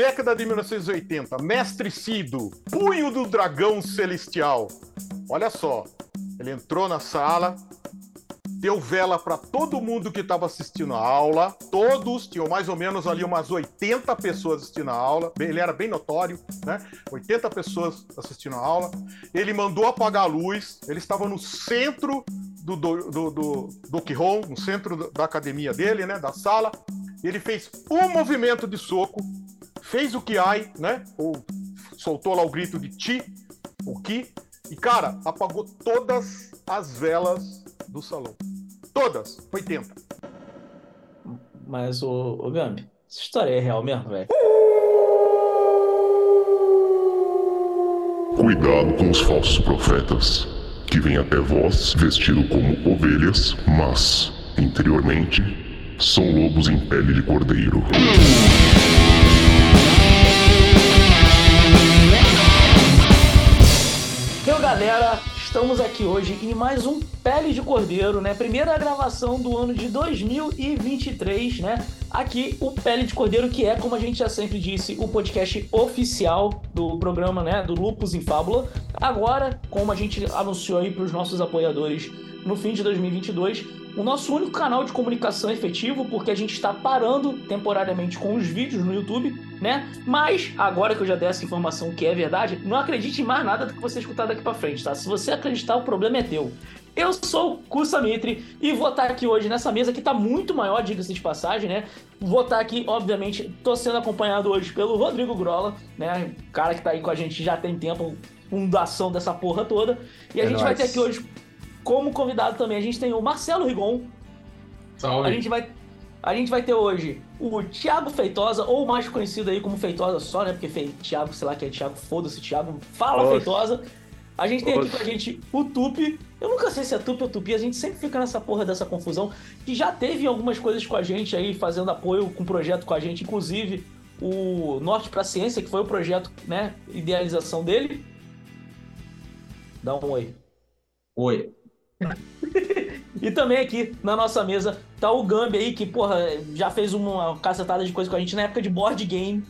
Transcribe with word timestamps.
década 0.00 0.34
de 0.34 0.46
1980, 0.46 1.36
Mestre 1.42 1.90
Cido, 1.90 2.50
Punho 2.70 3.10
do 3.10 3.26
Dragão 3.26 3.82
Celestial. 3.82 4.66
Olha 5.28 5.50
só, 5.50 5.84
ele 6.38 6.52
entrou 6.52 6.88
na 6.88 6.98
sala, 6.98 7.54
deu 8.48 8.80
vela 8.80 9.18
para 9.18 9.36
todo 9.36 9.78
mundo 9.78 10.10
que 10.10 10.20
estava 10.20 10.46
assistindo 10.46 10.94
a 10.94 10.98
aula. 10.98 11.54
Todos, 11.70 12.26
tinham 12.26 12.48
mais 12.48 12.66
ou 12.70 12.76
menos 12.76 13.06
ali 13.06 13.22
umas 13.22 13.50
80 13.50 14.16
pessoas 14.16 14.62
assistindo 14.62 14.88
a 14.88 14.94
aula. 14.94 15.34
Ele 15.38 15.60
era 15.60 15.72
bem 15.74 15.88
notório, 15.88 16.40
né? 16.64 16.78
80 17.12 17.50
pessoas 17.50 18.06
assistindo 18.16 18.56
a 18.56 18.58
aula. 18.58 18.90
Ele 19.34 19.52
mandou 19.52 19.84
apagar 19.86 20.22
a 20.22 20.26
luz. 20.26 20.80
Ele 20.88 20.98
estava 20.98 21.28
no 21.28 21.38
centro 21.38 22.24
do 22.64 22.74
do, 22.74 23.10
do, 23.10 23.30
do, 23.30 23.68
do 23.86 24.48
no 24.48 24.58
centro 24.58 25.12
da 25.12 25.24
academia 25.24 25.74
dele, 25.74 26.06
né? 26.06 26.18
Da 26.18 26.32
sala. 26.32 26.72
Ele 27.22 27.38
fez 27.38 27.70
um 27.90 28.08
movimento 28.08 28.66
de 28.66 28.78
soco, 28.78 29.20
fez 29.90 30.14
o 30.14 30.20
Kiai, 30.20 30.70
né? 30.78 31.02
Ou 31.18 31.44
soltou 31.98 32.34
lá 32.34 32.42
o 32.44 32.50
grito 32.50 32.78
de 32.78 32.88
Ti, 32.90 33.22
o 33.84 34.00
Ki. 34.00 34.32
E, 34.70 34.76
cara, 34.76 35.18
apagou 35.24 35.64
todas 35.64 36.52
as 36.64 36.96
velas 36.96 37.64
do 37.88 38.00
salão. 38.00 38.36
Todas, 38.94 39.38
80. 39.52 39.92
Mas, 41.66 42.04
o, 42.04 42.38
o 42.40 42.50
Gambi, 42.52 42.88
essa 43.08 43.20
história 43.20 43.50
é 43.50 43.58
real 43.58 43.82
mesmo, 43.82 44.08
velho? 44.10 44.28
Cuidado 48.36 48.94
com 48.96 49.10
os 49.10 49.20
falsos 49.20 49.58
profetas, 49.58 50.46
que 50.86 51.00
vêm 51.00 51.16
até 51.16 51.36
vós 51.36 51.94
vestido 51.94 52.46
como 52.48 52.94
ovelhas, 52.94 53.56
mas, 53.66 54.32
interiormente, 54.56 55.42
são 55.98 56.24
lobos 56.30 56.68
em 56.68 56.78
pele 56.78 57.12
de 57.12 57.22
cordeiro. 57.22 57.82
Galera, 64.80 65.20
Estamos 65.50 65.80
aqui 65.80 66.04
hoje 66.04 66.38
em 66.44 66.54
mais 66.54 66.86
um 66.86 67.00
Pele 67.00 67.52
de 67.52 67.60
Cordeiro, 67.60 68.20
né? 68.20 68.34
Primeira 68.34 68.78
gravação 68.78 69.36
do 69.36 69.58
ano 69.58 69.74
de 69.74 69.88
2023, 69.88 71.58
né? 71.58 71.84
Aqui 72.08 72.56
o 72.60 72.70
Pele 72.70 73.02
de 73.02 73.12
Cordeiro, 73.12 73.48
que 73.50 73.66
é, 73.66 73.74
como 73.74 73.96
a 73.96 73.98
gente 73.98 74.20
já 74.20 74.28
sempre 74.28 74.60
disse, 74.60 74.96
o 74.96 75.08
podcast 75.08 75.68
oficial 75.72 76.62
do 76.72 76.96
programa, 76.98 77.42
né? 77.42 77.64
Do 77.64 77.74
Lupus 77.74 78.14
em 78.14 78.20
Fábula. 78.20 78.68
Agora, 78.94 79.58
como 79.68 79.90
a 79.90 79.96
gente 79.96 80.24
anunciou 80.32 80.78
aí 80.78 80.92
para 80.92 81.02
os 81.02 81.10
nossos 81.10 81.40
apoiadores 81.40 82.08
no 82.46 82.54
fim 82.54 82.72
de 82.72 82.84
2022, 82.84 83.66
o 83.96 84.02
nosso 84.02 84.34
único 84.34 84.52
canal 84.52 84.84
de 84.84 84.92
comunicação 84.92 85.50
efetivo, 85.50 86.04
porque 86.04 86.30
a 86.30 86.34
gente 86.34 86.54
está 86.54 86.72
parando 86.72 87.34
temporariamente 87.34 88.18
com 88.18 88.34
os 88.34 88.46
vídeos 88.46 88.84
no 88.84 88.94
YouTube, 88.94 89.34
né? 89.60 89.90
Mas, 90.06 90.52
agora 90.56 90.94
que 90.94 91.02
eu 91.02 91.06
já 91.06 91.16
dei 91.16 91.28
essa 91.28 91.44
informação 91.44 91.92
que 91.92 92.06
é 92.06 92.14
verdade, 92.14 92.60
não 92.64 92.76
acredite 92.76 93.22
em 93.22 93.24
mais 93.24 93.44
nada 93.44 93.66
do 93.66 93.74
que 93.74 93.80
você 93.80 94.00
escutar 94.00 94.26
daqui 94.26 94.42
para 94.42 94.54
frente, 94.54 94.82
tá? 94.82 94.94
Se 94.94 95.08
você 95.08 95.32
acreditar, 95.32 95.76
o 95.76 95.82
problema 95.82 96.18
é 96.18 96.22
teu. 96.22 96.52
Eu 96.94 97.12
sou 97.12 97.54
o 97.54 97.56
Kusa 97.58 98.00
Mitri 98.02 98.44
e 98.60 98.72
vou 98.72 98.88
estar 98.88 99.04
aqui 99.04 99.26
hoje 99.26 99.48
nessa 99.48 99.70
mesa 99.70 99.92
que 99.92 100.00
está 100.00 100.12
muito 100.12 100.54
maior, 100.54 100.82
diga-se 100.82 101.14
de 101.14 101.20
passagem, 101.20 101.68
né? 101.68 101.84
Vou 102.20 102.42
estar 102.42 102.58
aqui, 102.58 102.84
obviamente, 102.86 103.54
tô 103.62 103.76
sendo 103.76 103.98
acompanhado 103.98 104.50
hoje 104.50 104.72
pelo 104.72 104.96
Rodrigo 104.96 105.34
Grola, 105.34 105.74
né? 105.96 106.32
Cara 106.52 106.74
que 106.74 106.80
está 106.80 106.90
aí 106.90 107.00
com 107.00 107.10
a 107.10 107.14
gente 107.14 107.42
já 107.42 107.56
tem 107.56 107.78
tempo, 107.78 108.16
fundação 108.50 109.12
dessa 109.12 109.32
porra 109.32 109.64
toda. 109.64 109.98
E 110.34 110.40
a 110.40 110.44
é 110.44 110.48
gente 110.48 110.62
nóis. 110.62 110.64
vai 110.64 110.74
ter 110.74 110.82
aqui 110.82 110.98
hoje 110.98 111.24
como 111.82 112.12
convidado 112.12 112.56
também, 112.56 112.76
a 112.76 112.80
gente 112.80 112.98
tem 112.98 113.12
o 113.12 113.20
Marcelo 113.20 113.66
Rigon. 113.66 114.02
Salve. 114.96 115.28
A 115.28 115.32
gente 115.32 115.48
vai, 115.48 115.70
a 116.22 116.34
gente 116.34 116.50
vai 116.50 116.62
ter 116.62 116.74
hoje 116.74 117.22
o 117.38 117.62
Thiago 117.62 118.10
Feitosa, 118.10 118.64
ou 118.64 118.86
mais 118.86 119.08
conhecido 119.08 119.50
aí 119.50 119.60
como 119.60 119.76
Feitosa 119.76 120.20
só, 120.20 120.44
né? 120.44 120.52
Porque 120.52 120.68
Fe... 120.68 120.88
Thiago, 121.02 121.32
sei 121.32 121.46
lá 121.46 121.56
que 121.56 121.64
é 121.64 121.70
Thiago, 121.70 121.96
foda-se, 121.96 122.40
Thiago, 122.40 122.78
fala 122.92 123.22
Oxe. 123.22 123.32
Feitosa. 123.32 123.82
A 124.36 124.46
gente 124.46 124.64
tem 124.64 124.78
Oxe. 124.78 124.88
aqui 124.88 124.96
com 124.96 125.02
a 125.02 125.04
gente 125.04 125.40
o 125.52 125.64
Tupi. 125.64 126.18
Eu 126.40 126.48
nunca 126.48 126.70
sei 126.70 126.84
se 126.84 126.94
é 126.94 126.98
Tupi 126.98 127.22
ou 127.22 127.28
Tupi, 127.28 127.54
a 127.54 127.58
gente 127.58 127.76
sempre 127.76 127.98
fica 127.98 128.18
nessa 128.18 128.40
porra 128.40 128.64
dessa 128.64 128.84
confusão. 128.86 129.32
Que 129.64 129.74
já 129.74 129.92
teve 129.92 130.26
algumas 130.26 130.58
coisas 130.58 130.86
com 130.86 130.96
a 130.96 131.02
gente 131.02 131.34
aí, 131.36 131.54
fazendo 131.54 131.90
apoio 131.90 132.30
com 132.30 132.42
o 132.42 132.46
projeto 132.46 132.84
com 132.84 132.94
a 132.94 133.00
gente, 133.00 133.22
inclusive 133.22 133.84
o 134.20 134.78
Norte 134.80 135.08
para 135.08 135.24
Ciência, 135.24 135.62
que 135.62 135.68
foi 135.70 135.80
o 135.80 135.86
projeto, 135.86 136.30
né? 136.46 136.74
Idealização 136.88 137.64
dele. 137.64 138.04
Dá 139.82 139.94
um 139.94 140.10
oi. 140.10 140.34
Oi. 141.16 141.54
e 143.20 143.30
também 143.30 143.58
aqui 143.58 143.94
na 144.02 144.16
nossa 144.16 144.42
mesa 144.44 144.80
tá 144.98 145.10
o 145.10 145.22
Gambi 145.22 145.58
aí, 145.58 145.72
que, 145.72 145.86
porra, 145.86 146.26
já 146.54 146.70
fez 146.70 146.94
uma 146.94 147.38
cacetada 147.38 147.84
de 147.84 147.92
coisa 147.92 148.08
com 148.08 148.16
a 148.16 148.20
gente 148.20 148.34
na 148.34 148.42
época 148.42 148.62
de 148.62 148.70
board 148.70 149.04
game. 149.04 149.44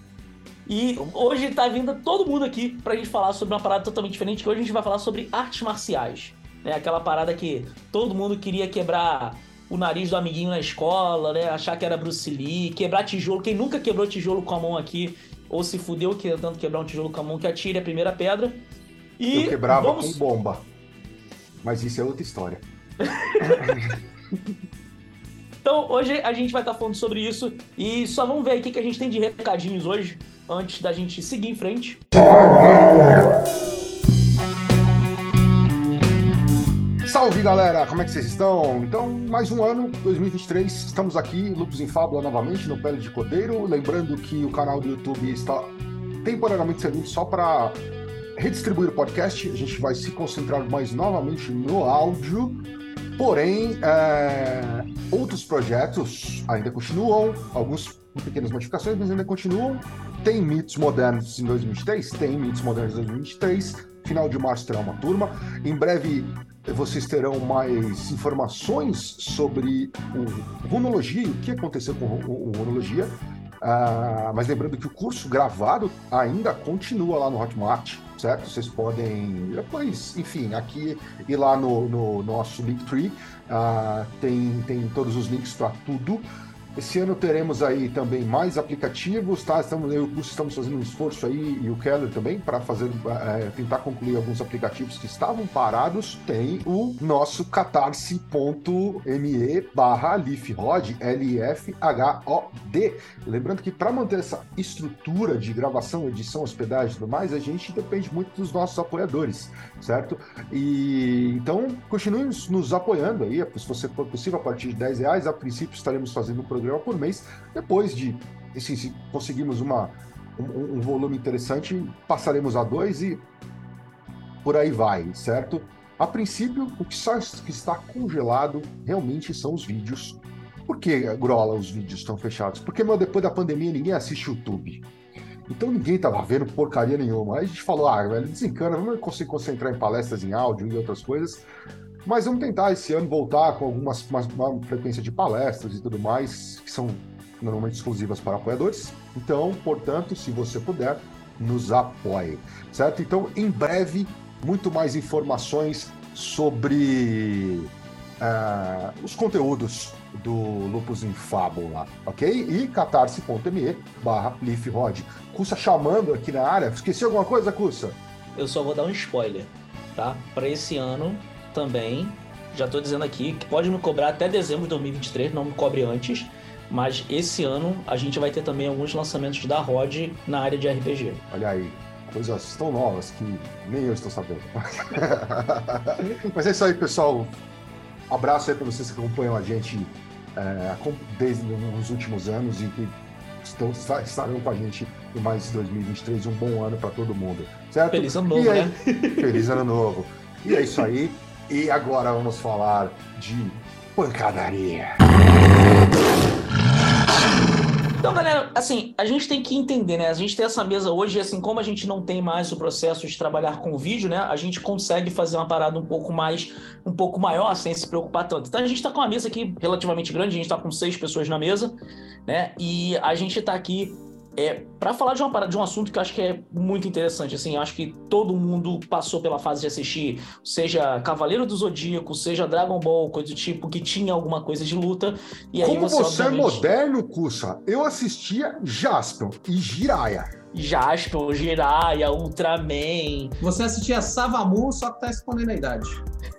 E 0.69 0.97
hoje 1.15 1.50
tá 1.50 1.66
vindo 1.69 1.94
todo 1.97 2.28
mundo 2.28 2.44
aqui 2.44 2.78
pra 2.83 2.94
gente 2.94 3.09
falar 3.09 3.33
sobre 3.33 3.55
uma 3.55 3.61
parada 3.61 3.83
totalmente 3.83 4.12
diferente, 4.12 4.43
que 4.43 4.49
hoje 4.49 4.61
a 4.61 4.62
gente 4.62 4.72
vai 4.72 4.83
falar 4.83 4.99
sobre 4.99 5.28
artes 5.33 5.62
marciais. 5.62 6.33
Né? 6.65 6.75
Aquela 6.75 7.00
parada 7.00 7.34
que 7.34 7.66
todo 7.91 8.15
mundo 8.15 8.38
queria 8.38 8.69
quebrar 8.69 9.37
o 9.69 9.77
nariz 9.77 10.11
do 10.11 10.17
amiguinho 10.17 10.50
na 10.50 10.59
escola, 10.59 11.32
né? 11.32 11.49
Achar 11.49 11.77
que 11.77 11.84
era 11.84 11.97
Bruce 11.97 12.28
Lee, 12.28 12.71
quebrar 12.71 13.05
tijolo. 13.05 13.41
Quem 13.41 13.55
nunca 13.55 13.78
quebrou 13.81 14.06
tijolo 14.06 14.43
com 14.43 14.55
a 14.55 14.61
mão 14.61 14.77
aqui, 14.77 15.17
ou 15.49 15.62
se 15.62 15.78
fudeu 15.78 16.15
tentando 16.15 16.59
quebrar 16.59 16.81
um 16.81 16.84
tijolo 16.84 17.11
com 17.11 17.21
a 17.21 17.25
mão, 17.25 17.38
que 17.38 17.47
atire 17.47 17.78
a 17.78 17.82
primeira 17.82 18.12
pedra. 18.12 18.53
E 19.19 19.44
Eu 19.44 19.49
quebrava 19.50 19.88
vamos... 19.88 20.12
com 20.12 20.19
bomba. 20.19 20.69
Mas 21.62 21.82
isso 21.82 22.00
é 22.00 22.04
outra 22.04 22.22
história. 22.22 22.60
então, 25.60 25.91
hoje 25.91 26.21
a 26.21 26.32
gente 26.32 26.53
vai 26.53 26.62
estar 26.62 26.75
falando 26.75 26.94
sobre 26.94 27.21
isso 27.21 27.53
e 27.76 28.06
só 28.06 28.25
vamos 28.26 28.44
ver 28.44 28.59
o 28.59 28.62
que 28.62 28.78
a 28.78 28.82
gente 28.82 28.98
tem 28.98 29.10
de 29.10 29.19
recadinhos 29.19 29.87
hoje, 29.87 30.19
antes 30.49 30.81
da 30.81 30.93
gente 30.93 31.22
seguir 31.22 31.49
em 31.49 31.54
frente. 31.54 31.99
Salve 37.06 37.43
galera, 37.43 37.87
como 37.87 38.03
é 38.03 38.04
que 38.04 38.12
vocês 38.12 38.26
estão? 38.26 38.84
Então, 38.84 39.09
mais 39.10 39.50
um 39.50 39.65
ano, 39.65 39.91
2023, 40.04 40.72
estamos 40.72 41.16
aqui, 41.16 41.50
Lupus 41.50 41.81
em 41.81 41.88
Fábula 41.88 42.22
novamente, 42.22 42.69
no 42.69 42.81
Pele 42.81 42.99
de 42.99 43.10
Codeiro. 43.10 43.66
Lembrando 43.66 44.16
que 44.16 44.44
o 44.44 44.50
canal 44.50 44.81
do 44.81 44.91
YouTube 44.91 45.28
está 45.28 45.60
temporariamente 46.25 46.81
servindo 46.81 47.06
só 47.06 47.25
para 47.25 47.72
redistribuir 48.40 48.88
o 48.88 48.92
podcast, 48.92 49.48
a 49.48 49.54
gente 49.54 49.78
vai 49.78 49.94
se 49.94 50.10
concentrar 50.12 50.68
mais 50.68 50.92
novamente 50.92 51.52
no 51.52 51.84
áudio, 51.84 52.56
porém, 53.18 53.78
é, 53.82 54.82
outros 55.12 55.44
projetos 55.44 56.42
ainda 56.48 56.70
continuam, 56.70 57.34
alguns 57.52 58.00
com 58.14 58.20
pequenas 58.20 58.50
modificações, 58.50 58.96
mas 58.98 59.10
ainda 59.10 59.24
continuam. 59.24 59.78
Tem 60.24 60.40
mitos 60.40 60.76
modernos 60.78 61.38
em 61.38 61.44
2023? 61.44 62.10
Tem 62.10 62.38
mitos 62.38 62.62
modernos 62.62 62.94
em 62.94 63.04
2023. 63.04 63.88
Final 64.06 64.28
de 64.28 64.38
março 64.38 64.66
terá 64.66 64.80
uma 64.80 64.94
turma. 64.94 65.30
Em 65.62 65.76
breve 65.76 66.24
vocês 66.74 67.06
terão 67.06 67.38
mais 67.38 68.10
informações 68.10 69.16
sobre 69.18 69.92
o 70.14 70.68
Runologia 70.68 71.22
e 71.22 71.26
o 71.26 71.34
que 71.34 71.50
aconteceu 71.50 71.94
com 71.94 72.06
o 72.06 72.52
Runologia. 72.56 73.04
Uh, 73.62 74.32
mas 74.34 74.48
lembrando 74.48 74.78
que 74.78 74.86
o 74.86 74.90
curso 74.90 75.28
gravado 75.28 75.90
ainda 76.10 76.54
continua 76.54 77.18
lá 77.18 77.30
no 77.30 77.38
Hotmart 77.38 77.98
certo? 78.20 78.48
Vocês 78.48 78.69
podem 78.69 79.53
depois, 79.54 80.16
enfim, 80.16 80.54
aqui 80.54 80.97
e 81.28 81.36
lá 81.36 81.56
no, 81.56 81.88
no 81.88 82.22
nosso 82.22 82.62
Linktree 82.62 83.08
uh, 83.08 84.06
tem, 84.20 84.62
tem 84.66 84.88
todos 84.94 85.16
os 85.16 85.26
links 85.26 85.53
para 85.54 85.72
tudo. 85.86 86.20
Esse 86.76 87.00
ano 87.00 87.16
teremos 87.16 87.62
aí 87.62 87.88
também 87.88 88.22
mais 88.22 88.56
aplicativos, 88.56 89.42
tá? 89.42 89.60
Estamos, 89.60 89.92
eu 89.92 90.04
o 90.04 90.08
curso 90.08 90.31
estamos 90.31 90.54
fazendo 90.54 90.76
um 90.76 90.81
esforço 90.81 91.26
aí, 91.26 91.60
e 91.62 91.69
o 91.69 91.76
Keller 91.76 92.08
também, 92.10 92.38
para 92.38 92.60
fazer, 92.60 92.88
é, 93.06 93.50
tentar 93.56 93.78
concluir 93.78 94.16
alguns 94.16 94.41
aplicativos 94.41 94.97
que 94.97 95.06
estavam 95.06 95.47
parados. 95.48 96.19
Tem 96.26 96.60
o 96.64 96.94
nosso 97.00 97.44
catarse.me 97.44 98.20
barra 99.75 100.16
lifrod, 100.16 100.97
L-I-F-H-O-D. 101.00 102.97
Lembrando 103.26 103.62
que 103.62 103.72
para 103.72 103.91
manter 103.91 104.20
essa 104.20 104.41
estrutura 104.56 105.37
de 105.37 105.52
gravação, 105.52 106.08
edição, 106.08 106.43
hospedagem 106.44 106.93
e 106.93 106.99
tudo 106.99 107.08
mais, 107.08 107.32
a 107.32 107.38
gente 107.38 107.72
depende 107.72 108.12
muito 108.14 108.31
dos 108.37 108.52
nossos 108.52 108.78
apoiadores, 108.78 109.50
certo? 109.81 110.17
E 110.52 111.34
então, 111.37 111.67
continue 111.88 112.25
nos 112.25 112.72
apoiando 112.72 113.25
aí, 113.25 113.44
se 113.56 113.67
você 113.67 113.88
for 113.88 114.06
possível, 114.06 114.38
a 114.38 114.43
partir 114.43 114.69
de 114.69 114.75
10 114.75 115.00
reais. 115.00 115.26
A 115.26 115.32
princípio, 115.32 115.75
estaremos 115.75 116.12
fazendo 116.12 116.40
um 116.40 116.44
programa 116.44 116.59
programa 116.60 116.80
por 116.80 116.98
mês. 116.98 117.24
Depois 117.54 117.94
de, 117.94 118.16
assim, 118.56 118.76
se 118.76 118.94
conseguirmos 119.10 119.60
uma, 119.60 119.90
um, 120.38 120.76
um 120.76 120.80
volume 120.80 121.16
interessante, 121.16 121.90
passaremos 122.06 122.56
a 122.56 122.64
dois 122.64 123.02
e 123.02 123.18
por 124.44 124.56
aí 124.56 124.70
vai, 124.70 125.12
certo? 125.14 125.60
A 125.98 126.06
princípio, 126.06 126.72
o 126.78 126.84
que, 126.84 126.96
só, 126.96 127.18
está 127.18 127.74
congelado 127.74 128.62
realmente 128.86 129.34
são 129.34 129.52
os 129.52 129.64
vídeos. 129.64 130.18
Por 130.66 130.78
que, 130.78 131.00
Grola, 131.16 131.54
os 131.54 131.70
vídeos 131.70 132.00
estão 132.00 132.16
fechados? 132.16 132.60
Porque, 132.60 132.82
meu, 132.82 132.96
depois 132.96 133.22
da 133.22 133.30
pandemia, 133.30 133.72
ninguém 133.72 133.92
assiste 133.92 134.30
YouTube. 134.30 134.82
Então 135.50 135.70
ninguém 135.70 135.98
tava 135.98 136.22
vendo 136.22 136.46
porcaria 136.46 136.96
nenhuma. 136.96 137.38
Aí 137.38 137.44
a 137.44 137.46
gente 137.48 137.60
falou, 137.60 137.88
ah, 137.88 138.06
velho, 138.06 138.26
desencana, 138.26 138.76
vamos 138.76 139.00
conseguir 139.00 139.28
concentrar 139.28 139.74
em 139.74 139.78
palestras 139.78 140.22
em 140.22 140.32
áudio 140.32 140.68
e 140.68 140.76
outras 140.76 141.02
coisas. 141.02 141.44
Mas 142.06 142.25
vamos 142.25 142.41
tentar 142.41 142.73
esse 142.73 142.93
ano 142.93 143.08
voltar 143.08 143.52
com 143.52 143.67
algumas 143.67 144.08
uma, 144.08 144.20
uma 144.20 144.62
frequência 144.62 145.02
de 145.02 145.11
palestras 145.11 145.75
e 145.75 145.81
tudo 145.81 145.99
mais, 145.99 146.61
que 146.61 146.70
são 146.70 146.88
normalmente 147.41 147.75
exclusivas 147.75 148.20
para 148.20 148.37
apoiadores. 148.37 148.93
Então, 149.17 149.55
portanto, 149.64 150.14
se 150.17 150.31
você 150.31 150.58
puder, 150.58 150.99
nos 151.38 151.73
apoie, 151.73 152.38
certo? 152.73 153.02
Então, 153.02 153.31
em 153.35 153.50
breve, 153.50 154.06
muito 154.44 154.70
mais 154.70 154.94
informações 154.94 155.91
sobre 156.14 157.67
uh, 158.20 159.05
os 159.05 159.14
conteúdos 159.14 159.93
do 160.23 160.35
Lupus 160.67 161.03
em 161.03 161.12
Fábula, 161.12 161.87
ok? 162.05 162.29
E 162.29 162.67
catarse.me 162.69 163.76
barra 164.03 164.37
Rod. 164.73 165.00
Cussa 165.32 165.56
chamando 165.56 166.12
aqui 166.12 166.32
na 166.32 166.43
área. 166.43 166.67
Esqueci 166.67 167.05
alguma 167.05 167.25
coisa, 167.25 167.53
Cussa? 167.53 167.91
Eu 168.37 168.46
só 168.46 168.62
vou 168.62 168.75
dar 168.75 168.85
um 168.85 168.91
spoiler, 168.91 169.44
tá? 169.94 170.17
Para 170.35 170.49
esse 170.49 170.76
ano 170.76 171.17
também, 171.52 172.08
já 172.56 172.67
estou 172.67 172.81
dizendo 172.81 173.05
aqui 173.05 173.32
que 173.32 173.47
pode 173.47 173.70
me 173.70 173.79
cobrar 173.79 174.08
até 174.08 174.29
dezembro 174.29 174.64
de 174.64 174.70
2023, 174.70 175.32
não 175.32 175.44
me 175.44 175.52
cobre 175.52 175.82
antes. 175.82 176.26
Mas 176.70 177.05
esse 177.11 177.43
ano 177.43 177.76
a 177.87 177.97
gente 177.97 178.19
vai 178.19 178.31
ter 178.31 178.43
também 178.43 178.69
alguns 178.69 178.94
lançamentos 178.94 179.44
da 179.44 179.58
Rod 179.58 180.11
na 180.26 180.41
área 180.41 180.56
de 180.56 180.69
RPG. 180.69 181.14
Olha 181.32 181.49
aí, 181.49 181.70
coisas 182.12 182.55
tão 182.56 182.70
novas 182.70 183.12
que 183.19 183.25
nem 183.69 183.85
eu 183.85 183.93
estou 183.93 184.11
sabendo. 184.11 184.41
Mas 186.32 186.47
é 186.47 186.50
isso 186.52 186.64
aí, 186.64 186.75
pessoal. 186.75 187.26
Abraço 188.08 188.50
aí 188.50 188.56
para 188.56 188.67
vocês 188.67 188.91
que 188.91 189.00
acompanham 189.00 189.35
a 189.35 189.43
gente 189.43 189.85
é, 190.37 190.76
desde 191.19 191.44
os 191.81 191.91
últimos 191.91 192.29
anos 192.29 192.61
e 192.62 192.67
que 192.67 192.88
estão, 193.43 193.70
estarão 193.70 194.41
com 194.41 194.50
a 194.50 194.55
gente 194.55 194.87
em 195.14 195.20
mais 195.20 195.50
2023. 195.50 196.26
Um 196.26 196.32
bom 196.32 196.64
ano 196.64 196.76
para 196.76 196.91
todo 196.91 197.14
mundo, 197.14 197.44
certo? 197.70 197.91
Feliz 197.91 198.14
ano 198.17 198.29
novo, 198.29 198.50
aí, 198.50 198.64
né? 198.64 198.73
Feliz 199.14 199.50
ano 199.50 199.64
novo. 199.64 200.06
E 200.44 200.55
é 200.55 200.62
isso 200.62 200.81
aí. 200.81 201.11
E 201.50 201.69
agora 201.69 202.12
vamos 202.12 202.38
falar 202.38 202.93
de 203.19 203.50
pancadaria. 203.97 204.91
Então, 207.99 208.14
galera, 208.14 208.52
assim, 208.55 208.94
a 208.97 209.05
gente 209.05 209.26
tem 209.26 209.43
que 209.43 209.56
entender, 209.56 209.99
né? 209.99 210.08
A 210.08 210.14
gente 210.14 210.37
tem 210.37 210.47
essa 210.47 210.62
mesa 210.62 210.93
hoje, 210.93 211.19
assim, 211.19 211.41
como 211.41 211.58
a 211.58 211.62
gente 211.64 211.88
não 211.88 212.02
tem 212.02 212.23
mais 212.23 212.52
o 212.52 212.56
processo 212.56 213.05
de 213.05 213.19
trabalhar 213.19 213.58
com 213.58 213.76
vídeo, 213.76 214.08
né? 214.08 214.19
A 214.19 214.37
gente 214.37 214.61
consegue 214.61 215.11
fazer 215.11 215.37
uma 215.37 215.49
parada 215.49 215.76
um 215.76 215.85
pouco 215.85 216.12
mais, 216.12 216.55
um 216.87 216.93
pouco 216.93 217.19
maior, 217.19 217.53
sem 217.56 217.75
se 217.75 217.87
preocupar 217.87 218.29
tanto. 218.29 218.49
Então, 218.49 218.61
a 218.61 218.67
gente 218.67 218.81
tá 218.81 218.91
com 218.91 219.00
uma 219.00 219.08
mesa 219.08 219.26
aqui 219.26 219.53
relativamente 219.61 220.12
grande, 220.12 220.29
a 220.29 220.38
gente 220.38 220.49
tá 220.49 220.56
com 220.56 220.70
seis 220.70 220.96
pessoas 220.96 221.29
na 221.29 221.38
mesa, 221.38 221.75
né? 222.26 222.53
E 222.61 222.96
a 222.99 223.14
gente 223.17 223.43
tá 223.43 223.55
aqui 223.55 223.93
é, 224.40 224.64
para 224.78 224.94
falar 224.94 225.12
de, 225.12 225.22
uma, 225.22 225.46
de 225.46 225.58
um 225.58 225.62
assunto 225.62 225.92
que 225.92 225.98
eu 225.98 226.00
acho 226.00 226.14
que 226.14 226.22
é 226.22 226.40
muito 226.50 226.88
interessante, 226.88 227.34
assim, 227.34 227.58
acho 227.58 227.75
que 227.75 227.94
todo 228.08 228.34
mundo 228.34 228.81
passou 228.88 229.20
pela 229.20 229.38
fase 229.38 229.60
de 229.60 229.66
assistir, 229.66 230.19
seja 230.42 230.98
Cavaleiro 231.00 231.44
do 231.44 231.54
Zodíaco, 231.54 232.14
seja 232.14 232.48
Dragon 232.48 232.81
Ball, 232.81 233.10
coisa 233.10 233.28
do 233.28 233.34
tipo, 233.34 233.69
que 233.69 233.81
tinha 233.81 234.14
alguma 234.14 234.42
coisa 234.42 234.64
de 234.64 234.75
luta. 234.75 235.14
E 235.52 235.60
Como 235.60 235.72
aí 235.72 235.78
você, 235.78 236.02
você 236.02 236.22
é 236.22 236.26
obviamente... 236.26 236.40
é 236.40 236.56
moderno, 236.56 237.02
Kusa, 237.02 237.60
eu 237.66 237.84
assistia 237.84 238.58
Jaspion 238.62 239.31
e 239.46 239.52
Jiraiya. 239.58 240.25
Jaspion, 240.54 241.34
Jiraiya, 241.34 242.10
Ultraman. 242.10 243.28
Você 243.43 243.64
assistia 243.64 244.00
Savamu, 244.00 244.72
só 244.72 244.90
que 244.90 245.00
tá 245.00 245.10
escondendo 245.10 245.50
a 245.50 245.54
idade. 245.54 245.88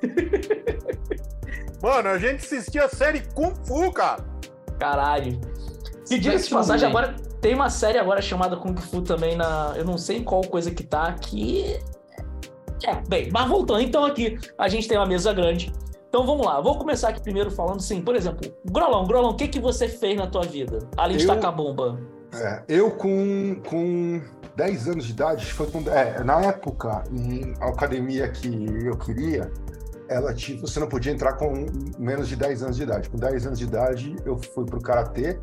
Mano, 1.82 2.10
a 2.10 2.18
gente 2.18 2.44
assistia 2.44 2.86
a 2.86 2.90
série 2.90 3.22
Kung 3.34 3.54
Fu, 3.64 3.92
cara. 3.92 4.26
Caralho. 4.80 5.40
E 6.10 6.20
diga-se 6.20 6.48
de 6.48 6.54
passagem, 6.54 6.90
agora 6.90 7.16
tem 7.42 7.56
uma 7.56 7.70
série 7.70 7.98
agora 7.98 8.22
chamada 8.22 8.56
Kung 8.56 8.76
Fu 8.78 9.02
também 9.02 9.36
na. 9.36 9.74
Eu 9.76 9.84
não 9.84 9.98
sei 9.98 10.24
qual 10.24 10.42
coisa 10.42 10.72
que 10.72 10.84
tá 10.84 11.08
aqui. 11.08 11.80
É, 12.84 12.96
bem, 13.08 13.30
mas 13.32 13.48
voltando, 13.48 13.82
então 13.82 14.06
aqui 14.06 14.40
a 14.58 14.68
gente 14.68 14.88
tem 14.88 14.98
uma 14.98 15.06
mesa 15.06 15.34
grande. 15.34 15.72
Então 16.08 16.26
vamos 16.26 16.46
lá, 16.46 16.60
vou 16.60 16.78
começar 16.78 17.10
aqui 17.10 17.22
primeiro 17.22 17.50
falando 17.50 17.78
assim, 17.78 18.02
por 18.02 18.16
exemplo, 18.16 18.42
Grolão, 18.66 19.06
Grolão, 19.06 19.32
o 19.32 19.36
que, 19.36 19.48
que 19.48 19.60
você 19.60 19.88
fez 19.88 20.18
na 20.18 20.28
tua 20.28 20.42
vida? 20.42 20.80
Além 20.98 21.18
de 21.18 21.24
eu, 21.24 21.28
tacar 21.34 21.56
bomba. 21.56 22.00
É, 22.34 22.64
eu 22.68 22.92
com, 22.92 23.62
com 23.70 24.22
10 24.56 24.90
anos 24.90 25.06
de 25.06 25.12
idade, 25.12 25.46
foi 25.46 25.68
com, 25.68 25.80
é, 25.90 26.24
na 26.24 26.42
época, 26.42 27.04
em 27.12 27.54
academia 27.62 28.28
que 28.30 28.50
eu 28.84 28.98
queria, 28.98 29.50
ela 30.12 30.34
tipo, 30.34 30.68
você 30.68 30.80
não 30.80 30.88
podia 30.88 31.12
entrar 31.12 31.34
com 31.34 31.66
menos 31.98 32.28
de 32.28 32.36
10 32.36 32.64
anos 32.64 32.78
de 32.78 32.84
idade. 32.84 33.10
Com 33.10 33.18
10 33.18 33.48
anos 33.48 33.60
de 33.60 33.66
idade, 33.66 34.16
eu 34.26 34.38
fui 34.38 34.66
pro 34.66 34.82
karatê 34.82 35.40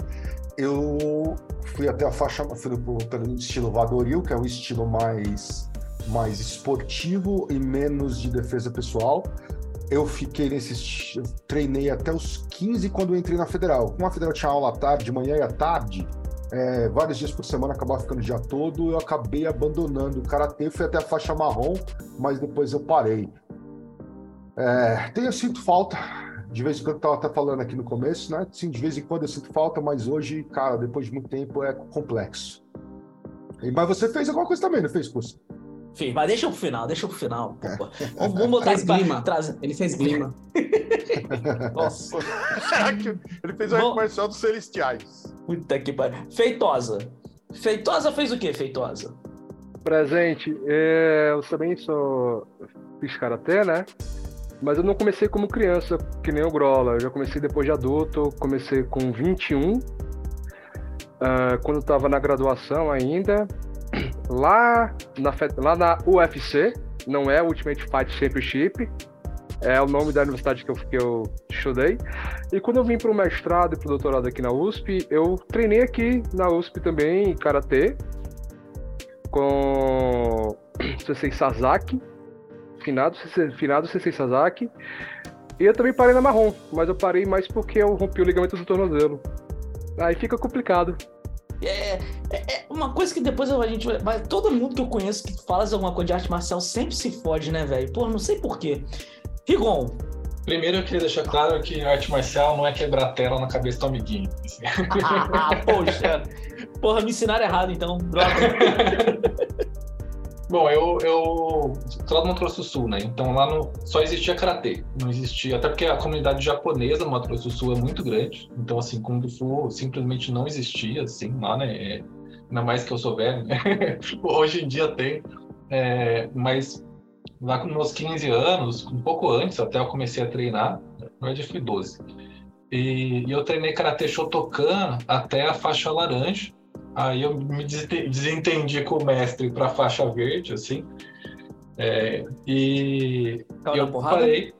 eu 0.59 1.37
fui 1.77 1.89
até 1.89 2.05
a 2.05 2.11
faixa, 2.11 2.45
fui 2.57 2.77
pelo 3.09 3.33
estilo 3.37 3.71
Vadoril, 3.71 4.21
que 4.21 4.33
é 4.33 4.37
um 4.37 4.45
estilo 4.45 4.85
mais, 4.85 5.71
mais 6.09 6.41
esportivo 6.41 7.47
e 7.49 7.61
menos 7.61 8.21
de 8.21 8.29
defesa 8.29 8.69
pessoal. 8.69 9.23
Eu 9.89 10.05
fiquei 10.05 10.51
nesse. 10.51 11.23
treinei 11.47 11.89
até 11.89 12.13
os 12.13 12.39
15 12.51 12.91
quando 12.91 13.17
entrei 13.17 13.39
na 13.39 13.47
federal. 13.47 13.93
Como 13.93 14.05
a 14.05 14.11
federal 14.11 14.33
tinha 14.33 14.51
aula 14.51 14.71
à 14.71 14.73
tarde, 14.73 15.05
de 15.05 15.13
manhã 15.13 15.37
e 15.37 15.43
à 15.43 15.49
tarde, 15.49 16.07
é, 16.51 16.89
vários 16.89 17.19
dias 17.19 17.31
por 17.31 17.45
semana 17.45 17.73
acabava 17.73 18.01
ficando 18.01 18.19
o 18.19 18.23
dia 18.23 18.39
todo, 18.39 18.91
eu 18.91 18.99
acabei 18.99 19.47
abandonando 19.47 20.19
o 20.19 20.23
karatê, 20.23 20.71
fui 20.71 20.85
até 20.85 20.99
a 20.99 21.03
faixa 21.03 21.35
marrom, 21.37 21.75
mas 22.19 22.41
depois 22.41 22.73
eu 22.73 22.81
parei. 22.81 23.33
É, 24.59 25.11
tenho 25.15 25.33
sinto 25.33 25.63
falta 25.63 25.97
de 26.51 26.63
vez 26.63 26.81
em 26.81 26.83
quando 26.83 26.95
eu 26.95 26.97
estava 26.97 27.15
até 27.15 27.29
falando 27.29 27.61
aqui 27.61 27.77
no 27.77 27.85
começo, 27.85 28.33
né? 28.33 28.47
Sim, 28.51 28.71
de 28.71 28.81
vez 28.81 28.97
em 28.97 29.03
quando 29.03 29.23
eu 29.23 29.29
sinto 29.29 29.53
falta, 29.53 29.81
mas 29.81 30.09
hoje, 30.09 30.43
cara, 30.45 30.77
depois 30.77 31.07
de 31.07 31.13
muito 31.13 31.29
tempo 31.29 31.63
é 31.63 31.73
complexo. 31.73 32.65
E, 33.63 33.71
mas 33.71 33.87
você 33.87 34.09
fez 34.09 34.29
alguma 34.29 34.47
coisa 34.47 34.63
também, 34.63 34.83
não 34.83 34.89
fez, 34.89 35.09
curso? 35.09 35.39
Fiz, 35.95 36.15
mas 36.15 36.29
deixa 36.29 36.49
pro 36.49 36.57
final, 36.57 36.87
deixa 36.87 37.07
pro 37.09 37.17
final. 37.17 37.59
É. 37.63 37.77
Vamos, 37.77 38.35
vamos 38.35 38.51
botar 38.51 38.75
glima. 38.75 39.21
Trazer. 39.23 39.59
Ele 39.61 39.75
fez 39.75 39.95
glima. 39.95 40.35
Nossa. 41.75 42.19
Ele 43.43 43.53
fez 43.55 43.73
o 43.73 43.79
comercial 43.79 44.29
dos 44.29 44.37
Celestiais. 44.39 45.37
Puta 45.47 45.79
que 45.81 45.93
pariu. 45.93 46.19
Feitosa. 46.31 46.99
Feitosa 47.53 48.13
fez 48.13 48.31
o 48.31 48.39
quê, 48.39 48.53
Feitosa? 48.53 49.15
Presente. 49.83 50.57
É, 50.67 51.31
eu 51.33 51.41
também 51.43 51.77
sou. 51.77 52.47
Fiz 53.01 53.17
karatê, 53.17 53.65
né? 53.65 53.85
Mas 54.61 54.79
eu 54.79 54.85
não 54.85 54.95
comecei 54.95 55.29
como 55.29 55.47
criança, 55.47 55.97
que 56.23 56.33
nem 56.33 56.45
o 56.45 56.51
Grola. 56.51 56.95
Eu 56.95 57.01
já 57.01 57.11
comecei 57.11 57.41
depois 57.41 57.67
de 57.67 57.73
adulto, 57.73 58.31
comecei 58.41 58.83
com 58.83 59.13
21, 59.13 59.73
uh, 59.75 59.81
ah, 61.21 61.59
quando 61.63 61.79
estava 61.79 62.09
na 62.09 62.19
graduação 62.19 62.91
ainda. 62.91 63.47
Lá 64.29 64.95
na, 65.19 65.33
lá 65.57 65.75
na 65.75 65.99
UFC, 66.07 66.75
não 67.07 67.31
é 67.31 67.43
Ultimate 67.43 67.83
Fight 67.85 68.13
Championship, 68.13 68.87
é 69.63 69.81
o 69.81 69.87
nome 69.87 70.13
da 70.13 70.21
universidade 70.21 70.65
que 70.65 70.71
eu, 70.71 70.75
que 70.75 70.97
eu 70.97 71.23
estudei. 71.51 71.97
E 72.53 72.61
quando 72.61 72.77
eu 72.77 72.85
vim 72.85 72.99
para 72.99 73.11
o 73.11 73.15
mestrado 73.15 73.75
e 73.75 73.79
para 73.79 73.87
o 73.87 73.89
doutorado 73.89 74.29
aqui 74.29 74.43
na 74.43 74.53
USP, 74.53 75.07
eu 75.11 75.37
treinei 75.49 75.81
aqui 75.81 76.23
na 76.35 76.49
USP 76.49 76.81
também, 76.81 77.31
em 77.31 77.35
Karatê, 77.35 77.97
com 79.31 80.57
Sensei 81.05 81.33
Sasaki, 81.33 82.01
finado, 82.83 83.17
finado 83.57 83.87
Sensei 83.87 84.13
Sasaki. 84.13 84.71
E 85.59 85.65
eu 85.65 85.73
também 85.73 85.93
parei 85.93 86.15
na 86.15 86.21
marrom, 86.21 86.53
mas 86.73 86.89
eu 86.89 86.95
parei 86.95 87.25
mais 87.25 87.49
porque 87.49 87.81
eu 87.81 87.95
rompi 87.95 88.21
o 88.21 88.25
ligamento 88.25 88.57
do 88.57 88.65
tornozelo. 88.65 89.21
Aí 89.99 90.15
fica 90.15 90.39
complicado. 90.39 90.97
É, 91.61 91.95
é, 91.95 91.99
é, 92.31 92.67
uma 92.71 92.93
coisa 92.93 93.13
que 93.13 93.21
depois 93.21 93.51
a 93.51 93.67
gente 93.67 93.87
vai. 93.99 94.23
Todo 94.23 94.51
mundo 94.51 94.77
que 94.77 94.83
eu 94.83 94.87
conheço 94.87 95.25
que 95.25 95.35
fala 95.45 95.65
alguma 95.65 95.93
coisa 95.93 96.07
de 96.07 96.13
arte 96.13 96.31
marcial 96.31 96.61
sempre 96.61 96.95
se 96.95 97.11
fode, 97.23 97.51
né, 97.51 97.65
velho? 97.67 97.93
Pô, 97.93 98.09
não 98.09 98.19
sei 98.19 98.39
porquê. 98.39 98.85
Rigon. 99.47 99.87
Primeiro 100.45 100.79
eu 100.79 100.85
queria 100.85 101.01
deixar 101.01 101.25
claro 101.25 101.61
que 101.61 101.83
arte 101.83 102.11
marcial 102.11 102.57
não 102.57 102.67
é 102.67 102.73
quebrar 102.73 103.13
tela 103.13 103.41
na 103.41 103.49
cabeça 103.49 103.81
do 103.81 103.87
amiguinho. 103.87 104.31
ah, 105.35 105.57
poxa. 105.67 106.23
Porra, 106.81 107.01
me 107.01 107.11
ensinaram 107.11 107.45
errado 107.45 107.73
então. 107.73 107.99
Bom, 110.51 110.71
eu, 110.71 110.99
eu 111.03 111.73
sou 112.07 112.23
do 112.23 112.29
Mato 112.29 112.41
Grosso 112.41 112.63
do 112.63 112.65
Sul, 112.65 112.89
né? 112.89 112.99
Então 113.03 113.33
lá 113.35 113.55
no, 113.55 113.71
só 113.85 114.01
existia 114.01 114.35
karatê. 114.35 114.83
Não 115.01 115.11
existia, 115.11 115.57
até 115.57 115.69
porque 115.69 115.85
a 115.85 115.97
comunidade 115.99 116.43
japonesa 116.43 117.05
no 117.05 117.11
Mato 117.11 117.29
Grosso 117.29 117.49
do 117.49 117.51
Sul 117.51 117.75
é 117.75 117.79
muito 117.79 118.03
grande. 118.03 118.51
Então, 118.57 118.79
assim, 118.79 119.03
Kung 119.03 119.27
Fu 119.29 119.71
simplesmente 119.71 120.33
não 120.33 120.47
existia, 120.47 121.03
assim, 121.03 121.39
lá, 121.39 121.59
né? 121.59 121.77
É, 121.77 122.05
ainda 122.49 122.63
mais 122.63 122.83
que 122.85 122.93
eu 122.93 122.99
sou 122.99 123.15
velho, 123.15 123.45
né? 123.45 123.59
Hoje 124.25 124.65
em 124.65 124.69
dia 124.69 124.89
tem. 124.89 125.23
É, 125.71 126.31
mas 126.35 126.83
lá 127.43 127.59
com 127.59 127.69
meus 127.69 127.93
15 127.93 128.31
anos, 128.31 128.87
um 128.87 129.03
pouco 129.03 129.31
antes, 129.31 129.61
até 129.61 129.79
eu 129.79 129.87
comecei 129.87 130.23
a 130.23 130.27
treinar, 130.27 130.81
na 131.21 131.27
verdade 131.27 131.47
fui 131.47 131.61
12. 131.61 131.99
E, 132.73 133.25
e 133.27 133.31
eu 133.31 133.45
treinei 133.45 133.73
karatê 133.73 134.09
Shotokan 134.09 134.99
até 135.07 135.47
a 135.47 135.55
faixa 135.55 135.91
laranja. 135.91 136.53
Aí 136.99 137.23
eu 137.23 137.39
me 137.39 137.63
desentendi 137.63 138.83
com 138.83 138.97
o 138.97 139.05
mestre 139.05 139.49
para 139.53 139.69
faixa 139.69 140.05
verde, 140.11 140.53
assim. 140.53 140.85
É, 141.77 142.25
e 142.45 143.47
eu 143.73 143.87
porrada? 143.87 144.17
parei. 144.17 144.53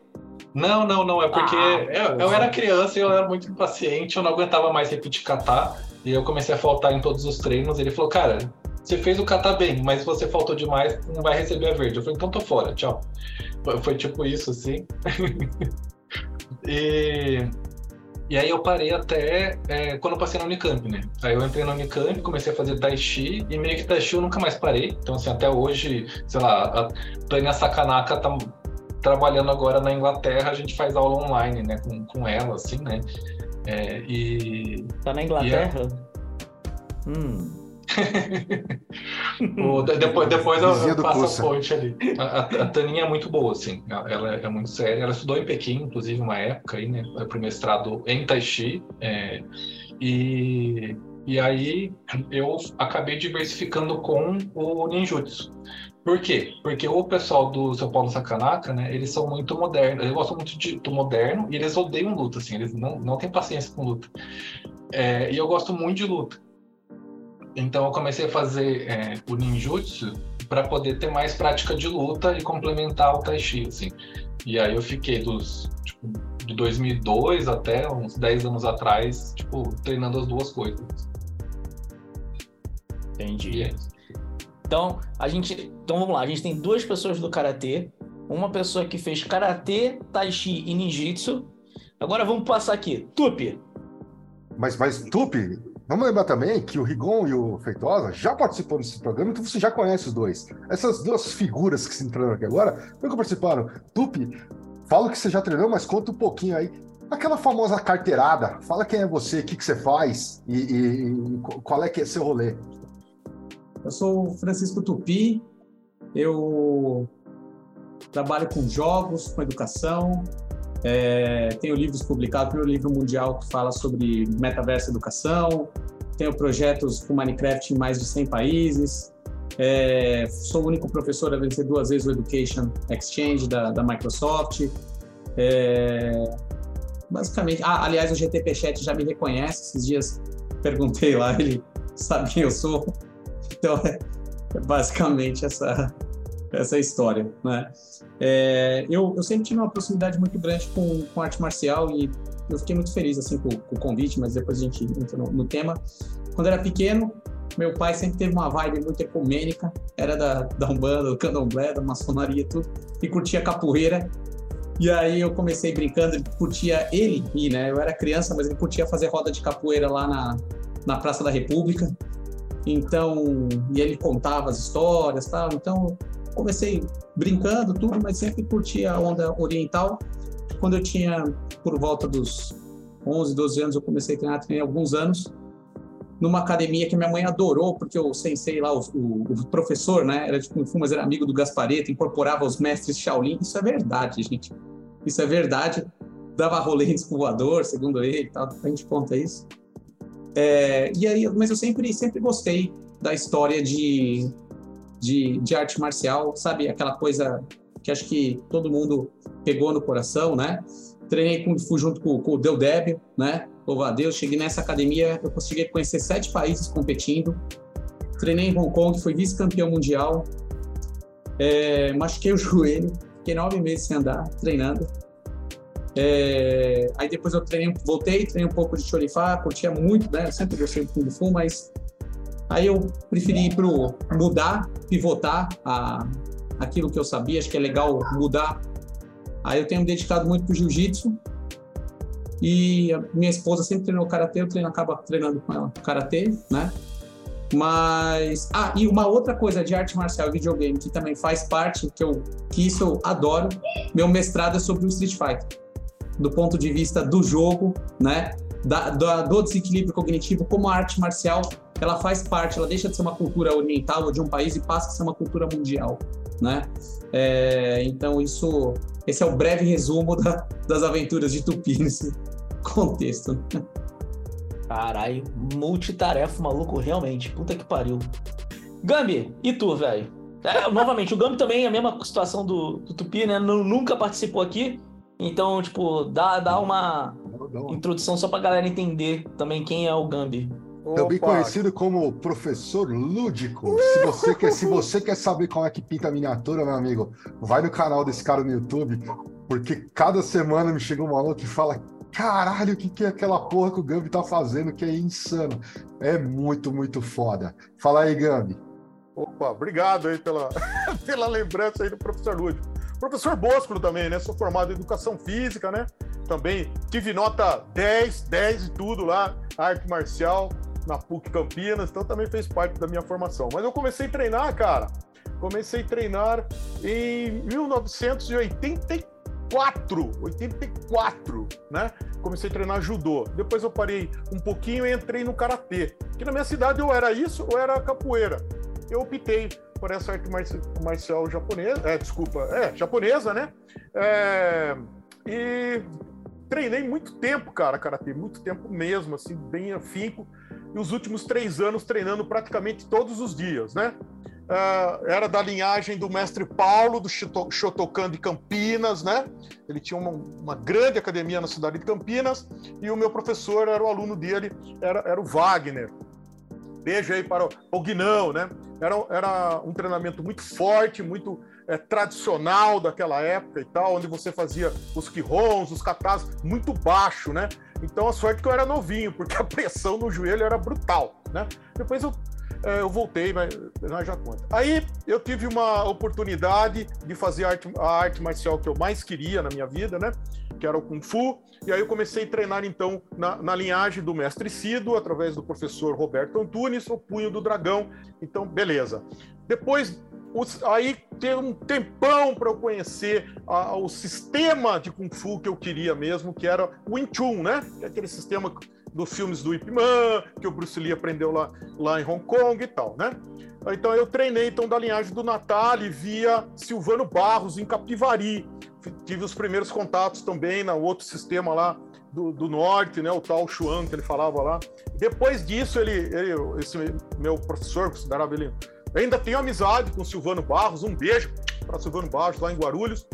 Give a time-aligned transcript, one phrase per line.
[0.55, 1.21] Não, não, não.
[1.21, 4.73] É porque ah, eu, eu, era criança e eu era muito impaciente, eu não aguentava
[4.73, 5.75] mais repetir kata.
[6.05, 7.81] E eu comecei a faltar em todos os treinos.
[7.81, 8.39] Ele falou, cara,
[8.85, 11.97] você fez o kata bem, mas você faltou demais, não vai receber a verde.
[11.97, 13.01] Eu falei, então tô fora, tchau.
[13.65, 14.87] Foi, foi tipo isso, assim.
[16.65, 17.49] e
[18.31, 21.01] E aí eu parei até é, quando eu passei na Unicamp, né?
[21.23, 24.17] Aí eu entrei na Unicamp, comecei a fazer Tai Chi, e meio que Tai Chi
[24.17, 24.97] eu nunca mais parei.
[25.01, 26.89] Então, assim, até hoje, sei lá, a
[27.29, 28.37] Tânia Sakanaka tá
[29.01, 31.79] trabalhando agora na Inglaterra, a gente faz aula online, né?
[31.79, 33.01] Com, com ela, assim, né?
[33.67, 34.85] É, e...
[35.05, 35.89] Tá na Inglaterra?
[37.07, 37.68] Hum...
[39.59, 41.97] o, depois depois eu, eu passo a ponte ali.
[42.19, 43.83] A, a, Taninha é muito boa, assim.
[43.89, 45.03] Ela é muito séria.
[45.03, 47.03] Ela estudou em Pequim, inclusive, uma época aí, né?
[47.31, 48.83] Foi mestrado em Tai Chi.
[49.01, 49.43] É,
[50.01, 51.93] e, e aí
[52.31, 55.53] eu acabei diversificando com o ninjutsu.
[56.05, 56.55] Por quê?
[56.63, 60.59] Porque o pessoal do São Paulo Sakanaka, né, eles são muito modernos, eles gostam muito
[60.59, 64.09] de, do moderno e eles odeiam luta, assim, eles não, não têm paciência com luta.
[64.91, 66.41] É, e eu gosto muito de luta.
[67.59, 70.13] Então eu comecei a fazer é, o ninjutsu
[70.49, 73.91] para poder ter mais prática de luta e complementar o tai chi, assim.
[74.47, 76.13] E aí eu fiquei dos tipo,
[76.47, 80.81] de 2002 até uns 10 anos atrás, tipo, treinando as duas coisas.
[83.15, 83.65] Entendi.
[83.65, 83.75] É
[84.65, 87.91] então, a gente, então vamos lá, a gente tem duas pessoas do karatê,
[88.29, 91.45] uma pessoa que fez karatê, tai chi e ninjitsu.
[91.99, 93.59] Agora vamos passar aqui, Tupi.
[94.57, 95.59] Mas mas Tupi,
[95.89, 99.59] Vamos lembrar também que o Rigon e o Feitosa já participou desse programa, então você
[99.59, 100.47] já conhece os dois.
[100.69, 103.71] Essas duas figuras que se entraram aqui agora, nunca participaram.
[103.95, 104.29] Tupi,
[104.85, 106.71] fala que você já treinou, mas conta um pouquinho aí.
[107.11, 111.39] Aquela famosa carteirada, fala quem é você, o que, que você faz e, e, e
[111.63, 112.55] qual é que é seu rolê.
[113.83, 115.43] Eu sou Francisco Tupi,
[116.15, 117.09] eu
[118.13, 120.23] trabalho com jogos, com educação,
[120.85, 125.69] é, tenho livros publicados, primeiro livro mundial que fala sobre metaverso educação,
[126.17, 129.13] tenho projetos com Minecraft em mais de 100 países,
[129.59, 134.69] é, sou o único professor a vencer duas vezes o Education Exchange da, da Microsoft.
[135.37, 136.13] É,
[137.11, 140.21] basicamente, ah, aliás, o GTP Chat já me reconhece, esses dias
[140.63, 141.63] perguntei lá, ele
[141.97, 142.87] sabe quem eu sou.
[143.53, 145.93] Então, é basicamente essa,
[146.53, 147.71] essa história, né?
[148.21, 152.11] É, eu, eu sempre tive uma proximidade muito grande com, com arte marcial e
[152.51, 155.31] eu fiquei muito feliz assim com, com o convite, mas depois a gente entra no,
[155.31, 155.75] no, tema.
[156.35, 157.13] Quando era pequeno,
[157.57, 161.81] meu pai sempre teve uma vibe muito ecumênica, era da, da Umbanda, do Candomblé, da
[161.81, 162.69] maçonaria tudo,
[163.03, 164.11] e curtia capoeira.
[164.81, 167.71] E aí eu comecei brincando, ele curtia ele, né?
[167.71, 170.37] Eu era criança, mas ele curtia fazer roda de capoeira lá na,
[170.87, 171.91] na Praça da República.
[172.65, 175.49] Então, e ele contava as histórias, tal.
[175.53, 175.99] Então,
[176.39, 176.85] comecei
[177.17, 179.99] brincando, tudo, mas sempre curti a onda oriental.
[180.61, 181.25] Quando eu tinha
[181.65, 182.57] por volta dos
[183.05, 185.33] 11, 12 anos, eu comecei a treinar, treinei alguns anos,
[186.21, 190.29] numa academia que minha mãe adorou, porque o sensei lá, o, o, o professor, né,
[190.29, 193.39] era de Kung Fu, mas era amigo do Gaspareto, incorporava os mestres Shaolin.
[193.41, 194.53] Isso é verdade, gente.
[195.05, 195.85] Isso é verdade.
[196.37, 199.47] Dava rolês com voador, segundo ele, tal, a gente conta isso.
[200.37, 204.33] É, e aí, mas eu sempre, sempre gostei da história de
[205.01, 206.69] de, de arte marcial, sabe?
[206.69, 207.43] Aquela coisa
[207.83, 209.11] que acho que todo mundo
[209.45, 210.63] pegou no coração, né?
[211.09, 213.49] Treinei Kung Fu junto com, com o Del Débio, né?
[213.67, 217.39] Louva a Deus, cheguei nessa academia, eu consegui conhecer sete países competindo.
[218.19, 220.25] Treinei em Hong Kong, fui vice-campeão mundial.
[221.39, 224.87] É, machuquei o joelho, fiquei nove meses sem andar, treinando.
[225.97, 230.27] É, aí depois eu treinei, voltei, treinei um pouco de Chorifá, curtia muito, né?
[230.27, 231.73] Eu sempre gostei do Kung Fu, mas
[232.49, 236.07] Aí eu preferi ir pro mudar, pivotar a,
[236.59, 238.61] aquilo que eu sabia, acho que é legal mudar.
[239.45, 241.15] Aí eu tenho me dedicado muito pro jiu-jitsu.
[242.41, 246.73] E minha esposa sempre treinou karatê, eu treino, acaba treinando com ela karatê, né?
[247.53, 248.49] Mas.
[248.53, 252.05] Ah, e uma outra coisa de arte marcial e videogame que também faz parte, que,
[252.05, 253.49] eu, que isso eu adoro,
[253.95, 255.59] meu mestrado é sobre o Street Fighter.
[256.19, 258.37] Do ponto de vista do jogo, né?
[258.65, 261.43] Da, da, do desequilíbrio cognitivo, como a arte marcial
[261.81, 264.61] ela faz parte, ela deixa de ser uma cultura oriental ou de um país e
[264.61, 265.99] passa a ser uma cultura mundial,
[266.41, 266.63] né?
[267.13, 268.75] É, então isso,
[269.07, 272.13] esse é o breve resumo da, das aventuras de Tupi nesse
[272.63, 273.39] contexto.
[274.69, 277.31] Caralho, multitarefa maluco, realmente.
[277.31, 277.99] Puta que pariu.
[278.85, 280.13] Gambi, e tu, velho?
[280.45, 283.39] É, novamente, o Gambi também é a mesma situação do, do Tupi, né?
[283.39, 284.79] Nunca participou aqui.
[285.19, 287.17] Então, tipo, dá, dá uma
[287.71, 290.49] introdução só pra galera entender também quem é o Gambi.
[290.95, 293.77] Também conhecido como professor lúdico.
[293.81, 297.13] Se você, quer, se você quer saber como é que pinta a miniatura, meu amigo,
[297.41, 299.01] vai no canal desse cara no YouTube,
[299.49, 303.41] porque cada semana me chega um maluco que fala: caralho, o que, que é aquela
[303.49, 305.61] porra que o Gambi tá fazendo que é insano?
[306.01, 307.55] É muito, muito foda.
[307.79, 308.59] Fala aí, Gambi.
[309.15, 310.49] Opa, obrigado aí pela,
[311.05, 312.67] pela lembrança aí do professor Lúdico.
[313.01, 314.19] Professor Bosco também, né?
[314.19, 315.87] Sou formado em educação física, né?
[316.29, 320.51] também tive nota 10, 10 e tudo lá, arte marcial,
[320.89, 323.51] na PUC Campinas, então também fez parte da minha formação.
[323.53, 324.87] Mas eu comecei a treinar, cara,
[325.39, 326.47] comecei a treinar
[326.83, 331.91] em 1984, 84, né?
[332.23, 333.25] Comecei a treinar judô.
[333.37, 335.95] Depois eu parei um pouquinho e entrei no karatê.
[336.17, 338.39] Que na minha cidade ou era isso ou era capoeira.
[338.91, 340.31] Eu optei por essa arte
[340.83, 343.53] marcial japonesa, é, desculpa, é, japonesa, né?
[343.95, 344.77] É,
[345.27, 345.81] e
[346.49, 350.27] treinei muito tempo, cara, karatê, muito tempo mesmo, assim, bem afinco.
[350.75, 353.95] E os últimos três anos treinando praticamente todos os dias, né?
[354.49, 359.27] Uh, era da linhagem do mestre Paulo, do Shotokan de Campinas, né?
[359.69, 362.49] Ele tinha uma, uma, grande academia na cidade de Campinas
[362.81, 365.93] e o meu professor era o aluno dele, era, era o Wagner.
[366.83, 368.49] Beijo aí para o, Guinão, né?
[368.81, 374.33] Era, era um treinamento muito forte, muito é, tradicional daquela época e tal, onde você
[374.33, 377.51] fazia os quirons, os katas muito baixo, né?
[377.83, 381.47] Então a sorte que eu era novinho, porque a pressão no joelho era brutal, né?
[381.75, 382.13] Depois eu,
[382.65, 384.45] é, eu voltei, mas nós já conta.
[384.51, 389.03] Aí eu tive uma oportunidade de fazer a arte, a arte marcial que eu mais
[389.03, 390.13] queria na minha vida, né?
[390.59, 391.41] Que era o Kung Fu.
[391.67, 395.43] E aí eu comecei a treinar então na, na linhagem do mestre Cido, através do
[395.43, 397.91] professor Roberto Antunes, o Punho do Dragão.
[398.23, 399.03] Então, beleza.
[399.47, 400.01] Depois
[400.67, 405.57] aí ter um tempão para eu conhecer a, o sistema de Kung Fu que eu
[405.57, 407.61] queria mesmo, que era o Wing Chun, né?
[407.83, 408.53] É aquele sistema
[408.93, 412.63] dos filmes do Ip Man, que o Bruce Lee aprendeu lá, lá em Hong Kong
[412.63, 413.13] e tal, né?
[413.73, 418.49] Então eu treinei então da linhagem do Natali via Silvano Barros em Capivari.
[419.05, 421.77] Tive os primeiros contatos também no outro sistema lá
[422.13, 424.61] do, do, norte, né, o tal Chuan que ele falava lá.
[424.97, 426.79] Depois disso, ele, ele esse
[427.19, 428.53] meu professor, considerava ele
[428.95, 431.33] ainda tenho amizade com Silvano Barros, um beijo
[431.67, 433.07] para Silvano Barros lá em Guarulhos.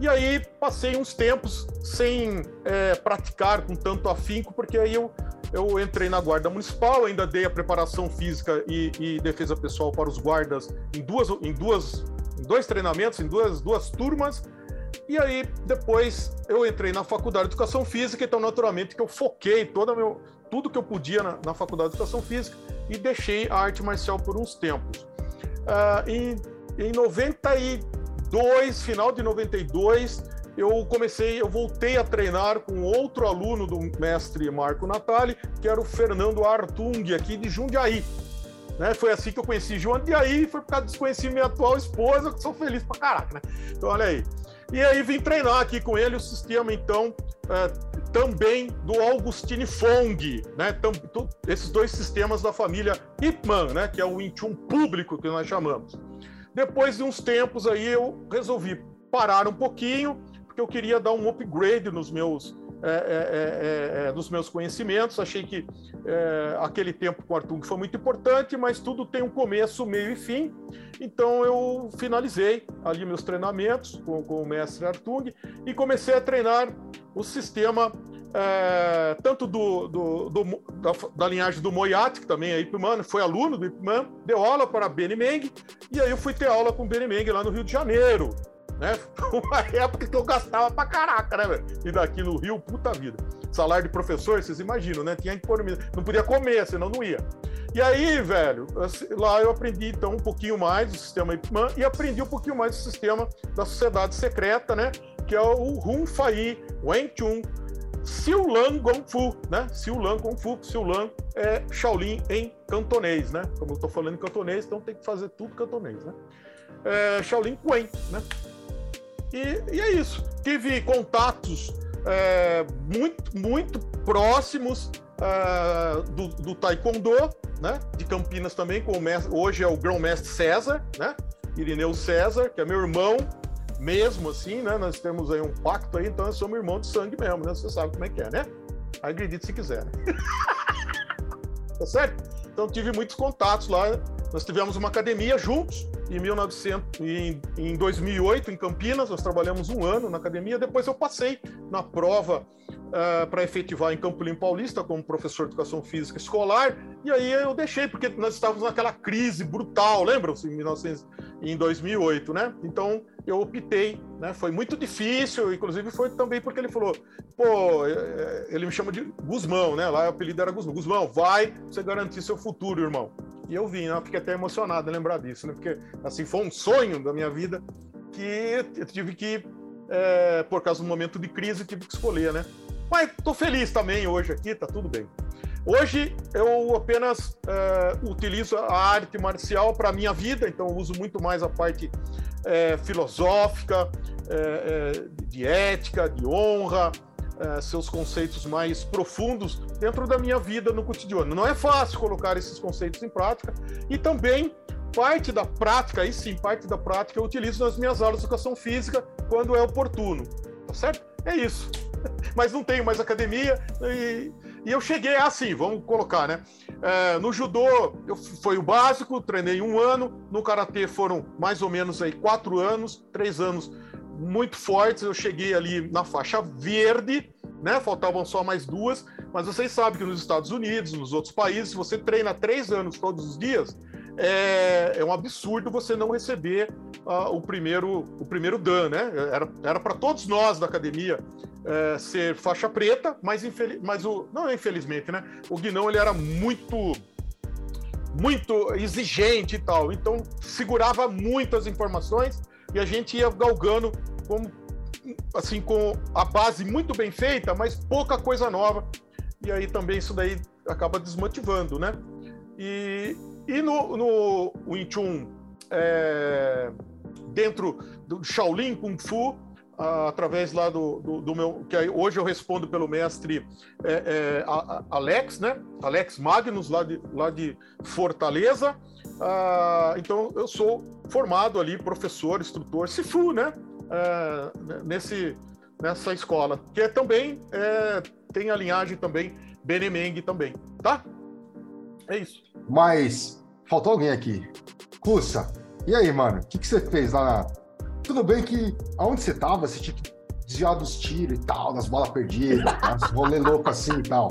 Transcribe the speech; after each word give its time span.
E 0.00 0.08
aí 0.08 0.42
passei 0.58 0.96
uns 0.96 1.12
tempos 1.12 1.66
sem 1.82 2.42
é, 2.64 2.94
praticar 2.94 3.60
com 3.66 3.76
tanto 3.76 4.08
afinco, 4.08 4.52
porque 4.54 4.78
aí 4.78 4.94
eu, 4.94 5.12
eu 5.52 5.78
entrei 5.78 6.08
na 6.08 6.18
Guarda 6.18 6.48
Municipal, 6.48 7.04
ainda 7.04 7.26
dei 7.26 7.44
a 7.44 7.50
preparação 7.50 8.08
física 8.08 8.64
e, 8.66 8.90
e 8.98 9.20
defesa 9.20 9.54
pessoal 9.54 9.92
para 9.92 10.08
os 10.08 10.16
guardas 10.16 10.74
em, 10.94 11.02
duas, 11.02 11.28
em, 11.42 11.52
duas, 11.52 12.02
em 12.38 12.42
dois 12.42 12.66
treinamentos, 12.66 13.20
em 13.20 13.28
duas, 13.28 13.60
duas 13.60 13.90
turmas. 13.90 14.42
E 15.06 15.18
aí, 15.18 15.44
depois, 15.66 16.34
eu 16.48 16.64
entrei 16.64 16.92
na 16.92 17.04
Faculdade 17.04 17.48
de 17.48 17.54
Educação 17.54 17.84
Física, 17.84 18.24
então, 18.24 18.40
naturalmente, 18.40 18.96
que 18.96 19.02
eu 19.02 19.08
foquei 19.08 19.66
toda 19.66 19.94
meu, 19.94 20.20
tudo 20.50 20.70
que 20.70 20.78
eu 20.78 20.82
podia 20.82 21.22
na, 21.22 21.38
na 21.44 21.52
Faculdade 21.52 21.90
de 21.90 21.96
Educação 21.96 22.22
Física 22.22 22.56
e 22.88 22.96
deixei 22.96 23.48
a 23.48 23.56
arte 23.56 23.82
marcial 23.82 24.18
por 24.18 24.36
uns 24.36 24.54
tempos. 24.54 25.06
Uh, 25.60 26.02
em, 26.08 26.36
em 26.78 26.92
92, 26.92 28.82
final 28.82 29.12
de 29.12 29.22
92, 29.22 30.24
eu 30.56 30.84
comecei, 30.86 31.40
eu 31.40 31.48
voltei 31.48 31.96
a 31.96 32.04
treinar 32.04 32.60
com 32.60 32.82
outro 32.82 33.26
aluno 33.26 33.66
do 33.66 33.78
mestre 33.98 34.50
Marco 34.50 34.86
Natali, 34.86 35.36
que 35.60 35.68
era 35.68 35.80
o 35.80 35.84
Fernando 35.84 36.44
Artung, 36.44 37.14
aqui 37.14 37.36
de 37.36 37.48
Jundiaí. 37.48 38.04
Né? 38.78 38.94
Foi 38.94 39.12
assim 39.12 39.30
que 39.30 39.38
eu 39.38 39.44
conheci 39.44 39.78
Jundiaí, 39.78 40.46
foi 40.46 40.60
por 40.60 40.68
causa 40.68 40.86
que 40.86 40.98
conheci 40.98 41.28
minha 41.28 41.44
atual 41.44 41.76
esposa, 41.76 42.32
que 42.32 42.42
sou 42.42 42.54
feliz 42.54 42.82
pra 42.82 42.98
caraca, 42.98 43.34
né? 43.34 43.40
Então, 43.70 43.88
olha 43.90 44.06
aí. 44.06 44.24
E 44.72 44.80
aí 44.82 45.02
vim 45.02 45.20
treinar 45.20 45.60
aqui 45.60 45.80
com 45.80 45.98
ele 45.98 46.14
o 46.14 46.20
sistema, 46.20 46.72
então, 46.72 47.14
é, 47.48 47.68
também 48.12 48.68
do 48.84 49.00
Augustine 49.00 49.66
Fong, 49.66 50.42
né? 50.56 50.72
Tam, 50.72 50.92
esses 51.48 51.70
dois 51.70 51.90
sistemas 51.90 52.42
da 52.42 52.52
família 52.52 52.92
Ipman, 53.20 53.72
né? 53.72 53.88
Que 53.88 54.00
é 54.00 54.04
o 54.04 54.16
Wing 54.16 54.34
público 54.68 55.20
que 55.20 55.28
nós 55.28 55.46
chamamos. 55.46 55.98
Depois 56.54 56.96
de 56.96 57.02
uns 57.02 57.20
tempos 57.20 57.66
aí 57.66 57.86
eu 57.86 58.26
resolvi 58.30 58.80
parar 59.10 59.48
um 59.48 59.52
pouquinho, 59.52 60.20
porque 60.46 60.60
eu 60.60 60.68
queria 60.68 61.00
dar 61.00 61.12
um 61.12 61.28
upgrade 61.28 61.90
nos 61.90 62.10
meus 62.10 62.56
é 62.82 62.90
é, 62.90 62.94
é, 62.94 64.04
é, 64.04 64.08
é, 64.08 64.12
dos 64.12 64.30
meus 64.30 64.48
conhecimentos. 64.48 65.18
Achei 65.18 65.42
que 65.42 65.66
é, 66.04 66.56
aquele 66.60 66.92
tempo 66.92 67.22
com 67.22 67.36
Artung 67.36 67.62
foi 67.62 67.76
muito 67.76 67.96
importante, 67.96 68.56
mas 68.56 68.80
tudo 68.80 69.04
tem 69.04 69.22
um 69.22 69.28
começo, 69.28 69.84
meio 69.84 70.12
e 70.12 70.16
fim. 70.16 70.52
Então 71.00 71.44
eu 71.44 71.90
finalizei 71.98 72.66
ali 72.84 73.04
meus 73.04 73.22
treinamentos 73.22 74.00
com, 74.04 74.22
com 74.22 74.42
o 74.42 74.46
mestre 74.46 74.86
Artung 74.86 75.32
e 75.66 75.74
comecei 75.74 76.14
a 76.14 76.20
treinar 76.20 76.74
o 77.14 77.22
sistema 77.22 77.92
é, 78.32 79.16
tanto 79.22 79.46
do, 79.46 79.88
do, 79.88 80.30
do 80.30 80.44
da, 80.74 80.92
da, 81.16 81.28
linhagem 81.28 81.60
do 81.60 81.72
Moyat, 81.72 82.20
que 82.20 82.26
também 82.26 82.52
é 82.52 82.60
Ipman, 82.60 83.02
foi 83.02 83.22
aluno 83.22 83.58
do 83.58 83.66
Ipman, 83.66 84.06
deu 84.24 84.42
aula 84.42 84.66
para 84.66 84.88
Benny 84.88 85.16
Meng, 85.16 85.52
e 85.92 86.00
aí 86.00 86.10
eu 86.10 86.16
fui 86.16 86.32
ter 86.32 86.46
aula 86.46 86.72
com 86.72 86.86
Benny 86.86 87.08
Meng 87.08 87.28
lá 87.30 87.42
no 87.42 87.50
Rio 87.50 87.64
de 87.64 87.72
Janeiro 87.72 88.30
né? 88.80 88.98
Uma 89.32 89.60
época 89.72 90.06
que 90.06 90.16
eu 90.16 90.24
gastava 90.24 90.70
pra 90.70 90.86
caraca, 90.86 91.36
né, 91.36 91.46
velho? 91.46 91.64
E 91.84 91.92
daqui 91.92 92.22
no 92.22 92.38
Rio, 92.38 92.58
puta 92.58 92.92
vida. 92.92 93.16
Salário 93.52 93.84
de 93.84 93.90
professor, 93.90 94.42
vocês 94.42 94.58
imaginam, 94.58 95.04
né? 95.04 95.14
Tinha 95.14 95.38
que 95.38 95.46
pôr 95.46 95.62
não 95.94 96.02
podia 96.02 96.22
comer, 96.22 96.66
senão 96.66 96.88
não 96.88 97.02
ia. 97.02 97.18
E 97.74 97.80
aí, 97.80 98.20
velho, 98.20 98.66
lá 99.10 99.40
eu 99.40 99.50
aprendi 99.50 99.90
então 99.90 100.12
um 100.12 100.18
pouquinho 100.18 100.58
mais 100.58 100.90
do 100.90 100.98
sistema 100.98 101.34
Ipman 101.34 101.68
e 101.76 101.84
aprendi 101.84 102.20
um 102.20 102.26
pouquinho 102.26 102.56
mais 102.56 102.72
do 102.72 102.82
sistema 102.82 103.28
da 103.54 103.64
sociedade 103.64 104.14
secreta, 104.14 104.74
né? 104.74 104.90
Que 105.26 105.36
é 105.36 105.40
o 105.40 105.78
Hun 105.86 106.06
Fai 106.06 106.58
Wen 106.82 107.10
Chun 107.16 107.42
Siulan 108.02 108.78
Gong 108.78 109.04
Fu, 109.06 109.36
né? 109.50 109.68
Siulan 109.72 110.16
Gong 110.16 110.36
Fu, 110.40 110.58
Siulan 110.62 111.10
é 111.36 111.62
Shaolin 111.70 112.20
em 112.28 112.52
cantonês, 112.66 113.30
né? 113.30 113.42
Como 113.58 113.74
eu 113.74 113.78
tô 113.78 113.88
falando 113.88 114.14
em 114.14 114.18
cantonês, 114.18 114.64
então 114.64 114.80
tem 114.80 114.94
que 114.94 115.04
fazer 115.04 115.28
tudo 115.30 115.54
cantonês, 115.54 116.04
né? 116.04 116.12
É, 116.84 117.22
Shaolin 117.22 117.56
Quen, 117.56 117.88
né? 118.10 118.22
E, 119.32 119.74
e 119.76 119.80
é 119.80 119.92
isso. 119.92 120.24
Tive 120.42 120.80
contatos 120.82 121.72
é, 122.06 122.64
muito, 122.94 123.36
muito 123.36 123.78
próximos 124.04 124.90
é, 125.20 126.02
do, 126.12 126.28
do, 126.28 126.54
Taekwondo, 126.54 127.30
né? 127.60 127.78
De 127.96 128.04
Campinas 128.04 128.54
também, 128.54 128.82
com 128.82 128.98
mestre, 129.00 129.34
hoje 129.34 129.62
é 129.62 129.66
o 129.66 129.76
grão-mestre 129.76 130.28
César, 130.28 130.84
né? 130.98 131.14
Irineu 131.56 131.92
César, 131.94 132.48
que 132.48 132.60
é 132.60 132.64
meu 132.64 132.80
irmão, 132.80 133.16
mesmo 133.78 134.30
assim, 134.30 134.62
né? 134.62 134.78
Nós 134.78 134.98
temos 134.98 135.30
aí 135.30 135.40
um 135.40 135.52
pacto 135.54 135.98
aí, 135.98 136.06
então 136.06 136.26
eu 136.26 136.32
sou 136.32 136.48
meu 136.48 136.58
irmão 136.58 136.80
de 136.80 136.86
sangue 136.86 137.16
mesmo, 137.18 137.44
né? 137.44 137.54
Você 137.54 137.68
sabe 137.68 137.92
como 137.92 138.04
é 138.04 138.08
que 138.08 138.22
é, 138.22 138.30
né? 138.30 138.46
Acredite 139.02 139.46
se 139.46 139.52
quiser, 139.52 139.84
né? 139.84 139.92
tá 141.78 141.86
certo? 141.86 142.22
Então 142.46 142.68
tive 142.68 142.92
muitos 142.92 143.14
contatos 143.14 143.68
lá. 143.68 143.98
Nós 144.32 144.44
tivemos 144.44 144.76
uma 144.76 144.88
academia 144.88 145.36
juntos, 145.36 145.88
em 146.08 146.20
1900, 146.20 147.00
em, 147.00 147.40
em 147.58 147.76
2008 147.76 148.50
em 148.50 148.56
Campinas, 148.56 149.10
nós 149.10 149.22
trabalhamos 149.22 149.70
um 149.70 149.84
ano 149.84 150.08
na 150.08 150.18
academia. 150.18 150.56
Depois 150.56 150.86
eu 150.86 150.94
passei 150.94 151.40
na 151.68 151.82
prova 151.82 152.38
uh, 152.38 152.74
eh, 152.92 153.26
para 153.26 153.42
efetivar 153.42 153.92
em 153.92 153.96
Campo 153.96 154.22
Limpo 154.22 154.40
Paulista 154.40 154.84
como 154.84 155.02
professor 155.02 155.46
de 155.46 155.54
educação 155.54 155.82
física 155.82 156.16
escolar. 156.18 156.76
E 157.04 157.10
aí 157.10 157.32
eu 157.32 157.54
deixei 157.54 157.88
porque 157.88 158.08
nós 158.08 158.34
estávamos 158.34 158.62
naquela 158.62 158.92
crise 158.92 159.42
brutal, 159.42 160.04
lembram-se 160.04 160.46
em 160.46 160.56
1900, 160.56 161.06
em 161.42 161.56
2008, 161.56 162.32
né? 162.32 162.54
Então 162.62 163.02
eu 163.26 163.40
optei, 163.40 164.00
né? 164.20 164.32
Foi 164.32 164.52
muito 164.52 164.76
difícil, 164.76 165.52
inclusive 165.52 165.90
foi 165.90 166.10
também 166.10 166.40
porque 166.40 166.60
ele 166.60 166.68
falou, 166.68 166.94
pô, 167.36 167.84
eh, 167.84 167.92
eh, 167.92 168.46
ele 168.50 168.66
me 168.66 168.72
chama 168.72 168.92
de 168.92 169.00
Guzmão, 169.24 169.74
né? 169.74 169.88
Lá 169.88 170.06
o 170.06 170.08
apelido 170.10 170.40
era 170.40 170.52
Guzmão. 170.52 170.74
Guzmão, 170.74 171.08
vai 171.08 171.52
você 171.68 171.82
garantir 171.82 172.22
seu 172.22 172.36
futuro, 172.36 172.80
irmão. 172.80 173.12
E 173.50 173.54
eu 173.56 173.66
vim, 173.66 173.88
né? 173.88 174.00
Fiquei 174.04 174.20
até 174.20 174.32
emocionado 174.32 174.88
em 174.88 174.92
lembrar 174.92 175.18
disso, 175.18 175.46
né? 175.48 175.52
Porque, 175.52 175.76
assim, 176.04 176.24
foi 176.24 176.46
um 176.46 176.50
sonho 176.50 177.02
da 177.02 177.12
minha 177.12 177.28
vida 177.28 177.60
que 178.12 178.64
eu 178.76 178.86
tive 178.86 179.14
que 179.14 179.44
é, 179.88 180.44
por 180.44 180.62
causa 180.62 180.82
do 180.82 180.88
momento 180.88 181.18
de 181.18 181.28
crise, 181.28 181.64
tive 181.64 181.84
que 181.84 181.92
escolher, 181.92 182.32
né? 182.32 182.44
Mas 182.88 183.10
tô 183.24 183.34
feliz 183.34 183.72
também 183.72 184.06
hoje 184.06 184.32
aqui, 184.32 184.54
tá 184.54 184.66
tudo 184.66 184.88
bem. 184.88 185.06
Hoje 185.66 186.16
eu 186.32 186.74
apenas 186.74 187.36
é, 187.46 188.08
utilizo 188.08 188.56
a 188.56 188.72
arte 188.72 189.18
marcial 189.18 189.74
para 189.74 189.90
a 189.90 189.92
minha 189.92 190.12
vida, 190.12 190.48
então 190.48 190.68
eu 190.68 190.76
uso 190.76 190.94
muito 190.96 191.20
mais 191.20 191.42
a 191.42 191.48
parte 191.48 191.90
é, 192.44 192.78
filosófica, 192.78 193.90
é, 194.28 194.94
é 194.96 195.24
de 195.26 195.46
ética, 195.46 196.08
de 196.08 196.24
honra, 196.24 196.92
é, 197.40 197.60
seus 197.60 197.88
conceitos 197.88 198.44
mais 198.44 198.84
profundos 198.84 199.58
dentro 199.78 200.06
da 200.06 200.18
minha 200.18 200.38
vida 200.38 200.72
no 200.72 200.84
cotidiano. 200.84 201.34
Não 201.34 201.46
é 201.46 201.54
fácil 201.54 201.98
colocar 201.98 202.36
esses 202.36 202.58
conceitos 202.58 203.02
em 203.02 203.08
prática 203.08 203.54
e 203.88 203.96
também 203.96 204.54
parte 204.94 205.32
da 205.32 205.44
prática, 205.44 206.02
aí 206.02 206.12
sim, 206.12 206.36
parte 206.36 206.66
da 206.66 206.76
prática 206.76 207.18
eu 207.18 207.24
utilizo 207.24 207.64
nas 207.64 207.78
minhas 207.78 208.02
aulas 208.02 208.20
de 208.20 208.26
educação 208.26 208.54
física 208.54 209.02
quando 209.28 209.56
é 209.56 209.62
oportuno, 209.62 210.24
tá 210.66 210.74
certo? 210.74 211.02
É 211.24 211.34
isso. 211.36 211.70
Mas 212.36 212.52
não 212.52 212.62
tenho 212.62 212.84
mais 212.84 213.00
academia 213.00 213.58
e, 213.82 214.32
e 214.66 214.70
eu 214.70 214.80
cheguei 214.80 215.16
assim, 215.16 215.54
vamos 215.54 215.84
colocar, 215.84 216.28
né? 216.28 216.42
É, 216.82 217.18
no 217.18 217.32
judô 217.32 217.94
eu, 218.06 218.16
foi 218.16 218.58
o 218.58 218.62
básico, 218.62 219.20
treinei 219.20 219.60
um 219.62 219.78
ano, 219.78 220.20
no 220.30 220.42
karatê 220.42 220.86
foram 220.86 221.24
mais 221.38 221.62
ou 221.62 221.70
menos 221.70 222.02
aí 222.02 222.12
quatro 222.12 222.58
anos, 222.58 223.04
três 223.12 223.40
anos 223.40 223.70
muito 224.20 224.56
fortes. 224.56 225.02
Eu 225.02 225.14
cheguei 225.14 225.54
ali 225.54 225.90
na 225.90 226.04
faixa 226.04 226.42
verde, 226.42 227.30
né? 227.62 227.80
Faltavam 227.80 228.24
só 228.24 228.44
mais 228.44 228.66
duas, 228.66 229.04
mas 229.32 229.46
vocês 229.46 229.72
sabem 229.72 229.98
que 229.98 230.04
nos 230.04 230.20
Estados 230.20 230.50
Unidos, 230.50 230.92
nos 230.92 231.12
outros 231.12 231.32
países, 231.32 231.70
se 231.70 231.76
você 231.76 231.96
treina 231.96 232.34
três 232.34 232.70
anos 232.70 232.98
todos 232.98 233.24
os 233.24 233.38
dias, 233.38 233.76
é, 234.18 234.92
é 234.96 235.04
um 235.04 235.12
absurdo 235.12 235.70
você 235.70 235.96
não 235.96 236.10
receber 236.10 236.70
uh, 237.06 237.34
o 237.34 237.40
primeiro 237.40 238.06
o 238.20 238.26
primeiro 238.26 238.58
dan, 238.58 238.90
né? 238.90 239.10
Era 239.62 239.80
para 239.80 239.94
todos 239.94 240.26
nós 240.26 240.58
da 240.58 240.66
academia 240.66 241.18
é, 241.64 241.98
ser 241.98 242.34
faixa 242.36 242.68
preta, 242.68 243.16
mas, 243.22 243.44
infeliz, 243.44 243.80
mas 243.82 244.04
o 244.04 244.28
não 244.32 244.52
infelizmente, 244.52 245.10
né? 245.10 245.24
O 245.48 245.56
Guinão 245.56 245.88
ele 245.88 245.98
era 245.98 246.12
muito 246.12 246.92
muito 248.20 248.74
exigente 248.74 249.56
e 249.56 249.58
tal, 249.58 249.92
então 249.92 250.22
segurava 250.42 251.08
muitas 251.08 251.66
informações 251.66 252.40
e 252.74 252.78
a 252.78 252.84
gente 252.84 253.16
ia 253.16 253.30
galgando 253.30 253.92
com, 254.30 254.48
assim, 255.34 255.60
com 255.60 255.92
a 256.14 256.24
base 256.24 256.64
muito 256.64 256.96
bem 256.96 257.10
feita, 257.10 257.52
mas 257.52 257.74
pouca 257.74 258.16
coisa 258.16 258.48
nova. 258.48 258.86
E 259.44 259.50
aí 259.50 259.66
também 259.66 259.98
isso 259.98 260.14
daí 260.14 260.36
acaba 260.68 261.00
desmotivando, 261.00 261.78
né? 261.78 261.94
E, 262.56 263.16
e 263.48 263.60
no, 263.60 263.96
no 263.96 264.52
Wing 264.68 264.88
Chun, 264.88 265.26
é, 265.70 266.70
dentro 267.32 267.78
do 268.06 268.22
Shaolin 268.22 268.76
Kung 268.76 268.96
Fu, 268.98 269.36
através 270.06 270.52
lá 270.52 270.68
do, 270.68 271.00
do, 271.00 271.20
do, 271.22 271.34
meu 271.34 271.64
que 271.66 271.76
hoje 271.88 272.20
eu 272.20 272.24
respondo 272.24 272.68
pelo 272.68 272.86
mestre 272.86 273.46
é, 273.82 273.92
é, 273.92 274.44
Alex, 274.90 275.40
né? 275.40 275.58
Alex 275.82 276.18
Magnus 276.18 276.68
lá 276.68 276.82
de, 276.82 277.00
lá 277.14 277.30
de 277.30 277.56
Fortaleza. 277.82 278.76
Ah, 279.18 279.94
então 279.96 280.30
eu 280.36 280.46
sou 280.46 280.84
formado 281.08 281.58
ali, 281.58 281.78
professor, 281.78 282.42
instrutor, 282.42 282.90
Sifu, 282.90 283.32
né? 283.32 283.54
Ah, 283.90 284.52
nesse 284.84 285.36
nessa 285.82 286.12
escola 286.12 286.60
que 286.74 286.80
é 286.80 286.88
também 286.88 287.42
é, 287.52 288.02
tem 288.32 288.50
a 288.50 288.56
linhagem 288.56 288.96
também 288.96 289.36
Benemeng 289.64 290.20
também, 290.22 290.54
tá? 290.82 291.02
É 292.08 292.18
isso. 292.18 292.42
Mas 292.68 293.44
faltou 293.68 293.92
alguém 293.92 294.10
aqui. 294.10 294.48
Cussa, 295.00 295.50
e 295.86 295.94
aí, 295.94 296.12
mano? 296.12 296.40
O 296.40 296.46
que, 296.46 296.58
que 296.58 296.66
você 296.66 296.80
fez 296.80 297.12
lá 297.12 297.24
na 297.24 297.46
tudo 298.02 298.24
bem 298.24 298.42
que 298.42 298.76
aonde 298.98 299.20
você 299.20 299.32
tava, 299.32 299.68
você 299.68 299.78
tinha 299.78 299.94
que 299.94 300.12
desviar 300.46 300.74
dos 300.74 300.98
tiros 300.98 301.38
e 301.38 301.46
tal, 301.46 301.72
das 301.72 301.88
bolas 301.88 302.08
perdidas, 302.08 302.64
uns 302.94 303.10
rolê 303.10 303.38
louco 303.38 303.70
assim 303.70 303.98
e 303.98 304.02
tal. 304.02 304.30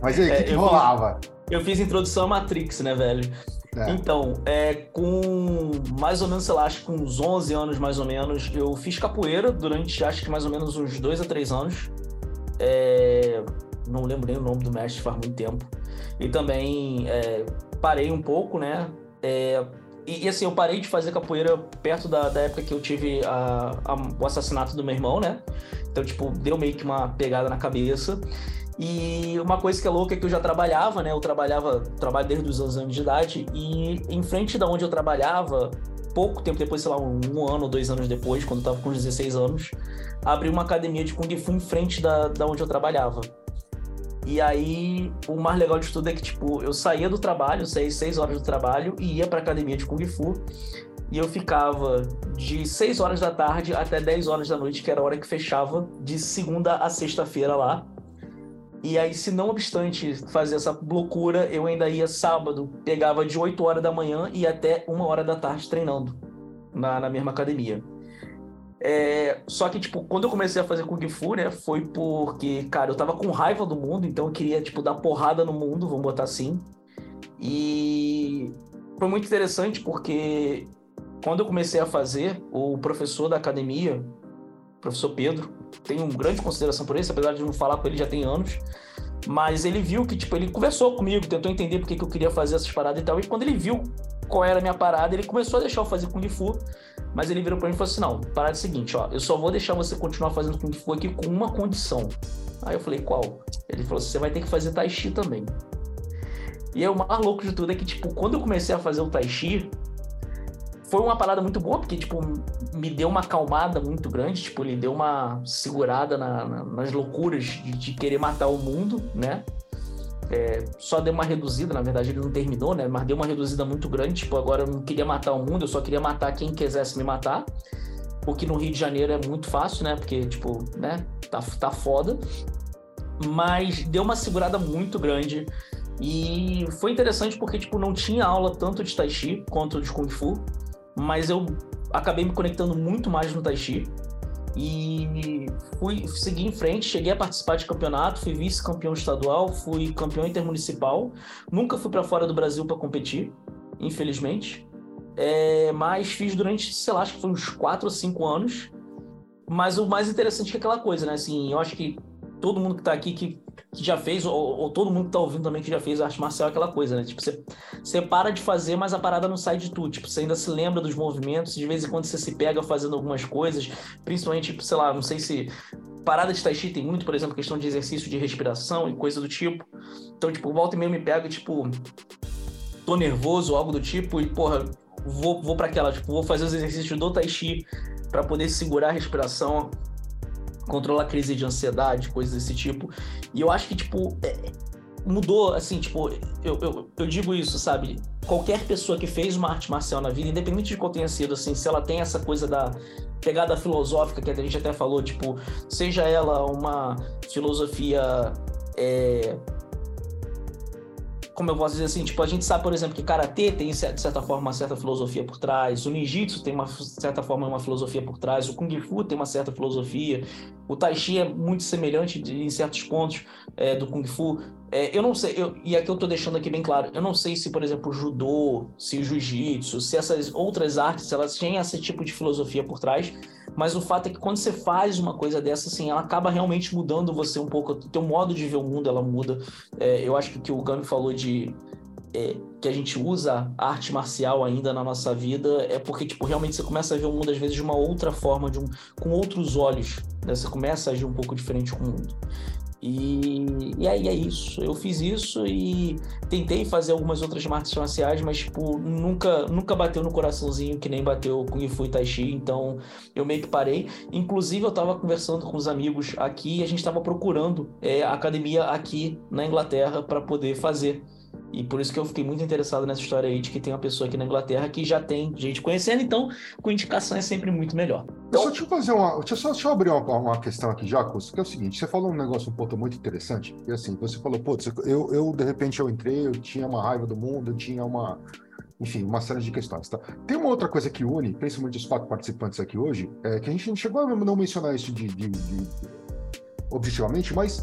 Mas 0.00 0.18
aí, 0.18 0.30
o 0.30 0.32
é, 0.32 0.36
que, 0.36 0.44
que 0.44 0.54
rolava? 0.54 1.18
Fiz, 1.20 1.30
eu 1.50 1.60
fiz 1.60 1.80
introdução 1.80 2.24
à 2.24 2.28
Matrix, 2.28 2.80
né, 2.80 2.94
velho? 2.94 3.30
É. 3.76 3.90
Então, 3.90 4.34
é, 4.46 4.74
com 4.74 5.70
mais 5.98 6.22
ou 6.22 6.28
menos, 6.28 6.44
sei 6.44 6.54
lá, 6.54 6.64
acho 6.64 6.84
que 6.84 6.90
uns 6.90 7.20
11 7.20 7.54
anos 7.54 7.78
mais 7.78 7.98
ou 7.98 8.04
menos, 8.04 8.50
eu 8.54 8.74
fiz 8.76 8.98
capoeira 8.98 9.52
durante, 9.52 10.02
acho 10.04 10.22
que 10.22 10.30
mais 10.30 10.44
ou 10.44 10.50
menos 10.50 10.76
uns 10.76 10.98
2 10.98 11.20
a 11.20 11.24
3 11.24 11.52
anos. 11.52 11.90
É, 12.58 13.42
não 13.86 14.04
lembro 14.04 14.26
nem 14.26 14.36
o 14.36 14.42
nome 14.42 14.64
do 14.64 14.72
mestre, 14.72 15.02
faz 15.02 15.16
muito 15.16 15.34
tempo. 15.34 15.64
E 16.18 16.28
também 16.28 17.08
é, 17.08 17.44
parei 17.80 18.10
um 18.10 18.20
pouco, 18.20 18.58
né? 18.58 18.88
É, 19.22 19.64
e, 20.06 20.24
e, 20.24 20.28
assim, 20.28 20.46
eu 20.46 20.52
parei 20.52 20.80
de 20.80 20.88
fazer 20.88 21.12
capoeira 21.12 21.58
perto 21.82 22.08
da, 22.08 22.30
da 22.30 22.40
época 22.40 22.62
que 22.62 22.72
eu 22.72 22.80
tive 22.80 23.20
a, 23.26 23.78
a, 23.84 23.94
o 24.18 24.26
assassinato 24.26 24.74
do 24.74 24.82
meu 24.82 24.94
irmão, 24.94 25.20
né? 25.20 25.40
Então, 25.90 26.02
tipo, 26.02 26.30
deu 26.30 26.56
meio 26.56 26.74
que 26.74 26.82
uma 26.82 27.08
pegada 27.08 27.48
na 27.48 27.58
cabeça. 27.58 28.18
E 28.78 29.38
uma 29.40 29.58
coisa 29.58 29.80
que 29.82 29.88
é 29.88 29.90
louca 29.90 30.14
é 30.14 30.16
que 30.16 30.24
eu 30.24 30.30
já 30.30 30.38
trabalhava, 30.38 31.02
né? 31.02 31.10
Eu 31.10 31.20
trabalhava, 31.20 31.80
trabalho 31.98 32.28
desde 32.28 32.48
os 32.48 32.60
11 32.60 32.80
anos 32.80 32.94
de 32.94 33.02
idade, 33.02 33.46
e 33.52 34.00
em 34.08 34.22
frente 34.22 34.56
da 34.56 34.68
onde 34.68 34.84
eu 34.84 34.88
trabalhava, 34.88 35.70
pouco 36.14 36.42
tempo 36.42 36.58
depois, 36.58 36.82
sei 36.82 36.90
lá, 36.90 37.00
um, 37.00 37.20
um 37.34 37.48
ano 37.48 37.64
ou 37.64 37.68
dois 37.68 37.90
anos 37.90 38.06
depois, 38.06 38.44
quando 38.44 38.60
eu 38.60 38.64
tava 38.64 38.78
com 38.80 38.92
16 38.92 39.34
anos, 39.34 39.70
abri 40.24 40.48
uma 40.48 40.62
academia 40.62 41.04
de 41.04 41.12
Kung 41.12 41.36
Fu 41.36 41.52
em 41.52 41.60
frente 41.60 42.00
da, 42.00 42.28
da 42.28 42.46
onde 42.46 42.62
eu 42.62 42.66
trabalhava. 42.68 43.20
E 44.24 44.40
aí, 44.40 45.10
o 45.26 45.36
mais 45.36 45.58
legal 45.58 45.78
de 45.78 45.90
tudo 45.90 46.08
é 46.08 46.12
que, 46.12 46.22
tipo, 46.22 46.62
eu 46.62 46.72
saía 46.72 47.08
do 47.08 47.18
trabalho, 47.18 47.66
saía 47.66 47.90
seis 47.90 48.18
horas 48.18 48.36
do 48.36 48.44
trabalho 48.44 48.94
e 49.00 49.16
ia 49.16 49.26
pra 49.26 49.40
academia 49.40 49.76
de 49.76 49.86
Kung 49.86 50.04
Fu. 50.06 50.34
E 51.10 51.16
eu 51.16 51.26
ficava 51.26 52.02
de 52.36 52.66
6 52.66 53.00
horas 53.00 53.20
da 53.20 53.30
tarde 53.30 53.72
até 53.72 53.98
10 53.98 54.28
horas 54.28 54.48
da 54.48 54.58
noite, 54.58 54.82
que 54.82 54.90
era 54.90 55.00
a 55.00 55.04
hora 55.04 55.16
que 55.16 55.26
fechava, 55.26 55.88
de 56.02 56.18
segunda 56.18 56.76
a 56.76 56.90
sexta-feira 56.90 57.56
lá. 57.56 57.86
E 58.82 58.96
aí, 58.96 59.12
se 59.12 59.30
não 59.30 59.48
obstante 59.48 60.14
fazer 60.30 60.56
essa 60.56 60.78
loucura, 60.88 61.46
eu 61.46 61.66
ainda 61.66 61.88
ia 61.88 62.06
sábado, 62.06 62.70
pegava 62.84 63.24
de 63.24 63.38
8 63.38 63.62
horas 63.64 63.82
da 63.82 63.90
manhã 63.90 64.30
e 64.32 64.46
até 64.46 64.84
uma 64.86 65.06
hora 65.06 65.24
da 65.24 65.34
tarde 65.34 65.68
treinando 65.68 66.16
na, 66.72 67.00
na 67.00 67.10
mesma 67.10 67.32
academia. 67.32 67.82
É, 68.80 69.42
só 69.48 69.68
que, 69.68 69.80
tipo, 69.80 70.04
quando 70.04 70.24
eu 70.24 70.30
comecei 70.30 70.62
a 70.62 70.64
fazer 70.64 70.84
Kung 70.84 71.08
Fu, 71.08 71.34
né, 71.34 71.50
foi 71.50 71.80
porque, 71.86 72.64
cara, 72.70 72.92
eu 72.92 72.94
tava 72.94 73.14
com 73.14 73.28
raiva 73.30 73.66
do 73.66 73.74
mundo, 73.74 74.06
então 74.06 74.26
eu 74.26 74.32
queria, 74.32 74.62
tipo, 74.62 74.80
dar 74.80 74.94
porrada 74.94 75.44
no 75.44 75.52
mundo, 75.52 75.88
vamos 75.88 76.02
botar 76.02 76.22
assim. 76.22 76.60
E 77.40 78.52
foi 78.98 79.08
muito 79.08 79.26
interessante 79.26 79.80
porque 79.80 80.68
quando 81.24 81.40
eu 81.40 81.46
comecei 81.46 81.80
a 81.80 81.86
fazer, 81.86 82.40
o 82.52 82.78
professor 82.78 83.28
da 83.28 83.36
academia, 83.36 84.04
o 84.76 84.80
professor 84.80 85.10
Pedro, 85.10 85.52
tenho 85.84 86.06
grande 86.08 86.40
consideração 86.42 86.84
por 86.84 86.96
ele, 86.96 87.06
apesar 87.08 87.32
de 87.32 87.42
não 87.42 87.52
falar 87.52 87.76
com 87.78 87.86
ele 87.88 87.96
já 87.96 88.06
tem 88.06 88.24
anos, 88.24 88.58
mas 89.26 89.64
ele 89.64 89.80
viu 89.80 90.06
que, 90.06 90.16
tipo, 90.16 90.36
ele 90.36 90.50
conversou 90.50 90.94
comigo, 90.96 91.26
tentou 91.26 91.50
entender 91.50 91.78
por 91.78 91.88
que, 91.88 91.96
que 91.96 92.04
eu 92.04 92.08
queria 92.08 92.30
fazer 92.30 92.54
essas 92.56 92.70
paradas 92.70 93.00
e 93.00 93.04
tal, 93.04 93.18
e 93.18 93.26
quando 93.26 93.42
ele 93.42 93.56
viu 93.56 93.82
qual 94.28 94.44
era 94.44 94.58
a 94.58 94.62
minha 94.62 94.74
parada, 94.74 95.14
ele 95.14 95.24
começou 95.24 95.58
a 95.58 95.60
deixar 95.60 95.80
eu 95.80 95.84
fazer 95.84 96.06
Kung 96.08 96.28
Fu, 96.28 96.58
mas 97.14 97.30
ele 97.30 97.42
virou 97.42 97.58
pra 97.58 97.68
mim 97.68 97.74
e 97.74 97.78
falou 97.78 97.90
assim: 97.90 98.00
não, 98.00 98.20
parada 98.20 98.52
é 98.52 98.52
a 98.52 98.54
seguinte, 98.54 98.96
ó, 98.96 99.08
eu 99.10 99.20
só 99.20 99.36
vou 99.36 99.50
deixar 99.50 99.74
você 99.74 99.96
continuar 99.96 100.30
fazendo 100.30 100.58
Kung 100.58 100.72
Fu 100.72 100.92
aqui 100.92 101.08
com 101.08 101.26
uma 101.26 101.50
condição. 101.50 102.08
Aí 102.62 102.74
eu 102.74 102.80
falei, 102.80 103.00
qual? 103.00 103.40
Ele 103.68 103.82
falou 103.82 103.98
assim: 103.98 104.10
você 104.10 104.18
vai 104.18 104.30
ter 104.30 104.40
que 104.40 104.48
fazer 104.48 104.72
Tai 104.72 104.88
Chi 104.88 105.10
também. 105.10 105.44
E 106.74 106.82
aí, 106.82 106.88
o 106.88 106.94
mais 106.94 107.24
louco 107.24 107.42
de 107.42 107.52
tudo 107.52 107.72
é 107.72 107.74
que, 107.74 107.84
tipo, 107.84 108.14
quando 108.14 108.34
eu 108.34 108.40
comecei 108.40 108.74
a 108.74 108.78
fazer 108.78 109.00
o 109.00 109.08
Tai 109.08 109.24
Chi, 109.24 109.70
foi 110.88 111.00
uma 111.00 111.16
parada 111.16 111.40
muito 111.42 111.60
boa, 111.60 111.78
porque, 111.78 111.96
tipo, 111.96 112.20
me 112.74 112.90
deu 112.90 113.08
uma 113.08 113.20
acalmada 113.20 113.80
muito 113.80 114.08
grande, 114.08 114.42
tipo, 114.42 114.64
ele 114.64 114.76
deu 114.76 114.92
uma 114.92 115.40
segurada 115.44 116.16
na, 116.16 116.44
na, 116.44 116.64
nas 116.64 116.92
loucuras 116.92 117.44
de, 117.44 117.72
de, 117.72 117.92
querer 117.92 118.18
matar 118.18 118.46
o 118.48 118.56
mundo, 118.56 119.02
né? 119.14 119.44
É, 120.30 120.64
só 120.78 121.00
deu 121.00 121.12
uma 121.12 121.24
reduzida, 121.24 121.72
na 121.72 121.80
verdade 121.80 122.10
ele 122.10 122.20
não 122.20 122.30
terminou, 122.30 122.74
né? 122.74 122.86
Mas 122.88 123.06
deu 123.06 123.16
uma 123.16 123.26
reduzida 123.26 123.64
muito 123.64 123.88
grande. 123.88 124.22
Tipo, 124.22 124.36
agora 124.36 124.62
eu 124.62 124.66
não 124.66 124.82
queria 124.82 125.04
matar 125.04 125.32
o 125.32 125.38
mundo, 125.38 125.62
eu 125.62 125.68
só 125.68 125.80
queria 125.80 126.00
matar 126.00 126.32
quem 126.32 126.54
quisesse 126.54 126.96
me 126.98 127.04
matar. 127.04 127.44
Porque 128.22 128.46
no 128.46 128.56
Rio 128.56 128.70
de 128.70 128.78
Janeiro 128.78 129.12
é 129.12 129.26
muito 129.26 129.48
fácil, 129.48 129.84
né? 129.84 129.96
Porque, 129.96 130.20
tipo, 130.26 130.64
né? 130.76 131.06
Tá, 131.30 131.40
tá 131.58 131.70
foda. 131.70 132.18
Mas 133.26 133.84
deu 133.84 134.02
uma 134.02 134.16
segurada 134.16 134.58
muito 134.58 134.98
grande. 134.98 135.46
E 136.00 136.66
foi 136.78 136.92
interessante 136.92 137.38
porque, 137.38 137.58
tipo, 137.58 137.78
não 137.78 137.92
tinha 137.92 138.24
aula 138.24 138.54
tanto 138.54 138.84
de 138.84 138.94
Tai 138.94 139.08
Chi 139.08 139.44
quanto 139.50 139.80
de 139.80 139.90
Kung 139.90 140.08
Fu. 140.08 140.34
Mas 140.98 141.30
eu 141.30 141.46
acabei 141.92 142.24
me 142.24 142.32
conectando 142.32 142.76
muito 142.76 143.08
mais 143.08 143.34
no 143.34 143.42
Tai 143.42 143.56
Chi. 143.56 143.84
E 144.56 145.46
fui 145.78 146.08
seguir 146.08 146.46
em 146.46 146.52
frente, 146.52 146.86
cheguei 146.86 147.12
a 147.12 147.16
participar 147.16 147.56
de 147.56 147.64
campeonato, 147.64 148.20
fui 148.20 148.34
vice-campeão 148.34 148.92
estadual, 148.92 149.52
fui 149.52 149.92
campeão 149.92 150.26
intermunicipal. 150.26 151.12
Nunca 151.50 151.78
fui 151.78 151.90
para 151.90 152.02
fora 152.02 152.26
do 152.26 152.34
Brasil 152.34 152.64
para 152.64 152.76
competir, 152.76 153.32
infelizmente. 153.78 154.66
É, 155.16 155.72
mas 155.72 156.08
fiz 156.12 156.34
durante, 156.34 156.72
sei 156.72 156.92
lá, 156.92 157.02
acho 157.02 157.14
que 157.14 157.20
foi 157.20 157.30
uns 157.30 157.48
4 157.48 157.86
ou 157.86 157.90
5 157.90 158.24
anos. 158.24 158.70
Mas 159.48 159.78
o 159.78 159.86
mais 159.86 160.08
interessante 160.08 160.54
é 160.54 160.58
aquela 160.58 160.78
coisa, 160.78 161.06
né? 161.06 161.12
Assim, 161.12 161.52
eu 161.52 161.58
acho 161.58 161.76
que 161.76 161.98
todo 162.40 162.60
mundo 162.60 162.74
que 162.74 162.80
está 162.80 162.92
aqui 162.92 163.12
que 163.12 163.40
que 163.74 163.84
já 163.84 163.96
fez, 163.96 164.24
ou, 164.24 164.34
ou, 164.34 164.70
todo 164.70 164.90
mundo 164.90 165.06
que 165.06 165.12
tá 165.12 165.18
ouvindo 165.18 165.42
também 165.42 165.62
que 165.62 165.70
já 165.70 165.80
fez 165.80 166.00
arte 166.00 166.20
marcial, 166.20 166.48
aquela 166.48 166.72
coisa, 166.72 166.96
né? 166.96 167.04
Tipo, 167.04 167.22
você, 167.22 167.42
você 167.82 168.02
para 168.02 168.30
de 168.30 168.40
fazer, 168.40 168.76
mas 168.76 168.94
a 168.94 168.98
parada 168.98 169.28
não 169.28 169.36
sai 169.36 169.58
de 169.58 169.70
tudo. 169.70 169.90
Tipo, 169.90 170.08
você 170.08 170.20
ainda 170.20 170.34
se 170.34 170.50
lembra 170.50 170.80
dos 170.80 170.94
movimentos, 170.94 171.54
de 171.54 171.66
vez 171.66 171.84
em 171.84 171.88
quando 171.88 172.04
você 172.04 172.18
se 172.18 172.34
pega 172.34 172.62
fazendo 172.62 172.94
algumas 172.94 173.24
coisas, 173.24 173.70
principalmente, 174.04 174.52
tipo, 174.52 174.62
sei 174.62 174.76
lá, 174.76 174.92
não 174.92 175.02
sei 175.02 175.18
se. 175.18 175.48
Parada 176.04 176.32
de 176.32 176.42
Tai 176.42 176.54
Chi 176.54 176.70
tem 176.70 176.86
muito, 176.86 177.04
por 177.04 177.14
exemplo, 177.14 177.34
questão 177.34 177.58
de 177.58 177.66
exercício 177.66 178.08
de 178.08 178.16
respiração 178.16 178.88
e 178.88 178.96
coisa 178.96 179.20
do 179.20 179.28
tipo. 179.28 179.64
Então, 180.16 180.32
tipo, 180.32 180.52
volta 180.52 180.74
e 180.74 180.78
meio 180.78 180.90
me 180.90 181.00
pega, 181.00 181.28
tipo, 181.28 181.68
tô 182.86 182.96
nervoso 182.96 183.52
ou 183.52 183.58
algo 183.58 183.70
do 183.70 183.80
tipo, 183.80 184.18
e, 184.18 184.26
porra, 184.26 184.64
vou, 185.04 185.42
vou 185.42 185.54
para 185.54 185.66
aquela, 185.66 185.92
tipo, 185.92 186.06
vou 186.06 186.22
fazer 186.22 186.44
os 186.44 186.54
exercícios 186.54 186.98
do 186.98 187.12
Tai 187.12 187.28
Chi 187.28 187.66
para 188.10 188.24
poder 188.24 188.48
segurar 188.48 188.88
a 188.88 188.92
respiração, 188.92 189.70
controlar 190.68 191.06
crise 191.06 191.34
de 191.34 191.44
ansiedade, 191.44 192.10
coisas 192.10 192.34
desse 192.34 192.54
tipo. 192.54 192.90
E 193.34 193.40
eu 193.40 193.50
acho 193.50 193.66
que, 193.66 193.74
tipo, 193.74 194.16
é, 194.22 194.36
mudou, 195.04 195.54
assim, 195.54 195.80
tipo, 195.80 196.10
eu, 196.44 196.58
eu, 196.60 196.90
eu, 196.96 197.06
digo 197.06 197.34
isso, 197.34 197.58
sabe? 197.58 197.96
Qualquer 198.26 198.64
pessoa 198.64 198.98
que 198.98 199.06
fez 199.06 199.36
uma 199.36 199.50
arte 199.50 199.70
marcial 199.70 200.00
na 200.00 200.10
vida, 200.10 200.28
independente 200.28 200.68
de 200.68 200.76
qual 200.76 200.92
tenha 200.92 201.08
sido, 201.08 201.34
assim, 201.34 201.54
se 201.54 201.66
ela 201.66 201.80
tem 201.80 202.00
essa 202.00 202.18
coisa 202.20 202.46
da 202.46 202.70
pegada 203.20 203.56
filosófica 203.56 204.20
que 204.22 204.30
a 204.30 204.34
gente 204.34 204.56
até 204.56 204.72
falou, 204.72 205.02
tipo, 205.02 205.36
seja 205.68 206.02
ela 206.02 206.44
uma 206.44 206.96
filosofia. 207.32 208.32
É, 208.76 209.36
como 211.38 211.52
eu 211.52 211.56
posso 211.56 211.74
dizer 211.74 211.84
assim, 211.84 212.02
tipo, 212.02 212.20
a 212.20 212.26
gente 212.26 212.44
sabe, 212.44 212.64
por 212.64 212.74
exemplo, 212.74 212.96
que 212.96 213.02
karatê 213.04 213.52
tem, 213.52 213.70
de 213.70 213.76
certa 213.76 214.20
forma, 214.20 214.48
uma 214.48 214.52
certa 214.52 214.74
filosofia 214.74 215.22
por 215.22 215.38
trás, 215.38 215.86
o 215.86 215.90
ninjitsu 215.90 216.42
tem, 216.42 216.52
uma 216.52 216.66
certa 216.66 217.22
forma, 217.22 217.46
uma 217.46 217.60
filosofia 217.60 218.02
por 218.02 218.18
trás, 218.18 218.48
o 218.48 218.54
kung 218.54 218.68
fu 218.80 219.04
tem 219.04 219.14
uma 219.14 219.24
certa 219.24 219.52
filosofia, 219.52 220.24
o 220.66 220.74
tai 220.74 220.96
chi 220.96 221.16
é 221.16 221.28
muito 221.28 221.62
semelhante 221.62 222.20
de, 222.20 222.42
em 222.42 222.50
certos 222.50 222.82
pontos 222.82 223.24
é, 223.56 223.76
do 223.76 223.86
kung 223.86 224.02
fu. 224.02 224.40
É, 224.72 224.98
eu 224.98 225.00
não 225.00 225.14
sei, 225.14 225.34
eu, 225.36 225.54
e 225.62 225.76
aqui 225.76 225.88
eu 225.88 225.96
tô 225.96 226.08
deixando 226.08 226.36
aqui 226.36 226.50
bem 226.50 226.60
claro, 226.60 226.90
eu 226.92 227.00
não 227.00 227.14
sei 227.14 227.36
se, 227.36 227.50
por 227.50 227.62
exemplo, 227.62 227.88
o 227.88 227.94
judô, 227.94 228.66
se 228.76 228.98
o 228.98 229.04
jiu-jitsu, 229.04 229.80
se 229.80 229.96
essas 229.96 230.34
outras 230.34 230.76
artes, 230.76 231.12
elas 231.12 231.38
têm 231.38 231.56
esse 231.56 231.80
tipo 231.80 232.04
de 232.04 232.12
filosofia 232.12 232.64
por 232.64 232.80
trás, 232.80 233.12
mas 233.56 233.74
o 233.74 233.80
fato 233.80 234.08
é 234.08 234.10
que 234.10 234.18
quando 234.18 234.36
você 234.36 234.52
faz 234.52 234.98
uma 234.98 235.14
coisa 235.14 235.40
dessa, 235.40 235.68
assim, 235.68 235.90
ela 235.90 236.00
acaba 236.00 236.30
realmente 236.30 236.74
mudando 236.74 237.12
você 237.12 237.38
um 237.38 237.46
pouco, 237.46 237.72
o 237.72 237.74
teu 237.74 238.02
modo 238.02 238.34
de 238.34 238.46
ver 238.46 238.56
o 238.56 238.62
mundo, 238.62 238.88
ela 238.88 239.02
muda. 239.02 239.38
É, 239.78 240.00
eu 240.02 240.16
acho 240.16 240.30
que 240.32 240.38
o 240.38 240.40
que 240.40 240.52
o 240.52 240.62
Gami 240.62 240.84
falou 240.84 241.12
de 241.12 241.54
é, 242.14 242.36
que 242.60 242.68
a 242.68 242.72
gente 242.72 242.98
usa 242.98 243.52
arte 243.56 243.92
marcial 243.92 244.44
ainda 244.44 244.72
na 244.72 244.82
nossa 244.82 245.14
vida 245.14 245.66
é 245.68 245.78
porque, 245.78 246.06
tipo, 246.06 246.24
realmente 246.26 246.56
você 246.56 246.62
começa 246.62 246.94
a 246.94 246.98
ver 246.98 247.06
o 247.06 247.12
mundo, 247.12 247.30
às 247.30 247.38
vezes, 247.38 247.54
de 247.54 247.62
uma 247.62 247.76
outra 247.76 248.12
forma, 248.12 248.50
de 248.50 248.58
um, 248.58 248.64
com 249.00 249.10
outros 249.10 249.56
olhos, 249.56 249.98
né? 250.24 250.34
Você 250.34 250.48
começa 250.48 250.90
a 250.90 250.92
agir 250.92 251.04
um 251.04 251.12
pouco 251.12 251.34
diferente 251.34 251.72
com 251.72 251.84
o 251.84 251.88
mundo. 251.88 252.16
E, 252.80 253.74
e 253.76 253.88
aí 253.88 254.06
é 254.06 254.14
isso. 254.14 254.62
Eu 254.62 254.74
fiz 254.74 255.00
isso 255.00 255.44
e 255.46 255.96
tentei 256.28 256.64
fazer 256.64 256.92
algumas 256.92 257.22
outras 257.22 257.44
artes 257.46 257.74
marciais, 257.74 258.20
mas 258.20 258.38
tipo, 258.38 258.78
nunca, 258.78 259.46
nunca 259.46 259.74
bateu 259.74 260.02
no 260.02 260.12
coraçãozinho 260.12 260.78
que 260.78 260.88
nem 260.88 261.02
bateu 261.02 261.44
Kung 261.50 261.68
Fu 261.68 261.86
e 261.86 261.88
Tai 261.88 262.04
Chi, 262.04 262.32
então 262.32 262.78
eu 263.14 263.24
meio 263.24 263.42
que 263.42 263.48
parei. 263.48 263.88
Inclusive, 264.12 264.64
eu 264.64 264.68
estava 264.68 264.96
conversando 264.96 265.44
com 265.44 265.56
os 265.56 265.66
amigos 265.66 266.14
aqui 266.18 266.58
e 266.60 266.62
a 266.62 266.66
gente 266.66 266.78
estava 266.78 267.00
procurando 267.00 267.68
é, 267.82 268.02
academia 268.04 268.64
aqui 268.64 269.18
na 269.30 269.44
Inglaterra 269.44 270.02
para 270.02 270.20
poder 270.20 270.54
fazer. 270.54 271.02
E 271.52 271.64
por 271.64 271.80
isso 271.80 271.92
que 271.92 271.98
eu 271.98 272.04
fiquei 272.04 272.22
muito 272.22 272.42
interessado 272.42 272.86
nessa 272.86 273.00
história 273.00 273.28
aí 273.28 273.40
de 273.40 273.50
que 273.50 273.60
tem 273.60 273.72
uma 273.72 273.78
pessoa 273.78 274.06
aqui 274.06 274.16
na 274.16 274.24
Inglaterra 274.24 274.68
que 274.68 274.84
já 274.84 275.00
tem 275.00 275.32
gente 275.36 275.62
conhecendo, 275.62 276.02
então 276.02 276.28
com 276.60 276.70
indicação 276.70 277.16
é 277.16 277.22
sempre 277.22 277.50
muito 277.50 277.74
melhor. 277.74 278.04
Então, 278.28 278.46
deixa 278.46 278.62
eu 278.62 278.68
fazer 278.68 278.92
uma. 278.92 279.18
Deixa 279.18 279.32
eu, 279.32 279.36
só, 279.38 279.52
deixa 279.52 279.68
eu 279.68 279.72
abrir 279.72 279.90
uma, 279.90 280.00
uma 280.00 280.40
questão 280.40 280.70
aqui, 280.70 280.86
Jacos, 280.86 281.30
que 281.30 281.38
é 281.38 281.42
o 281.42 281.46
seguinte: 281.46 281.78
você 281.78 281.86
falou 281.86 282.10
um 282.10 282.16
negócio 282.16 282.50
um 282.50 282.54
ponto 282.54 282.76
muito 282.76 282.96
interessante, 282.96 283.56
e 283.66 283.72
assim, 283.72 283.96
você 283.96 284.18
falou, 284.18 284.38
pô, 284.38 284.56
eu, 284.84 285.12
eu 285.12 285.32
de 285.32 285.44
repente 285.44 285.80
eu 285.80 285.88
entrei, 285.88 286.26
eu 286.26 286.32
tinha 286.32 286.66
uma 286.66 286.82
raiva 286.82 287.06
do 287.06 287.16
mundo, 287.16 287.52
eu 287.52 287.56
tinha 287.56 287.84
uma. 287.84 288.18
Enfim, 288.80 289.02
uma 289.02 289.20
série 289.20 289.40
de 289.40 289.50
questões, 289.50 289.88
tá? 289.88 289.98
Tem 290.24 290.36
uma 290.36 290.48
outra 290.48 290.68
coisa 290.68 290.88
que 290.88 291.04
une, 291.04 291.32
principalmente 291.34 291.78
os 291.78 291.86
quatro 291.86 292.06
participantes 292.06 292.60
aqui 292.60 292.78
hoje, 292.78 293.10
é 293.24 293.40
que 293.40 293.48
a 293.48 293.52
gente 293.52 293.68
não 293.68 293.74
chegou 293.74 294.02
a 294.02 294.14
não 294.14 294.36
mencionar 294.36 294.72
isso 294.72 294.92
de, 294.92 295.08
de, 295.08 295.28
de 295.28 295.68
objetivamente, 296.70 297.34
mas 297.34 297.60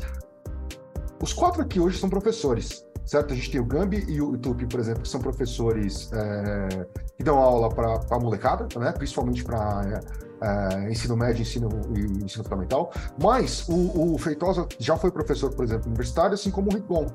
os 1.22 1.32
quatro 1.32 1.62
aqui 1.62 1.80
hoje 1.80 1.98
são 1.98 2.10
professores 2.10 2.85
certo? 3.06 3.34
A 3.34 3.36
gente 3.36 3.52
tem 3.52 3.62
o 3.62 3.66
Gambi 3.66 4.04
e 4.08 4.22
o 4.22 4.38
Tupi, 4.38 4.66
por 4.66 4.80
exemplo, 4.80 5.04
que 5.04 5.10
são 5.10 5.22
professores 5.22 6.12
é, 6.14 6.88
que 7.18 7.24
dão 7.24 7.38
aula 7.38 7.70
para 7.70 8.00
a 8.10 8.20
molecada, 8.20 8.68
né? 8.80 8.92
principalmente 8.92 9.44
para 9.44 10.02
é, 10.42 10.86
é, 10.88 10.92
ensino 10.92 11.16
médio 11.16 11.42
ensino, 11.42 11.70
e 11.96 12.24
ensino 12.24 12.44
fundamental. 12.44 12.92
Mas 13.22 13.68
o, 13.70 14.14
o 14.14 14.18
Feitosa 14.18 14.68
já 14.80 14.98
foi 14.98 15.12
professor, 15.12 15.54
por 15.54 15.64
exemplo, 15.64 15.88
universitário, 15.88 16.34
assim 16.34 16.52
como 16.52 16.70
o 16.70 16.74
Rigon 16.74 17.08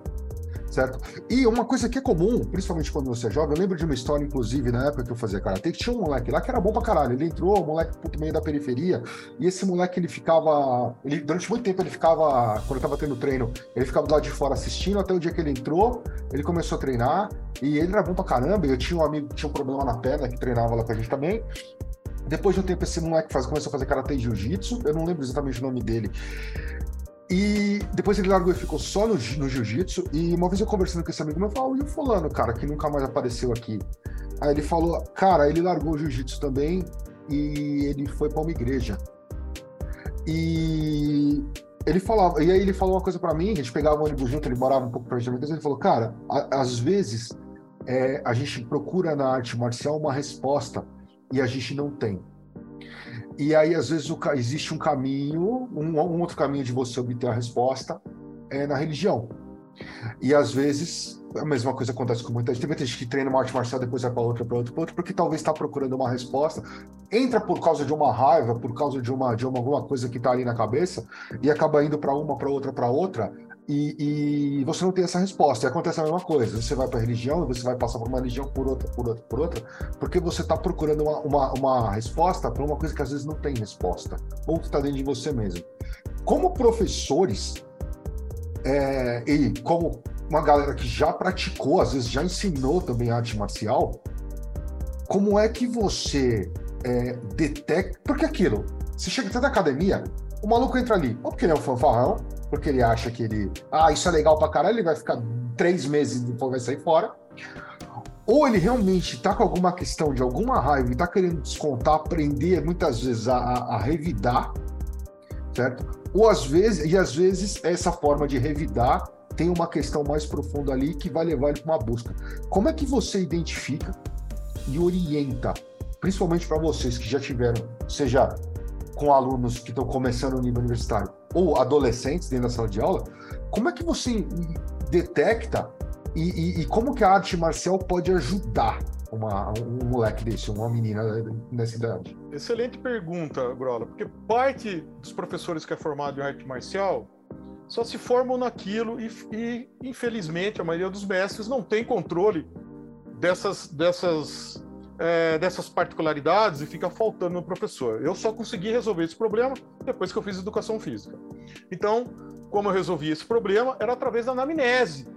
certo? 0.70 0.98
E 1.28 1.46
uma 1.46 1.64
coisa 1.64 1.88
que 1.88 1.98
é 1.98 2.00
comum, 2.00 2.44
principalmente 2.44 2.90
quando 2.92 3.06
você 3.06 3.26
é 3.26 3.30
jovem, 3.30 3.56
eu 3.56 3.60
lembro 3.60 3.76
de 3.76 3.84
uma 3.84 3.94
história, 3.94 4.24
inclusive, 4.24 4.70
na 4.70 4.86
época 4.86 5.04
que 5.04 5.10
eu 5.10 5.16
fazia 5.16 5.40
karatê, 5.40 5.72
que 5.72 5.78
tinha 5.78 5.94
um 5.94 6.00
moleque 6.00 6.30
lá 6.30 6.40
que 6.40 6.50
era 6.50 6.60
bom 6.60 6.72
pra 6.72 6.82
caralho. 6.82 7.12
Ele 7.12 7.26
entrou, 7.26 7.64
moleque 7.64 7.96
puto 7.98 8.18
meio 8.18 8.32
da 8.32 8.40
periferia, 8.40 9.02
e 9.38 9.46
esse 9.46 9.66
moleque 9.66 9.98
ele 9.98 10.08
ficava. 10.08 10.94
Ele, 11.04 11.20
durante 11.20 11.50
muito 11.50 11.64
tempo 11.64 11.82
ele 11.82 11.90
ficava, 11.90 12.62
quando 12.66 12.76
eu 12.76 12.80
tava 12.80 12.96
tendo 12.96 13.16
treino, 13.16 13.52
ele 13.74 13.84
ficava 13.84 14.06
do 14.06 14.12
lado 14.12 14.22
de 14.22 14.30
fora 14.30 14.54
assistindo, 14.54 14.98
até 14.98 15.12
o 15.12 15.18
dia 15.18 15.32
que 15.32 15.40
ele 15.40 15.50
entrou, 15.50 16.02
ele 16.32 16.42
começou 16.42 16.78
a 16.78 16.80
treinar, 16.80 17.28
e 17.60 17.78
ele 17.78 17.92
era 17.92 18.02
bom 18.02 18.14
pra 18.14 18.24
caramba. 18.24 18.66
Eu 18.66 18.76
tinha 18.78 18.98
um 18.98 19.04
amigo 19.04 19.28
que 19.28 19.34
tinha 19.34 19.48
um 19.48 19.52
problema 19.52 19.84
na 19.84 19.98
perna, 19.98 20.28
que 20.28 20.38
treinava 20.38 20.74
lá 20.74 20.84
com 20.84 20.92
a 20.92 20.94
gente 20.94 21.08
também. 21.08 21.42
Depois 22.26 22.54
de 22.54 22.60
um 22.60 22.64
tempo, 22.64 22.84
esse 22.84 23.00
moleque 23.00 23.32
faz, 23.32 23.44
começou 23.44 23.70
a 23.70 23.72
fazer 23.72 23.86
karatê 23.86 24.14
e 24.14 24.18
jiu-jitsu, 24.18 24.82
eu 24.84 24.94
não 24.94 25.04
lembro 25.04 25.24
exatamente 25.24 25.58
o 25.58 25.62
nome 25.62 25.82
dele. 25.82 26.10
E 27.30 27.78
depois 27.94 28.18
ele 28.18 28.28
largou 28.28 28.52
e 28.52 28.56
ficou 28.56 28.78
só 28.78 29.06
no, 29.06 29.14
no 29.14 29.48
jiu-jitsu. 29.48 30.04
E 30.12 30.34
uma 30.34 30.48
vez 30.48 30.60
eu 30.60 30.66
conversando 30.66 31.04
com 31.04 31.10
esse 31.10 31.22
amigo 31.22 31.38
meu, 31.38 31.48
eu 31.48 31.54
falei, 31.54 31.80
e 31.80 31.84
o 31.84 31.86
fulano, 31.86 32.28
cara, 32.28 32.52
que 32.52 32.66
nunca 32.66 32.90
mais 32.90 33.04
apareceu 33.04 33.52
aqui? 33.52 33.78
Aí 34.40 34.50
ele 34.50 34.62
falou, 34.62 35.00
cara, 35.14 35.48
ele 35.48 35.60
largou 35.60 35.92
o 35.92 35.98
jiu-jitsu 35.98 36.40
também 36.40 36.84
e 37.28 37.84
ele 37.86 38.08
foi 38.08 38.28
para 38.28 38.40
uma 38.40 38.50
igreja. 38.50 38.98
E 40.26 41.44
ele 41.86 42.00
falava, 42.00 42.42
e 42.42 42.50
aí 42.50 42.60
ele 42.60 42.72
falou 42.72 42.96
uma 42.96 43.00
coisa 43.00 43.18
para 43.18 43.32
mim, 43.32 43.52
a 43.52 43.54
gente 43.54 43.72
pegava 43.72 44.00
o 44.00 44.04
ônibus 44.04 44.28
junto, 44.28 44.48
ele 44.48 44.56
morava 44.56 44.86
um 44.86 44.90
pouco 44.90 45.16
de 45.16 45.30
mim, 45.30 45.38
ele 45.40 45.60
falou, 45.60 45.78
cara, 45.78 46.14
a, 46.28 46.60
às 46.60 46.78
vezes 46.78 47.30
é, 47.86 48.20
a 48.24 48.34
gente 48.34 48.64
procura 48.64 49.14
na 49.14 49.28
arte 49.28 49.56
marcial 49.56 49.98
uma 49.98 50.12
resposta 50.12 50.84
e 51.32 51.40
a 51.40 51.46
gente 51.46 51.74
não 51.74 51.90
tem. 51.90 52.20
E 53.40 53.54
aí, 53.54 53.74
às 53.74 53.88
vezes, 53.88 54.14
existe 54.34 54.74
um 54.74 54.76
caminho, 54.76 55.66
um, 55.74 55.98
um, 55.98 56.20
outro 56.20 56.36
caminho 56.36 56.62
de 56.62 56.72
você 56.72 57.00
obter 57.00 57.26
a 57.26 57.32
resposta 57.32 57.98
é 58.50 58.66
na 58.66 58.76
religião. 58.76 59.30
E 60.20 60.34
às 60.34 60.52
vezes 60.52 61.18
a 61.34 61.44
mesma 61.46 61.72
coisa 61.72 61.90
acontece 61.90 62.22
com 62.22 62.34
muita 62.34 62.52
gente. 62.52 62.60
Tem 62.60 62.68
muita 62.68 62.84
gente 62.84 62.98
que 62.98 63.06
treina 63.06 63.30
uma 63.30 63.40
arte 63.40 63.54
marcial, 63.54 63.80
depois 63.80 64.02
vai 64.02 64.10
para 64.10 64.22
outra, 64.22 64.44
para 64.44 64.58
outra, 64.58 64.72
para 64.74 64.80
outra, 64.82 64.94
porque 64.94 65.14
talvez 65.14 65.40
está 65.40 65.54
procurando 65.54 65.96
uma 65.96 66.10
resposta, 66.10 66.62
entra 67.10 67.40
por 67.40 67.60
causa 67.60 67.82
de 67.82 67.94
uma 67.94 68.12
raiva, 68.12 68.54
por 68.56 68.74
causa 68.74 69.00
de 69.00 69.10
uma 69.10 69.34
de 69.34 69.46
uma, 69.46 69.58
alguma 69.58 69.84
coisa 69.84 70.06
que 70.10 70.18
está 70.18 70.32
ali 70.32 70.44
na 70.44 70.54
cabeça 70.54 71.06
e 71.40 71.50
acaba 71.50 71.82
indo 71.82 71.96
para 71.96 72.14
uma, 72.14 72.36
para 72.36 72.50
outra, 72.50 72.74
para 72.74 72.90
outra, 72.90 73.32
e, 73.70 74.60
e, 74.60 74.64
você 74.64 74.84
não 74.84 74.90
tem 74.90 75.04
essa 75.04 75.20
resposta. 75.20 75.66
E 75.66 75.68
acontece 75.68 76.00
a 76.00 76.02
mesma 76.02 76.20
coisa. 76.20 76.60
Você 76.60 76.74
vai 76.74 76.88
para 76.88 76.98
a 76.98 77.02
religião, 77.02 77.46
você 77.46 77.62
vai 77.62 77.76
passar 77.76 78.00
por 78.00 78.08
uma 78.08 78.18
religião, 78.18 78.48
por 78.48 78.66
outra, 78.66 78.88
por 78.90 79.08
outra, 79.08 79.24
por 79.28 79.40
outra, 79.40 79.62
porque 79.98 80.18
você 80.18 80.42
está 80.42 80.56
procurando 80.56 81.04
uma, 81.04 81.20
uma, 81.20 81.52
uma 81.52 81.90
resposta 81.92 82.50
para 82.50 82.64
uma 82.64 82.76
coisa 82.76 82.94
que 82.94 83.00
às 83.00 83.10
vezes 83.10 83.24
não 83.24 83.36
tem 83.36 83.54
resposta, 83.54 84.16
ou 84.46 84.58
que 84.58 84.66
está 84.66 84.80
dentro 84.80 84.96
de 84.96 85.04
você 85.04 85.32
mesmo. 85.32 85.64
Como 86.24 86.52
professores, 86.52 87.64
é, 88.64 89.22
e 89.26 89.54
como 89.60 90.02
uma 90.28 90.42
galera 90.42 90.74
que 90.74 90.86
já 90.86 91.12
praticou, 91.12 91.80
às 91.80 91.92
vezes 91.92 92.08
já 92.08 92.24
ensinou 92.24 92.80
também 92.80 93.10
arte 93.10 93.36
marcial, 93.36 94.02
como 95.08 95.38
é 95.38 95.48
que 95.48 95.66
você 95.66 96.50
é, 96.84 97.12
detecta. 97.36 98.00
Porque 98.02 98.24
aquilo, 98.24 98.64
você 98.96 99.10
chega 99.10 99.28
até 99.28 99.40
da 99.40 99.48
academia, 99.48 100.02
o 100.42 100.46
maluco 100.48 100.76
entra 100.76 100.94
ali, 100.94 101.16
ou 101.22 101.30
porque 101.30 101.44
ele 101.44 101.52
é 101.52 101.54
um 101.54 101.60
fanfarrão, 101.60 102.16
porque 102.50 102.68
ele 102.68 102.82
acha 102.82 103.10
que 103.10 103.22
ele. 103.22 103.50
Ah, 103.70 103.92
isso 103.92 104.08
é 104.08 104.10
legal 104.10 104.36
pra 104.36 104.48
caralho, 104.48 104.74
ele 104.74 104.82
vai 104.82 104.96
ficar 104.96 105.22
três 105.56 105.86
meses 105.86 106.22
e 106.22 106.26
depois 106.26 106.50
vai 106.50 106.60
sair 106.60 106.82
fora. 106.82 107.12
Ou 108.26 108.46
ele 108.46 108.58
realmente 108.58 109.20
tá 109.20 109.34
com 109.34 109.44
alguma 109.44 109.72
questão 109.72 110.12
de 110.12 110.20
alguma 110.20 110.60
raiva 110.60 110.90
e 110.92 110.94
tá 110.94 111.06
querendo 111.06 111.40
descontar, 111.40 111.94
aprender 111.94 112.62
muitas 112.62 113.02
vezes 113.02 113.28
a, 113.28 113.36
a, 113.36 113.76
a 113.76 113.78
revidar, 113.78 114.52
certo? 115.54 115.98
Ou 116.12 116.28
às 116.28 116.44
vezes, 116.44 116.92
e 116.92 116.96
às 116.96 117.14
vezes 117.14 117.60
essa 117.64 117.92
forma 117.92 118.26
de 118.26 118.36
revidar 118.36 119.08
tem 119.36 119.48
uma 119.48 119.66
questão 119.66 120.04
mais 120.04 120.26
profunda 120.26 120.72
ali 120.72 120.94
que 120.94 121.08
vai 121.08 121.24
levar 121.24 121.50
ele 121.50 121.60
para 121.60 121.72
uma 121.72 121.78
busca. 121.78 122.14
Como 122.48 122.68
é 122.68 122.72
que 122.72 122.84
você 122.84 123.20
identifica 123.20 123.92
e 124.68 124.78
orienta, 124.78 125.54
principalmente 126.00 126.46
para 126.46 126.58
vocês 126.58 126.98
que 126.98 127.08
já 127.08 127.18
tiveram, 127.18 127.64
seja 127.88 128.34
com 128.94 129.12
alunos 129.12 129.58
que 129.58 129.70
estão 129.70 129.86
começando 129.86 130.34
no 130.34 130.42
nível 130.42 130.60
universitário 130.60 131.19
ou 131.34 131.58
adolescentes 131.58 132.28
dentro 132.28 132.48
da 132.48 132.50
sala 132.50 132.68
de 132.68 132.80
aula, 132.80 133.04
como 133.50 133.68
é 133.68 133.72
que 133.72 133.82
você 133.82 134.26
detecta 134.90 135.70
e, 136.14 136.22
e, 136.22 136.60
e 136.60 136.66
como 136.66 136.94
que 136.94 137.04
a 137.04 137.10
arte 137.10 137.36
marcial 137.36 137.78
pode 137.78 138.12
ajudar 138.12 138.78
uma, 139.12 139.52
um 139.60 139.84
moleque 139.84 140.24
desse, 140.24 140.50
uma 140.50 140.68
menina 140.68 141.02
nessa 141.50 141.76
idade? 141.76 142.16
Excelente 142.32 142.78
pergunta, 142.78 143.54
Grola, 143.54 143.86
porque 143.86 144.06
parte 144.26 144.80
dos 145.00 145.12
professores 145.12 145.64
que 145.64 145.72
é 145.72 145.76
formado 145.76 146.20
em 146.20 146.24
arte 146.24 146.46
marcial 146.46 147.08
só 147.68 147.84
se 147.84 147.96
formam 147.98 148.36
naquilo 148.36 149.00
e, 149.00 149.08
e, 149.32 149.68
infelizmente, 149.82 150.60
a 150.60 150.64
maioria 150.64 150.90
dos 150.90 151.04
mestres 151.04 151.46
não 151.46 151.62
tem 151.62 151.84
controle 151.84 152.48
dessas, 153.20 153.68
dessas, 153.68 154.64
é, 155.00 155.38
dessas 155.38 155.66
particularidades 155.66 156.60
e 156.60 156.66
fica 156.66 156.90
faltando 156.90 157.34
no 157.34 157.42
professor. 157.42 158.04
Eu 158.04 158.14
só 158.14 158.32
consegui 158.32 158.70
resolver 158.70 159.02
esse 159.02 159.16
problema 159.16 159.54
depois 159.82 160.12
que 160.12 160.18
eu 160.18 160.22
fiz 160.22 160.38
educação 160.38 160.78
física. 160.78 161.18
Então, 161.72 162.04
como 162.50 162.68
eu 162.68 162.72
resolvi 162.72 163.10
esse 163.10 163.24
problema, 163.24 163.76
era 163.80 163.94
através 163.94 164.26
da 164.26 164.32
anamnese, 164.32 165.08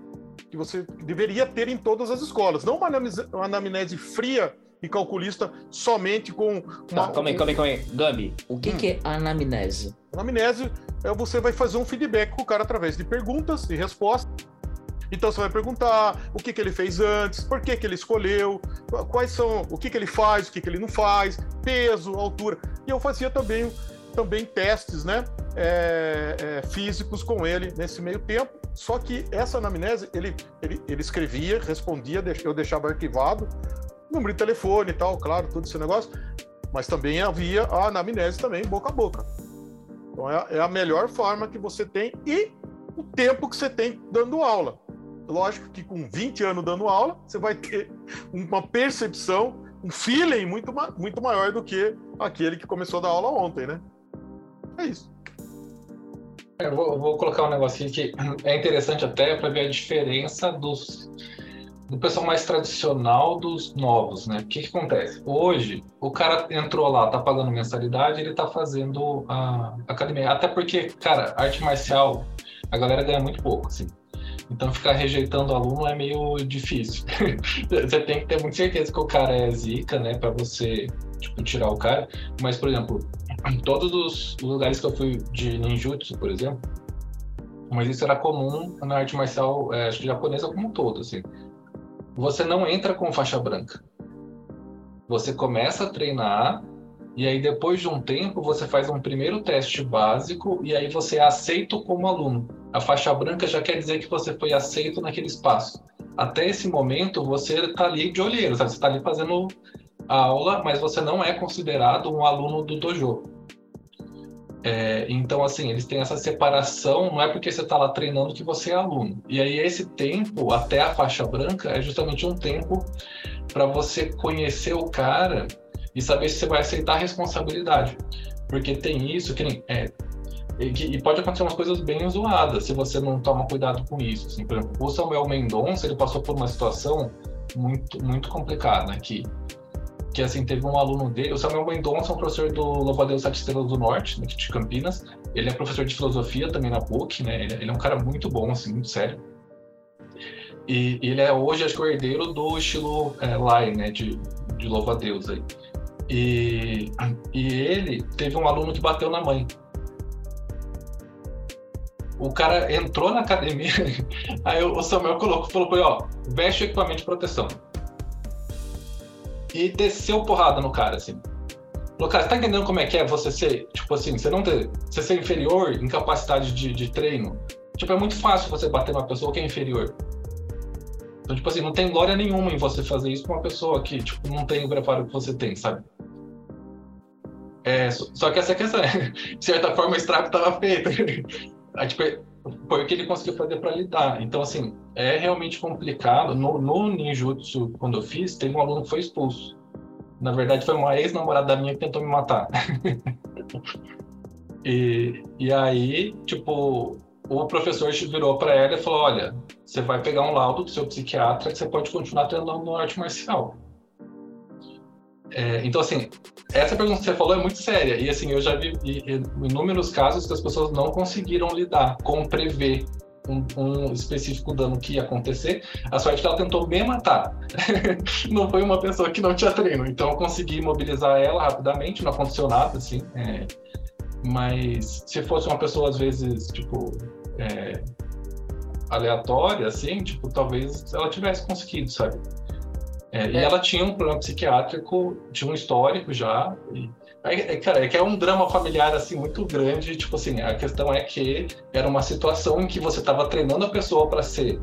que 0.49 0.55
você 0.55 0.83
deveria 1.03 1.45
ter 1.45 1.67
em 1.67 1.77
todas 1.77 2.09
as 2.09 2.21
escolas. 2.21 2.63
Não 2.63 2.77
uma 2.77 2.87
anamnese, 2.87 3.27
uma 3.33 3.45
anamnese 3.45 3.97
fria 3.97 4.55
e 4.81 4.87
calculista 4.87 5.51
somente 5.69 6.31
com 6.31 6.63
uma. 6.91 7.07
Tá, 7.07 7.11
calma 7.11 7.29
aí, 7.29 7.35
calma 7.35 7.51
aí, 7.51 7.55
calma 7.55 7.71
aí. 7.71 7.85
Gabi, 7.93 8.33
o 8.47 8.57
que, 8.57 8.69
hum. 8.69 8.77
que 8.77 8.87
é 8.87 8.99
anamnese? 9.03 9.93
Anamnese 10.13 10.71
é 11.03 11.13
você 11.13 11.41
vai 11.41 11.51
fazer 11.51 11.77
um 11.77 11.83
feedback 11.85 12.31
com 12.31 12.43
o 12.43 12.45
cara 12.45 12.63
através 12.63 12.95
de 12.95 13.03
perguntas 13.03 13.69
e 13.69 13.75
respostas. 13.75 14.47
Então 15.13 15.31
você 15.31 15.41
vai 15.41 15.49
perguntar 15.49 16.19
o 16.33 16.37
que, 16.39 16.51
que 16.51 16.59
ele 16.59 16.71
fez 16.71 16.99
antes, 16.99 17.43
por 17.43 17.61
que, 17.61 17.77
que 17.77 17.85
ele 17.85 17.93
escolheu, 17.93 18.59
quais 19.09 19.31
são, 19.31 19.61
o 19.69 19.77
que, 19.77 19.87
que 19.87 19.95
ele 19.95 20.07
faz, 20.07 20.47
o 20.47 20.51
que, 20.51 20.59
que 20.59 20.67
ele 20.67 20.79
não 20.79 20.87
faz, 20.87 21.37
peso, 21.63 22.15
altura. 22.15 22.57
E 22.87 22.89
eu 22.89 22.99
fazia 22.99 23.29
também, 23.29 23.71
também 24.15 24.43
testes 24.43 25.05
né, 25.05 25.23
é, 25.55 26.35
é, 26.39 26.67
físicos 26.67 27.21
com 27.21 27.45
ele 27.45 27.71
nesse 27.77 28.01
meio 28.01 28.17
tempo. 28.17 28.51
Só 28.73 28.97
que 28.97 29.23
essa 29.31 29.59
anamnese, 29.59 30.09
ele, 30.15 30.35
ele, 30.63 30.81
ele 30.87 31.01
escrevia, 31.01 31.61
respondia, 31.61 32.23
eu 32.43 32.53
deixava 32.55 32.87
arquivado, 32.87 33.47
número 34.11 34.33
de 34.33 34.39
telefone 34.39 34.89
e 34.89 34.93
tal, 34.93 35.15
claro, 35.19 35.47
todo 35.47 35.65
esse 35.65 35.77
negócio. 35.77 36.11
Mas 36.73 36.87
também 36.87 37.21
havia 37.21 37.65
a 37.65 37.89
anamnese 37.89 38.39
também, 38.39 38.63
boca 38.63 38.89
a 38.89 38.91
boca. 38.91 39.23
Então 40.11 40.27
é, 40.27 40.47
é 40.49 40.59
a 40.59 40.67
melhor 40.67 41.07
forma 41.07 41.47
que 41.47 41.59
você 41.59 41.85
tem 41.85 42.11
e 42.25 42.51
o 42.97 43.03
tempo 43.03 43.47
que 43.47 43.55
você 43.55 43.69
tem 43.69 44.01
dando 44.11 44.41
aula. 44.41 44.81
Lógico 45.33 45.67
que 45.71 45.83
com 45.83 46.07
20 46.07 46.43
anos 46.43 46.63
dando 46.63 46.87
aula, 46.87 47.17
você 47.25 47.39
vai 47.39 47.55
ter 47.55 47.91
uma 48.31 48.61
percepção, 48.61 49.55
um 49.83 49.89
feeling 49.89 50.45
muito, 50.45 50.71
muito 50.95 51.19
maior 51.19 51.51
do 51.51 51.63
que 51.63 51.95
aquele 52.19 52.55
que 52.55 52.67
começou 52.67 52.99
a 52.99 53.01
dar 53.01 53.09
aula 53.09 53.29
ontem, 53.29 53.65
né? 53.65 53.81
É 54.77 54.85
isso. 54.85 55.11
Eu 56.59 56.75
vou, 56.75 56.93
eu 56.93 56.99
vou 56.99 57.17
colocar 57.17 57.43
um 57.45 57.49
negocinho 57.49 57.91
que 57.91 58.13
é 58.43 58.55
interessante 58.55 59.03
até 59.03 59.35
para 59.35 59.49
ver 59.49 59.61
a 59.61 59.69
diferença 59.69 60.51
dos 60.51 61.11
do 61.89 61.97
pessoal 61.97 62.25
mais 62.25 62.45
tradicional 62.45 63.39
dos 63.39 63.73
novos, 63.75 64.27
né? 64.27 64.37
O 64.37 64.45
que, 64.45 64.61
que, 64.61 64.77
acontece? 64.77 65.21
Hoje, 65.25 65.83
o 65.99 66.11
cara 66.11 66.47
entrou 66.49 66.87
lá, 66.87 67.07
tá 67.07 67.19
pagando 67.19 67.51
mensalidade, 67.51 68.21
ele 68.21 68.33
tá 68.33 68.47
fazendo 68.47 69.25
a 69.27 69.75
academia. 69.87 70.29
Até 70.29 70.47
porque, 70.47 70.89
cara, 71.01 71.33
arte 71.37 71.61
marcial, 71.61 72.23
a 72.71 72.77
galera 72.77 73.03
ganha 73.03 73.19
muito 73.19 73.43
pouco, 73.43 73.67
assim. 73.67 73.87
Então, 74.53 74.71
ficar 74.71 74.93
rejeitando 74.93 75.51
o 75.51 75.55
aluno 75.55 75.87
é 75.87 75.95
meio 75.95 76.37
difícil. 76.37 77.05
você 77.69 77.99
tem 78.01 78.21
que 78.21 78.27
ter 78.27 78.41
muita 78.41 78.55
certeza 78.55 78.91
que 78.91 78.99
o 78.99 79.05
cara 79.05 79.35
é 79.35 79.51
zica, 79.51 79.99
né? 79.99 80.13
Para 80.13 80.31
você, 80.31 80.87
tipo, 81.19 81.43
tirar 81.43 81.69
o 81.69 81.77
cara. 81.77 82.07
Mas, 82.41 82.57
por 82.57 82.69
exemplo, 82.69 82.99
em 83.49 83.59
todos 83.59 83.93
os 83.93 84.37
lugares 84.41 84.79
que 84.79 84.85
eu 84.85 84.95
fui 84.95 85.17
de 85.31 85.57
ninjutsu, 85.57 86.17
por 86.17 86.29
exemplo, 86.29 86.59
mas 87.71 87.89
isso 87.89 88.03
era 88.03 88.15
comum 88.15 88.77
na 88.83 88.97
arte 88.97 89.15
marcial, 89.15 89.73
é, 89.73 89.91
japonesa 89.91 90.47
como 90.47 90.67
um 90.67 90.71
todo, 90.71 91.01
assim 91.01 91.23
você 92.15 92.43
não 92.43 92.67
entra 92.67 92.93
com 92.93 93.11
faixa 93.11 93.39
branca. 93.39 93.83
Você 95.07 95.33
começa 95.33 95.85
a 95.85 95.89
treinar 95.89 96.63
e 97.15 97.27
aí 97.27 97.41
depois 97.41 97.79
de 97.79 97.87
um 97.87 98.01
tempo 98.01 98.41
você 98.41 98.67
faz 98.67 98.89
um 98.89 98.99
primeiro 98.99 99.41
teste 99.41 99.83
básico 99.83 100.59
e 100.63 100.75
aí 100.75 100.89
você 100.89 101.17
é 101.17 101.23
aceito 101.23 101.83
como 101.83 102.07
aluno. 102.07 102.47
A 102.73 102.81
faixa 102.81 103.13
branca 103.13 103.45
já 103.45 103.61
quer 103.61 103.77
dizer 103.77 103.99
que 103.99 104.09
você 104.09 104.33
foi 104.33 104.51
aceito 104.51 104.99
naquele 104.99 105.27
espaço. 105.27 105.83
Até 106.17 106.47
esse 106.47 106.67
momento 106.67 107.23
você 107.23 107.59
está 107.59 107.85
ali 107.85 108.11
de 108.11 108.21
olheiro, 108.21 108.55
sabe? 108.55 108.71
você 108.71 108.77
está 108.77 108.87
ali 108.87 109.01
fazendo 109.01 109.47
a 110.07 110.15
aula, 110.15 110.63
mas 110.63 110.79
você 110.79 110.99
não 110.99 111.23
é 111.23 111.33
considerado 111.33 112.11
um 112.11 112.25
aluno 112.25 112.63
do 112.63 112.79
dojo. 112.79 113.23
É, 114.63 115.05
então, 115.09 115.43
assim, 115.43 115.69
eles 115.69 115.85
têm 115.85 115.99
essa 115.99 116.15
separação, 116.15 117.11
não 117.11 117.21
é 117.21 117.27
porque 117.27 117.51
você 117.51 117.61
está 117.61 117.77
lá 117.77 117.89
treinando 117.89 118.33
que 118.33 118.43
você 118.43 118.71
é 118.71 118.75
aluno. 118.75 119.21
E 119.27 119.41
aí, 119.41 119.59
esse 119.59 119.85
tempo, 119.89 120.53
até 120.53 120.79
a 120.79 120.95
faixa 120.95 121.25
branca, 121.25 121.69
é 121.69 121.81
justamente 121.81 122.25
um 122.25 122.33
tempo 122.33 122.83
para 123.51 123.65
você 123.65 124.11
conhecer 124.13 124.73
o 124.73 124.89
cara 124.89 125.47
e 125.93 126.01
saber 126.01 126.29
se 126.29 126.39
você 126.39 126.45
vai 126.47 126.61
aceitar 126.61 126.93
a 126.93 126.97
responsabilidade. 126.97 127.97
Porque 128.47 128.75
tem 128.75 129.13
isso, 129.13 129.33
que 129.33 129.63
é, 129.67 129.91
e, 130.59 131.01
pode 131.01 131.21
acontecer 131.21 131.43
umas 131.43 131.53
coisas 131.53 131.81
bem 131.81 132.07
zoadas 132.09 132.65
se 132.65 132.73
você 132.73 132.99
não 132.99 133.19
toma 133.19 133.45
cuidado 133.47 133.83
com 133.89 133.97
isso. 133.97 134.27
Assim, 134.27 134.45
por 134.45 134.57
exemplo, 134.57 134.85
o 134.85 134.89
Samuel 134.89 135.27
Mendonça, 135.27 135.87
ele 135.87 135.95
passou 135.95 136.21
por 136.21 136.35
uma 136.35 136.47
situação 136.47 137.11
muito, 137.55 138.03
muito 138.03 138.29
complicada 138.29 138.93
aqui 138.93 139.23
que 140.13 140.21
assim, 140.21 140.45
teve 140.45 140.65
um 140.65 140.77
aluno 140.77 141.09
dele, 141.09 141.33
o 141.33 141.37
Samuel 141.37 141.65
Mendonça, 141.65 142.13
um 142.13 142.17
professor 142.17 142.51
do 142.51 142.61
Louva-a-Deus 142.61 143.23
Sete 143.23 143.39
Estrelas 143.39 143.67
do 143.67 143.77
Norte, 143.77 144.21
de 144.21 144.49
Campinas. 144.49 145.03
Ele 145.33 145.49
é 145.49 145.53
professor 145.53 145.83
de 145.83 145.95
filosofia 145.95 146.47
também 146.49 146.69
na 146.69 146.79
PUC, 146.79 147.23
né? 147.23 147.43
Ele, 147.43 147.53
ele 147.55 147.69
é 147.69 147.73
um 147.73 147.77
cara 147.77 147.97
muito 147.97 148.29
bom, 148.29 148.51
assim, 148.51 148.73
muito 148.73 148.89
sério. 148.89 149.19
E, 150.67 150.99
e 151.01 151.09
ele 151.09 151.21
é 151.21 151.33
hoje, 151.33 151.63
acho 151.63 151.75
que, 151.75 151.81
o 151.81 151.85
herdeiro 151.87 152.31
do 152.31 152.57
estilo 152.57 153.15
é, 153.19 153.35
Lai, 153.35 153.71
né? 153.71 153.89
De, 153.89 154.19
de 154.57 154.67
Louva-a-Deus 154.67 155.29
aí. 155.29 155.43
E, 156.09 156.91
e 157.33 157.47
ele 157.47 158.03
teve 158.15 158.37
um 158.37 158.47
aluno 158.47 158.71
que 158.71 158.79
bateu 158.79 159.09
na 159.09 159.21
mãe. 159.21 159.47
O 162.19 162.31
cara 162.31 162.71
entrou 162.73 163.11
na 163.11 163.21
academia, 163.21 163.71
aí 164.45 164.63
o 164.63 164.81
Samuel 164.81 165.17
colocou, 165.17 165.49
falou 165.49 165.69
pra 165.69 165.77
ele, 165.77 165.87
ó, 165.87 166.05
veste 166.29 166.63
o 166.63 166.65
equipamento 166.65 166.97
de 166.97 167.05
proteção 167.05 167.47
e 169.53 169.69
desceu 169.69 170.23
porrada 170.23 170.59
no 170.59 170.71
cara, 170.71 170.97
assim. 170.97 171.19
Falou, 171.97 172.09
cara, 172.09 172.23
você 172.23 172.29
tá 172.29 172.37
entendendo 172.37 172.65
como 172.65 172.79
é 172.79 172.87
que 172.87 172.97
é 172.97 173.05
você 173.05 173.31
ser, 173.31 173.67
tipo 173.73 173.93
assim, 173.93 174.17
você 174.17 174.29
não 174.29 174.41
ter, 174.41 174.69
você 174.89 175.01
ser 175.01 175.19
inferior 175.19 175.73
em 175.73 175.87
capacidade 175.87 176.51
de, 176.51 176.73
de 176.73 176.91
treino? 176.91 177.37
Tipo, 177.77 177.93
é 177.93 177.97
muito 177.97 178.15
fácil 178.15 178.49
você 178.49 178.67
bater 178.67 178.93
numa 178.93 179.05
pessoa 179.05 179.31
que 179.31 179.39
é 179.39 179.45
inferior. 179.45 179.95
Então, 181.21 181.35
tipo 181.35 181.47
assim, 181.47 181.61
não 181.61 181.71
tem 181.71 181.89
glória 181.89 182.15
nenhuma 182.15 182.51
em 182.51 182.57
você 182.57 182.83
fazer 182.83 183.11
isso 183.11 183.23
com 183.25 183.33
uma 183.33 183.41
pessoa 183.41 183.81
que, 183.81 184.03
tipo, 184.03 184.27
não 184.27 184.45
tem 184.45 184.65
o 184.65 184.69
preparo 184.69 185.05
que 185.05 185.13
você 185.13 185.33
tem, 185.33 185.55
sabe? 185.55 185.83
É, 187.63 187.89
só 187.91 188.29
que 188.31 188.39
essa 188.39 188.53
questão, 188.53 188.81
de 189.39 189.45
certa 189.45 189.73
forma, 189.73 189.93
o 189.93 189.95
estrago 189.95 190.25
estava 190.25 190.59
feito. 190.59 190.89
Tipo, 191.87 192.03
foi 192.67 192.83
o 192.83 192.87
que 192.87 192.93
ele 192.93 193.05
conseguiu 193.05 193.35
fazer 193.35 193.57
para 193.57 193.71
lidar. 193.71 194.21
Então, 194.21 194.41
assim, 194.41 194.75
é 194.95 195.17
realmente 195.17 195.59
complicado. 195.59 196.35
No, 196.35 196.61
no 196.61 196.89
ninjutsu, 196.89 197.69
quando 197.79 197.97
eu 197.97 198.01
fiz, 198.01 198.35
teve 198.35 198.55
um 198.55 198.61
aluno 198.61 198.83
que 198.83 198.89
foi 198.89 198.99
expulso. 198.99 199.57
Na 200.21 200.31
verdade, 200.31 200.65
foi 200.65 200.75
uma 200.75 200.97
ex-namorada 200.97 201.55
minha 201.55 201.73
que 201.73 201.79
tentou 201.79 202.01
me 202.01 202.07
matar. 202.07 202.47
e, 204.63 205.23
e 205.39 205.51
aí, 205.51 206.15
tipo, 206.25 206.97
o 207.29 207.45
professor 207.45 207.91
virou 207.91 208.37
para 208.37 208.53
ela 208.53 208.73
e 208.73 208.77
falou: 208.77 209.01
Olha, 209.01 209.35
você 209.65 209.81
vai 209.81 210.01
pegar 210.01 210.21
um 210.21 210.33
laudo 210.33 210.63
do 210.63 210.69
seu 210.69 210.85
psiquiatra 210.85 211.51
que 211.51 211.57
você 211.57 211.67
pode 211.67 211.91
continuar 211.91 212.27
treinando 212.27 212.63
no 212.63 212.75
arte 212.75 212.99
marcial. 212.99 213.57
É, 215.33 215.65
então, 215.65 215.81
assim, 215.81 216.09
essa 216.53 216.75
pergunta 216.75 216.99
que 216.99 217.05
você 217.05 217.13
falou 217.13 217.35
é 217.35 217.41
muito 217.41 217.57
séria. 217.57 217.95
E, 217.97 218.09
assim, 218.09 218.31
eu 218.31 218.41
já 218.41 218.55
vi 218.55 218.73
inúmeros 219.43 219.91
casos 219.91 220.27
que 220.27 220.33
as 220.33 220.41
pessoas 220.41 220.71
não 220.71 220.91
conseguiram 220.91 221.47
lidar 221.49 221.97
com 222.03 222.25
prever 222.25 222.85
um, 223.27 223.45
um, 223.57 223.93
específico 223.93 224.53
dano 224.53 224.79
que 224.79 224.93
ia 224.93 225.03
acontecer. 225.03 225.63
A 225.91 225.99
sorte 225.99 226.19
é 226.19 226.21
que 226.21 226.27
ela 226.27 226.37
tentou 226.37 226.67
me 226.67 226.83
matar. 226.83 227.35
não 228.29 228.49
foi 228.49 228.61
uma 228.61 228.79
pessoa 228.79 229.09
que 229.09 229.21
não 229.21 229.35
tinha 229.35 229.51
treino. 229.51 229.85
Então, 229.87 230.11
eu 230.11 230.15
consegui 230.15 230.61
mobilizar 230.61 231.19
ela 231.19 231.41
rapidamente, 231.41 232.03
não 232.03 232.11
aconteceu 232.11 232.47
nada, 232.47 232.77
assim. 232.77 233.01
É, 233.15 233.47
mas 234.25 235.03
se 235.05 235.23
fosse 235.23 235.47
uma 235.47 235.57
pessoa, 235.57 235.89
às 235.89 235.97
vezes, 235.97 236.47
tipo... 236.47 236.91
É, 237.39 237.81
aleatória, 238.89 239.67
assim, 239.67 240.03
tipo, 240.03 240.29
talvez 240.29 240.93
ela 240.93 241.09
tivesse 241.09 241.47
conseguido, 241.47 241.89
sabe? 241.89 242.19
É, 243.13 243.29
e 243.29 243.37
ela 243.37 243.59
tinha 243.59 243.85
um 243.85 243.93
problema 243.93 244.19
psiquiátrico, 244.19 245.15
tinha 245.31 245.49
um 245.49 245.53
histórico 245.53 246.11
já. 246.11 246.57
E, 246.73 246.89
é, 247.23 247.57
cara, 247.57 247.85
é 247.85 247.87
que 247.87 247.95
é 247.95 248.01
um 248.01 248.17
drama 248.17 248.49
familiar 248.49 248.93
assim 248.95 249.15
muito 249.15 249.45
grande. 249.45 249.95
Tipo 249.95 250.15
assim, 250.15 250.41
a 250.41 250.55
questão 250.55 250.91
é 250.91 251.01
que 251.01 251.45
era 251.71 251.87
uma 251.87 252.01
situação 252.01 252.59
em 252.59 252.65
que 252.67 252.79
você 252.79 252.99
estava 252.99 253.27
treinando 253.27 253.65
a 253.65 253.69
pessoa 253.69 254.09
para 254.09 254.23
ser 254.23 254.59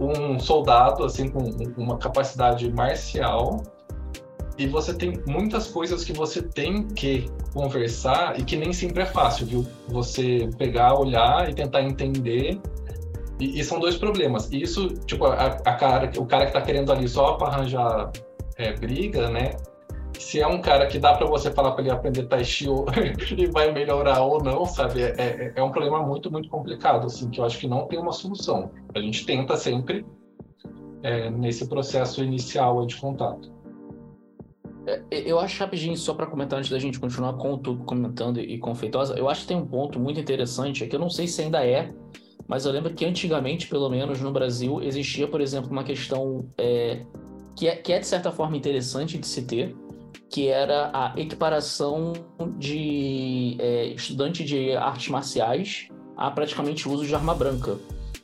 um 0.00 0.40
soldado 0.40 1.04
assim 1.04 1.28
com 1.28 1.38
uma 1.76 1.98
capacidade 1.98 2.70
marcial 2.72 3.62
e 4.58 4.66
você 4.66 4.92
tem 4.92 5.22
muitas 5.26 5.68
coisas 5.68 6.04
que 6.04 6.12
você 6.12 6.42
tem 6.42 6.88
que 6.88 7.30
conversar 7.54 8.38
e 8.38 8.44
que 8.44 8.56
nem 8.56 8.72
sempre 8.72 9.04
é 9.04 9.06
fácil, 9.06 9.46
viu? 9.46 9.66
Você 9.88 10.50
pegar, 10.58 10.98
olhar 10.98 11.48
e 11.48 11.54
tentar 11.54 11.82
entender 11.82 12.60
e, 13.40 13.60
e, 13.60 13.64
são 13.64 13.78
dois 13.78 13.96
problemas. 13.96 14.50
Isso, 14.52 14.88
tipo, 15.06 15.26
a, 15.26 15.46
a 15.46 15.74
cara, 15.74 16.10
o 16.18 16.26
cara 16.26 16.46
que 16.46 16.52
tá 16.52 16.60
querendo 16.60 16.92
ali 16.92 17.08
só 17.08 17.34
para 17.34 17.48
arranjar 17.48 18.10
é, 18.56 18.72
briga, 18.72 19.30
né? 19.30 19.52
se 20.18 20.40
é 20.40 20.46
um 20.46 20.60
cara 20.60 20.86
que 20.86 20.98
dá 20.98 21.14
para 21.14 21.26
você 21.26 21.50
falar 21.50 21.72
para 21.72 21.82
ele 21.82 21.90
aprender 21.90 22.24
Tai 22.24 22.44
Chi 22.44 22.66
e 23.36 23.46
vai 23.46 23.72
melhorar 23.72 24.20
ou 24.22 24.42
não, 24.42 24.66
sabe? 24.66 25.02
É, 25.02 25.14
é, 25.16 25.52
é, 25.56 25.62
um 25.62 25.70
problema 25.70 26.02
muito, 26.02 26.30
muito 26.30 26.48
complicado, 26.48 27.06
assim, 27.06 27.30
que 27.30 27.40
eu 27.40 27.44
acho 27.44 27.58
que 27.58 27.68
não 27.68 27.86
tem 27.86 27.98
uma 27.98 28.12
solução. 28.12 28.70
A 28.94 29.00
gente 29.00 29.24
tenta 29.24 29.56
sempre 29.56 30.04
é, 31.02 31.30
nesse 31.30 31.68
processo 31.68 32.22
inicial 32.22 32.84
de 32.86 32.96
contato. 32.96 33.52
É, 34.86 35.02
eu 35.10 35.38
acho 35.38 35.60
rapidinho, 35.60 35.96
só 35.96 36.14
para 36.14 36.26
comentar 36.26 36.58
antes 36.58 36.70
da 36.70 36.78
gente 36.78 36.98
continuar 36.98 37.34
com 37.34 37.58
comentando 37.84 38.40
e 38.40 38.58
com 38.58 38.74
Feitosa, 38.74 39.14
eu 39.16 39.28
acho 39.28 39.42
que 39.42 39.48
tem 39.48 39.56
um 39.56 39.66
ponto 39.66 40.00
muito 40.00 40.18
interessante, 40.18 40.82
é 40.82 40.86
que 40.86 40.96
eu 40.96 41.00
não 41.00 41.10
sei 41.10 41.26
se 41.26 41.42
ainda 41.42 41.64
é, 41.64 41.92
mas 42.46 42.64
eu 42.64 42.72
lembro 42.72 42.92
que 42.94 43.04
antigamente, 43.04 43.66
pelo 43.66 43.88
menos 43.88 44.20
no 44.20 44.32
Brasil, 44.32 44.82
existia, 44.82 45.26
por 45.26 45.40
exemplo, 45.40 45.70
uma 45.70 45.84
questão 45.84 46.48
é, 46.56 47.04
que, 47.56 47.68
é, 47.68 47.76
que 47.76 47.92
é 47.92 47.98
de 47.98 48.06
certa 48.06 48.30
forma 48.30 48.56
interessante 48.56 49.18
de 49.18 49.26
se 49.26 49.42
ter, 49.42 49.76
que 50.30 50.48
era 50.48 50.90
a 50.92 51.14
equiparação 51.18 52.12
de 52.58 53.56
é, 53.58 53.86
estudante 53.88 54.44
de 54.44 54.72
artes 54.72 55.08
marciais 55.08 55.88
a 56.16 56.30
praticamente 56.30 56.88
uso 56.88 57.06
de 57.06 57.14
arma 57.14 57.34
branca. 57.34 57.76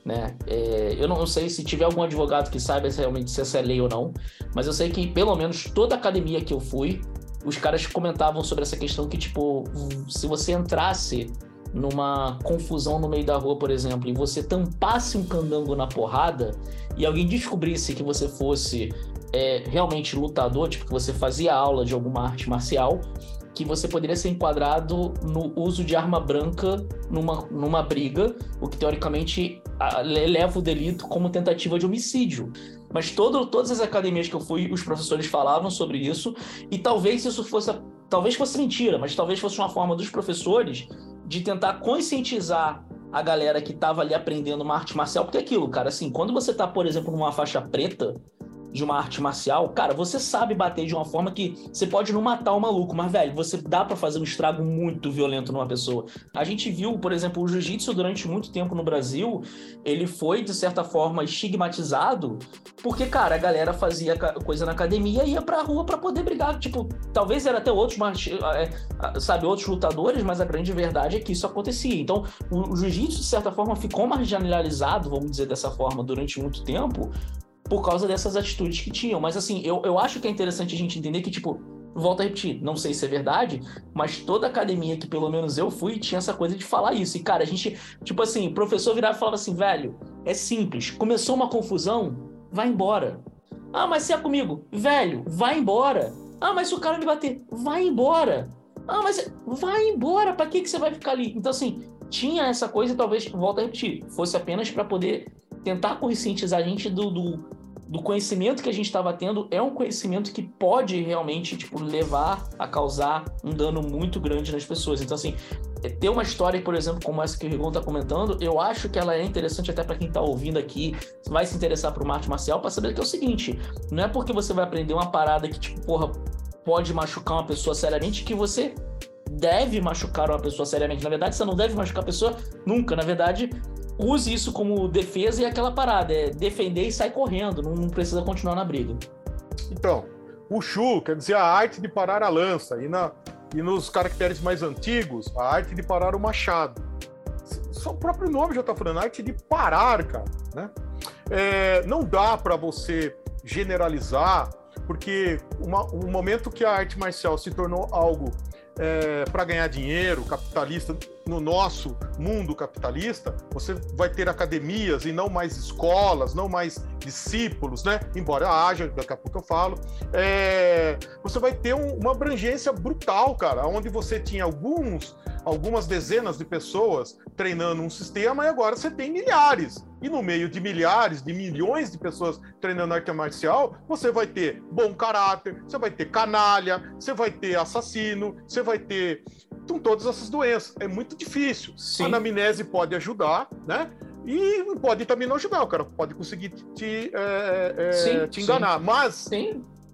Né? 0.04 0.36
É, 0.46 0.96
eu 0.98 1.08
não 1.08 1.26
sei 1.26 1.48
se 1.48 1.64
tiver 1.64 1.84
algum 1.84 2.02
advogado 2.02 2.50
que 2.50 2.60
saiba 2.60 2.88
realmente 2.90 3.30
se 3.30 3.40
essa 3.40 3.58
é 3.58 3.62
lei 3.62 3.80
ou 3.80 3.88
não, 3.88 4.12
mas 4.54 4.66
eu 4.66 4.72
sei 4.72 4.90
que 4.90 5.06
pelo 5.06 5.34
menos 5.34 5.64
toda 5.64 5.94
academia 5.94 6.42
que 6.42 6.52
eu 6.52 6.60
fui, 6.60 7.00
os 7.44 7.56
caras 7.56 7.86
comentavam 7.86 8.42
sobre 8.42 8.62
essa 8.62 8.76
questão 8.76 9.08
que, 9.08 9.16
tipo, 9.16 9.64
se 10.08 10.26
você 10.26 10.52
entrasse 10.52 11.30
numa 11.74 12.38
confusão 12.44 13.00
no 13.00 13.08
meio 13.08 13.24
da 13.24 13.36
rua, 13.36 13.58
por 13.58 13.70
exemplo, 13.70 14.08
e 14.08 14.12
você 14.12 14.42
tampasse 14.42 15.18
um 15.18 15.24
candango 15.24 15.74
na 15.74 15.88
porrada 15.88 16.52
e 16.96 17.04
alguém 17.04 17.26
descobrisse 17.26 17.94
que 17.94 18.02
você 18.02 18.28
fosse 18.28 18.90
é, 19.32 19.64
realmente 19.66 20.14
lutador, 20.14 20.68
tipo, 20.68 20.86
que 20.86 20.92
você 20.92 21.12
fazia 21.12 21.52
aula 21.52 21.84
de 21.84 21.92
alguma 21.92 22.22
arte 22.22 22.48
marcial, 22.48 23.00
que 23.52 23.64
você 23.64 23.88
poderia 23.88 24.16
ser 24.16 24.28
enquadrado 24.28 25.14
no 25.22 25.52
uso 25.56 25.84
de 25.84 25.94
arma 25.94 26.20
branca 26.20 26.86
numa, 27.10 27.46
numa 27.50 27.82
briga, 27.82 28.36
o 28.60 28.68
que 28.68 28.76
teoricamente 28.76 29.60
eleva 30.00 30.58
o 30.58 30.62
delito 30.62 31.06
como 31.08 31.28
tentativa 31.30 31.78
de 31.78 31.86
homicídio. 31.86 32.52
Mas 32.92 33.10
todo, 33.10 33.46
todas 33.46 33.72
as 33.72 33.80
academias 33.80 34.28
que 34.28 34.34
eu 34.34 34.40
fui, 34.40 34.70
os 34.70 34.82
professores 34.82 35.26
falavam 35.26 35.70
sobre 35.70 35.98
isso, 35.98 36.34
e 36.70 36.78
talvez 36.78 37.24
isso 37.24 37.42
fosse. 37.44 37.72
Talvez 38.08 38.34
fosse 38.34 38.58
mentira, 38.58 38.98
mas 38.98 39.14
talvez 39.14 39.40
fosse 39.40 39.58
uma 39.58 39.68
forma 39.68 39.96
dos 39.96 40.08
professores 40.10 40.86
de 41.26 41.40
tentar 41.40 41.74
conscientizar 41.74 42.84
a 43.12 43.22
galera 43.22 43.62
que 43.62 43.72
estava 43.72 44.02
ali 44.02 44.12
aprendendo 44.12 44.62
uma 44.62 44.74
arte 44.74 44.96
marcial, 44.96 45.24
porque 45.24 45.38
é 45.38 45.40
aquilo, 45.40 45.68
cara, 45.68 45.88
assim, 45.88 46.10
quando 46.10 46.32
você 46.32 46.50
está, 46.50 46.66
por 46.66 46.84
exemplo, 46.84 47.12
numa 47.12 47.30
faixa 47.30 47.60
preta, 47.62 48.20
de 48.74 48.82
uma 48.82 48.98
arte 48.98 49.22
marcial, 49.22 49.68
cara, 49.68 49.94
você 49.94 50.18
sabe 50.18 50.52
bater 50.52 50.84
de 50.84 50.94
uma 50.96 51.04
forma 51.04 51.30
que 51.30 51.54
você 51.72 51.86
pode 51.86 52.12
não 52.12 52.20
matar 52.20 52.52
o 52.54 52.60
maluco, 52.60 52.94
mas, 52.94 53.10
velho, 53.10 53.32
você 53.32 53.56
dá 53.56 53.84
para 53.84 53.94
fazer 53.94 54.18
um 54.18 54.24
estrago 54.24 54.64
muito 54.64 55.12
violento 55.12 55.52
numa 55.52 55.66
pessoa. 55.66 56.06
A 56.34 56.42
gente 56.42 56.68
viu, 56.72 56.98
por 56.98 57.12
exemplo, 57.12 57.40
o 57.40 57.46
jiu-jitsu 57.46 57.94
durante 57.94 58.26
muito 58.26 58.50
tempo 58.50 58.74
no 58.74 58.82
Brasil, 58.82 59.42
ele 59.84 60.08
foi, 60.08 60.42
de 60.42 60.52
certa 60.52 60.82
forma, 60.82 61.22
estigmatizado, 61.22 62.36
porque, 62.82 63.06
cara, 63.06 63.36
a 63.36 63.38
galera 63.38 63.72
fazia 63.72 64.18
coisa 64.44 64.66
na 64.66 64.72
academia 64.72 65.22
e 65.24 65.34
ia 65.34 65.42
pra 65.42 65.62
rua 65.62 65.84
para 65.84 65.96
poder 65.96 66.24
brigar. 66.24 66.58
Tipo, 66.58 66.88
talvez 67.12 67.46
era 67.46 67.58
até 67.58 67.70
outros, 67.70 67.96
é, 68.56 69.20
sabe, 69.20 69.46
outros 69.46 69.68
lutadores, 69.68 70.24
mas 70.24 70.40
a 70.40 70.44
grande 70.44 70.72
verdade 70.72 71.16
é 71.16 71.20
que 71.20 71.30
isso 71.30 71.46
acontecia. 71.46 71.94
Então, 71.94 72.24
o 72.50 72.74
jiu-jitsu, 72.74 73.18
de 73.18 73.24
certa 73.24 73.52
forma, 73.52 73.76
ficou 73.76 74.04
marginalizado, 74.08 75.10
vamos 75.10 75.30
dizer 75.30 75.46
dessa 75.46 75.70
forma, 75.70 76.02
durante 76.02 76.40
muito 76.40 76.64
tempo, 76.64 77.12
por 77.68 77.82
causa 77.82 78.06
dessas 78.06 78.36
atitudes 78.36 78.80
que 78.80 78.90
tinham. 78.90 79.20
Mas 79.20 79.36
assim, 79.36 79.62
eu, 79.64 79.82
eu 79.84 79.98
acho 79.98 80.20
que 80.20 80.28
é 80.28 80.30
interessante 80.30 80.74
a 80.74 80.78
gente 80.78 80.98
entender 80.98 81.22
que, 81.22 81.30
tipo, 81.30 81.60
volto 81.94 82.20
a 82.20 82.24
repetir, 82.24 82.60
não 82.62 82.76
sei 82.76 82.92
se 82.92 83.04
é 83.04 83.08
verdade, 83.08 83.60
mas 83.94 84.18
toda 84.18 84.46
academia 84.46 84.96
que 84.96 85.06
pelo 85.06 85.30
menos 85.30 85.56
eu 85.56 85.70
fui 85.70 85.98
tinha 85.98 86.18
essa 86.18 86.34
coisa 86.34 86.56
de 86.56 86.64
falar 86.64 86.92
isso. 86.94 87.16
E, 87.16 87.20
cara, 87.20 87.42
a 87.42 87.46
gente, 87.46 87.78
tipo 88.02 88.22
assim, 88.22 88.48
o 88.48 88.54
professor 88.54 88.94
virava 88.94 89.16
e 89.16 89.18
falava 89.18 89.36
assim, 89.36 89.54
velho, 89.54 89.96
é 90.24 90.34
simples, 90.34 90.90
começou 90.90 91.34
uma 91.34 91.48
confusão, 91.48 92.30
vai 92.50 92.68
embora. 92.68 93.20
Ah, 93.72 93.86
mas 93.86 94.04
se 94.04 94.12
é 94.12 94.16
comigo, 94.16 94.66
velho, 94.70 95.24
vai 95.26 95.58
embora. 95.58 96.12
Ah, 96.40 96.52
mas 96.52 96.68
se 96.68 96.74
o 96.74 96.80
cara 96.80 96.98
me 96.98 97.06
bater, 97.06 97.42
vai 97.50 97.86
embora. 97.86 98.52
Ah, 98.86 99.00
mas 99.02 99.32
vai 99.46 99.88
embora, 99.88 100.34
pra 100.34 100.46
que, 100.46 100.60
que 100.60 100.68
você 100.68 100.78
vai 100.78 100.92
ficar 100.92 101.12
ali? 101.12 101.32
Então, 101.36 101.50
assim, 101.50 101.88
tinha 102.10 102.44
essa 102.44 102.68
coisa 102.68 102.94
talvez, 102.94 103.26
volto 103.26 103.58
a 103.58 103.62
repetir, 103.62 104.04
fosse 104.10 104.36
apenas 104.36 104.70
para 104.70 104.84
poder 104.84 105.32
tentar 105.64 105.96
conscientizar 105.96 106.60
a 106.60 106.62
gente 106.62 106.90
do, 106.90 107.10
do, 107.10 107.44
do 107.88 108.02
conhecimento 108.02 108.62
que 108.62 108.68
a 108.68 108.72
gente 108.72 108.86
estava 108.86 109.12
tendo 109.12 109.48
é 109.50 109.60
um 109.60 109.70
conhecimento 109.70 110.32
que 110.32 110.42
pode 110.42 111.00
realmente 111.02 111.56
tipo, 111.56 111.82
levar 111.82 112.48
a 112.58 112.68
causar 112.68 113.24
um 113.42 113.50
dano 113.50 113.82
muito 113.82 114.20
grande 114.20 114.52
nas 114.52 114.64
pessoas. 114.64 115.00
Então, 115.00 115.14
assim, 115.14 115.34
é, 115.82 115.88
ter 115.88 116.08
uma 116.08 116.22
história, 116.22 116.60
por 116.60 116.74
exemplo, 116.74 117.00
como 117.02 117.22
essa 117.22 117.38
que 117.38 117.46
o 117.46 117.50
Rigon 117.50 117.68
está 117.68 117.80
comentando, 117.80 118.36
eu 118.40 118.60
acho 118.60 118.88
que 118.88 118.98
ela 118.98 119.14
é 119.14 119.22
interessante 119.22 119.70
até 119.70 119.82
para 119.82 119.96
quem 119.96 120.08
está 120.08 120.20
ouvindo 120.20 120.58
aqui, 120.58 120.96
vai 121.28 121.46
se 121.46 121.56
interessar 121.56 121.92
por 121.92 122.02
uma 122.02 122.14
arte 122.14 122.28
marcial, 122.28 122.60
para 122.60 122.70
saber 122.70 122.94
que 122.94 123.00
é 123.00 123.02
o 123.02 123.06
seguinte: 123.06 123.58
não 123.90 124.04
é 124.04 124.08
porque 124.08 124.32
você 124.32 124.52
vai 124.52 124.64
aprender 124.64 124.94
uma 124.94 125.10
parada 125.10 125.48
que, 125.48 125.58
tipo, 125.58 125.80
porra, 125.86 126.10
pode 126.64 126.92
machucar 126.94 127.38
uma 127.38 127.46
pessoa 127.46 127.74
seriamente 127.74 128.24
que 128.24 128.34
você 128.34 128.74
deve 129.30 129.80
machucar 129.80 130.30
uma 130.30 130.38
pessoa 130.38 130.64
seriamente. 130.64 131.02
Na 131.04 131.10
verdade, 131.10 131.36
você 131.36 131.44
não 131.44 131.54
deve 131.54 131.74
machucar 131.74 132.02
a 132.02 132.06
pessoa 132.06 132.36
nunca. 132.64 132.96
Na 132.96 133.02
verdade, 133.02 133.50
use 133.98 134.32
isso 134.32 134.52
como 134.52 134.88
defesa 134.88 135.42
e 135.42 135.44
aquela 135.44 135.72
parada, 135.72 136.12
é 136.12 136.30
defender 136.30 136.86
e 136.86 136.92
sair 136.92 137.10
correndo, 137.10 137.62
não 137.62 137.88
precisa 137.88 138.22
continuar 138.22 138.54
na 138.54 138.64
briga. 138.64 138.94
Então, 139.70 140.04
o 140.50 140.60
Shu 140.60 141.00
quer 141.02 141.16
dizer 141.16 141.34
a 141.34 141.44
arte 141.44 141.80
de 141.80 141.88
parar 141.88 142.22
a 142.22 142.28
lança, 142.28 142.82
e, 142.82 142.88
na, 142.88 143.12
e 143.54 143.62
nos 143.62 143.88
caracteres 143.88 144.40
mais 144.40 144.62
antigos, 144.62 145.32
a 145.36 145.44
arte 145.44 145.74
de 145.74 145.82
parar 145.82 146.14
o 146.14 146.20
machado. 146.20 146.82
Só 147.72 147.90
o 147.90 147.96
próprio 147.96 148.30
nome 148.30 148.54
já 148.54 148.60
está 148.60 148.74
falando, 148.74 148.98
a 148.98 149.02
arte 149.02 149.22
de 149.22 149.32
parar, 149.32 150.04
cara. 150.04 150.24
Né? 150.54 150.70
É, 151.30 151.86
não 151.86 152.02
dá 152.02 152.36
para 152.36 152.56
você 152.56 153.16
generalizar, 153.44 154.50
porque 154.86 155.38
uma, 155.60 155.84
o 155.86 156.10
momento 156.10 156.50
que 156.50 156.64
a 156.64 156.70
arte 156.70 156.98
marcial 156.98 157.36
se 157.38 157.50
tornou 157.50 157.88
algo 157.90 158.30
é, 158.78 159.24
para 159.30 159.44
ganhar 159.44 159.68
dinheiro, 159.68 160.24
capitalista, 160.24 160.96
no 161.26 161.40
nosso 161.40 161.96
mundo 162.18 162.54
capitalista, 162.54 163.34
você 163.50 163.74
vai 163.94 164.08
ter 164.08 164.28
academias 164.28 165.04
e 165.04 165.12
não 165.12 165.28
mais 165.28 165.56
escolas, 165.56 166.34
não 166.34 166.48
mais 166.48 166.84
discípulos, 166.98 167.82
né? 167.84 168.00
Embora 168.14 168.48
haja, 168.48 168.88
daqui 168.88 169.12
a 169.12 169.16
pouco 169.16 169.38
eu 169.38 169.42
falo. 169.42 169.78
É, 170.12 170.98
você 171.22 171.38
vai 171.38 171.54
ter 171.54 171.74
um, 171.74 171.98
uma 171.98 172.12
abrangência 172.12 172.72
brutal, 172.72 173.34
cara, 173.36 173.66
onde 173.66 173.88
você 173.88 174.20
tinha 174.20 174.44
alguns, 174.44 175.16
algumas 175.44 175.86
dezenas 175.86 176.38
de 176.38 176.44
pessoas 176.44 177.18
treinando 177.36 177.82
um 177.82 177.90
sistema 177.90 178.44
e 178.44 178.48
agora 178.48 178.76
você 178.76 178.90
tem 178.90 179.10
milhares. 179.10 179.84
E 180.02 180.08
no 180.08 180.22
meio 180.22 180.50
de 180.50 180.60
milhares, 180.60 181.22
de 181.22 181.32
milhões 181.32 181.90
de 181.90 181.98
pessoas 181.98 182.38
treinando 182.60 182.92
arte 182.92 183.10
marcial, 183.10 183.76
você 183.88 184.12
vai 184.12 184.26
ter 184.26 184.62
bom 184.70 184.94
caráter, 184.94 185.62
você 185.62 185.78
vai 185.78 185.90
ter 185.90 186.10
canalha, 186.10 186.92
você 187.00 187.14
vai 187.14 187.30
ter 187.30 187.58
assassino, 187.58 188.36
você 188.46 188.62
vai 188.62 188.78
ter 188.78 189.24
com 189.72 189.78
todas 189.78 190.06
essas 190.06 190.28
doenças. 190.28 190.74
É 190.80 190.86
muito 190.86 191.16
difícil. 191.16 191.74
Sim. 191.76 192.04
A 192.04 192.06
anamnese 192.06 192.64
pode 192.64 192.94
ajudar, 192.94 193.48
né? 193.66 193.90
E 194.26 194.64
pode 194.80 195.04
também 195.04 195.28
não 195.28 195.36
ajudar, 195.36 195.62
o 195.62 195.66
cara 195.66 195.84
pode 195.84 196.14
conseguir 196.14 196.48
te, 196.74 197.10
é, 197.12 197.74
é, 197.76 197.92
sim, 197.92 198.26
te 198.28 198.40
enganar. 198.40 198.78
Sim. 198.78 198.84
Mas 198.84 199.28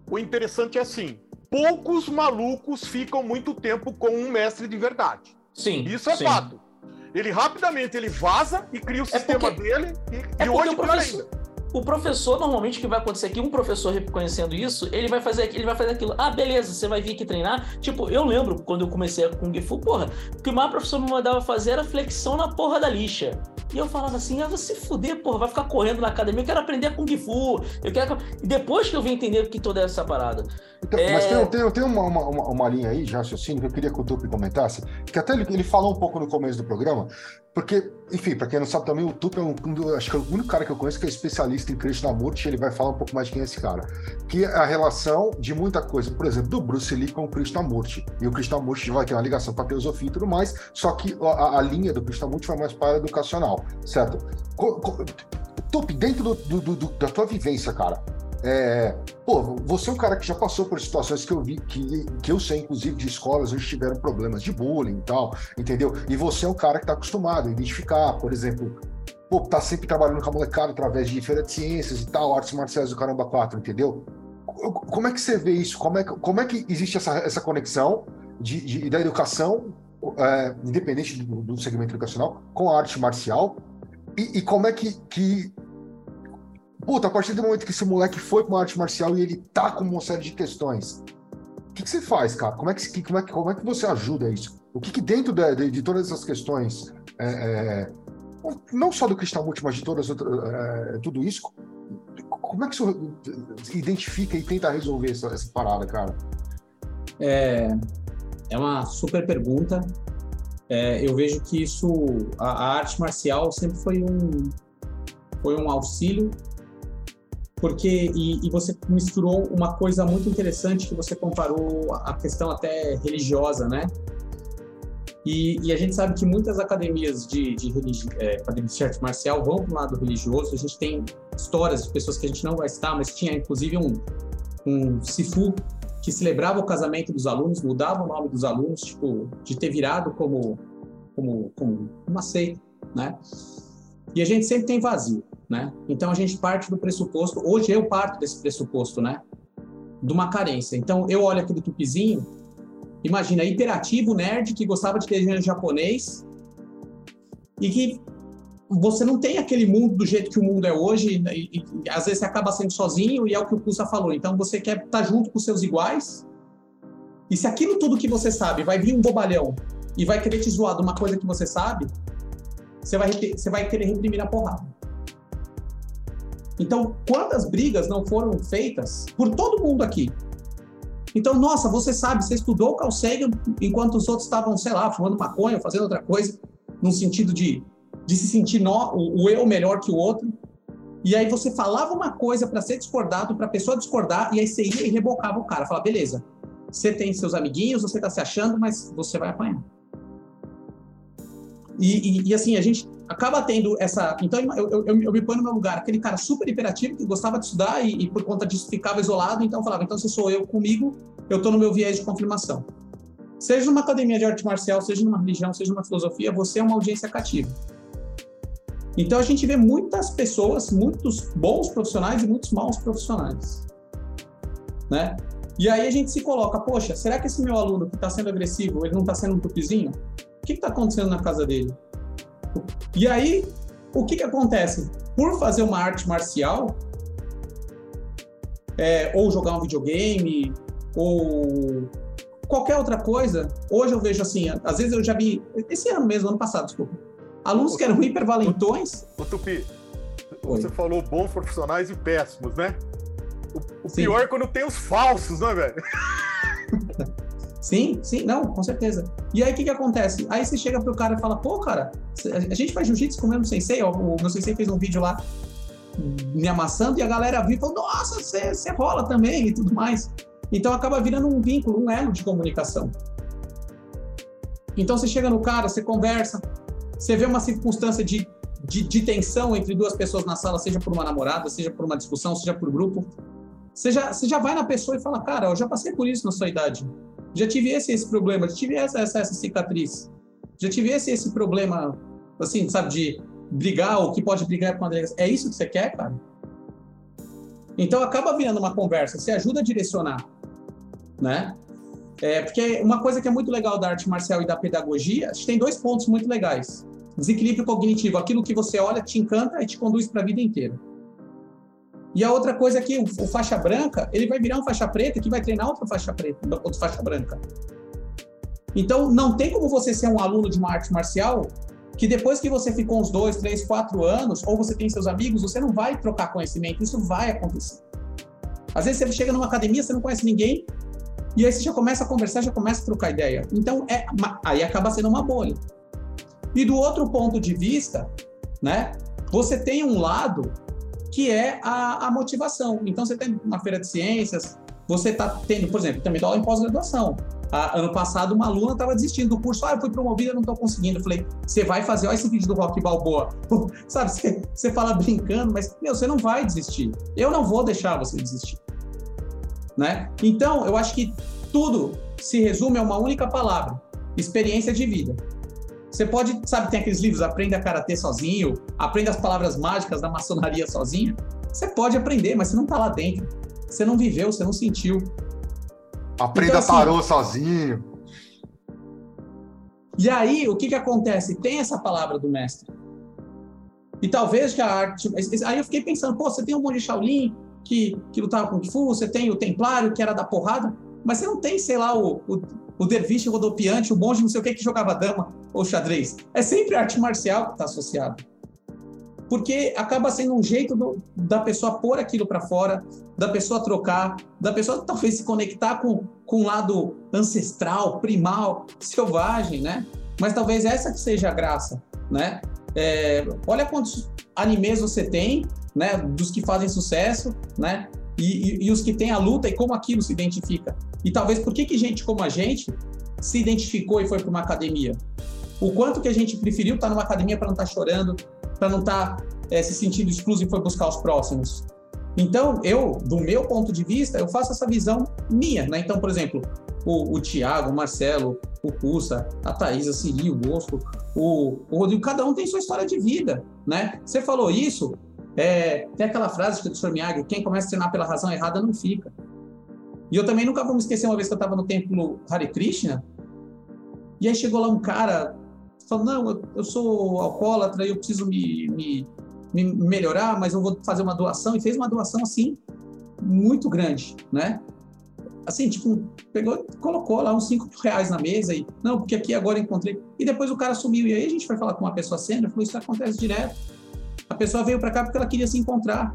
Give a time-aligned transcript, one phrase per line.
[0.08, 1.18] o interessante é assim:
[1.50, 5.36] poucos malucos ficam muito tempo com um mestre de verdade.
[5.52, 5.82] Sim.
[5.82, 6.60] Isso é fato.
[7.12, 10.68] Ele rapidamente ele vaza e cria o é sistema porque, dele e, é e hoje
[10.68, 11.49] o professor, ainda.
[11.72, 15.54] O professor, normalmente, o que vai acontecer aqui, um professor reconhecendo isso, ele vai fazer
[15.54, 16.14] ele vai fazer aquilo.
[16.18, 17.78] Ah, beleza, você vai vir aqui treinar.
[17.80, 21.00] Tipo, eu lembro quando eu comecei a Kung Fu, porra, o que o maior professor
[21.00, 23.40] me mandava fazer era flexão na porra da lixa.
[23.72, 26.60] E eu falava assim, ah, você fuder, porra, vai ficar correndo na academia, eu quero
[26.60, 27.60] aprender Kung Fu.
[27.84, 28.18] Eu quero...
[28.42, 30.44] E depois que eu vim entender que toda essa parada.
[30.82, 31.12] Então, é...
[31.12, 34.00] Mas tem, tem, tem uma, uma, uma, linha aí de raciocínio que eu queria que
[34.00, 37.06] o Tupi comentasse, que até ele, ele falou um pouco no começo do programa,
[37.54, 40.18] porque, enfim, para quem não sabe também, o Tupi é um, um, acho que é
[40.18, 42.94] o único cara que eu conheço que é especialista em Krishnamurti, ele vai falar um
[42.94, 43.86] pouco mais de quem é esse cara.
[44.28, 48.04] Que é a relação de muita coisa, por exemplo, do Bruce Lee com o Krishnamurti.
[48.20, 51.16] E o Krishnamurti vai ter uma ligação com a teosofia e tudo mais, só que
[51.20, 54.18] a, a linha do Krishnamurti vai mais para a educacional, certo?
[54.56, 55.04] Co, co,
[55.70, 58.02] Tupi, dentro do, do, do, da tua vivência, cara,
[58.42, 58.94] É,
[59.26, 62.32] pô, você é um cara que já passou por situações que eu vi, que, que
[62.32, 65.92] eu sei, inclusive, de escolas onde tiveram problemas de bullying e tal, entendeu?
[66.08, 68.80] E você é um cara que está acostumado a identificar, por exemplo,
[69.28, 72.52] pô, tá sempre trabalhando com a molecada através de feira de ciências e tal, artes
[72.52, 74.04] marciais do caramba 4, entendeu?
[74.46, 75.78] Como é que você vê isso?
[75.78, 78.04] Como é que, como é que existe essa, essa conexão
[78.40, 79.72] de, de da educação,
[80.16, 83.56] é, independente do, do, segmento educacional, com a arte marcial?
[84.16, 85.54] E, e como é que, que
[86.90, 89.36] Puta, a partir do momento que esse moleque foi para uma arte marcial e ele
[89.54, 91.04] tá com uma série de questões,
[91.68, 92.56] o que, que você faz, cara?
[92.56, 94.60] Como é que, como é que, como é que você ajuda isso?
[94.74, 97.92] O que, que dentro de, de, de todas essas questões, é, é,
[98.72, 101.52] não só do Krishnamurti, mas de todas é, tudo isso,
[102.28, 106.16] como é que você identifica e tenta resolver essa, essa parada, cara?
[107.20, 107.68] É,
[108.50, 109.80] é uma super pergunta.
[110.68, 111.86] É, eu vejo que isso,
[112.36, 114.50] a, a, arte marcial sempre foi um,
[115.40, 116.32] foi um auxílio
[117.60, 122.96] porque e, e, você misturou uma coisa muito interessante que você comparou a questão até
[122.96, 123.86] religiosa, né?
[125.26, 129.44] E, e a gente sabe que muitas academias de, de, religi é, de arte marcial
[129.44, 130.54] vão para o lado religioso.
[130.54, 131.04] A gente tem
[131.36, 133.92] histórias de pessoas que a gente não vai citar, mas tinha inclusive um,
[134.66, 135.54] um Sifu
[136.02, 140.12] que celebrava o casamento dos alunos, mudava o nome dos alunos, tipo, de ter virado
[140.12, 140.58] como,
[141.14, 142.58] como, como uma seita,
[142.96, 143.18] né?
[144.14, 145.72] E a gente sempre tem vazio né?
[145.88, 149.20] Então a gente parte do pressuposto, hoje eu parto desse pressuposto, né?
[150.00, 150.76] De uma carência.
[150.76, 152.24] Então eu olho aquele tupizinho,
[153.02, 156.24] imagina, hiperativo, nerd, que gostava de desenho japonês
[157.60, 158.00] e que
[158.70, 161.90] você não tem aquele mundo do jeito que o mundo é hoje, e, e, e
[161.90, 164.12] às vezes você acaba sendo sozinho, e é o que o Pulsa falou.
[164.12, 166.24] Então você quer estar junto com seus iguais,
[167.28, 169.56] e se aquilo tudo que você sabe vai vir um bobalhão
[169.98, 171.86] e vai querer te zoar de uma coisa que você sabe,
[172.80, 174.69] você vai, você vai querer reprimir a porrada.
[176.60, 180.10] Então, quantas brigas não foram feitas por todo mundo aqui?
[181.14, 183.30] Então, nossa, você sabe, você estudou Carl Sagan
[183.60, 186.38] enquanto os outros estavam, sei lá, fumando maconha, fazendo outra coisa,
[186.82, 187.64] num sentido de,
[188.06, 190.30] de se sentir no, o, o eu melhor que o outro.
[191.02, 194.46] E aí você falava uma coisa para ser discordado, para a pessoa discordar, e aí
[194.46, 195.66] você ia e rebocava o cara.
[195.66, 196.22] Falava, beleza,
[196.70, 199.64] você tem seus amiguinhos, você está se achando, mas você vai apanhar.
[201.78, 204.16] E, e, e, assim, a gente acaba tendo essa.
[204.22, 207.40] Então, eu, eu, eu, me ponho no meu lugar, aquele cara super hiperativo que gostava
[207.40, 210.30] de estudar e, e por conta disso ficava isolado, então eu falava: então, se sou
[210.30, 210.96] eu comigo,
[211.28, 212.64] eu estou no meu viés de confirmação.
[213.38, 216.74] Seja numa academia de arte marcial, seja numa religião, seja numa filosofia, você é uma
[216.74, 217.48] audiência cativa.
[218.96, 223.66] Então, a gente vê muitas pessoas, muitos bons profissionais e muitos maus profissionais.
[224.88, 225.16] Né?
[225.58, 228.28] E aí a gente se coloca: poxa, será que esse meu aluno que está sendo
[228.28, 229.90] agressivo, ele não está sendo um tupizinho?
[229.90, 231.74] O que está acontecendo na casa dele?
[232.94, 233.46] E aí,
[233.94, 234.90] o que, que acontece?
[235.16, 236.76] Por fazer uma arte marcial,
[238.78, 240.52] é, ou jogar um videogame,
[240.96, 241.88] ou
[242.48, 246.28] qualquer outra coisa, hoje eu vejo assim, às vezes eu já vi, esse ano mesmo,
[246.28, 246.96] ano passado, desculpa,
[247.44, 249.06] alunos que eram hipervalentões.
[249.16, 249.64] Ô, Tupi,
[250.42, 250.72] você Oi.
[250.72, 252.74] falou bons profissionais e péssimos, né?
[253.54, 255.82] O, o pior é quando tem os falsos, né, velho?
[257.60, 259.04] Sim, sim, não, com certeza.
[259.34, 260.26] E aí o que, que acontece?
[260.30, 261.92] Aí você chega pro cara e fala, pô, cara,
[262.50, 265.00] a gente faz jiu-jitsu com o mesmo sensei, ó, o meu sensei fez um vídeo
[265.00, 265.22] lá
[266.34, 270.10] me amassando e a galera viu e falou, nossa, você, rola também e tudo mais.
[270.50, 272.90] Então acaba virando um vínculo, um elo de comunicação.
[274.76, 276.40] Então você chega no cara, você conversa,
[276.98, 278.26] você vê uma circunstância de,
[278.64, 281.96] de, de tensão entre duas pessoas na sala, seja por uma namorada, seja por uma
[281.96, 283.04] discussão, seja por grupo.
[283.74, 286.24] Você já, você já vai na pessoa e fala, cara, eu já passei por isso
[286.24, 286.88] na sua idade
[287.34, 290.10] já tive esse, esse problema, já tive essa, essa, essa cicatriz,
[290.58, 291.98] já tive esse, esse problema,
[292.38, 295.16] assim, sabe, de brigar, ou que pode brigar com a delegacia.
[295.18, 296.14] É isso que você quer, cara?
[297.78, 300.26] Então acaba virando uma conversa, você ajuda a direcionar,
[301.20, 301.56] né?
[302.20, 305.56] É, porque uma coisa que é muito legal da arte marcial e da pedagogia, tem
[305.56, 306.86] dois pontos muito legais.
[307.16, 310.78] Desequilíbrio cognitivo, aquilo que você olha te encanta e te conduz para a vida inteira.
[312.14, 315.20] E a outra coisa é que o, faixa branca, ele vai virar um faixa preta
[315.20, 317.38] que vai treinar outra faixa preta, outra faixa branca.
[318.74, 321.46] Então, não tem como você ser um aluno de uma arte marcial
[321.96, 325.42] que depois que você ficou uns dois, três, quatro anos, ou você tem seus amigos,
[325.42, 326.82] você não vai trocar conhecimento.
[326.82, 327.80] Isso vai acontecer.
[328.74, 330.64] Às vezes você chega numa academia, você não conhece ninguém,
[331.36, 333.42] e aí você já começa a conversar, já começa a trocar ideia.
[333.52, 334.06] Então, é,
[334.44, 335.54] aí acaba sendo uma bolha.
[336.54, 338.08] E do outro ponto de vista,
[338.62, 338.92] né,
[339.30, 340.50] você tem um lado
[341.10, 342.80] que é a, a motivação.
[342.86, 344.58] Então, você tem uma feira de ciências,
[344.90, 347.16] você está tendo, por exemplo, também dá aula em pós-graduação.
[347.52, 349.64] ano passado, uma aluna estava desistindo do curso.
[349.64, 350.98] Ah, eu fui promovida, não estou conseguindo.
[350.98, 353.28] Eu falei, você vai fazer, olha esse vídeo do Rock Balboa.
[353.86, 356.90] Sabe, você, você fala brincando, mas, meu, você não vai desistir.
[357.16, 358.58] Eu não vou deixar você desistir.
[359.76, 360.10] Né?
[360.22, 361.14] Então, eu acho que
[361.52, 363.80] tudo se resume a uma única palavra:
[364.16, 365.16] experiência de vida.
[365.90, 370.08] Você pode, sabe, tem aqueles livros, aprenda a karatê sozinho, aprenda as palavras mágicas da
[370.08, 371.16] maçonaria sozinho.
[371.52, 373.28] Você pode aprender, mas você não está lá dentro.
[373.66, 374.98] Você não viveu, você não sentiu.
[376.18, 377.84] Aprenda então, assim, tarô sozinho.
[379.98, 381.40] E aí, o que, que acontece?
[381.40, 382.72] Tem essa palavra do mestre.
[384.00, 385.10] E talvez que a arte.
[385.44, 387.34] Aí eu fiquei pensando, pô, você tem um monte de Shaolin
[387.64, 390.74] que, que lutava com Kung Fu, você tem o Templário que era da porrada,
[391.04, 392.42] mas você não tem, sei lá, o, o,
[392.78, 396.16] o derviche rodopiante, o monge não sei o que que jogava dama ou xadrez.
[396.34, 398.30] É sempre arte marcial que está associado
[399.30, 402.84] porque acaba sendo um jeito do, da pessoa pôr aquilo para fora,
[403.16, 409.60] da pessoa trocar, da pessoa talvez se conectar com, com um lado ancestral, primal, selvagem,
[409.60, 409.86] né?
[410.20, 411.80] Mas talvez essa que seja a graça,
[412.10, 412.42] né?
[412.74, 415.46] É, olha quantos animes você tem,
[415.76, 415.96] né?
[415.96, 417.88] Dos que fazem sucesso, né?
[418.18, 420.76] E, e, e, os que têm a luta e como aquilo se identifica.
[421.04, 422.66] E talvez por que, que gente como a gente
[423.20, 424.92] se identificou e foi para uma academia?
[425.60, 428.16] O quanto que a gente preferiu estar numa academia para não estar chorando,
[428.58, 431.64] para não estar tá, é, se sentindo excluso e foi buscar os próximos.
[432.16, 435.78] Então, eu, do meu ponto de vista, eu faço essa visão minha, né?
[435.80, 436.42] Então, por exemplo,
[436.84, 440.78] o, o Tiago, o Marcelo, o Cussa, a Thaís, a Siri, o Bosco,
[441.14, 444.00] o, o Rodrigo, cada um tem sua história de vida, né?
[444.04, 444.94] Você falou isso,
[445.36, 446.92] é, tem aquela frase do Sr.
[446.92, 449.12] Miyagi, quem começa a treinar pela razão errada não fica.
[450.10, 452.48] E eu também nunca vou me esquecer uma vez que eu estava no templo Hare
[452.48, 453.04] Krishna,
[454.20, 455.34] e aí chegou lá um cara
[455.88, 459.06] falou, não, eu, eu sou alcoólatra, eu preciso me, me,
[459.52, 461.56] me, melhorar, mas eu vou fazer uma doação.
[461.56, 462.56] E fez uma doação, assim,
[463.22, 464.60] muito grande, né?
[465.46, 469.34] Assim, tipo, pegou, colocou lá uns 5 mil reais na mesa e, não, porque aqui
[469.34, 470.00] agora encontrei.
[470.18, 471.06] E depois o cara sumiu.
[471.06, 473.56] E aí a gente foi falar com uma pessoa sênior, falou, isso acontece direto.
[474.28, 476.14] A pessoa veio para cá porque ela queria se encontrar.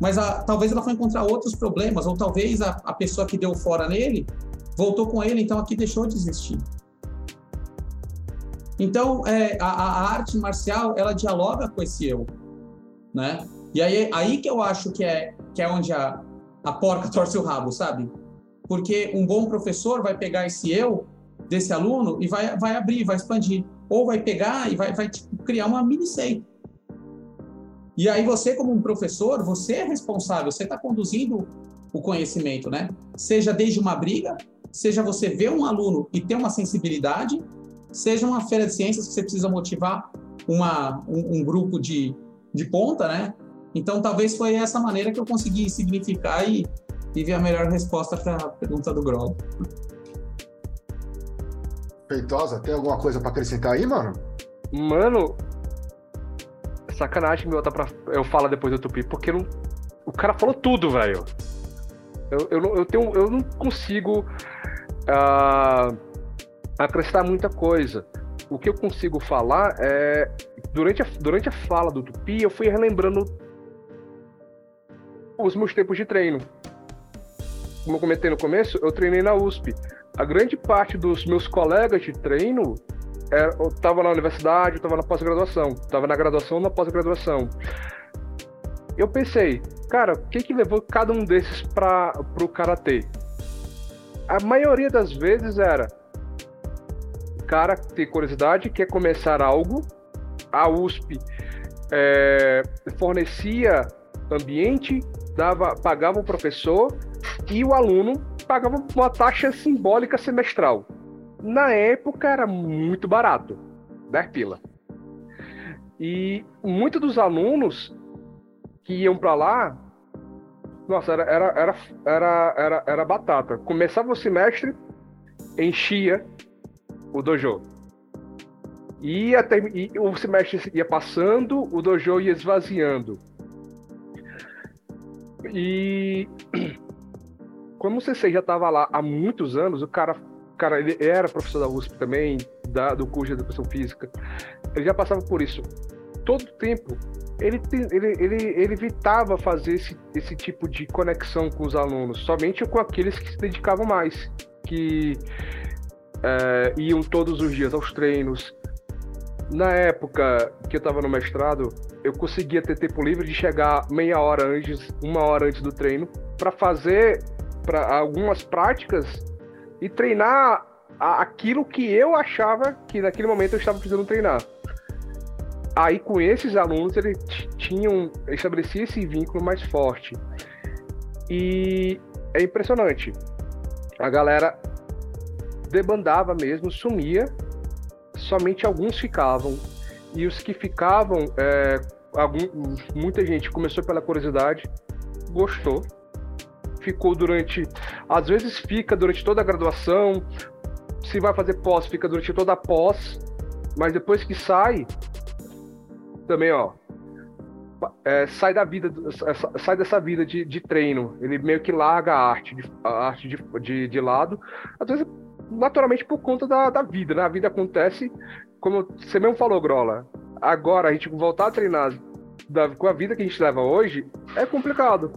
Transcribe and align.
Mas 0.00 0.18
a, 0.18 0.42
talvez 0.42 0.72
ela 0.72 0.82
foi 0.82 0.94
encontrar 0.94 1.24
outros 1.24 1.54
problemas, 1.54 2.06
ou 2.06 2.16
talvez 2.16 2.60
a, 2.60 2.70
a 2.84 2.92
pessoa 2.92 3.26
que 3.26 3.38
deu 3.38 3.54
fora 3.54 3.88
nele 3.88 4.26
voltou 4.76 5.06
com 5.06 5.22
ele, 5.22 5.42
então 5.42 5.58
aqui 5.58 5.76
deixou 5.76 6.06
de 6.06 6.16
existir. 6.16 6.58
Então, 8.80 9.26
é, 9.26 9.58
a, 9.60 9.66
a, 9.66 10.12
arte 10.14 10.38
marcial, 10.38 10.94
ela 10.96 11.12
dialoga 11.12 11.68
com 11.68 11.82
esse 11.82 12.08
eu, 12.08 12.26
né? 13.12 13.46
E 13.74 13.82
aí, 13.82 14.08
aí 14.10 14.38
que 14.38 14.48
eu 14.48 14.62
acho 14.62 14.90
que 14.90 15.04
é, 15.04 15.34
que 15.54 15.60
é 15.60 15.70
onde 15.70 15.92
a, 15.92 16.18
a 16.64 16.72
porca 16.72 17.08
torce 17.12 17.36
o 17.36 17.42
rabo, 17.42 17.70
sabe? 17.70 18.10
Porque 18.66 19.12
um 19.14 19.26
bom 19.26 19.44
professor 19.44 20.02
vai 20.02 20.16
pegar 20.16 20.46
esse 20.46 20.72
eu 20.72 21.06
desse 21.46 21.74
aluno 21.74 22.22
e 22.22 22.26
vai, 22.26 22.56
vai 22.56 22.74
abrir, 22.74 23.04
vai 23.04 23.16
expandir. 23.16 23.66
Ou 23.90 24.06
vai 24.06 24.22
pegar 24.22 24.72
e 24.72 24.76
vai, 24.76 24.94
vai 24.94 25.10
tipo, 25.10 25.36
criar 25.44 25.66
uma 25.66 25.84
mini 25.84 26.06
seita. 26.06 26.48
E 27.98 28.08
aí 28.08 28.24
você, 28.24 28.54
como 28.54 28.72
um 28.72 28.80
professor, 28.80 29.44
você 29.44 29.74
é 29.74 29.84
responsável, 29.84 30.50
você 30.50 30.62
está 30.62 30.78
conduzindo 30.78 31.46
o 31.92 32.00
conhecimento, 32.00 32.70
né? 32.70 32.88
Seja 33.14 33.52
desde 33.52 33.78
uma 33.78 33.94
briga, 33.94 34.38
seja 34.72 35.02
você 35.02 35.28
ver 35.28 35.50
um 35.50 35.66
aluno 35.66 36.08
e 36.14 36.20
ter 36.20 36.34
uma 36.34 36.48
sensibilidade, 36.48 37.42
seja 37.92 38.26
uma 38.26 38.46
feira 38.48 38.66
de 38.66 38.74
ciências 38.74 39.08
que 39.08 39.14
você 39.14 39.22
precisa 39.22 39.48
motivar 39.48 40.10
uma, 40.46 41.02
um, 41.08 41.38
um 41.38 41.44
grupo 41.44 41.78
de, 41.80 42.14
de 42.52 42.64
ponta, 42.66 43.08
né? 43.08 43.34
Então, 43.74 44.02
talvez 44.02 44.36
foi 44.36 44.54
essa 44.54 44.80
maneira 44.80 45.12
que 45.12 45.20
eu 45.20 45.24
consegui 45.24 45.70
significar 45.70 46.48
e, 46.48 46.66
e 47.14 47.24
ver 47.24 47.34
a 47.34 47.38
melhor 47.38 47.66
resposta 47.68 48.16
para 48.16 48.36
a 48.36 48.48
pergunta 48.48 48.92
do 48.92 49.02
Grog. 49.02 49.36
Feitosa, 52.08 52.58
tem 52.60 52.74
alguma 52.74 52.98
coisa 52.98 53.20
para 53.20 53.30
acrescentar 53.30 53.72
aí, 53.72 53.86
mano? 53.86 54.12
Mano, 54.72 55.36
sacanagem 56.96 57.48
meu 57.48 57.62
tá 57.62 57.70
pra 57.70 57.86
eu 58.12 58.24
falo 58.24 58.48
depois 58.48 58.72
do 58.72 58.78
Tupi, 58.78 59.04
porque 59.04 59.32
não, 59.32 59.46
o 60.04 60.12
cara 60.12 60.34
falou 60.34 60.54
tudo, 60.54 60.90
velho. 60.90 61.24
Eu, 62.30 62.48
eu, 62.50 62.76
eu, 62.76 62.84
tenho, 62.84 63.12
eu 63.14 63.30
não 63.30 63.40
consigo. 63.40 64.24
Uh 65.08 66.09
acrescentar 66.84 67.24
muita 67.24 67.48
coisa. 67.48 68.06
O 68.48 68.58
que 68.58 68.68
eu 68.68 68.74
consigo 68.74 69.20
falar 69.20 69.76
é. 69.78 70.30
Durante 70.72 71.02
a, 71.02 71.06
durante 71.20 71.48
a 71.48 71.52
fala 71.52 71.90
do 71.90 72.02
Tupi, 72.02 72.42
eu 72.42 72.50
fui 72.50 72.68
relembrando 72.68 73.24
os 75.38 75.56
meus 75.56 75.74
tempos 75.74 75.96
de 75.96 76.04
treino. 76.04 76.38
Como 77.84 77.96
eu 77.96 78.00
comentei 78.00 78.30
no 78.30 78.36
começo, 78.36 78.78
eu 78.82 78.92
treinei 78.92 79.22
na 79.22 79.34
USP. 79.34 79.74
A 80.16 80.24
grande 80.24 80.56
parte 80.56 80.98
dos 80.98 81.24
meus 81.24 81.46
colegas 81.46 82.02
de 82.02 82.12
treino 82.12 82.74
era, 83.32 83.54
eu 83.58 83.68
estava 83.68 84.02
na 84.02 84.10
universidade, 84.10 84.72
eu 84.72 84.76
estava 84.76 84.96
na 84.96 85.02
pós-graduação, 85.02 85.68
estava 85.70 86.06
na 86.06 86.14
graduação 86.14 86.58
ou 86.58 86.62
na 86.62 86.70
pós-graduação. 86.70 87.48
Eu 88.98 89.08
pensei, 89.08 89.62
cara, 89.88 90.12
o 90.12 90.28
que, 90.28 90.42
que 90.42 90.52
levou 90.52 90.82
cada 90.82 91.12
um 91.12 91.24
desses 91.24 91.62
para 91.62 92.12
o 92.40 92.48
karatê? 92.48 93.04
A 94.28 94.44
maioria 94.44 94.90
das 94.90 95.12
vezes 95.12 95.58
era 95.58 95.88
cara 97.50 97.74
tem 97.74 98.08
curiosidade, 98.08 98.70
quer 98.70 98.86
começar 98.86 99.42
algo, 99.42 99.82
a 100.52 100.70
USP 100.70 101.18
é, 101.90 102.62
fornecia 102.96 103.88
ambiente, 104.30 105.00
dava, 105.36 105.74
pagava 105.74 106.20
o 106.20 106.24
professor 106.24 106.96
e 107.50 107.64
o 107.64 107.74
aluno 107.74 108.12
pagava 108.46 108.76
uma 108.94 109.10
taxa 109.10 109.50
simbólica 109.50 110.16
semestral. 110.16 110.86
Na 111.42 111.72
época 111.72 112.28
era 112.28 112.46
muito 112.46 113.08
barato, 113.08 113.58
10 114.12 114.26
pila. 114.28 114.60
E 115.98 116.44
muitos 116.62 117.00
dos 117.00 117.18
alunos 117.18 117.92
que 118.84 118.94
iam 118.94 119.16
para 119.16 119.34
lá, 119.34 119.76
nossa, 120.88 121.12
era, 121.14 121.24
era, 121.24 121.46
era, 121.56 121.76
era, 122.06 122.54
era, 122.56 122.84
era 122.86 123.04
batata. 123.04 123.58
Começava 123.58 124.12
o 124.12 124.16
semestre, 124.16 124.72
enchia, 125.58 126.24
o 127.12 127.22
dojo. 127.22 127.62
E, 129.00 129.34
até, 129.34 129.58
e 129.58 129.90
o 129.98 130.14
semestre 130.16 130.70
ia 130.74 130.84
passando, 130.84 131.68
o 131.74 131.80
dojo 131.80 132.20
ia 132.20 132.32
esvaziando. 132.32 133.18
E 135.52 136.28
como 137.78 137.98
o 137.98 138.00
CC 138.00 138.30
já 138.30 138.40
estava 138.40 138.68
lá 138.68 138.88
há 138.92 139.00
muitos 139.00 139.56
anos, 139.56 139.82
o 139.82 139.88
cara, 139.88 140.16
cara 140.58 140.78
ele 140.78 140.96
era 141.00 141.28
professor 141.28 141.60
da 141.60 141.68
USP 141.68 141.96
também, 141.96 142.36
da, 142.68 142.94
do 142.94 143.06
curso 143.06 143.34
de 143.34 143.40
educação 143.40 143.64
física, 143.64 144.10
ele 144.76 144.84
já 144.84 144.92
passava 144.92 145.22
por 145.22 145.40
isso. 145.40 145.62
Todo 146.26 146.44
tempo, 146.58 146.96
ele, 147.40 147.58
ele, 147.90 148.06
ele, 148.22 148.44
ele 148.44 148.74
evitava 148.74 149.38
fazer 149.38 149.74
esse, 149.74 149.96
esse 150.14 150.36
tipo 150.36 150.68
de 150.68 150.86
conexão 150.86 151.48
com 151.48 151.66
os 151.66 151.74
alunos, 151.74 152.18
somente 152.20 152.64
com 152.66 152.78
aqueles 152.78 153.18
que 153.18 153.30
se 153.30 153.38
dedicavam 153.38 153.86
mais, 153.86 154.30
que 154.66 155.16
é, 156.22 156.74
iam 156.76 157.00
todos 157.02 157.40
os 157.40 157.54
dias 157.54 157.74
aos 157.74 157.92
treinos. 157.92 158.54
Na 159.50 159.70
época 159.72 160.52
que 160.68 160.76
eu 160.76 160.78
estava 160.78 161.02
no 161.02 161.08
mestrado, 161.08 161.68
eu 162.04 162.12
conseguia 162.12 162.62
ter 162.62 162.78
tempo 162.78 163.02
livre 163.02 163.26
de 163.26 163.34
chegar 163.34 163.86
meia 163.90 164.18
hora 164.20 164.46
antes, 164.46 164.88
uma 165.02 165.22
hora 165.24 165.46
antes 165.46 165.60
do 165.60 165.72
treino, 165.72 166.06
para 166.38 166.52
fazer 166.52 167.22
para 167.64 167.94
algumas 167.94 168.42
práticas 168.42 169.06
e 169.80 169.88
treinar 169.88 170.66
aquilo 170.98 171.64
que 171.64 171.90
eu 171.90 172.14
achava 172.14 172.76
que 172.86 173.00
naquele 173.00 173.28
momento 173.28 173.54
eu 173.54 173.58
estava 173.58 173.78
precisando 173.78 174.06
treinar. 174.06 174.42
Aí 175.74 175.98
com 175.98 176.20
esses 176.20 176.56
alunos 176.56 176.96
ele 176.96 177.14
tinham 177.56 178.10
estabelecia 178.28 178.84
esse 178.84 179.06
vínculo 179.06 179.42
mais 179.42 179.62
forte. 179.62 180.14
E 181.28 182.00
é 182.34 182.42
impressionante. 182.42 183.12
A 183.98 184.10
galera 184.10 184.58
debandava 185.70 186.34
mesmo, 186.34 186.70
sumia, 186.70 187.24
somente 188.16 188.66
alguns 188.66 188.98
ficavam. 188.98 189.58
E 190.14 190.26
os 190.26 190.40
que 190.40 190.52
ficavam, 190.52 191.24
é, 191.36 191.80
algum, 192.14 192.74
muita 192.94 193.24
gente 193.24 193.50
começou 193.50 193.84
pela 193.84 194.00
curiosidade, 194.00 194.64
gostou, 195.30 195.82
ficou 196.80 197.14
durante. 197.14 197.62
Às 198.08 198.28
vezes 198.28 198.58
fica 198.58 198.96
durante 198.96 199.24
toda 199.24 199.40
a 199.40 199.44
graduação, 199.44 200.22
se 201.04 201.20
vai 201.20 201.32
fazer 201.34 201.54
pós, 201.54 201.86
fica 201.86 202.08
durante 202.08 202.32
toda 202.32 202.52
a 202.52 202.56
pós, 202.56 203.18
mas 203.78 203.92
depois 203.92 204.24
que 204.24 204.34
sai, 204.34 204.86
também, 206.26 206.50
ó, 206.50 206.72
é, 208.04 208.26
sai 208.26 208.52
da 208.52 208.64
vida, 208.64 208.92
sai 209.58 209.76
dessa 209.76 210.00
vida 210.00 210.24
de, 210.26 210.44
de, 210.44 210.60
treino. 210.60 211.16
Ele 211.20 211.38
meio 211.38 211.60
que 211.60 211.72
larga 211.72 212.12
a 212.12 212.30
arte, 212.30 212.54
de, 212.54 212.62
a 212.84 212.90
arte 212.90 213.28
de, 213.28 213.36
de, 213.60 213.88
de, 213.88 214.00
lado. 214.00 214.38
Às 214.78 214.88
vezes, 214.88 215.06
naturalmente, 215.60 216.04
por 216.04 216.18
conta 216.18 216.46
da, 216.46 216.70
da 216.70 216.82
vida, 216.82 217.14
né? 217.14 217.22
A 217.22 217.28
vida 217.28 217.48
acontece, 217.48 218.10
como 218.60 218.84
você 218.96 219.20
mesmo 219.20 219.36
falou, 219.36 219.60
Grola. 219.60 220.06
Agora, 220.40 220.88
a 220.88 220.92
gente 220.92 221.08
voltar 221.08 221.48
a 221.48 221.50
treinar 221.50 221.92
da, 222.48 222.68
com 222.70 222.86
a 222.86 222.92
vida 222.92 223.14
que 223.14 223.22
a 223.22 223.24
gente 223.26 223.40
leva 223.42 223.60
hoje, 223.60 224.06
é 224.34 224.46
complicado. 224.46 225.12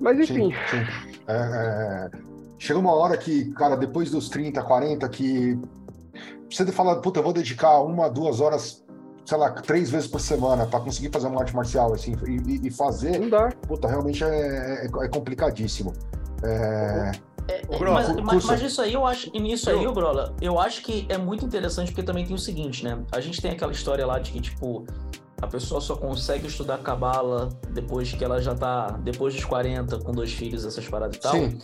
Mas, 0.00 0.18
enfim. 0.18 0.52
Sim, 0.68 0.84
sim. 0.84 1.20
É, 1.28 1.32
é, 1.32 2.10
chega 2.58 2.78
uma 2.78 2.92
hora 2.92 3.16
que, 3.16 3.50
cara, 3.52 3.76
depois 3.76 4.10
dos 4.10 4.28
30, 4.28 4.62
40, 4.62 5.08
que 5.08 5.58
você 6.50 6.66
fala, 6.72 7.00
puta, 7.00 7.20
eu 7.20 7.24
vou 7.24 7.32
dedicar 7.32 7.80
uma, 7.80 8.10
duas 8.10 8.40
horas 8.40 8.84
sei 9.24 9.38
lá, 9.38 9.50
três 9.50 9.90
vezes 9.90 10.06
por 10.06 10.20
semana 10.20 10.66
para 10.66 10.80
conseguir 10.80 11.10
fazer 11.10 11.28
uma 11.28 11.40
arte 11.40 11.54
marcial 11.56 11.94
assim 11.94 12.14
e, 12.26 12.66
e 12.66 12.70
fazer, 12.70 13.18
não 13.18 13.30
dá. 13.30 13.48
Puta, 13.66 13.88
realmente 13.88 14.22
é, 14.22 14.84
é, 14.84 14.86
é 14.86 15.08
complicadíssimo. 15.08 15.94
É... 17.48 17.54
É, 17.54 17.90
mas, 17.90 18.16
mas, 18.22 18.44
mas, 18.44 18.62
isso 18.62 18.80
aí 18.80 18.94
eu 18.94 19.06
acho, 19.06 19.30
e 19.32 19.40
nisso 19.40 19.68
aí, 19.68 19.86
Brola, 19.92 20.34
eu 20.40 20.58
acho 20.58 20.82
que 20.82 21.06
é 21.08 21.18
muito 21.18 21.44
interessante 21.44 21.88
porque 21.88 22.02
também 22.02 22.24
tem 22.24 22.34
o 22.34 22.38
seguinte, 22.38 22.84
né? 22.84 23.02
A 23.12 23.20
gente 23.20 23.40
tem 23.40 23.50
aquela 23.50 23.72
história 23.72 24.06
lá 24.06 24.18
de 24.18 24.32
que, 24.32 24.40
tipo, 24.40 24.86
a 25.40 25.46
pessoa 25.46 25.80
só 25.80 25.94
consegue 25.96 26.46
estudar 26.46 26.78
cabala 26.78 27.50
depois 27.70 28.12
que 28.12 28.24
ela 28.24 28.40
já 28.40 28.54
tá, 28.54 28.98
depois 29.02 29.34
dos 29.34 29.44
40, 29.44 29.98
com 29.98 30.12
dois 30.12 30.32
filhos, 30.32 30.64
essas 30.64 30.86
paradas 30.88 31.16
e 31.16 31.20
tal. 31.20 31.32
Sim. 31.32 31.58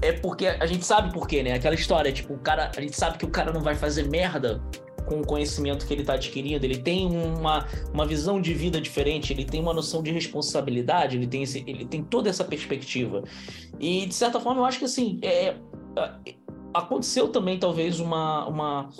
É 0.00 0.12
porque 0.12 0.46
a 0.46 0.66
gente 0.66 0.84
sabe 0.84 1.12
por 1.12 1.26
quê, 1.26 1.42
né? 1.42 1.52
Aquela 1.52 1.74
história, 1.74 2.12
tipo, 2.12 2.34
o 2.34 2.38
cara, 2.38 2.70
a 2.76 2.80
gente 2.80 2.96
sabe 2.96 3.18
que 3.18 3.24
o 3.24 3.30
cara 3.30 3.52
não 3.52 3.60
vai 3.60 3.74
fazer 3.74 4.08
merda 4.08 4.60
com 5.06 5.20
o 5.20 5.26
conhecimento 5.26 5.86
que 5.86 5.92
ele 5.92 6.02
está 6.02 6.14
adquirindo, 6.14 6.64
ele 6.64 6.78
tem 6.78 7.06
uma, 7.06 7.66
uma 7.92 8.06
visão 8.06 8.40
de 8.40 8.54
vida 8.54 8.80
diferente, 8.80 9.32
ele 9.32 9.44
tem 9.44 9.60
uma 9.60 9.72
noção 9.72 10.02
de 10.02 10.10
responsabilidade, 10.10 11.16
ele 11.16 11.26
tem, 11.26 11.42
esse, 11.42 11.62
ele 11.66 11.84
tem 11.84 12.02
toda 12.02 12.28
essa 12.28 12.44
perspectiva. 12.44 13.22
E, 13.78 14.06
de 14.06 14.14
certa 14.14 14.40
forma, 14.40 14.60
eu 14.60 14.64
acho 14.64 14.78
que 14.78 14.84
assim, 14.84 15.18
é, 15.22 15.56
é 15.96 16.34
aconteceu 16.72 17.28
também 17.28 17.56
talvez 17.56 18.00
uma, 18.00 18.46
uma 18.48 18.90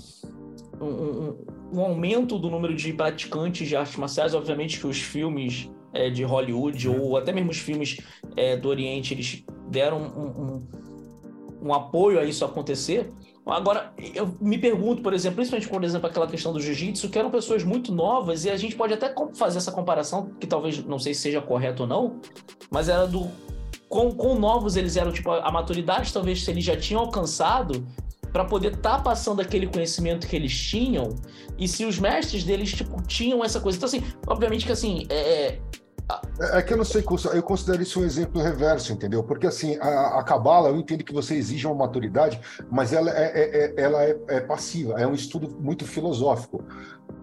um, 0.80 1.36
um, 1.72 1.80
aumento 1.80 2.38
do 2.38 2.48
número 2.48 2.74
de 2.74 2.92
praticantes 2.92 3.66
de 3.66 3.76
artes 3.76 3.96
marciais, 3.96 4.32
obviamente 4.32 4.78
que 4.78 4.86
os 4.86 5.00
filmes 5.00 5.68
é, 5.92 6.08
de 6.08 6.22
Hollywood 6.22 6.88
uhum. 6.88 7.00
ou 7.00 7.16
até 7.16 7.32
mesmo 7.32 7.50
os 7.50 7.58
filmes 7.58 8.00
é, 8.36 8.56
do 8.56 8.68
Oriente, 8.68 9.12
eles 9.12 9.44
deram 9.68 9.98
um, 9.98 10.42
um, 10.42 11.68
um 11.68 11.74
apoio 11.74 12.20
a 12.20 12.24
isso 12.24 12.44
acontecer, 12.44 13.12
Agora, 13.46 13.92
eu 14.14 14.34
me 14.40 14.56
pergunto, 14.56 15.02
por 15.02 15.12
exemplo, 15.12 15.36
principalmente, 15.36 15.68
por 15.68 15.84
exemplo, 15.84 16.08
aquela 16.08 16.26
questão 16.26 16.52
do 16.52 16.60
jiu-jitsu, 16.60 17.10
que 17.10 17.18
eram 17.18 17.30
pessoas 17.30 17.62
muito 17.62 17.92
novas, 17.92 18.46
e 18.46 18.50
a 18.50 18.56
gente 18.56 18.74
pode 18.74 18.94
até 18.94 19.14
fazer 19.34 19.58
essa 19.58 19.70
comparação, 19.70 20.30
que 20.40 20.46
talvez 20.46 20.82
não 20.84 20.98
sei 20.98 21.12
se 21.12 21.20
seja 21.20 21.42
correto 21.42 21.82
ou 21.82 21.88
não, 21.88 22.20
mas 22.70 22.88
era 22.88 23.06
do. 23.06 23.28
Quão, 23.86 24.10
quão 24.10 24.38
novos 24.38 24.76
eles 24.76 24.96
eram, 24.96 25.12
tipo, 25.12 25.30
a 25.30 25.52
maturidade, 25.52 26.12
talvez, 26.12 26.42
se 26.42 26.50
eles 26.50 26.64
já 26.64 26.76
tinham 26.76 27.02
alcançado, 27.02 27.86
para 28.32 28.44
poder 28.44 28.72
estar 28.74 28.96
tá 28.96 29.02
passando 29.02 29.40
aquele 29.40 29.66
conhecimento 29.66 30.26
que 30.26 30.34
eles 30.34 30.58
tinham, 30.58 31.10
e 31.58 31.68
se 31.68 31.84
os 31.84 31.98
mestres 31.98 32.44
deles, 32.44 32.72
tipo, 32.72 33.00
tinham 33.02 33.44
essa 33.44 33.60
coisa. 33.60 33.76
Então, 33.76 33.86
assim, 33.86 34.02
obviamente 34.26 34.64
que, 34.64 34.72
assim, 34.72 35.06
é, 35.10 35.58
é, 36.38 36.58
é 36.58 36.62
que 36.62 36.72
eu 36.72 36.76
não 36.76 36.84
sei, 36.84 37.04
eu 37.32 37.42
considero 37.42 37.82
isso 37.82 38.00
um 38.00 38.04
exemplo 38.04 38.40
reverso, 38.40 38.92
entendeu? 38.92 39.22
Porque 39.22 39.46
assim, 39.46 39.78
a, 39.80 40.18
a 40.18 40.22
Cabala, 40.22 40.68
eu 40.68 40.76
entendo 40.76 41.04
que 41.04 41.12
você 41.12 41.34
exige 41.34 41.66
uma 41.66 41.74
maturidade, 41.74 42.40
mas 42.70 42.92
ela, 42.92 43.10
é, 43.10 43.24
é, 43.24 43.64
é 43.64 43.74
ela 43.76 44.02
é, 44.02 44.16
é, 44.28 44.40
passiva, 44.40 45.00
é 45.00 45.06
um 45.06 45.14
estudo 45.14 45.56
muito 45.60 45.86
filosófico. 45.86 46.62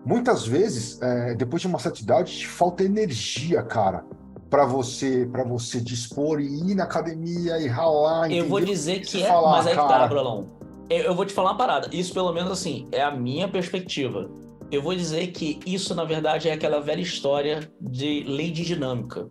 Muitas 0.06 0.46
vezes, 0.46 1.00
é, 1.02 1.36
depois 1.36 1.62
de 1.62 1.68
uma 1.68 1.78
certa 1.78 2.02
idade, 2.02 2.40
te 2.40 2.48
falta 2.48 2.84
energia, 2.84 3.62
cara, 3.62 4.04
para 4.50 4.66
você 4.66 5.30
para 5.32 5.44
você 5.44 5.80
dispor 5.80 6.40
e 6.40 6.72
ir 6.72 6.76
na 6.76 6.84
academia 6.84 7.60
e 7.60 7.68
ralar. 7.68 8.26
Entendeu? 8.26 8.46
Eu 8.46 8.50
vou 8.50 8.60
dizer 8.60 9.02
que 9.02 9.22
é, 9.22 9.28
falar, 9.28 9.52
mas 9.52 9.68
aí 9.68 9.76
cara... 9.76 9.88
tá, 9.88 10.08
Brolão. 10.08 10.50
Eu, 10.90 11.04
eu 11.04 11.16
vou 11.16 11.26
te 11.26 11.34
falar 11.34 11.52
uma 11.52 11.58
parada. 11.58 11.88
Isso, 11.92 12.14
pelo 12.14 12.34
menos, 12.34 12.52
assim, 12.52 12.88
é 12.92 13.02
a 13.02 13.12
minha 13.12 13.48
perspectiva 13.48 14.30
eu 14.72 14.82
vou 14.82 14.96
dizer 14.96 15.28
que 15.28 15.60
isso, 15.66 15.94
na 15.94 16.06
verdade, 16.06 16.48
é 16.48 16.54
aquela 16.54 16.80
velha 16.80 17.02
história 17.02 17.70
de 17.80 18.24
lei 18.24 18.50
de 18.50 18.64
dinâmica. 18.64 19.30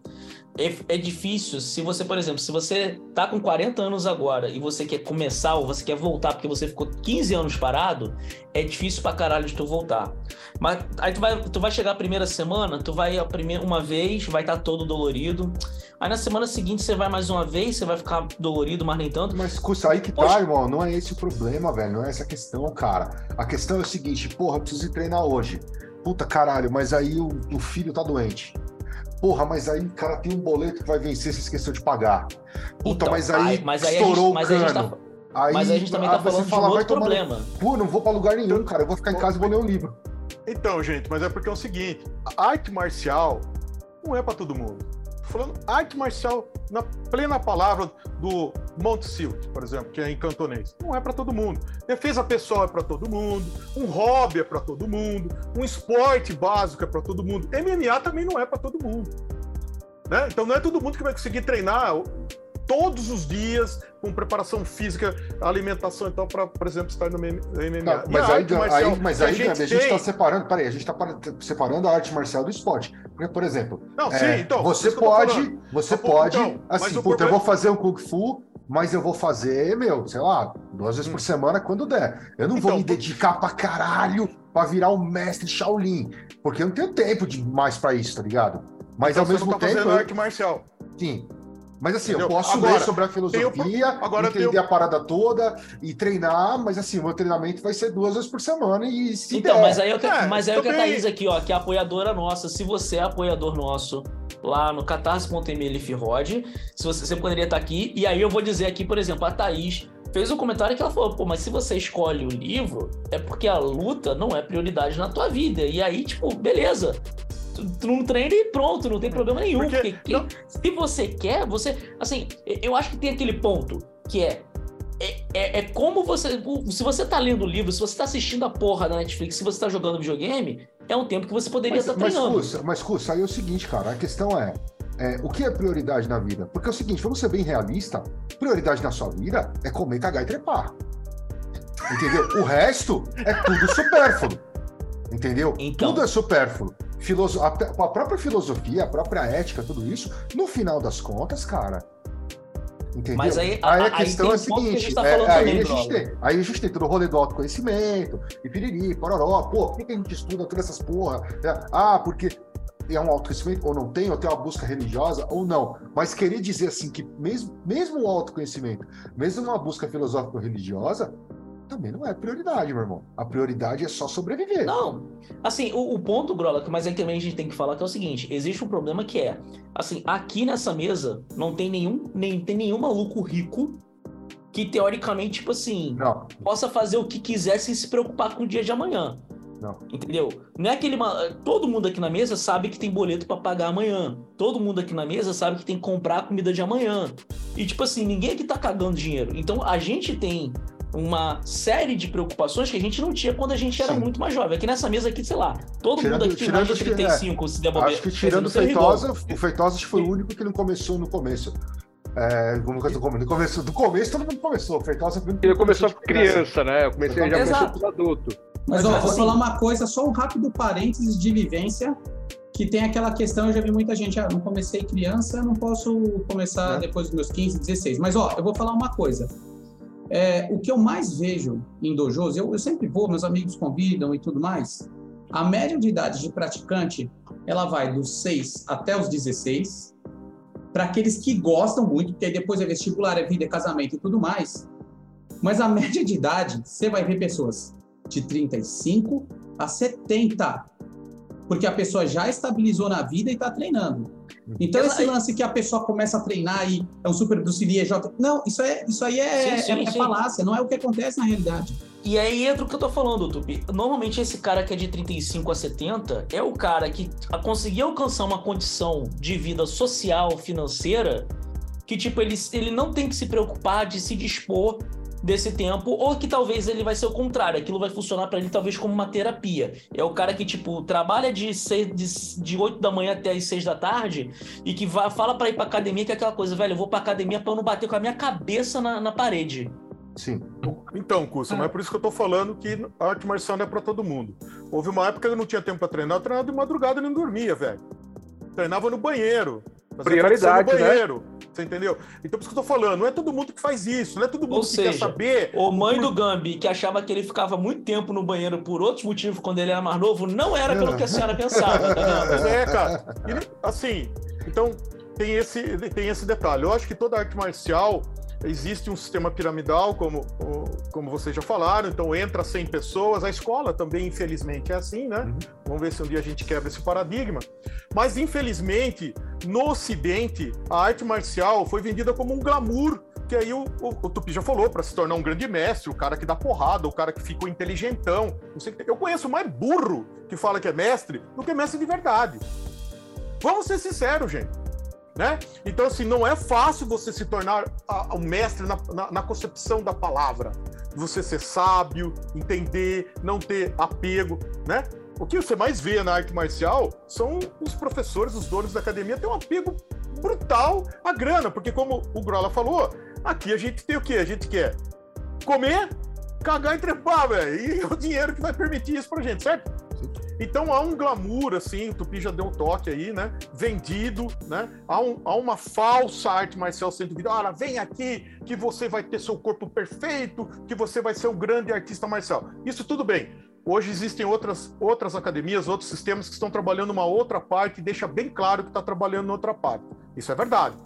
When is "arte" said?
42.47-42.73, 45.67-45.97, 71.93-72.15, 89.91-90.15, 293.07-293.27, 317.19-317.37, 330.85-331.05, 356.15-356.33, 376.31-376.59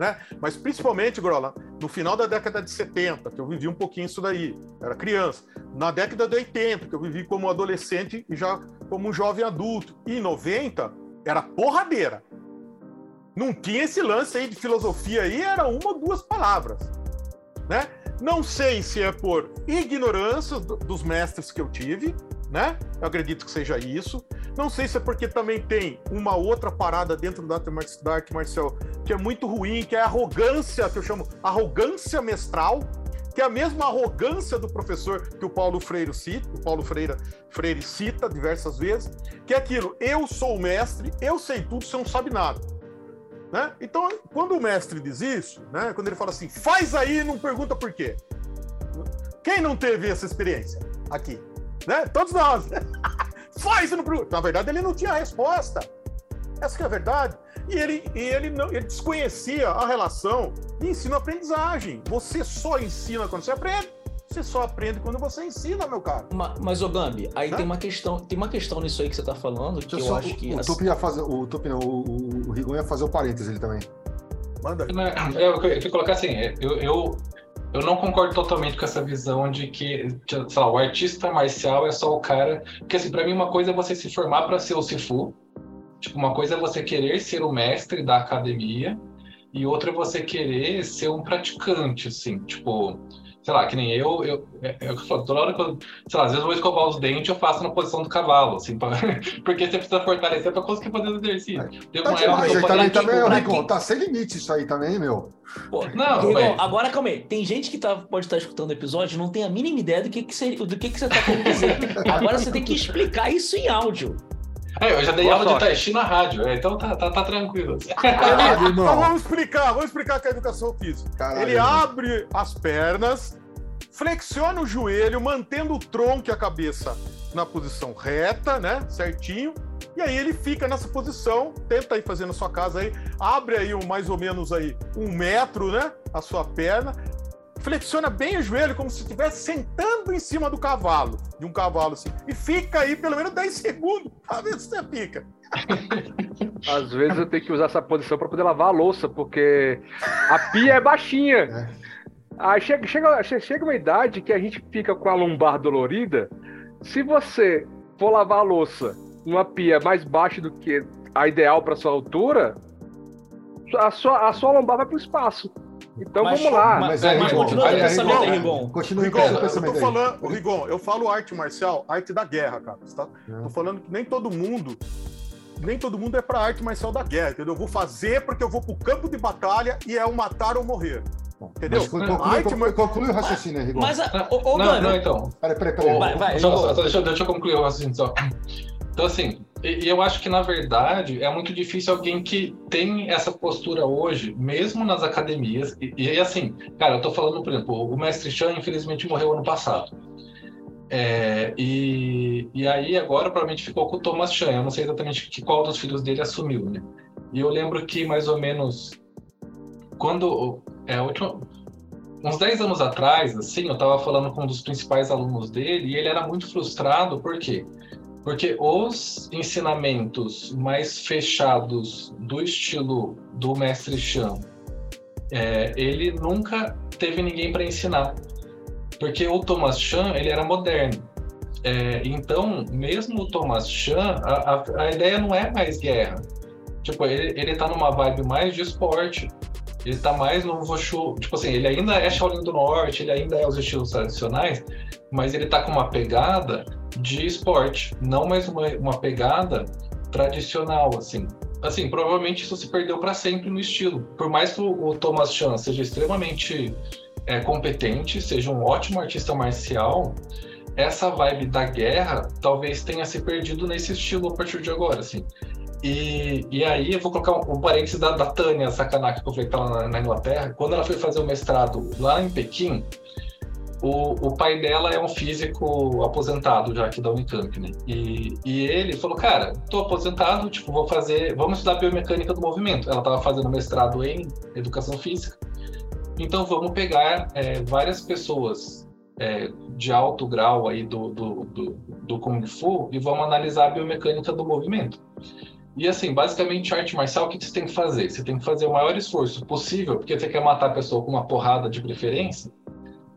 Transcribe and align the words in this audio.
Né? 0.00 0.16
Mas 0.40 0.56
principalmente, 0.56 1.20
Grola, 1.20 1.54
no 1.78 1.86
final 1.86 2.16
da 2.16 2.24
década 2.26 2.62
de 2.62 2.70
70, 2.70 3.30
que 3.32 3.38
eu 3.38 3.46
vivi 3.46 3.68
um 3.68 3.74
pouquinho 3.74 4.06
isso 4.06 4.22
daí, 4.22 4.58
era 4.82 4.94
criança. 4.94 5.44
Na 5.76 5.90
década 5.90 6.26
de 6.26 6.36
80, 6.36 6.88
que 6.88 6.94
eu 6.94 7.00
vivi 7.02 7.22
como 7.22 7.50
adolescente 7.50 8.24
e 8.26 8.34
já 8.34 8.58
como 8.88 9.12
jovem 9.12 9.44
adulto. 9.44 9.94
E 10.06 10.14
em 10.16 10.20
90, 10.20 10.90
era 11.26 11.42
porradeira. 11.42 12.24
Não 13.36 13.52
tinha 13.52 13.84
esse 13.84 14.00
lance 14.00 14.38
aí 14.38 14.48
de 14.48 14.56
filosofia 14.56 15.20
aí, 15.20 15.42
era 15.42 15.68
uma 15.68 15.88
ou 15.88 15.98
duas 16.00 16.22
palavras. 16.22 16.78
Né? 17.68 17.86
Não 18.22 18.42
sei 18.42 18.82
se 18.82 19.02
é 19.02 19.12
por 19.12 19.50
ignorância 19.68 20.58
do- 20.58 20.76
dos 20.78 21.02
mestres 21.02 21.52
que 21.52 21.60
eu 21.60 21.68
tive, 21.68 22.14
né? 22.50 22.78
Eu 23.00 23.06
acredito 23.06 23.44
que 23.44 23.50
seja 23.50 23.78
isso. 23.78 24.24
Não 24.56 24.68
sei 24.68 24.88
se 24.88 24.96
é 24.96 25.00
porque 25.00 25.28
também 25.28 25.60
tem 25.62 26.00
uma 26.10 26.34
outra 26.34 26.70
parada 26.70 27.16
dentro 27.16 27.46
da 27.46 27.54
arte 27.56 27.70
mar- 27.70 27.84
da 28.02 28.14
arte 28.14 28.34
marcial 28.34 28.76
que 29.04 29.12
é 29.12 29.16
muito 29.16 29.46
ruim, 29.46 29.84
que 29.84 29.94
é 29.96 30.00
a 30.00 30.04
arrogância, 30.04 30.88
que 30.90 30.98
eu 30.98 31.02
chamo 31.02 31.26
arrogância 31.42 32.20
mestral. 32.20 32.80
que 33.32 33.40
é 33.40 33.44
a 33.44 33.48
mesma 33.48 33.86
arrogância 33.86 34.58
do 34.58 34.66
professor 34.66 35.28
que 35.28 35.44
o 35.44 35.48
Paulo 35.48 35.78
Freire 35.78 36.12
cita, 36.12 36.48
o 36.52 36.60
Paulo 36.60 36.82
Freire, 36.82 37.14
Freire 37.48 37.80
cita 37.80 38.28
diversas 38.28 38.76
vezes, 38.76 39.08
que 39.46 39.54
é 39.54 39.56
aquilo, 39.56 39.96
eu 40.00 40.26
sou 40.26 40.56
o 40.56 40.60
mestre, 40.60 41.12
eu 41.20 41.38
sei 41.38 41.62
tudo, 41.62 41.84
você 41.84 41.96
não 41.96 42.04
sabe 42.04 42.28
nada. 42.28 42.60
Né? 43.52 43.72
Então, 43.80 44.08
quando 44.32 44.56
o 44.56 44.60
mestre 44.60 44.98
diz 44.98 45.20
isso, 45.20 45.62
né, 45.72 45.92
quando 45.94 46.08
ele 46.08 46.16
fala 46.16 46.30
assim, 46.30 46.48
faz 46.48 46.92
aí 46.92 47.22
não 47.22 47.38
pergunta 47.38 47.76
por 47.76 47.92
quê. 47.92 48.16
Quem 49.44 49.60
não 49.60 49.76
teve 49.76 50.08
essa 50.08 50.26
experiência 50.26 50.80
aqui? 51.08 51.40
Né? 51.86 52.06
Todos 52.06 52.32
nós. 52.32 52.64
faz 53.58 53.90
não 53.90 54.04
pergunta. 54.04 54.28
Na 54.36 54.40
verdade, 54.40 54.70
ele 54.70 54.82
não 54.82 54.94
tinha 54.94 55.12
resposta. 55.12 55.80
Essa 56.60 56.82
é 56.82 56.86
a 56.86 56.88
verdade. 56.88 57.36
E 57.68 57.74
ele, 57.78 58.04
e 58.14 58.18
ele, 58.18 58.50
não, 58.50 58.68
ele 58.68 58.80
desconhecia 58.82 59.68
a 59.68 59.86
relação 59.86 60.52
de 60.80 60.88
ensino-aprendizagem. 60.88 62.02
Você 62.08 62.42
só 62.44 62.78
ensina 62.78 63.28
quando 63.28 63.42
você 63.42 63.50
aprende. 63.52 63.88
Você 64.28 64.42
só 64.44 64.62
aprende 64.62 65.00
quando 65.00 65.18
você 65.18 65.44
ensina, 65.44 65.86
meu 65.88 66.00
cara. 66.00 66.24
Ma- 66.32 66.54
Mas, 66.62 66.82
ô 66.82 66.88
Gambi, 66.88 67.28
aí 67.34 67.50
Né? 67.50 67.56
tem 67.56 67.66
uma 67.66 67.76
questão, 67.76 68.18
tem 68.20 68.36
uma 68.36 68.48
questão 68.48 68.80
nisso 68.80 69.02
aí 69.02 69.08
que 69.10 69.16
você 69.16 69.22
tá 69.24 69.34
falando, 69.34 69.80
que 69.80 69.88
Deixa 69.88 70.04
eu 70.04 70.08
só- 70.08 70.18
acho 70.18 70.34
que. 70.36 70.52
o, 70.52 70.56
o 70.56 70.60
assim- 70.60 70.72
Tupi 70.72 70.84
ia 70.84 70.94
fazer. 70.96 71.22
O 71.22 71.46
Tupi 71.46 71.68
não, 71.68 71.78
o, 71.80 72.04
o, 72.08 72.48
o 72.48 72.52
Rigon 72.52 72.76
ia 72.76 72.84
fazer 72.84 73.02
o 73.04 73.08
parênteses 73.08 73.48
ele 73.48 73.58
também. 73.58 73.80
Manda 74.62 74.84
aí. 74.84 74.92
Né, 74.92 75.12
Eu, 75.34 75.56
eu, 75.62 75.64
eu 75.64 75.90
colocar 75.90 76.12
assim, 76.12 76.28
eu, 76.60 76.76
eu, 76.78 77.16
eu 77.72 77.82
não 77.82 77.96
concordo 77.96 78.34
totalmente 78.34 78.76
com 78.76 78.84
essa 78.84 79.02
visão 79.02 79.50
de 79.50 79.68
que, 79.68 80.08
sei 80.26 80.62
lá, 80.62 80.70
o 80.70 80.76
artista 80.76 81.30
marcial 81.32 81.86
é 81.86 81.92
só 81.92 82.16
o 82.16 82.20
cara. 82.20 82.64
Porque, 82.80 82.96
assim, 82.96 83.10
pra 83.10 83.24
mim, 83.24 83.32
uma 83.32 83.50
coisa 83.50 83.70
é 83.70 83.74
você 83.74 83.94
se 83.94 84.12
formar 84.12 84.42
para 84.42 84.58
ser 84.58 84.74
o 84.74 84.82
Sifu. 84.82 85.34
Tipo, 86.00 86.18
uma 86.18 86.34
coisa 86.34 86.54
é 86.54 86.58
você 86.58 86.82
querer 86.82 87.20
ser 87.20 87.42
o 87.42 87.52
mestre 87.52 88.02
da 88.02 88.16
academia, 88.16 88.98
e 89.52 89.66
outra 89.66 89.90
é 89.90 89.94
você 89.94 90.22
querer 90.22 90.84
ser 90.84 91.10
um 91.10 91.22
praticante, 91.22 92.08
assim, 92.08 92.38
tipo. 92.40 92.98
Sei 93.42 93.54
lá, 93.54 93.66
que 93.66 93.74
nem 93.74 93.90
eu, 93.92 94.22
eu, 94.22 94.46
é, 94.62 94.76
é 94.80 94.90
eu 94.90 94.96
falo, 94.98 95.24
toda 95.24 95.40
hora 95.40 95.54
que 95.54 95.62
eu, 95.62 95.78
sei 96.08 96.20
lá, 96.20 96.26
às 96.26 96.32
vezes 96.32 96.40
eu 96.40 96.46
vou 96.46 96.52
escovar 96.52 96.86
os 96.88 97.00
dentes, 97.00 97.26
eu 97.30 97.34
faço 97.36 97.62
na 97.62 97.70
posição 97.70 98.02
do 98.02 98.08
cavalo, 98.08 98.56
assim, 98.56 98.78
pra- 98.78 98.90
porque 99.46 99.64
você 99.66 99.78
precisa 99.78 100.00
fortalecer 100.00 100.52
pra 100.52 100.60
conseguir 100.60 100.90
fazer 100.90 101.08
o 101.08 101.16
exercício. 101.16 101.70
Teve 101.90 102.02
Tá 102.04 102.10
uma 102.10 102.20
época 102.20 102.20
demais 102.20 102.52
que 102.52 102.72
eu 102.72 102.80
aí 102.80 102.90
também, 102.90 103.28
Rigon. 103.30 103.52
quem- 103.52 103.66
Tá 103.66 103.80
sem 103.80 103.98
limite 103.98 104.36
isso 104.36 104.52
aí 104.52 104.66
também, 104.66 104.98
meu. 104.98 105.32
Pô, 105.70 105.86
Não, 105.94 106.20
Rigon, 106.20 106.34
velho. 106.34 106.60
agora 106.60 106.90
calma 106.90 107.08
aí. 107.08 107.20
Tem 107.20 107.42
gente 107.44 107.70
que 107.70 107.78
tá, 107.78 107.96
pode 107.96 108.26
estar 108.26 108.36
escutando 108.36 108.68
o 108.70 108.72
episódio 108.74 109.14
e 109.14 109.18
não 109.18 109.30
tem 109.30 109.42
a 109.42 109.48
mínima 109.48 109.80
ideia 109.80 110.02
do 110.02 110.10
que, 110.10 110.22
que, 110.22 110.34
seria, 110.34 110.58
do 110.58 110.76
que, 110.78 110.90
que 110.90 110.98
você 111.00 111.08
tá 111.08 111.22
querendo 111.22 111.44
dizer. 111.44 111.78
Agora 112.12 112.38
você 112.38 112.50
tem 112.52 112.62
que 112.62 112.74
explicar 112.74 113.32
isso 113.32 113.56
em 113.56 113.68
áudio. 113.68 114.16
É, 114.80 114.92
eu 114.94 115.04
já 115.04 115.12
dei 115.12 115.24
Boa 115.24 115.34
aula 115.34 115.44
de 115.44 115.50
sorte. 115.50 115.64
Tai 115.66 115.76
Chi 115.76 115.92
na 115.92 116.02
rádio, 116.02 116.48
é, 116.48 116.54
então 116.54 116.78
tá, 116.78 116.96
tá, 116.96 117.10
tá 117.10 117.22
tranquilo. 117.24 117.78
Caralho, 118.00 118.68
Então 118.68 118.98
vamos 118.98 119.20
explicar, 119.22 119.72
vamos 119.72 119.84
explicar 119.86 120.18
que 120.20 120.26
é 120.28 120.30
a 120.30 120.32
educação 120.32 120.74
física. 120.74 121.10
Caralho, 121.16 121.42
Ele 121.42 121.52
irmão. 121.52 121.68
abre 121.68 122.26
as 122.32 122.54
pernas, 122.54 123.38
flexiona 123.92 124.60
o 124.60 124.66
joelho, 124.66 125.20
mantendo 125.20 125.74
o 125.74 125.78
tronco 125.78 126.30
e 126.30 126.32
a 126.32 126.36
cabeça 126.36 126.96
na 127.34 127.44
posição 127.44 127.92
reta, 127.92 128.58
né? 128.58 128.80
Certinho. 128.88 129.52
E 129.96 130.00
aí 130.00 130.16
ele 130.16 130.32
fica 130.32 130.66
nessa 130.66 130.88
posição, 130.88 131.52
tenta 131.68 131.94
aí 131.96 132.02
fazer 132.02 132.24
na 132.24 132.32
sua 132.32 132.48
casa 132.48 132.80
aí, 132.80 132.92
abre 133.18 133.56
aí 133.56 133.74
um, 133.74 133.84
mais 133.86 134.08
ou 134.08 134.16
menos 134.16 134.52
aí 134.52 134.74
um 134.96 135.10
metro, 135.12 135.70
né? 135.70 135.92
A 136.14 136.22
sua 136.22 136.44
perna, 136.44 136.92
flexiona 137.60 138.08
bem 138.10 138.38
o 138.38 138.42
joelho 138.42 138.74
como 138.74 138.90
se 138.90 139.02
estivesse 139.02 139.42
sentando 139.44 140.12
em 140.12 140.18
cima 140.18 140.48
do 140.50 140.58
cavalo, 140.58 141.16
de 141.38 141.46
um 141.46 141.52
cavalo 141.52 141.92
assim, 141.94 142.08
e 142.26 142.34
fica 142.34 142.80
aí 142.80 142.96
pelo 142.96 143.16
menos 143.16 143.32
10 143.32 143.52
segundos 143.54 144.10
pra 144.26 144.40
ver 144.40 144.58
se 144.58 144.68
você 144.68 144.82
fica. 144.84 145.26
Às 146.68 146.92
vezes 146.92 147.18
eu 147.18 147.26
tenho 147.26 147.44
que 147.44 147.52
usar 147.52 147.64
essa 147.66 147.82
posição 147.82 148.16
para 148.18 148.28
poder 148.28 148.42
lavar 148.42 148.68
a 148.68 148.72
louça, 148.72 149.08
porque 149.08 149.80
a 150.28 150.38
pia 150.52 150.74
é 150.74 150.80
baixinha. 150.80 151.70
Aí 152.38 152.60
chega, 152.60 152.86
chega, 152.86 153.22
che- 153.22 153.40
chega 153.40 153.64
uma 153.64 153.74
idade 153.74 154.20
que 154.20 154.32
a 154.32 154.38
gente 154.38 154.64
fica 154.72 154.94
com 154.94 155.08
a 155.08 155.14
lombar 155.14 155.58
dolorida. 155.58 156.30
Se 156.82 157.02
você 157.02 157.66
for 157.98 158.10
lavar 158.10 158.38
a 158.38 158.42
louça 158.42 158.96
numa 159.26 159.44
pia 159.44 159.78
mais 159.80 160.04
baixa 160.04 160.40
do 160.40 160.50
que 160.52 160.82
a 161.14 161.28
ideal 161.28 161.62
para 161.62 161.76
sua 161.76 161.90
altura, 161.92 162.56
a 163.78 163.90
sua, 163.90 164.28
a 164.28 164.32
sua 164.32 164.52
lombar 164.52 164.78
vai 164.78 164.86
para 164.86 164.94
o 164.94 164.98
espaço. 164.98 165.52
Então 166.00 166.24
Mas- 166.24 166.40
vamos 166.40 166.58
lá. 166.58 166.80
Mas, 166.80 167.04
é, 167.04 167.18
mas 167.18 167.30
Rigon, 167.30 167.42
continua 167.44 167.64
o 167.66 167.68
pensamento 167.70 168.22
aí, 168.22 168.30
Rigon, 168.30 168.56
Rigon. 168.58 168.68
Continua 168.70 169.04
Rigon, 169.04 169.18
com 169.18 169.46
esse 169.46 169.56
eu 169.58 169.62
tô 169.62 169.74
falando, 169.74 170.26
Rigon, 170.26 170.66
eu 170.68 170.78
falo 170.78 171.08
arte 171.08 171.34
marcial, 171.34 171.84
arte 171.86 172.12
da 172.12 172.24
guerra, 172.24 172.60
cara. 172.60 172.78
Tá? 172.96 173.06
É. 173.28 173.42
Tô 173.42 173.50
falando 173.50 173.80
que 173.80 173.92
nem 173.92 174.04
todo 174.04 174.30
mundo, 174.30 174.76
nem 175.60 175.78
todo 175.78 175.98
mundo 175.98 176.16
é 176.16 176.22
pra 176.22 176.40
arte 176.40 176.62
marcial 176.64 176.90
da 176.90 177.02
guerra, 177.02 177.30
entendeu? 177.30 177.52
Eu 177.54 177.58
vou 177.58 177.68
fazer 177.68 178.22
porque 178.22 178.42
eu 178.42 178.48
vou 178.48 178.62
pro 178.62 178.74
campo 178.76 179.08
de 179.08 179.18
batalha 179.18 179.78
e 179.86 179.96
é 179.98 180.04
o 180.06 180.12
matar 180.14 180.56
ou 180.56 180.64
morrer. 180.64 181.02
Entendeu? 181.56 181.80
Mas 181.80 181.88
conclui, 181.88 182.36
Arte 182.36 182.42
conclui, 182.50 182.72
conclui 182.72 183.08
o 183.08 183.12
raciocínio 183.14 183.60
aí, 183.60 183.66
Rigon. 183.68 183.80
Mas, 183.80 183.98
ô, 183.98 184.52
ô, 184.54 184.58
não, 184.58 184.82
não, 184.82 184.94
então. 184.94 185.30
Peraí, 185.40 185.56
peraí, 185.56 185.72
peraí. 185.74 185.98
Vai, 185.98 186.14
vai, 186.16 186.38
só, 186.38 186.54
Rigon. 186.54 186.74
deixa, 186.82 186.98
eu- 186.98 187.02
deixa 187.02 187.22
eu 187.22 187.26
concluir 187.26 187.54
o 187.54 187.62
raciocínio 187.62 187.94
só. 187.94 188.12
Então, 189.00 189.06
assim, 189.06 189.40
eu 189.62 190.02
acho 190.02 190.20
que, 190.20 190.28
na 190.28 190.42
verdade, 190.42 191.22
é 191.24 191.32
muito 191.32 191.54
difícil 191.54 191.94
alguém 191.94 192.22
que 192.22 192.54
tem 192.68 193.08
essa 193.08 193.32
postura 193.32 193.86
hoje, 193.86 194.34
mesmo 194.36 194.84
nas 194.84 195.02
academias. 195.02 195.74
E, 195.80 195.94
e 195.96 196.20
assim, 196.20 196.52
cara, 196.78 196.96
eu 196.96 197.00
tô 197.00 197.10
falando, 197.10 197.42
por 197.42 197.50
exemplo, 197.50 197.90
o 197.90 197.96
mestre 197.96 198.30
Chan, 198.30 198.52
infelizmente, 198.52 199.08
morreu 199.08 199.32
ano 199.32 199.42
passado. 199.42 199.96
É, 200.90 201.54
e, 201.56 202.46
e 202.52 202.68
aí, 202.68 202.94
agora, 202.98 203.30
provavelmente 203.30 203.64
ficou 203.64 203.88
com 203.88 203.96
o 203.96 204.00
Thomas 204.00 204.34
Chan. 204.34 204.50
Eu 204.50 204.62
não 204.62 204.70
sei 204.70 204.84
exatamente 204.84 205.30
que, 205.30 205.40
qual 205.40 205.62
dos 205.62 205.78
filhos 205.78 206.02
dele 206.02 206.20
assumiu, 206.20 206.68
né? 206.68 206.82
E 207.32 207.40
eu 207.40 207.48
lembro 207.48 207.86
que, 207.86 208.04
mais 208.04 208.28
ou 208.28 208.38
menos, 208.38 209.00
quando. 209.96 210.62
É, 210.86 210.96
a 210.96 211.02
última, 211.02 211.40
uns 212.22 212.36
10 212.36 212.60
anos 212.60 212.82
atrás, 212.82 213.34
assim, 213.34 213.66
eu 213.66 213.72
estava 213.72 213.98
falando 213.98 214.30
com 214.34 214.42
um 214.42 214.46
dos 214.46 214.60
principais 214.60 215.10
alunos 215.10 215.50
dele 215.50 215.86
e 215.86 215.96
ele 215.96 216.08
era 216.08 216.26
muito 216.26 216.52
frustrado, 216.52 217.18
por 217.18 217.38
quê? 217.38 217.64
Porque 217.64 217.80
os 218.58 219.28
ensinamentos 219.32 220.52
mais 220.52 221.06
fechados 221.06 222.14
do 222.20 222.42
estilo 222.42 223.16
do 223.34 223.54
mestre 223.54 223.96
Chan, 223.96 224.34
é, 225.32 225.72
ele 225.76 226.12
nunca 226.12 226.76
teve 226.98 227.22
ninguém 227.22 227.52
para 227.52 227.64
ensinar. 227.64 228.14
Porque 228.98 229.26
o 229.26 229.40
Thomas 229.40 229.80
Chan, 229.80 230.12
ele 230.14 230.28
era 230.28 230.44
moderno. 230.44 231.02
É, 231.64 232.02
então, 232.04 232.64
mesmo 232.70 233.22
o 233.22 233.26
Thomas 233.26 233.70
Chan, 233.70 234.16
a, 234.22 234.54
a, 234.54 234.82
a 234.82 234.90
ideia 234.90 235.18
não 235.18 235.34
é 235.34 235.50
mais 235.50 235.78
guerra. 235.78 236.20
Tipo, 236.82 237.06
ele, 237.06 237.40
ele 237.40 237.56
tá 237.56 237.68
numa 237.68 237.90
vibe 237.90 238.26
mais 238.26 238.54
de 238.54 238.62
esporte. 238.62 239.28
Ele 239.84 239.96
tá 239.96 240.12
mais 240.12 240.44
no 240.44 240.56
Wushu. 240.58 241.14
Tipo 241.18 241.36
assim, 241.36 241.54
ele 241.54 241.66
ainda 241.66 241.94
é 241.94 242.10
Shaolin 242.10 242.42
do 242.42 242.52
Norte, 242.52 243.02
ele 243.02 243.12
ainda 243.12 243.36
é 243.36 243.46
os 243.46 243.56
estilos 243.56 243.90
tradicionais, 243.90 244.62
mas 245.10 245.32
ele 245.32 245.46
tá 245.46 245.62
com 245.62 245.72
uma 245.72 245.88
pegada 245.88 246.64
de 246.98 247.26
esporte, 247.26 247.94
não 248.00 248.26
mais 248.26 248.48
uma, 248.48 248.66
uma 248.76 248.98
pegada 248.98 249.64
tradicional, 250.10 250.90
assim. 250.96 251.26
Assim, 251.62 251.90
provavelmente 251.90 252.44
isso 252.44 252.56
se 252.56 252.68
perdeu 252.68 252.98
para 252.98 253.12
sempre 253.12 253.50
no 253.50 253.60
estilo. 253.60 254.00
Por 254.16 254.28
mais 254.28 254.54
que 254.54 254.60
o, 254.60 254.88
o 254.88 254.94
Thomas 254.94 255.34
Chan 255.34 255.56
seja 255.58 255.82
extremamente 255.82 256.74
é, 257.26 257.40
competente, 257.40 258.20
seja 258.20 258.50
um 258.50 258.64
ótimo 258.64 259.00
artista 259.00 259.34
marcial, 259.34 260.14
essa 260.76 261.10
vibe 261.10 261.46
da 261.46 261.64
guerra 261.64 262.28
talvez 262.40 262.82
tenha 262.82 263.04
se 263.04 263.20
perdido 263.20 263.66
nesse 263.66 263.92
estilo 263.92 264.28
a 264.28 264.34
partir 264.34 264.62
de 264.62 264.70
agora, 264.70 265.00
assim. 265.00 265.24
E, 265.82 266.46
e 266.50 266.64
aí 266.64 266.92
eu 266.92 267.00
vou 267.00 267.10
colocar 267.10 267.32
um, 267.32 267.56
um 267.56 267.60
parênteses 267.60 267.98
da, 267.98 268.10
da 268.12 268.26
Tânia 268.26 268.70
Sakanaki, 268.70 269.22
que 269.22 269.28
eu 269.28 269.32
falei 269.32 269.46
que 269.46 269.52
tá 269.52 269.58
lá 269.58 269.82
na, 269.82 269.88
na 269.88 270.00
Inglaterra. 270.00 270.54
Quando 270.56 270.74
ela 270.74 270.84
foi 270.84 270.96
fazer 270.96 271.20
o 271.20 271.26
mestrado 271.26 271.90
lá 271.98 272.22
em 272.22 272.28
Pequim, 272.28 272.84
o, 273.82 274.28
o 274.28 274.36
pai 274.36 274.60
dela 274.60 274.90
é 274.90 275.02
um 275.02 275.08
físico 275.08 276.02
aposentado 276.04 276.74
já 276.74 276.86
aqui 276.86 277.00
da 277.00 277.10
Unicamp, 277.10 277.58
né? 277.58 277.70
E, 277.86 278.34
e 278.44 278.66
ele 278.66 278.94
falou, 278.94 279.16
cara, 279.16 279.52
tô 279.70 279.80
aposentado, 279.80 280.50
tipo, 280.50 280.70
vou 280.70 280.86
fazer, 280.86 281.34
vamos 281.34 281.58
estudar 281.58 281.78
biomecânica 281.78 282.34
do 282.34 282.40
movimento. 282.40 282.90
Ela 282.90 283.02
tava 283.02 283.22
fazendo 283.22 283.48
mestrado 283.48 284.04
em 284.04 284.28
educação 284.54 284.98
física. 284.98 285.38
Então 286.18 286.44
vamos 286.44 286.72
pegar 286.72 287.28
é, 287.34 287.62
várias 287.62 288.02
pessoas 288.02 288.86
é, 289.18 289.50
de 289.76 289.90
alto 289.90 290.26
grau 290.26 290.68
aí 290.68 290.82
do, 290.82 291.08
do, 291.08 291.44
do, 291.46 291.70
do 292.02 292.18
Kung 292.18 292.46
Fu 292.46 292.90
e 292.92 292.98
vamos 292.98 293.24
analisar 293.24 293.68
a 293.68 293.70
biomecânica 293.70 294.32
do 294.32 294.44
movimento. 294.44 295.00
E 295.76 295.88
assim, 295.88 296.12
basicamente, 296.12 296.74
arte 296.74 296.94
marcial, 296.94 297.26
o 297.26 297.28
que 297.28 297.42
você 297.42 297.52
tem 297.52 297.64
que 297.64 297.72
fazer? 297.72 298.10
Você 298.10 298.22
tem 298.22 298.38
que 298.38 298.44
fazer 298.44 298.66
o 298.66 298.72
maior 298.72 298.94
esforço 298.96 299.46
possível, 299.46 299.96
porque 299.96 300.18
você 300.18 300.28
quer 300.28 300.42
matar 300.44 300.66
a 300.66 300.74
pessoa 300.74 301.02
com 301.02 301.12
uma 301.12 301.26
porrada 301.26 301.70
de 301.70 301.80
preferência, 301.80 302.52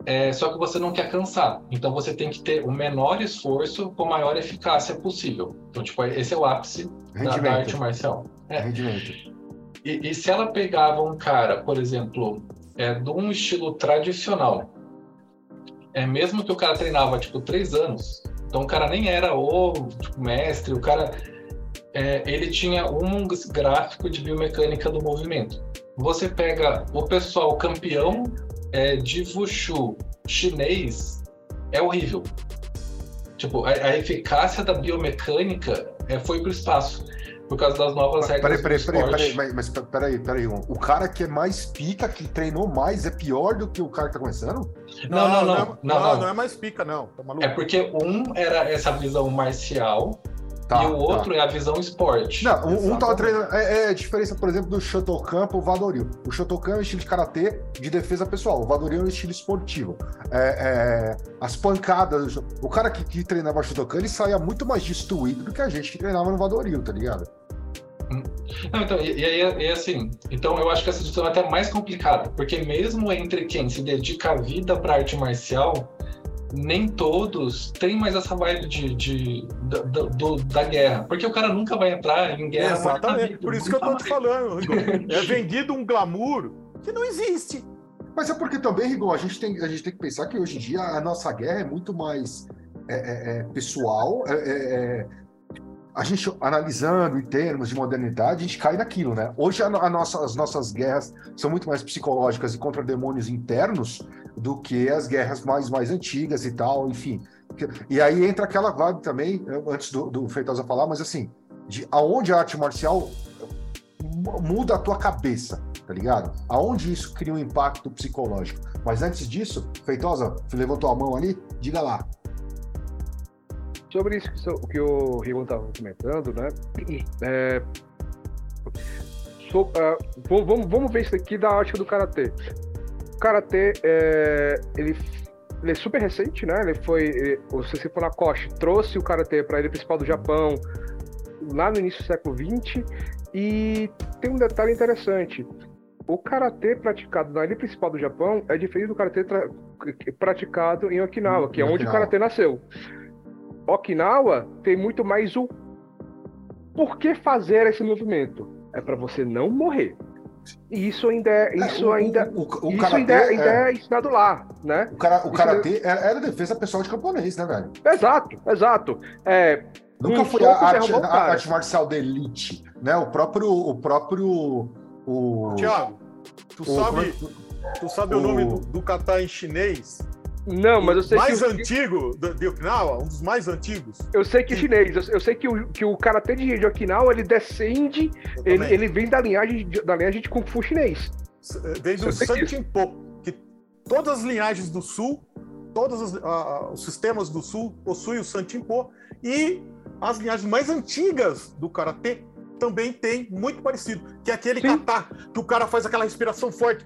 é, 0.06 0.32
só 0.34 0.51
que 0.51 0.58
você 0.58 0.80
não 0.80 0.91
quer 0.91 1.10
cansar. 1.10 1.62
Então 1.72 1.93
você 1.93 2.14
tem 2.14 2.30
que 2.30 2.41
ter 2.41 2.64
o 2.64 2.72
menor 2.72 3.22
esforço 3.22 3.91
com 3.91 4.06
a 4.06 4.10
maior 4.10 4.38
eficácia 4.38 4.95
possível. 4.95 5.56
Então, 5.70 5.84
tipo, 5.84 6.04
esse 6.04 6.34
é 6.34 6.38
o 6.38 6.45
ápice 6.45 6.89
da, 7.14 7.38
da 7.38 7.54
arte 7.54 7.76
marcial. 7.78 8.26
É. 8.49 8.62
Rendimento. 8.62 9.12
E, 9.86 10.10
e 10.10 10.14
se 10.14 10.30
ela 10.30 10.47
pegava 10.47 11.01
um 11.01 11.18
cara, 11.18 11.62
por 11.62 11.78
exemplo, 11.78 12.41
é, 12.78 12.93
de 12.95 13.10
um 13.10 13.32
estilo 13.32 13.74
tradicional, 13.74 14.70
é 15.93 16.06
mesmo 16.06 16.43
que 16.43 16.51
o 16.51 16.56
cara 16.56 16.74
treinava 16.74 17.20
tipo 17.20 17.39
três 17.41 17.74
anos, 17.74 18.24
então 18.47 18.62
o 18.62 18.68
cara 18.68 18.88
nem 18.88 19.10
era 19.10 19.36
o 19.36 19.74
tipo, 19.74 20.20
mestre, 20.22 20.74
o 20.74 20.80
cara 20.80 21.12
é, 21.93 22.24
ele 22.26 22.49
tinha 22.49 22.86
um 22.89 23.28
gráfico 23.51 24.10
de 24.10 24.22
biomecânica 24.22 24.89
do 24.89 25.04
movimento. 25.04 25.64
Você 25.97 26.28
pega 26.28 26.86
o 26.91 27.04
pessoal 27.04 27.56
campeão 27.58 28.24
é, 28.74 28.96
de 28.98 29.22
Wushu 29.36 29.98
chinês 30.28 31.24
é 31.72 31.82
horrível. 31.82 32.24
Tipo, 33.38 33.66
a, 33.66 33.70
a 33.70 33.98
eficácia 33.98 34.64
da 34.64 34.74
biomecânica 34.74 35.88
é, 36.08 36.20
foi 36.20 36.42
pro 36.42 36.52
espaço. 36.52 37.06
Por 37.50 37.58
causa 37.58 37.78
das 37.78 37.94
novas 37.94 38.28
regras 38.30 38.62
Peraí, 38.62 38.80
peraí, 38.80 39.04
peraí, 39.04 39.12
peraí, 39.12 39.34
mas, 39.36 39.54
mas 39.54 39.70
peraí, 39.70 40.18
peraí, 40.18 40.48
o 40.48 40.80
cara 40.80 41.08
que 41.10 41.26
é 41.26 41.28
mais 41.28 41.66
pica, 41.66 42.08
que 42.08 42.24
treinou 42.28 42.68
mais, 42.68 43.06
é 43.06 43.12
pior 43.12 43.56
do 43.56 43.68
que 43.68 43.82
o 43.82 43.90
cara 43.90 44.08
que 44.08 44.14
tá 44.14 44.20
começando? 44.20 44.74
Não, 45.10 45.28
não, 45.28 45.46
não. 45.46 45.54
é- 45.56 45.58
Não, 45.58 45.78
não, 45.84 46.00
não. 46.00 46.20
não 46.22 46.28
é 46.30 46.34
mais 46.34 46.56
pica, 46.56 46.86
não. 46.86 47.08
Tá 47.08 47.22
maluco? 47.22 47.46
É 47.46 47.50
porque 47.50 47.92
um 48.02 48.24
era 48.36 48.70
essa 48.72 48.92
visão 48.94 49.30
marcial 49.30 50.24
Tá, 50.74 50.84
e 50.84 50.88
o 50.88 50.92
tá. 50.92 50.98
outro 50.98 51.34
é 51.34 51.40
a 51.40 51.46
visão 51.46 51.76
esporte. 51.80 52.44
Não, 52.44 52.68
um, 52.68 52.94
um 52.94 52.98
tava 52.98 53.14
Exatamente. 53.14 53.18
treinando. 53.18 53.56
É, 53.56 53.84
é 53.86 53.88
a 53.90 53.94
diferença, 53.94 54.36
por 54.36 54.50
exemplo, 54.50 54.70
do 54.70 54.82
Shotokan 54.82 55.48
pro 55.48 55.62
Vadoril. 55.62 56.10
O 56.28 56.32
Shotokan 56.32 56.74
é 56.74 56.78
um 56.78 56.82
estilo 56.82 57.02
de 57.02 57.08
karatê 57.08 57.62
de 57.80 57.90
defesa 57.90 58.26
pessoal. 58.26 58.62
O 58.62 58.66
Vadoril 58.66 59.02
é 59.02 59.04
um 59.04 59.08
estilo 59.08 59.32
esportivo. 59.32 59.98
É, 60.32 60.38
é, 60.38 61.18
as 61.40 61.56
pancadas. 61.56 62.38
O 62.62 62.70
cara 62.70 62.90
que, 62.90 63.04
que 63.04 63.24
treinava 63.24 63.62
Shotokan, 63.62 64.00
ele 64.00 64.10
saía 64.10 64.40
muito 64.40 64.66
mais 64.66 64.84
destruído 64.84 65.44
do 65.44 65.54
que 65.54 65.62
a 65.62 65.70
gente 65.70 65.92
que 65.92 65.98
treinava 65.98 66.32
no 66.32 66.38
Vadoril, 66.38 66.82
tá 66.82 66.92
ligado? 66.92 67.28
Não, 68.72 68.82
então, 68.82 69.00
e, 69.00 69.24
aí, 69.24 69.70
assim, 69.70 70.12
então 70.30 70.58
eu 70.60 70.70
acho 70.70 70.84
que 70.84 70.90
essa 70.90 71.00
discussão 71.00 71.26
é 71.26 71.30
até 71.30 71.50
mais 71.50 71.70
complicada, 71.70 72.30
porque 72.30 72.62
mesmo 72.62 73.12
entre 73.12 73.46
quem 73.46 73.70
se 73.70 73.82
dedica 73.82 74.32
a 74.32 74.36
vida 74.36 74.80
para 74.80 74.96
arte 74.96 75.16
marcial, 75.16 75.93
nem 76.56 76.88
todos 76.88 77.72
têm 77.72 77.97
mais 77.99 78.16
essa 78.16 78.36
vibe 78.36 78.68
de, 78.68 78.93
de- 78.95 79.47
da, 79.64 79.80
do- 79.82 80.36
da 80.43 80.64
guerra, 80.64 81.04
porque 81.06 81.26
o 81.26 81.32
cara 81.32 81.49
nunca 81.49 81.76
vai 81.76 81.93
entrar 81.93 82.39
em 82.39 82.49
guerra. 82.49 82.76
Exatamente. 82.76 83.28
vida, 83.30 83.39
Por 83.41 83.54
isso 83.56 83.70
que 83.70 83.76
eu 83.76 83.80
tô 83.80 83.95
te 83.97 84.04
falando, 84.06 84.56
Rigon. 84.60 84.74
É 85.10 85.22
vendido 85.22 85.74
um 85.74 85.86
glamour 85.86 86.51
que 86.82 86.91
não 86.91 87.04
existe. 87.04 87.64
Mas 88.16 88.30
é 88.30 88.34
porque 88.36 88.60
também, 88.60 88.88
Rigon, 88.89 89.12
a 89.12 89.18
gente 89.18 89.39
tem, 89.39 89.60
a 89.64 89.68
gente 89.68 89.82
tem 89.84 89.91
que 89.93 89.99
pensar 89.99 90.28
que 90.28 90.38
hoje 90.38 90.58
em 90.58 90.60
dia 90.60 90.80
a 90.80 91.01
nossa 91.01 91.32
guerra 91.32 91.62
é 91.62 91.64
muito 91.66 91.93
mais 91.93 92.47
é, 92.88 92.95
é, 92.95 93.38
é, 93.39 93.43
pessoal. 93.45 94.24
é, 94.28 94.34
é, 94.34 94.76
é, 94.76 95.08
a 95.95 96.04
gente 96.04 96.32
analisando 96.41 97.20
em 97.20 97.22
termos 97.24 97.70
de 97.70 97.76
modernidade, 97.76 98.43
a 98.43 98.47
gente 98.47 98.58
cai 98.58 98.76
naquilo, 98.78 99.14
né? 99.14 99.32
Hoje 99.38 99.62
a, 99.62 99.68
a 99.68 99.89
nossa- 99.89 100.24
as 100.26 100.36
nossas 100.36 100.72
guerras 100.72 101.14
são 101.38 101.49
muito 101.51 101.68
mais 101.70 101.84
psicológicas 101.84 102.56
e 102.56 102.58
contra 102.58 102.84
demônios 102.84 103.30
internos 103.30 104.01
do 104.36 104.58
que 104.58 104.90
as 104.90 105.08
guerras 105.08 105.44
mais, 105.44 105.70
mais 105.70 105.92
antigas 105.92 106.46
e 106.46 106.52
tal, 106.52 106.90
enfim. 106.90 107.22
E 107.90 108.02
aí 108.02 108.26
entra 108.26 108.46
aquela 108.46 108.72
vibe 108.72 109.02
também, 109.02 109.46
antes 109.68 109.92
do, 109.92 110.10
do 110.10 110.28
Feitosa 110.28 110.64
falar, 110.64 110.88
mas 110.88 111.00
assim, 111.00 111.30
de 111.68 111.88
aonde 111.92 112.34
a 112.34 112.40
arte 112.40 112.58
marcial 112.58 113.10
mu- 114.04 114.42
muda 114.42 114.76
a 114.76 114.80
tua 114.80 114.98
cabeça, 114.98 115.62
tá 115.86 115.94
ligado? 115.94 116.32
Aonde 116.50 116.92
isso 116.92 117.14
cria 117.14 117.34
um 117.34 117.38
impacto 117.38 117.90
psicológico. 117.92 118.60
Mas 118.84 119.02
antes 119.02 119.28
disso, 119.30 119.70
Feitosa, 119.86 120.36
levantou 120.54 120.90
a 120.90 120.96
mão 120.96 121.16
ali, 121.16 121.38
diga 121.62 121.80
lá. 121.80 122.06
Sobre 123.92 124.18
isso 124.18 124.32
que, 124.68 124.80
o 124.80 125.20
Rigon 125.20 125.44
estava 125.44 125.68
comentando, 125.78 126.34
né? 126.34 126.48
É, 127.22 127.62
so- 129.52 129.70
ah, 129.78 129.98
vamos, 130.28 130.66
vamos- 130.68 130.92
ver 130.92 131.04
isso 131.04 131.16
aqui 131.16 131.38
da 131.38 131.50
ótica 131.50 131.78
do 131.78 131.86
Karatê. 131.86 132.34
O 133.24 133.26
Karatê, 133.26 133.72
é, 133.84 134.60
ele, 134.78 134.94
ele 135.62 135.72
é 135.72 135.76
super 135.76 136.02
recente, 136.02 136.46
né? 136.46 136.60
Ele 136.62 136.74
foi, 136.84 137.04
ele- 137.06 137.40
o 137.54 137.64
Sensei 137.64 137.90
Funakoshi 137.90 138.50
trouxe 138.60 138.98
o 138.98 139.02
Karatê 139.02 139.42
para 139.42 139.56
a 139.56 139.60
ilha 139.62 139.70
principal 139.70 139.98
do 139.98 140.04
Japão 140.06 140.56
lá 141.54 141.72
no 141.72 141.80
início 141.80 142.04
do 142.04 142.06
século 142.06 142.36
XX 142.36 142.84
e 143.34 143.90
tem 144.20 144.30
um 144.30 144.36
detalhe 144.36 144.74
interessante. 144.74 145.48
O 146.06 146.18
Karatê 146.18 146.76
praticado 146.76 147.32
na 147.32 147.46
ilha 147.46 147.56
principal 147.56 147.92
do 147.92 147.98
Japão 147.98 148.44
é 148.50 148.58
diferente 148.58 148.90
do 148.90 148.96
Karatê 148.96 149.26
praticado 150.20 150.92
em 150.92 151.00
Okinawa, 151.00 151.50
que 151.50 151.62
é 151.62 151.64
onde 151.64 151.72
o 151.72 151.76
Okinawa. 151.76 151.94
Karatê 151.94 152.20
nasceu. 152.20 152.60
Okinawa 153.66 154.46
tem 154.66 154.76
muito 154.76 155.06
mais 155.06 155.38
o 155.38 155.48
por 156.76 156.98
que 156.98 157.16
fazer 157.16 157.68
esse 157.68 157.84
movimento? 157.84 158.50
É 158.76 158.82
para 158.82 158.98
você 158.98 159.24
não 159.24 159.50
morrer. 159.50 159.96
E 160.72 160.88
isso 160.88 161.08
ainda 161.10 161.30
é, 161.30 161.56
isso 161.56 161.84
É, 161.86 161.88
o- 161.88 161.91
ainda, 161.94 162.30
o, 162.34 162.41
o, 162.41 162.68
o 162.68 162.72
isso 162.72 162.78
karatê, 162.82 162.96
ainda, 162.98 163.14
é, 163.14 163.28
ainda 163.30 163.44
é- 163.44 163.70
é 163.70 163.74
ensinado 163.74 164.10
lá, 164.10 164.48
né? 164.64 164.89
o, 164.91 164.98
cara, 164.98 165.16
o 165.18 165.28
isso 165.28 165.32
karatê 165.32 165.82
era, 165.84 166.00
era 166.02 166.20
defesa 166.20 166.56
pessoal 166.56 166.82
de 166.84 166.89
camponês, 166.89 167.38
né, 167.38 167.46
velho? 167.46 167.72
Exato, 167.86 168.39
exato. 168.48 169.00
É, 169.26 169.64
Nunca 170.02 170.22
Um 170.22 170.26
foi 170.26 170.44
a 170.46 170.58
arte, 170.58 170.91
a 170.94 171.08
arte 171.32 171.50
marcial 171.50 171.86
da 171.88 171.98
elite, 171.98 172.62
né? 172.82 172.98
O 172.98 173.06
próprio, 173.06 173.50
o 173.50 173.76
próprio, 173.76 174.70
o 175.08 175.54
Tiago, 175.56 175.98
tu 176.58 176.64
o- 176.64 176.66
sabe, 176.66 177.14
tu 177.80 177.88
sabe 177.88 178.16
o, 178.16 178.18
o- 178.18 178.22
nome 178.22 178.44
do, 178.44 178.56
do 178.60 178.82
kata 178.82 179.22
em 179.22 179.28
chinês? 179.28 180.00
Não, 180.46 180.82
mas 180.82 180.98
eu 180.98 181.04
sei 181.04 181.18
mais 181.18 181.39
que 181.41 181.46
o- 181.46 181.52
antigo 181.52 182.16
do- 182.18 182.34
de 182.34 182.48
Okinawa, 182.48 183.04
um 183.04 183.08
dos 183.08 183.22
mais 183.22 183.48
antigos. 183.48 183.98
eu 184.14 184.24
sei 184.26 184.44
que 184.44 184.54
o 184.54 184.58
chinês, 184.58 184.96
eu, 185.08 185.14
eu 185.16 185.20
sei 185.20 185.36
que 185.36 185.48
o, 185.48 185.68
que 185.70 185.86
o 185.86 185.96
karatê 185.98 186.36
de, 186.36 186.58
de 186.60 186.66
Okinawa 186.66 187.12
ele 187.14 187.24
descende, 187.24 188.12
ele, 188.46 188.66
ele 188.74 188.88
vem 188.88 189.08
da 189.08 189.22
linhagem 189.22 189.68
de- 189.70 189.82
da 189.82 189.96
linhagem 189.96 190.22
de 190.22 190.30
kung 190.30 190.46
fu 190.46 190.62
chinês. 190.62 191.12
Vem 191.82 191.96
do 191.98 192.06
Eu 192.08 192.12
sei 192.12 192.28
disso. 192.28 192.56
Santinpo, 192.56 192.96
que 193.24 193.34
todas 193.88 194.20
as 194.20 194.24
linhagens 194.24 194.70
do 194.70 194.82
sul, 194.82 195.24
todos 195.74 196.02
os, 196.02 196.16
ah, 196.24 196.70
os 196.74 196.84
sistemas 196.86 197.30
do 197.30 197.41
sul 197.41 197.74
possuem 197.84 198.20
o 198.20 198.24
Santinpo 198.24 198.91
e 199.24 199.62
as 200.02 200.18
linhagens 200.20 200.50
mais 200.50 200.70
antigas 200.70 201.54
do 201.60 201.70
karatê 201.70 202.24
também 202.60 202.94
tem 202.94 203.28
muito 203.30 203.62
parecido, 203.62 204.02
que 204.24 204.32
é 204.32 204.34
aquele 204.34 204.62
Sim. 204.62 204.78
kata 204.78 205.16
que 205.34 205.39
o 205.39 205.44
cara 205.44 205.68
faz 205.68 205.86
aquela 205.86 206.04
respiração 206.06 206.52
forte. 206.52 206.86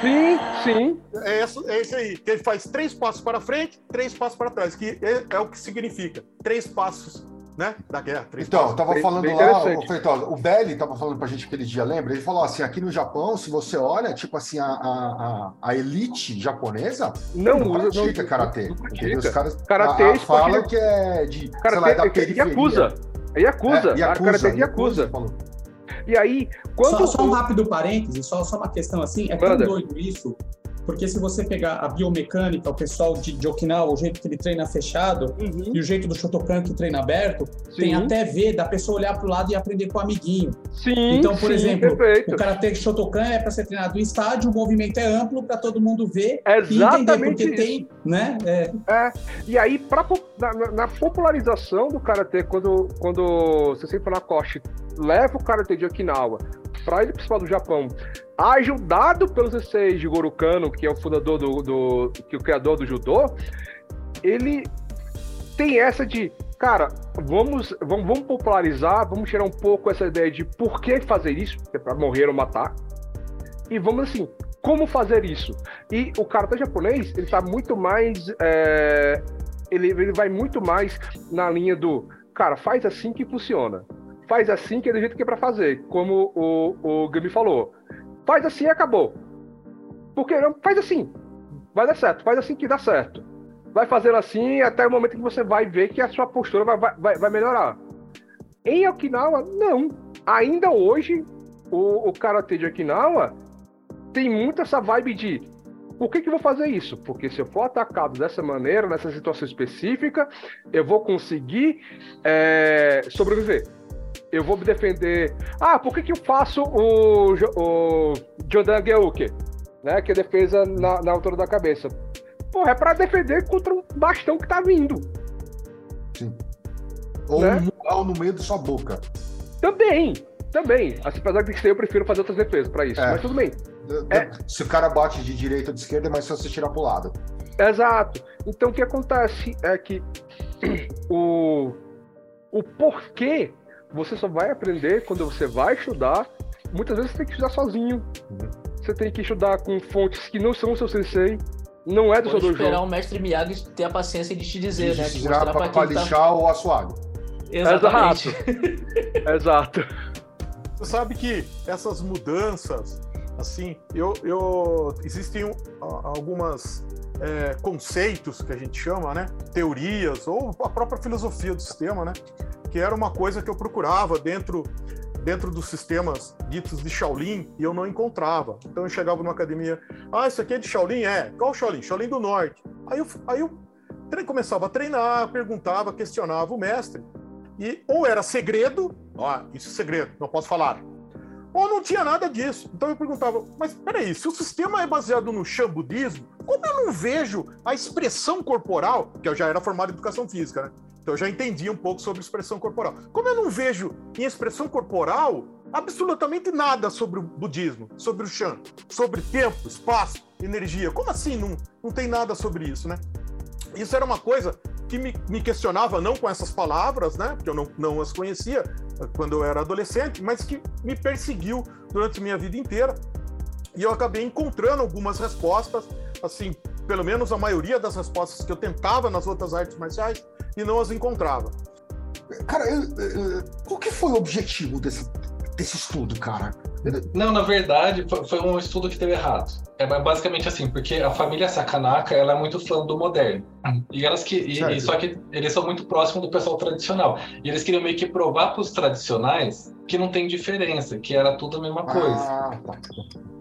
Sim, 0.00 0.38
sim. 0.64 1.00
É 1.24 1.42
esse, 1.42 1.70
é 1.70 1.80
esse 1.80 1.94
aí, 1.94 2.16
que 2.16 2.30
ele 2.30 2.42
faz 2.42 2.64
três 2.64 2.92
passos 2.92 3.20
para 3.20 3.40
frente, 3.40 3.80
três 3.90 4.12
passos 4.14 4.36
para 4.36 4.50
trás, 4.50 4.74
que 4.74 4.98
é, 5.02 5.24
é 5.30 5.38
o 5.38 5.48
que 5.48 5.58
significa 5.58 6.22
três 6.42 6.66
passos, 6.66 7.24
né, 7.56 7.76
da 7.88 8.00
guerra. 8.00 8.26
Três 8.30 8.48
Então, 8.48 8.58
eu 8.60 8.64
passos. 8.64 8.76
tava 8.78 8.94
Bem- 8.94 9.02
falando 9.02 9.22
bem 9.22 9.34
lá, 9.36 9.42
interessante. 9.60 9.84
o, 9.84 9.88
Feitosa, 9.88 10.24
o 10.24 10.36
Belly 10.36 10.74
tava 10.76 10.96
falando 10.96 11.18
pra 11.18 11.28
gente 11.28 11.44
aquele 11.46 11.64
dia, 11.64 11.84
lembra? 11.84 12.12
Ele 12.12 12.22
falou 12.22 12.42
assim, 12.42 12.62
aqui 12.62 12.80
no 12.80 12.90
Japão, 12.90 13.36
se 13.36 13.50
você 13.50 13.76
olha, 13.76 14.12
tipo 14.14 14.36
assim, 14.36 14.58
a, 14.58 14.64
a, 14.64 14.72
a, 14.72 15.52
a 15.70 15.76
elite 15.76 16.38
japonesa 16.40 17.12
Não, 17.34 17.58
não 17.60 17.70
usa, 17.72 18.00
pratica 18.02 18.22
não, 18.22 18.28
karatê. 18.28 18.68
não? 18.68 19.18
Os 19.18 19.28
caras 19.28 19.54
Karatê 19.68 20.02
a- 20.02 20.06
a 20.06 20.14
é 20.14 20.18
falam 20.18 20.62
que 20.64 20.76
é 20.76 21.26
de, 21.26 21.38
sei 21.40 21.50
lá, 21.52 21.60
Karatê 21.60 21.90
é 21.90 21.94
da 21.94 22.06
é 22.06 22.10
periferia. 22.10 22.44
Yakuza. 22.44 22.94
É 23.34 23.40
Yakuza. 23.42 23.94
É, 23.98 24.02
A 24.02 24.12
karatê 24.16 24.50
de 24.50 24.60
Yakuza. 24.60 25.10
E 26.06 26.16
aí, 26.16 26.48
quando 26.76 26.98
Só, 26.98 27.06
só 27.06 27.22
um 27.22 27.30
rápido 27.30 27.66
parêntese, 27.66 28.22
só, 28.22 28.42
só 28.44 28.56
uma 28.56 28.68
questão 28.68 29.02
assim, 29.02 29.30
é 29.30 29.36
tão 29.36 29.50
Manda. 29.50 29.66
doido 29.66 29.98
isso, 29.98 30.36
porque 30.84 31.06
se 31.06 31.18
você 31.18 31.44
pegar 31.44 31.76
a 31.76 31.88
biomecânica, 31.88 32.68
o 32.68 32.74
pessoal 32.74 33.14
de, 33.14 33.32
de 33.32 33.46
Okinawa, 33.46 33.92
o 33.92 33.96
jeito 33.96 34.20
que 34.20 34.26
ele 34.28 34.36
treina 34.36 34.66
fechado, 34.66 35.34
Uhum, 35.40 35.70
e 35.74 35.78
o 35.80 35.82
jeito 35.82 36.08
do 36.08 36.14
Shotokan 36.14 36.62
que 36.62 36.74
treina 36.74 37.00
aberto, 37.00 37.44
tem 37.76 37.90
sim, 37.90 37.94
até 37.94 38.24
ver 38.24 38.54
da 38.54 38.64
pessoa 38.64 38.98
olhar 38.98 39.16
para 39.16 39.26
o 39.26 39.28
lado 39.30 39.52
e 39.52 39.54
aprender 39.54 39.86
com 39.88 39.98
o 39.98 40.00
amiguinho. 40.00 40.50
sim, 40.72 41.18
Então, 41.18 41.36
por 41.36 41.48
sim, 41.48 41.54
exemplo, 41.54 41.96
perfeito. 41.96 42.34
O 42.34 42.36
Karatê 42.36 42.74
Shotokan 42.74 43.22
é 43.24 43.38
para 43.38 43.50
ser 43.50 43.66
treinado 43.66 43.98
em 43.98 44.02
estádio, 44.02 44.50
o 44.50 44.54
movimento 44.54 44.98
é 44.98 45.06
amplo 45.06 45.42
para 45.42 45.56
todo 45.56 45.80
mundo 45.80 46.06
ver 46.06 46.40
É 46.44 46.58
e 46.58 46.60
entender, 46.60 46.76
exatamente 46.76 47.24
porque 47.28 47.44
isso. 47.44 47.56
tem, 47.56 47.88
né? 48.04 48.38
é, 48.44 48.70
É, 48.88 49.12
e 49.46 49.56
aí, 49.58 49.78
pra, 49.78 50.04
na, 50.38 50.52
na- 50.72 50.88
popularização 50.88 51.88
do 51.88 52.00
Karatê, 52.00 52.42
quando, 52.42 52.88
quando 52.98 53.22
o 53.24 53.76
Sensei 53.76 54.00
Funakoshi 54.00 54.60
leva 54.98 55.36
o 55.36 55.42
Karatê 55.42 55.76
de 55.76 55.84
Okinawa 55.86 56.38
para 56.84 57.04
ilha 57.04 57.12
principal 57.12 57.38
do 57.38 57.46
Japão, 57.46 57.86
ajudado 58.36 59.32
pelo 59.32 59.50
Sensei 59.50 59.98
Jigoro 59.98 60.30
Kano, 60.30 60.70
que 60.70 60.86
é 60.86 60.90
o 60.90 60.96
fundador 60.96 61.38
do, 61.38 61.62
do 61.62 62.12
que 62.28 62.34
é 62.34 62.38
o 62.38 62.42
criador 62.42 62.76
do 62.76 62.86
judô, 62.86 63.26
ele 64.22 64.64
tem 65.56 65.80
essa 65.80 66.06
de, 66.06 66.32
cara, 66.58 66.88
vamos, 67.14 67.74
vamos, 67.80 68.06
vamos 68.06 68.20
popularizar, 68.20 69.08
vamos 69.08 69.28
tirar 69.28 69.44
um 69.44 69.50
pouco 69.50 69.90
essa 69.90 70.06
ideia 70.06 70.30
de 70.30 70.44
por 70.44 70.80
que 70.80 71.00
fazer 71.00 71.32
isso, 71.32 71.56
é 71.72 71.78
para 71.78 71.94
morrer 71.94 72.26
ou 72.26 72.34
matar, 72.34 72.74
e 73.70 73.78
vamos 73.78 74.10
assim, 74.10 74.28
como 74.62 74.86
fazer 74.86 75.24
isso? 75.24 75.56
E 75.90 76.12
o 76.16 76.24
karatê 76.24 76.56
japonês, 76.58 77.12
ele 77.16 77.26
tá 77.26 77.40
muito 77.40 77.76
mais. 77.76 78.32
é, 78.40 79.20
ele, 79.70 79.90
ele 79.90 80.12
vai 80.12 80.28
muito 80.28 80.60
mais 80.64 80.98
na 81.30 81.50
linha 81.50 81.74
do. 81.74 82.08
Cara, 82.34 82.56
faz 82.56 82.86
assim 82.86 83.12
que 83.12 83.24
funciona. 83.24 83.84
Faz 84.28 84.48
assim 84.48 84.80
que 84.80 84.88
é 84.88 84.92
do 84.92 85.00
jeito 85.00 85.16
que 85.16 85.22
é 85.22 85.26
pra 85.26 85.36
fazer. 85.36 85.82
Como 85.88 86.32
o, 86.34 87.04
o 87.04 87.08
Gami 87.08 87.28
falou. 87.28 87.74
Faz 88.26 88.44
assim 88.44 88.64
e 88.64 88.70
acabou. 88.70 89.14
Porque 90.14 90.38
não, 90.40 90.54
faz 90.62 90.78
assim. 90.78 91.12
Vai 91.74 91.86
dar 91.86 91.96
certo. 91.96 92.22
Faz 92.24 92.38
assim 92.38 92.54
que 92.54 92.68
dá 92.68 92.78
certo. 92.78 93.24
Vai 93.72 93.86
fazendo 93.86 94.16
assim 94.16 94.60
até 94.60 94.86
o 94.86 94.90
momento 94.90 95.16
que 95.16 95.22
você 95.22 95.42
vai 95.42 95.66
ver 95.66 95.88
que 95.88 96.00
a 96.00 96.08
sua 96.08 96.26
postura 96.26 96.64
vai, 96.64 96.76
vai- 96.76 97.18
vai, 97.18 97.30
melhorar. 97.30 97.78
Em 98.64 98.86
Okinawa, 98.86 99.42
não. 99.42 99.90
Ainda 100.26 100.70
hoje, 100.70 101.24
o, 101.70 102.08
o 102.08 102.12
de 102.58 102.66
Okinawa 102.66 103.34
tem 104.12 104.28
muito 104.28 104.60
essa 104.60 104.80
vibe 104.80 105.14
de 105.14 105.52
por 105.98 106.10
que, 106.10 106.20
que 106.20 106.28
eu 106.28 106.32
vou 106.32 106.40
fazer 106.40 106.66
isso? 106.66 106.96
Porque 106.96 107.30
se 107.30 107.40
eu 107.40 107.46
for 107.46 107.62
atacado 107.62 108.18
dessa 108.18 108.42
maneira, 108.42 108.88
nessa 108.88 109.10
situação 109.10 109.46
específica, 109.46 110.28
eu 110.72 110.84
vou 110.84 111.00
conseguir 111.04 111.80
é, 112.24 113.02
sobreviver. 113.08 113.62
Eu 114.32 114.42
vou 114.42 114.56
me 114.56 114.64
defender. 114.64 115.34
Ah, 115.60 115.78
por 115.78 115.94
que, 115.94 116.02
que 116.02 116.12
eu 116.12 116.16
faço 116.16 116.62
o, 116.62 117.34
o 117.56 118.12
Jordan 118.50 118.82
Geuke? 118.84 119.26
né? 119.84 120.00
Que 120.00 120.12
é 120.12 120.14
defesa 120.14 120.64
na, 120.64 121.02
na 121.02 121.12
altura 121.12 121.36
da 121.36 121.46
cabeça. 121.46 121.88
Porra, 122.50 122.70
é 122.70 122.74
pra 122.74 122.94
defender 122.94 123.46
contra 123.48 123.74
um 123.74 123.82
bastão 123.96 124.38
que 124.38 124.46
tá 124.48 124.60
vindo. 124.60 124.94
Sim. 126.16 126.34
Ou 127.28 127.40
Né? 127.40 127.56
um 127.56 127.76
mural 127.76 128.04
no 128.04 128.12
meio 128.18 128.32
da 128.32 128.38
sua 128.42 128.58
boca. 128.58 129.00
Também, 129.60 130.12
também. 130.50 130.96
Assim, 131.04 131.18
apesar 131.18 131.42
de 131.42 131.52
que 131.52 131.68
eu 131.68 131.76
prefiro 131.76 132.04
fazer 132.06 132.20
outras 132.20 132.36
defesas 132.38 132.68
pra 132.68 132.84
isso. 132.86 133.00
É. 133.00 133.10
Mas 133.10 133.20
tudo 133.20 133.34
bem. 133.34 133.50
É, 134.10 134.30
Se 134.46 134.62
o 134.62 134.66
cara 134.66 134.88
bate 134.88 135.22
de 135.22 135.34
direita 135.34 135.70
ou 135.70 135.74
de 135.74 135.80
esquerda, 135.80 136.08
é 136.08 136.10
mais 136.10 136.26
fácil 136.26 136.44
você 136.44 136.50
tirar 136.50 136.68
pro 136.70 136.82
lado. 136.82 137.12
Exato. 137.58 138.22
Então 138.46 138.70
o 138.70 138.72
que 138.72 138.82
acontece 138.82 139.54
é 139.62 139.76
que 139.76 140.02
o, 141.10 141.72
o 142.50 142.62
porquê 142.62 143.52
você 143.94 144.16
só 144.16 144.28
vai 144.28 144.50
aprender 144.50 145.04
quando 145.04 145.24
você 145.24 145.46
vai 145.46 145.74
estudar. 145.74 146.26
Muitas 146.72 146.96
vezes 146.96 147.10
você 147.12 147.18
tem 147.18 147.26
que 147.26 147.32
estudar 147.32 147.50
sozinho. 147.50 148.02
Uhum. 148.30 148.50
Você 148.82 148.94
tem 148.94 149.12
que 149.12 149.20
estudar 149.20 149.58
com 149.62 149.78
fontes 149.80 150.28
que 150.28 150.38
não 150.38 150.52
são 150.52 150.72
o 150.72 150.76
seu 150.76 150.88
sensei, 150.88 151.38
não 151.86 152.12
é 152.12 152.20
do 152.20 152.30
Pode 152.30 152.42
seu 152.42 152.50
esperar 152.52 152.70
dojo. 152.72 152.82
o 152.82 152.86
mestre 152.88 153.18
Miyagi 153.20 153.68
ter 153.70 153.84
a 153.84 153.90
paciência 153.90 154.34
de 154.34 154.44
te 154.44 154.58
dizer, 154.58 154.96
né? 154.96 155.04
de 155.04 155.12
De 155.14 155.20
tirar 155.20 155.44
mostrar 155.44 155.52
pra, 155.52 155.68
pra 155.68 155.86
quem 155.86 155.94
tá... 155.94 156.00
lixar 156.02 156.34
o 156.34 156.46
assoalho. 156.48 156.94
Exatamente. 157.50 158.28
Exato. 159.34 159.84
Você 160.78 160.90
sabe 160.90 161.14
que 161.14 161.44
essas 161.66 162.00
mudanças, 162.02 163.00
assim, 163.38 163.76
eu, 163.94 164.14
eu 164.24 164.94
existem 165.04 165.44
a- 165.44 165.50
algumas 166.16 166.84
é, 167.20 167.54
conceitos 167.62 168.42
que 168.42 168.52
a 168.52 168.56
gente 168.56 168.80
chama, 168.80 169.14
né? 169.14 169.26
Teorias 169.52 170.26
ou 170.26 170.50
a 170.64 170.68
própria 170.68 171.00
filosofia 171.00 171.54
do 171.54 171.60
sistema, 171.62 172.04
né? 172.04 172.12
Que 172.72 172.80
era 172.80 172.94
uma 172.94 173.12
coisa 173.12 173.40
que 173.40 173.48
eu 173.48 173.54
procurava 173.54 174.18
dentro 174.18 174.64
dentro 175.22 175.52
dos 175.52 175.68
sistemas 175.68 176.36
ditos 176.48 176.82
de 176.82 176.90
Shaolin 176.90 177.48
e 177.56 177.62
eu 177.62 177.72
não 177.72 177.86
encontrava. 177.86 178.58
Então 178.66 178.82
eu 178.82 178.88
chegava 178.88 179.22
numa 179.22 179.32
academia, 179.32 179.80
ah, 180.10 180.26
isso 180.26 180.42
aqui 180.42 180.54
é 180.54 180.58
de 180.58 180.66
Shaolin? 180.66 181.04
É. 181.04 181.32
Qual 181.38 181.54
Shaolin? 181.54 181.80
Shaolin 181.80 182.08
do 182.08 182.18
Norte. 182.18 182.60
Aí 182.88 182.98
eu, 182.98 183.06
aí 183.28 183.38
eu 183.38 183.50
começava 184.26 184.66
a 184.66 184.68
treinar, 184.68 185.30
perguntava, 185.30 185.92
questionava 185.92 186.52
o 186.52 186.58
mestre. 186.58 187.02
E 187.58 187.82
ou 187.86 188.06
era 188.06 188.22
segredo, 188.22 188.94
ó, 189.16 189.42
isso 189.54 189.68
é 189.68 189.72
segredo, 189.72 190.12
não 190.18 190.28
posso 190.28 190.48
falar. 190.48 190.82
Ou 191.54 191.68
não 191.68 191.82
tinha 191.82 192.02
nada 192.02 192.28
disso. 192.28 192.70
Então 192.74 192.88
eu 192.88 192.96
perguntava, 192.96 193.44
mas 193.58 193.74
peraí, 193.74 194.14
se 194.14 194.26
o 194.26 194.30
sistema 194.30 194.82
é 194.82 194.86
baseado 194.86 195.32
no 195.32 195.44
Shan 195.44 195.68
budismo, 195.68 196.26
como 196.44 196.64
eu 196.66 196.86
não 196.86 196.92
vejo 196.92 197.46
a 197.64 197.74
expressão 197.74 198.42
corporal, 198.42 199.12
que 199.22 199.28
eu 199.28 199.34
já 199.34 199.46
era 199.46 199.60
formado 199.60 199.90
em 199.90 199.94
educação 199.94 200.28
física, 200.28 200.62
né? 200.62 200.72
Então 201.02 201.14
eu 201.14 201.18
já 201.18 201.28
entendia 201.28 201.70
um 201.70 201.76
pouco 201.76 202.00
sobre 202.00 202.20
expressão 202.20 202.58
corporal. 202.58 202.94
Como 203.12 203.28
eu 203.28 203.34
não 203.34 203.50
vejo 203.50 203.92
em 204.16 204.22
expressão 204.22 204.68
corporal 204.68 205.44
absolutamente 205.72 206.52
nada 206.52 206.90
sobre 206.90 207.18
o 207.18 207.22
budismo, 207.22 207.88
sobre 207.96 208.24
o 208.24 208.28
Shan, 208.28 208.58
sobre 208.88 209.20
tempo, 209.20 209.66
espaço, 209.66 210.22
energia. 210.40 210.90
Como 210.90 211.10
assim 211.10 211.36
não, 211.36 211.56
não 211.82 211.90
tem 211.90 212.06
nada 212.06 212.34
sobre 212.34 212.68
isso, 212.68 212.88
né? 212.88 212.96
Isso 213.74 213.96
era 213.96 214.04
uma 214.04 214.18
coisa 214.18 214.58
que 214.88 214.98
me, 214.98 215.14
me 215.28 215.40
questionava, 215.40 216.00
não 216.00 216.14
com 216.14 216.28
essas 216.28 216.50
palavras, 216.50 217.16
né? 217.16 217.34
Porque 217.34 217.48
eu 217.48 217.54
não, 217.54 217.66
não 217.78 218.00
as 218.00 218.12
conhecia 218.12 218.62
eh, 219.00 219.08
quando 219.16 219.32
eu 219.32 219.44
era 219.44 219.62
adolescente, 219.62 220.22
mas 220.22 220.44
que 220.44 220.62
me 220.84 220.94
perseguiu 220.94 221.64
durante 221.90 222.20
minha 222.20 222.36
vida 222.36 222.56
inteira. 222.56 222.94
E 223.74 223.82
eu 223.82 223.90
acabei 223.90 224.22
encontrando 224.22 224.82
algumas 224.82 225.18
respostas, 225.18 225.88
assim, 226.22 226.52
pelo 226.86 227.02
menos 227.02 227.32
a 227.32 227.38
maioria 227.38 227.80
das 227.80 227.96
respostas 227.96 228.44
que 228.44 228.52
eu 228.52 228.56
tentava 228.56 229.08
nas 229.08 229.26
outras 229.26 229.54
artes 229.54 229.78
marciais 229.78 230.22
e 230.56 230.64
não 230.64 230.80
as 230.80 230.90
encontrava. 230.90 231.50
Cara, 232.46 232.68
eu- 232.70 232.82
eu- 232.98 233.44
qual 233.66 233.78
que 233.78 233.90
foi 233.90 234.12
o 234.12 234.16
objetivo 234.16 234.80
desse, 234.80 235.06
desse 235.56 235.76
estudo, 235.76 236.18
cara? 236.18 236.54
Não, 237.14 237.30
na 237.32 237.42
verdade, 237.42 238.04
foi- 238.26 238.40
um 238.40 238.58
estudo 238.58 238.88
que 238.88 238.98
teve 238.98 239.12
errado. 239.12 239.52
É 239.78 239.86
basicamente 239.86 240.48
assim, 240.48 240.68
porque 240.68 240.96
a 240.96 241.10
família 241.10 241.48
Sakanaka, 241.48 242.14
ela 242.14 242.32
é 242.32 242.38
muito 242.38 242.58
fã 242.60 242.84
do 242.84 242.98
moderno. 242.98 243.44
E 243.92 244.04
elas 244.04 244.24
que 244.24 244.36
e- 244.36 244.60
e 244.76 244.80
só 244.80 244.96
que 244.96 245.16
eles 245.30 245.52
são 245.52 245.64
muito 245.64 245.84
próximos 245.86 246.24
do 246.26 246.30
pessoal 246.30 246.56
tradicional. 246.56 247.18
E 247.44 247.48
eles 247.48 247.62
queriam 247.62 247.82
meio 247.82 247.96
que 247.96 248.06
provar 248.06 248.48
para 248.52 248.60
os 248.60 248.70
tradicionais 248.72 249.72
que 249.86 249.96
não 249.98 250.08
tem 250.08 250.26
diferença, 250.26 250.98
que 250.98 251.14
era 251.14 251.36
tudo 251.36 251.58
a 251.58 251.60
mesma 251.60 251.84
coisa. 251.84 252.24
Ah, 252.28 252.58
tá. 252.64 252.78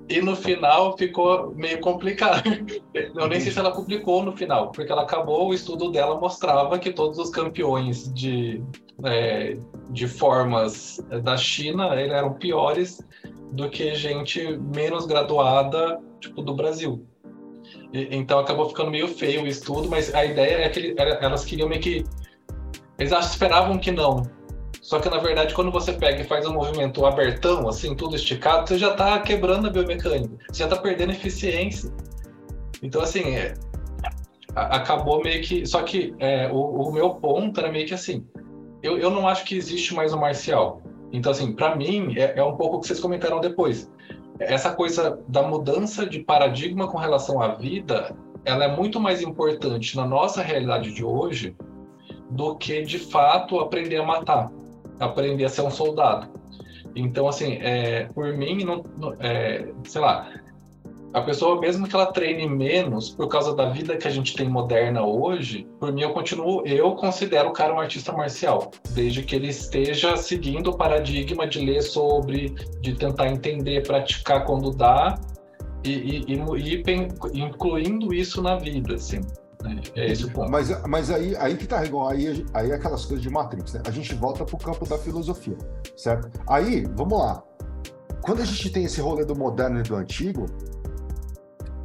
E 0.10 0.22
no 0.22 0.36
final 0.36 0.98
ficou 0.98 1.54
meio 1.56 1.80
complicado. 1.80 2.44
Eu 2.94 3.28
nem 3.28 3.40
sei 3.40 3.52
se 3.52 3.60
ela 3.60 3.72
publicou 3.72 4.22
no 4.24 4.36
final, 4.36 4.70
porque 4.72 4.92
ela 4.92 5.04
acabou, 5.04 5.48
o 5.48 5.54
estudo 5.54 5.90
dela 5.90 6.20
mostrava 6.20 6.78
que 6.78 6.92
todos 6.92 7.18
os 7.18 7.30
campeões 7.30 8.12
de, 8.14 8.62
é, 9.06 9.58
de 9.92 10.08
formas 10.08 11.00
da 11.24 11.36
China 11.38 11.94
eles 12.00 12.14
eram 12.14 12.34
piores 12.34 13.00
do 13.52 13.70
que 13.70 13.94
gente 13.94 14.58
menos 14.58 15.06
graduada, 15.06 16.00
tipo, 16.20 16.42
do 16.42 16.54
Brasil. 16.56 17.06
E- 17.94 18.08
então 18.12 18.40
acabou 18.40 18.70
ficando 18.70 18.90
meio 18.92 19.08
feio 19.08 19.44
o 19.44 19.48
estudo, 19.48 19.90
mas 19.90 20.14
a 20.16 20.24
ideia 20.24 20.66
é 20.66 20.70
que 20.70 20.80
ele- 20.80 20.96
elas 20.98 21.44
queriam 21.44 21.68
meio 21.68 21.82
que. 21.82 22.06
Eles 22.98 23.12
esperavam 23.12 23.78
que 23.78 23.92
não. 23.92 24.24
Só 24.82 25.00
que 25.00 25.10
na 25.10 25.18
verdade, 25.18 25.54
quando 25.54 25.72
você 25.72 25.94
pega 25.94 26.22
e 26.22 26.24
faz 26.24 26.46
um 26.46 26.54
movimento 26.54 27.06
abertão, 27.06 27.68
assim, 27.68 27.96
tudo 27.96 28.16
esticado, 28.16 28.68
você 28.68 28.78
já 28.78 28.94
tá 28.94 29.20
quebrando 29.20 29.68
a 29.68 29.70
biomecânica, 29.70 30.36
você 30.50 30.64
já 30.64 30.70
tá 30.70 30.76
perdendo 30.78 31.12
eficiência. 31.12 31.92
Então, 32.82 33.02
assim, 33.02 33.36
é, 33.36 33.54
acabou 34.56 35.22
meio 35.22 35.42
que. 35.44 35.66
Só 35.66 35.84
que 35.84 36.14
é, 36.20 36.50
o, 36.52 36.88
o 36.88 36.92
meu 36.92 37.12
ponto 37.16 37.60
era 37.60 37.72
meio 37.72 37.86
que 37.86 37.94
assim: 37.94 38.26
eu, 38.82 38.98
eu 38.98 39.10
não 39.10 39.28
acho 39.28 39.45
que 39.45 39.56
existe 39.56 39.94
mais 39.94 40.14
o 40.14 40.20
marcial. 40.20 40.82
Então, 41.12 41.32
assim, 41.32 41.53
para 41.53 41.76
mim, 41.76 42.14
é, 42.18 42.40
é 42.40 42.44
um 42.44 42.56
pouco 42.56 42.78
o 42.78 42.80
que 42.80 42.88
vocês 42.88 42.99
comentaram 42.99 43.40
depois. 43.40 43.91
Essa 44.40 44.74
coisa 44.74 45.20
da 45.28 45.44
mudança 45.44 46.06
de 46.06 46.20
paradigma 46.20 46.88
com 46.88 46.98
relação 46.98 47.41
à 47.41 47.49
vida, 47.49 48.16
ela 48.44 48.66
é 48.66 48.76
muito 48.76 48.99
mais 48.99 49.22
importante 49.22 49.95
na 49.95 50.06
nossa 50.06 50.41
realidade 50.41 50.94
de 50.94 51.03
hoje 51.03 51.56
do 52.30 52.56
que, 52.56 52.82
de 52.82 52.98
fato, 52.98 53.60
aprender 53.60 53.98
a 53.98 54.03
matar, 54.03 54.52
aprender 54.99 55.45
a 55.45 55.49
ser 55.49 55.62
um 55.62 55.70
soldado. 55.70 56.32
Então, 56.95 57.28
assim, 57.28 57.58
é, 57.62 58.06
por 58.14 58.34
mim, 58.34 58.64
não, 58.64 58.84
não- 58.98 59.16
é, 59.20 59.70
sei 59.84 60.02
lá, 60.02 60.30
a 61.14 61.22
pessoa, 61.22 61.60
mesmo 61.60 61.88
que 61.88 61.96
ela 61.96 62.06
treine 62.06 62.48
menos, 62.48 63.10
por 63.10 63.28
causa 63.28 63.54
da 63.54 63.70
vida 63.70 63.98
que 63.98 64.08
a 64.08 64.12
gente 64.12 64.36
tem 64.36 64.48
moderna 64.48 65.06
hoje, 65.06 65.68
por 65.80 65.92
mim 65.92 66.02
eu 66.02 66.14
continuo, 66.14 66.66
eu 66.66 66.96
considero 66.96 67.50
o 67.50 67.54
cara 67.54 67.74
um 67.74 67.80
artista 67.80 68.14
marcial, 68.14 68.72
desde 68.92 69.24
que 69.24 69.36
ele 69.36 69.50
esteja 69.50 70.16
seguindo 70.16 70.70
o 70.70 70.78
paradigma 70.78 71.46
de 71.48 71.60
ler 71.60 71.82
sobre, 71.82 72.56
de 72.82 72.94
tentar 72.96 73.28
entender, 73.28 73.86
praticar 73.86 74.46
quando 74.46 74.72
dá, 74.72 75.20
e, 75.84 75.92
e, 75.92 76.36
e, 76.36 76.84
e 77.34 77.42
incluindo 77.42 78.14
isso 78.14 78.42
na 78.42 78.56
vida, 78.56 78.96
assim. 78.96 79.20
né? 79.64 79.82
É 79.96 80.12
esse 80.12 80.26
o 80.26 80.32
ponto. 80.32 80.50
Mas, 80.50 80.70
mas 80.88 81.10
aí, 81.12 81.36
aí 81.38 81.58
que 81.58 81.68
tá, 81.68 81.80
Rigon, 81.80 82.08
aí, 82.08 82.46
aí 82.54 82.72
é 82.72 82.76
aquelas 82.76 83.06
coisas 83.06 83.22
de 83.22 83.30
Matrix, 83.30 83.74
né? 83.74 83.82
A 83.86 83.92
gente 83.92 84.14
volta 84.16 84.46
pro 84.46 84.58
campo 84.58 84.88
da 84.88 84.98
filosofia, 84.98 85.58
certo? 85.98 86.30
Aí, 86.48 86.86
vamos 86.96 87.20
lá. 87.20 87.44
Quando 88.22 88.42
a 88.42 88.46
gente 88.46 88.70
tem 88.70 88.86
esse 88.86 89.02
rolê 89.02 89.26
do 89.26 89.36
moderno 89.36 89.80
e 89.80 89.84
do 89.84 89.96
antigo, 89.96 90.46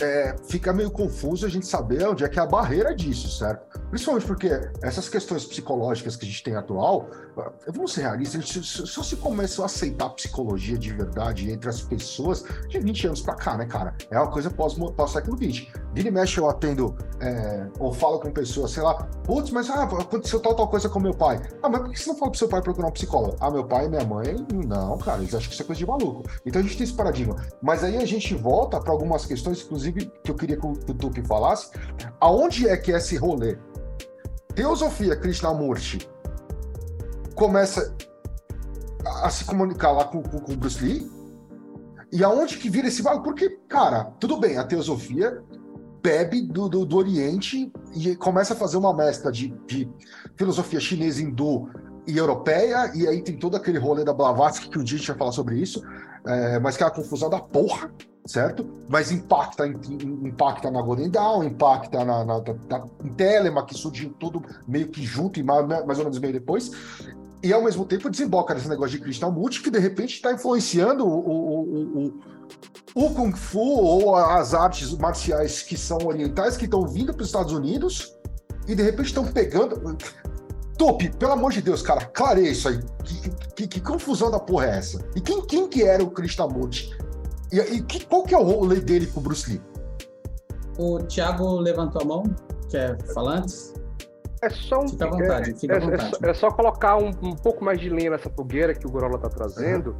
é, 0.00 0.36
fica 0.48 0.72
meio 0.72 0.90
confuso 0.90 1.46
a 1.46 1.48
gente 1.48 1.66
saber 1.66 2.06
onde 2.06 2.24
é 2.24 2.28
que 2.28 2.38
é 2.38 2.42
a 2.42 2.46
barreira 2.46 2.94
disso, 2.94 3.28
certo? 3.30 3.75
Principalmente 3.90 4.26
porque 4.26 4.48
essas 4.82 5.08
questões 5.08 5.44
psicológicas 5.44 6.16
que 6.16 6.24
a 6.24 6.28
gente 6.28 6.42
tem 6.42 6.56
atual, 6.56 7.08
ah, 7.38 7.52
vamos 7.68 7.92
ser 7.92 8.02
realistas, 8.02 8.42
a 8.42 8.44
gente 8.44 8.62
só 8.64 9.02
se 9.02 9.16
começou 9.16 9.62
a 9.62 9.66
aceitar 9.66 10.10
psicologia 10.10 10.76
de 10.76 10.92
verdade 10.92 11.50
entre 11.50 11.68
as 11.68 11.80
pessoas 11.80 12.44
de 12.68 12.78
20 12.78 13.06
anos 13.08 13.20
pra 13.20 13.34
cá, 13.34 13.56
né, 13.56 13.66
cara? 13.66 13.94
É 14.10 14.18
uma 14.18 14.30
coisa 14.30 14.50
pós- 14.50 14.74
pós-século 14.74 15.36
20. 15.36 15.72
Vira 15.94 16.08
e 16.08 16.10
mexe 16.10 16.38
eu 16.38 16.48
atendo 16.48 16.96
é, 17.20 17.66
ou 17.78 17.92
falo 17.92 18.20
com 18.20 18.30
pessoas, 18.30 18.72
sei 18.72 18.82
lá, 18.82 18.94
putz, 19.24 19.50
mas 19.50 19.70
ah, 19.70 19.84
aconteceu 19.84 20.40
tal, 20.40 20.54
tal 20.54 20.68
coisa 20.68 20.88
com 20.88 21.00
meu 21.00 21.14
pai. 21.14 21.40
Ah, 21.62 21.68
mas 21.68 21.80
por 21.80 21.90
que 21.90 21.98
você 22.00 22.08
não 22.10 22.16
fala 22.16 22.30
pro 22.30 22.38
seu 22.38 22.48
pai 22.48 22.60
procurar 22.62 22.88
um 22.88 22.92
psicólogo? 22.92 23.36
Ah, 23.40 23.50
meu 23.50 23.64
pai 23.64 23.86
e 23.86 23.88
minha 23.88 24.04
mãe, 24.04 24.36
não, 24.66 24.98
cara, 24.98 25.18
eles 25.18 25.34
acham 25.34 25.48
que 25.48 25.54
isso 25.54 25.62
é 25.62 25.66
coisa 25.66 25.78
de 25.78 25.86
maluco. 25.86 26.22
Então 26.44 26.60
a 26.60 26.64
gente 26.64 26.76
tem 26.76 26.84
esse 26.84 26.94
paradigma. 26.94 27.36
Mas 27.62 27.82
aí 27.82 27.96
a 27.96 28.04
gente 28.04 28.34
volta 28.34 28.80
para 28.80 28.92
algumas 28.92 29.24
questões, 29.24 29.62
inclusive, 29.62 30.10
que 30.22 30.30
eu 30.30 30.34
queria 30.34 30.56
que 30.56 30.66
o, 30.66 30.72
que 30.72 30.90
o 30.90 30.94
Tupi 30.94 31.22
falasse. 31.26 31.70
Aonde 32.20 32.68
é 32.68 32.76
que 32.76 32.92
é 32.92 32.96
esse 32.96 33.16
rolê? 33.16 33.56
Teosofia 34.56 35.14
Krishnamurti 35.14 36.08
começa 37.34 37.94
a, 39.22 39.28
se 39.28 39.44
comunicar 39.44 39.92
lá 39.92 40.06
com, 40.06 40.22
com, 40.22 40.50
o 40.50 40.56
Bruce 40.56 40.82
Lee. 40.82 41.06
E 42.10 42.24
aonde 42.24 42.56
que 42.56 42.70
vira 42.70 42.88
esse 42.88 43.02
bagulho? 43.02 43.22
Porque, 43.22 43.50
cara, 43.68 44.04
tudo 44.18 44.38
bem, 44.40 44.56
a 44.56 44.64
teosofia 44.64 45.44
bebe 46.02 46.40
do, 46.40 46.70
do, 46.70 46.86
do 46.86 46.96
Oriente 46.96 47.70
e 47.94 48.16
começa 48.16 48.54
a 48.54 48.56
fazer 48.56 48.78
uma 48.78 48.94
mescla 48.94 49.30
de, 49.30 49.48
de 49.66 49.86
filosofia 50.36 50.80
chinesa, 50.80 51.20
hindu 51.20 51.68
e 52.06 52.16
europeia, 52.16 52.90
e 52.94 53.06
aí 53.06 53.20
tem 53.20 53.36
todo 53.36 53.56
aquele 53.56 53.78
rolê 53.78 54.04
da 54.04 54.14
Blavatsky, 54.14 54.70
que 54.70 54.78
a 54.78 54.84
gente 54.84 55.06
vai 55.06 55.18
falar 55.18 55.32
sobre 55.32 55.58
isso, 55.58 55.82
é, 56.26 56.58
mas 56.58 56.76
que 56.76 56.82
é 56.82 56.86
uma 56.86 56.92
confusão 56.92 57.30
da 57.30 57.40
porra, 57.40 57.90
certo? 58.26 58.66
Mas 58.88 59.10
impacta, 59.12 59.66
impacta 59.66 60.70
na 60.70 60.82
Golden 60.82 61.10
Dawn, 61.10 61.44
impacta 61.44 62.04
na, 62.04 62.24
na, 62.24 62.40
na- 62.40 62.86
em 63.04 63.08
Telema, 63.14 63.64
que 63.64 63.74
surgiu 63.74 64.12
tudo 64.18 64.42
meio 64.66 64.88
que 64.88 65.02
junto 65.04 65.38
e 65.38 65.42
mais, 65.42 65.66
mais 65.66 65.98
ou 65.98 66.04
menos 66.04 66.18
meio 66.18 66.32
depois. 66.32 66.70
E 67.42 67.52
ao 67.52 67.62
mesmo 67.62 67.84
tempo 67.84 68.10
desemboca 68.10 68.54
nesse 68.54 68.68
negócio 68.68 68.96
de 68.96 69.00
Krishnamurti, 69.04 69.62
que 69.62 69.70
de 69.70 69.78
repente 69.78 70.14
está 70.14 70.32
influenciando 70.32 71.06
o, 71.06 71.18
o, 71.18 72.06
o, 72.06 72.20
o 73.06 73.10
Kung 73.14 73.32
Fu 73.36 73.60
ou 73.60 74.16
as 74.16 74.54
artes 74.54 74.92
marciais 74.96 75.62
que 75.62 75.76
são 75.76 75.98
orientais 76.04 76.56
que 76.56 76.64
estão 76.64 76.86
vindo 76.88 77.12
para 77.12 77.22
os 77.22 77.28
Estados 77.28 77.52
Unidos 77.52 78.16
e 78.66 78.74
de 78.74 78.82
repente 78.82 79.06
estão 79.08 79.24
pegando. 79.24 79.96
Tupi, 80.76 81.10
pelo 81.16 81.32
amor 81.32 81.52
de 81.52 81.62
Deus, 81.62 81.80
cara, 81.82 82.04
clareia 82.06 82.50
isso 82.50 82.68
aí. 82.68 82.78
Que, 83.02 83.30
que, 83.54 83.66
que 83.68 83.80
confusão 83.80 84.30
da 84.30 84.38
porra 84.38 84.66
é 84.66 84.78
essa? 84.78 84.98
E 85.16 85.20
quem, 85.20 85.40
quem 85.46 85.68
que 85.68 85.82
era 85.82 86.02
o 86.04 86.10
Krishnamurti? 86.10 86.90
E, 87.52 87.58
e 87.58 87.82
que, 87.82 88.04
qual 88.04 88.22
que 88.24 88.34
é 88.34 88.38
o 88.38 88.42
rolê 88.42 88.80
dele 88.80 89.06
com 89.06 89.20
o 89.20 89.22
Bruce 89.22 89.48
Lee? 89.50 89.62
O 90.78 90.98
Thiago 90.98 91.58
levantou 91.60 92.02
a 92.02 92.04
mão, 92.04 92.22
quer 92.70 93.00
falar 93.14 93.38
antes? 93.38 93.72
É 94.42 94.50
só 94.50 94.80
um. 94.80 94.88
Fica 94.88 95.06
à 95.06 95.10
vontade, 95.10 95.50
é, 95.50 95.54
fica 95.54 95.74
à 95.74 95.76
é- 95.76 95.78
é 95.78 95.84
vontade. 95.86 96.10
só- 96.10 96.26
É, 96.28 96.34
só 96.34 96.50
colocar 96.50 96.96
um, 96.98 97.08
um 97.22 97.34
pouco 97.34 97.64
mais 97.64 97.80
de 97.80 97.88
linha 97.88 98.10
nessa 98.10 98.28
fogueira 98.28 98.74
que 98.74 98.86
o 98.86 98.90
Gorola 98.90 99.16
está 99.16 99.30
trazendo 99.30 99.96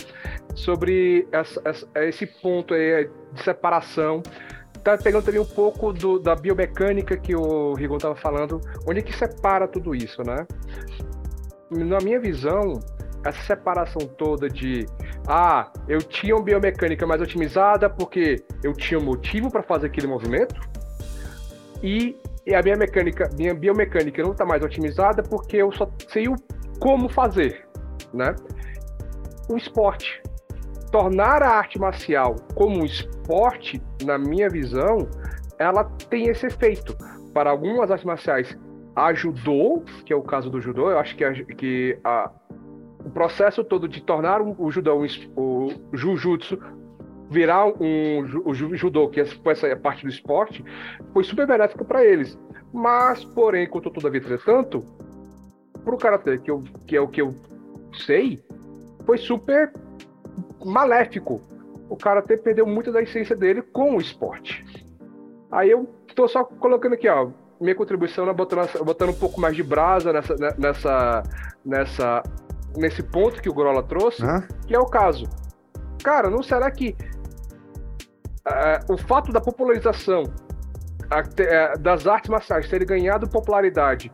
sobre 0.54 1.26
essa- 1.32 1.60
essa- 1.64 1.86
esse 1.96 2.26
ponto 2.26 2.74
aí 2.74 3.08
de 3.32 3.42
separação. 3.42 4.22
Tá 4.86 4.96
pegando 4.96 5.24
também 5.24 5.40
um 5.40 5.44
pouco 5.44 5.92
do- 5.92 6.20
da 6.20 6.36
biomecânica 6.36 7.16
que 7.16 7.34
o 7.34 7.74
Rigon 7.74 7.96
estava 7.96 8.14
falando, 8.14 8.60
onde 8.86 9.00
é 9.00 9.02
que 9.02 9.12
separa 9.12 9.66
tudo 9.66 9.96
isso, 9.96 10.22
né? 10.22 10.46
Na 11.72 11.98
minha 11.98 12.20
visão, 12.20 12.78
essa 13.24 13.42
separação 13.42 14.06
toda 14.06 14.48
de 14.48 14.86
ah, 15.26 15.72
eu 15.88 15.98
tinha 15.98 16.36
uma 16.36 16.44
biomecânica 16.44 17.04
mais 17.04 17.20
otimizada 17.20 17.90
porque 17.90 18.44
eu 18.62 18.72
tinha 18.74 19.00
um 19.00 19.02
motivo 19.02 19.50
para 19.50 19.64
fazer 19.64 19.88
aquele 19.88 20.06
movimento 20.06 20.60
e, 21.82 22.16
e 22.46 22.54
a 22.54 22.62
minha 22.62 22.76
mecânica, 22.76 23.28
minha 23.36 23.54
biomecânica 23.54 24.22
não 24.22 24.30
está 24.30 24.44
mais 24.44 24.62
otimizada 24.62 25.20
porque 25.20 25.56
eu 25.56 25.72
só 25.72 25.90
sei 26.06 26.28
o 26.28 26.36
como 26.78 27.08
fazer, 27.08 27.66
né? 28.14 28.36
O 29.48 29.56
esporte, 29.56 30.22
tornar 30.96 31.42
a 31.42 31.50
arte 31.50 31.78
marcial 31.78 32.36
como 32.54 32.80
um 32.80 32.84
esporte, 32.86 33.82
na 34.02 34.16
minha 34.16 34.48
visão, 34.48 35.06
ela 35.58 35.84
tem 35.84 36.28
esse 36.28 36.46
efeito. 36.46 36.96
Para 37.34 37.50
algumas 37.50 37.90
artes 37.90 38.06
marciais, 38.06 38.58
ajudou, 38.94 39.84
que 40.06 40.12
é 40.14 40.16
o 40.16 40.22
caso 40.22 40.48
do 40.48 40.58
judô, 40.58 40.90
eu 40.90 40.98
acho 40.98 41.14
que, 41.14 41.22
a, 41.22 41.34
que 41.34 41.98
a, 42.02 42.30
o 43.04 43.10
processo 43.10 43.62
todo 43.62 43.86
de 43.86 44.02
tornar 44.02 44.40
o, 44.40 44.56
o 44.58 44.70
judô, 44.70 44.98
um 44.98 45.06
o 45.36 45.70
jujutsu, 45.92 46.58
virar 47.28 47.66
um 47.66 48.20
o 48.46 48.54
ju- 48.54 48.74
judô, 48.74 49.10
que 49.10 49.22
foi 49.22 49.52
essa 49.52 49.76
parte 49.76 50.02
do 50.02 50.08
esporte, 50.08 50.64
foi 51.12 51.24
super 51.24 51.46
benéfico 51.46 51.84
para 51.84 52.02
eles. 52.02 52.38
Mas, 52.72 53.22
porém, 53.22 53.68
contudo, 53.68 53.96
todavia, 53.96 54.20
entretanto, 54.20 54.82
pro 55.84 55.98
karatê, 55.98 56.38
que, 56.38 56.50
eu, 56.50 56.62
que 56.86 56.96
é 56.96 57.00
o 57.02 57.08
que 57.08 57.20
eu 57.20 57.34
sei, 58.06 58.42
foi 59.04 59.18
super 59.18 59.74
maléfico. 60.66 61.40
O 61.88 61.96
karatê 61.96 62.36
perdeu 62.36 62.66
muito 62.66 62.90
da 62.92 63.00
essência 63.00 63.36
dele 63.36 63.62
com 63.62 63.96
o 63.96 64.00
esporte. 64.00 64.64
Aí 65.50 65.70
eu 65.70 65.88
tô 66.14 66.26
só 66.26 66.44
colocando 66.44 66.94
aqui, 66.94 67.08
ó, 67.08 67.30
minha 67.60 67.74
contribuição, 67.74 68.26
né, 68.26 68.32
botando, 68.32 68.84
botando 68.84 69.10
um 69.10 69.18
pouco 69.18 69.40
mais 69.40 69.54
de 69.54 69.62
brasa 69.62 70.12
nessa, 70.12 70.34
né, 70.34 70.50
nessa, 70.58 71.22
nessa, 71.64 72.22
nesse 72.76 73.02
ponto 73.02 73.40
que 73.40 73.48
o 73.48 73.54
Gorola 73.54 73.82
trouxe, 73.82 74.24
Hã? 74.24 74.46
que 74.66 74.74
é 74.74 74.78
o 74.78 74.86
caso. 74.86 75.26
Cara, 76.02 76.28
não 76.28 76.42
será 76.42 76.70
que 76.70 76.96
ah, 78.44 78.80
o 78.88 78.96
fato 78.96 79.32
da 79.32 79.40
popularização 79.40 80.24
eh, 81.38 81.78
das 81.78 82.06
artes 82.06 82.28
marciais 82.28 82.68
terem 82.68 82.86
ganhado 82.86 83.28
popularidade 83.28 84.12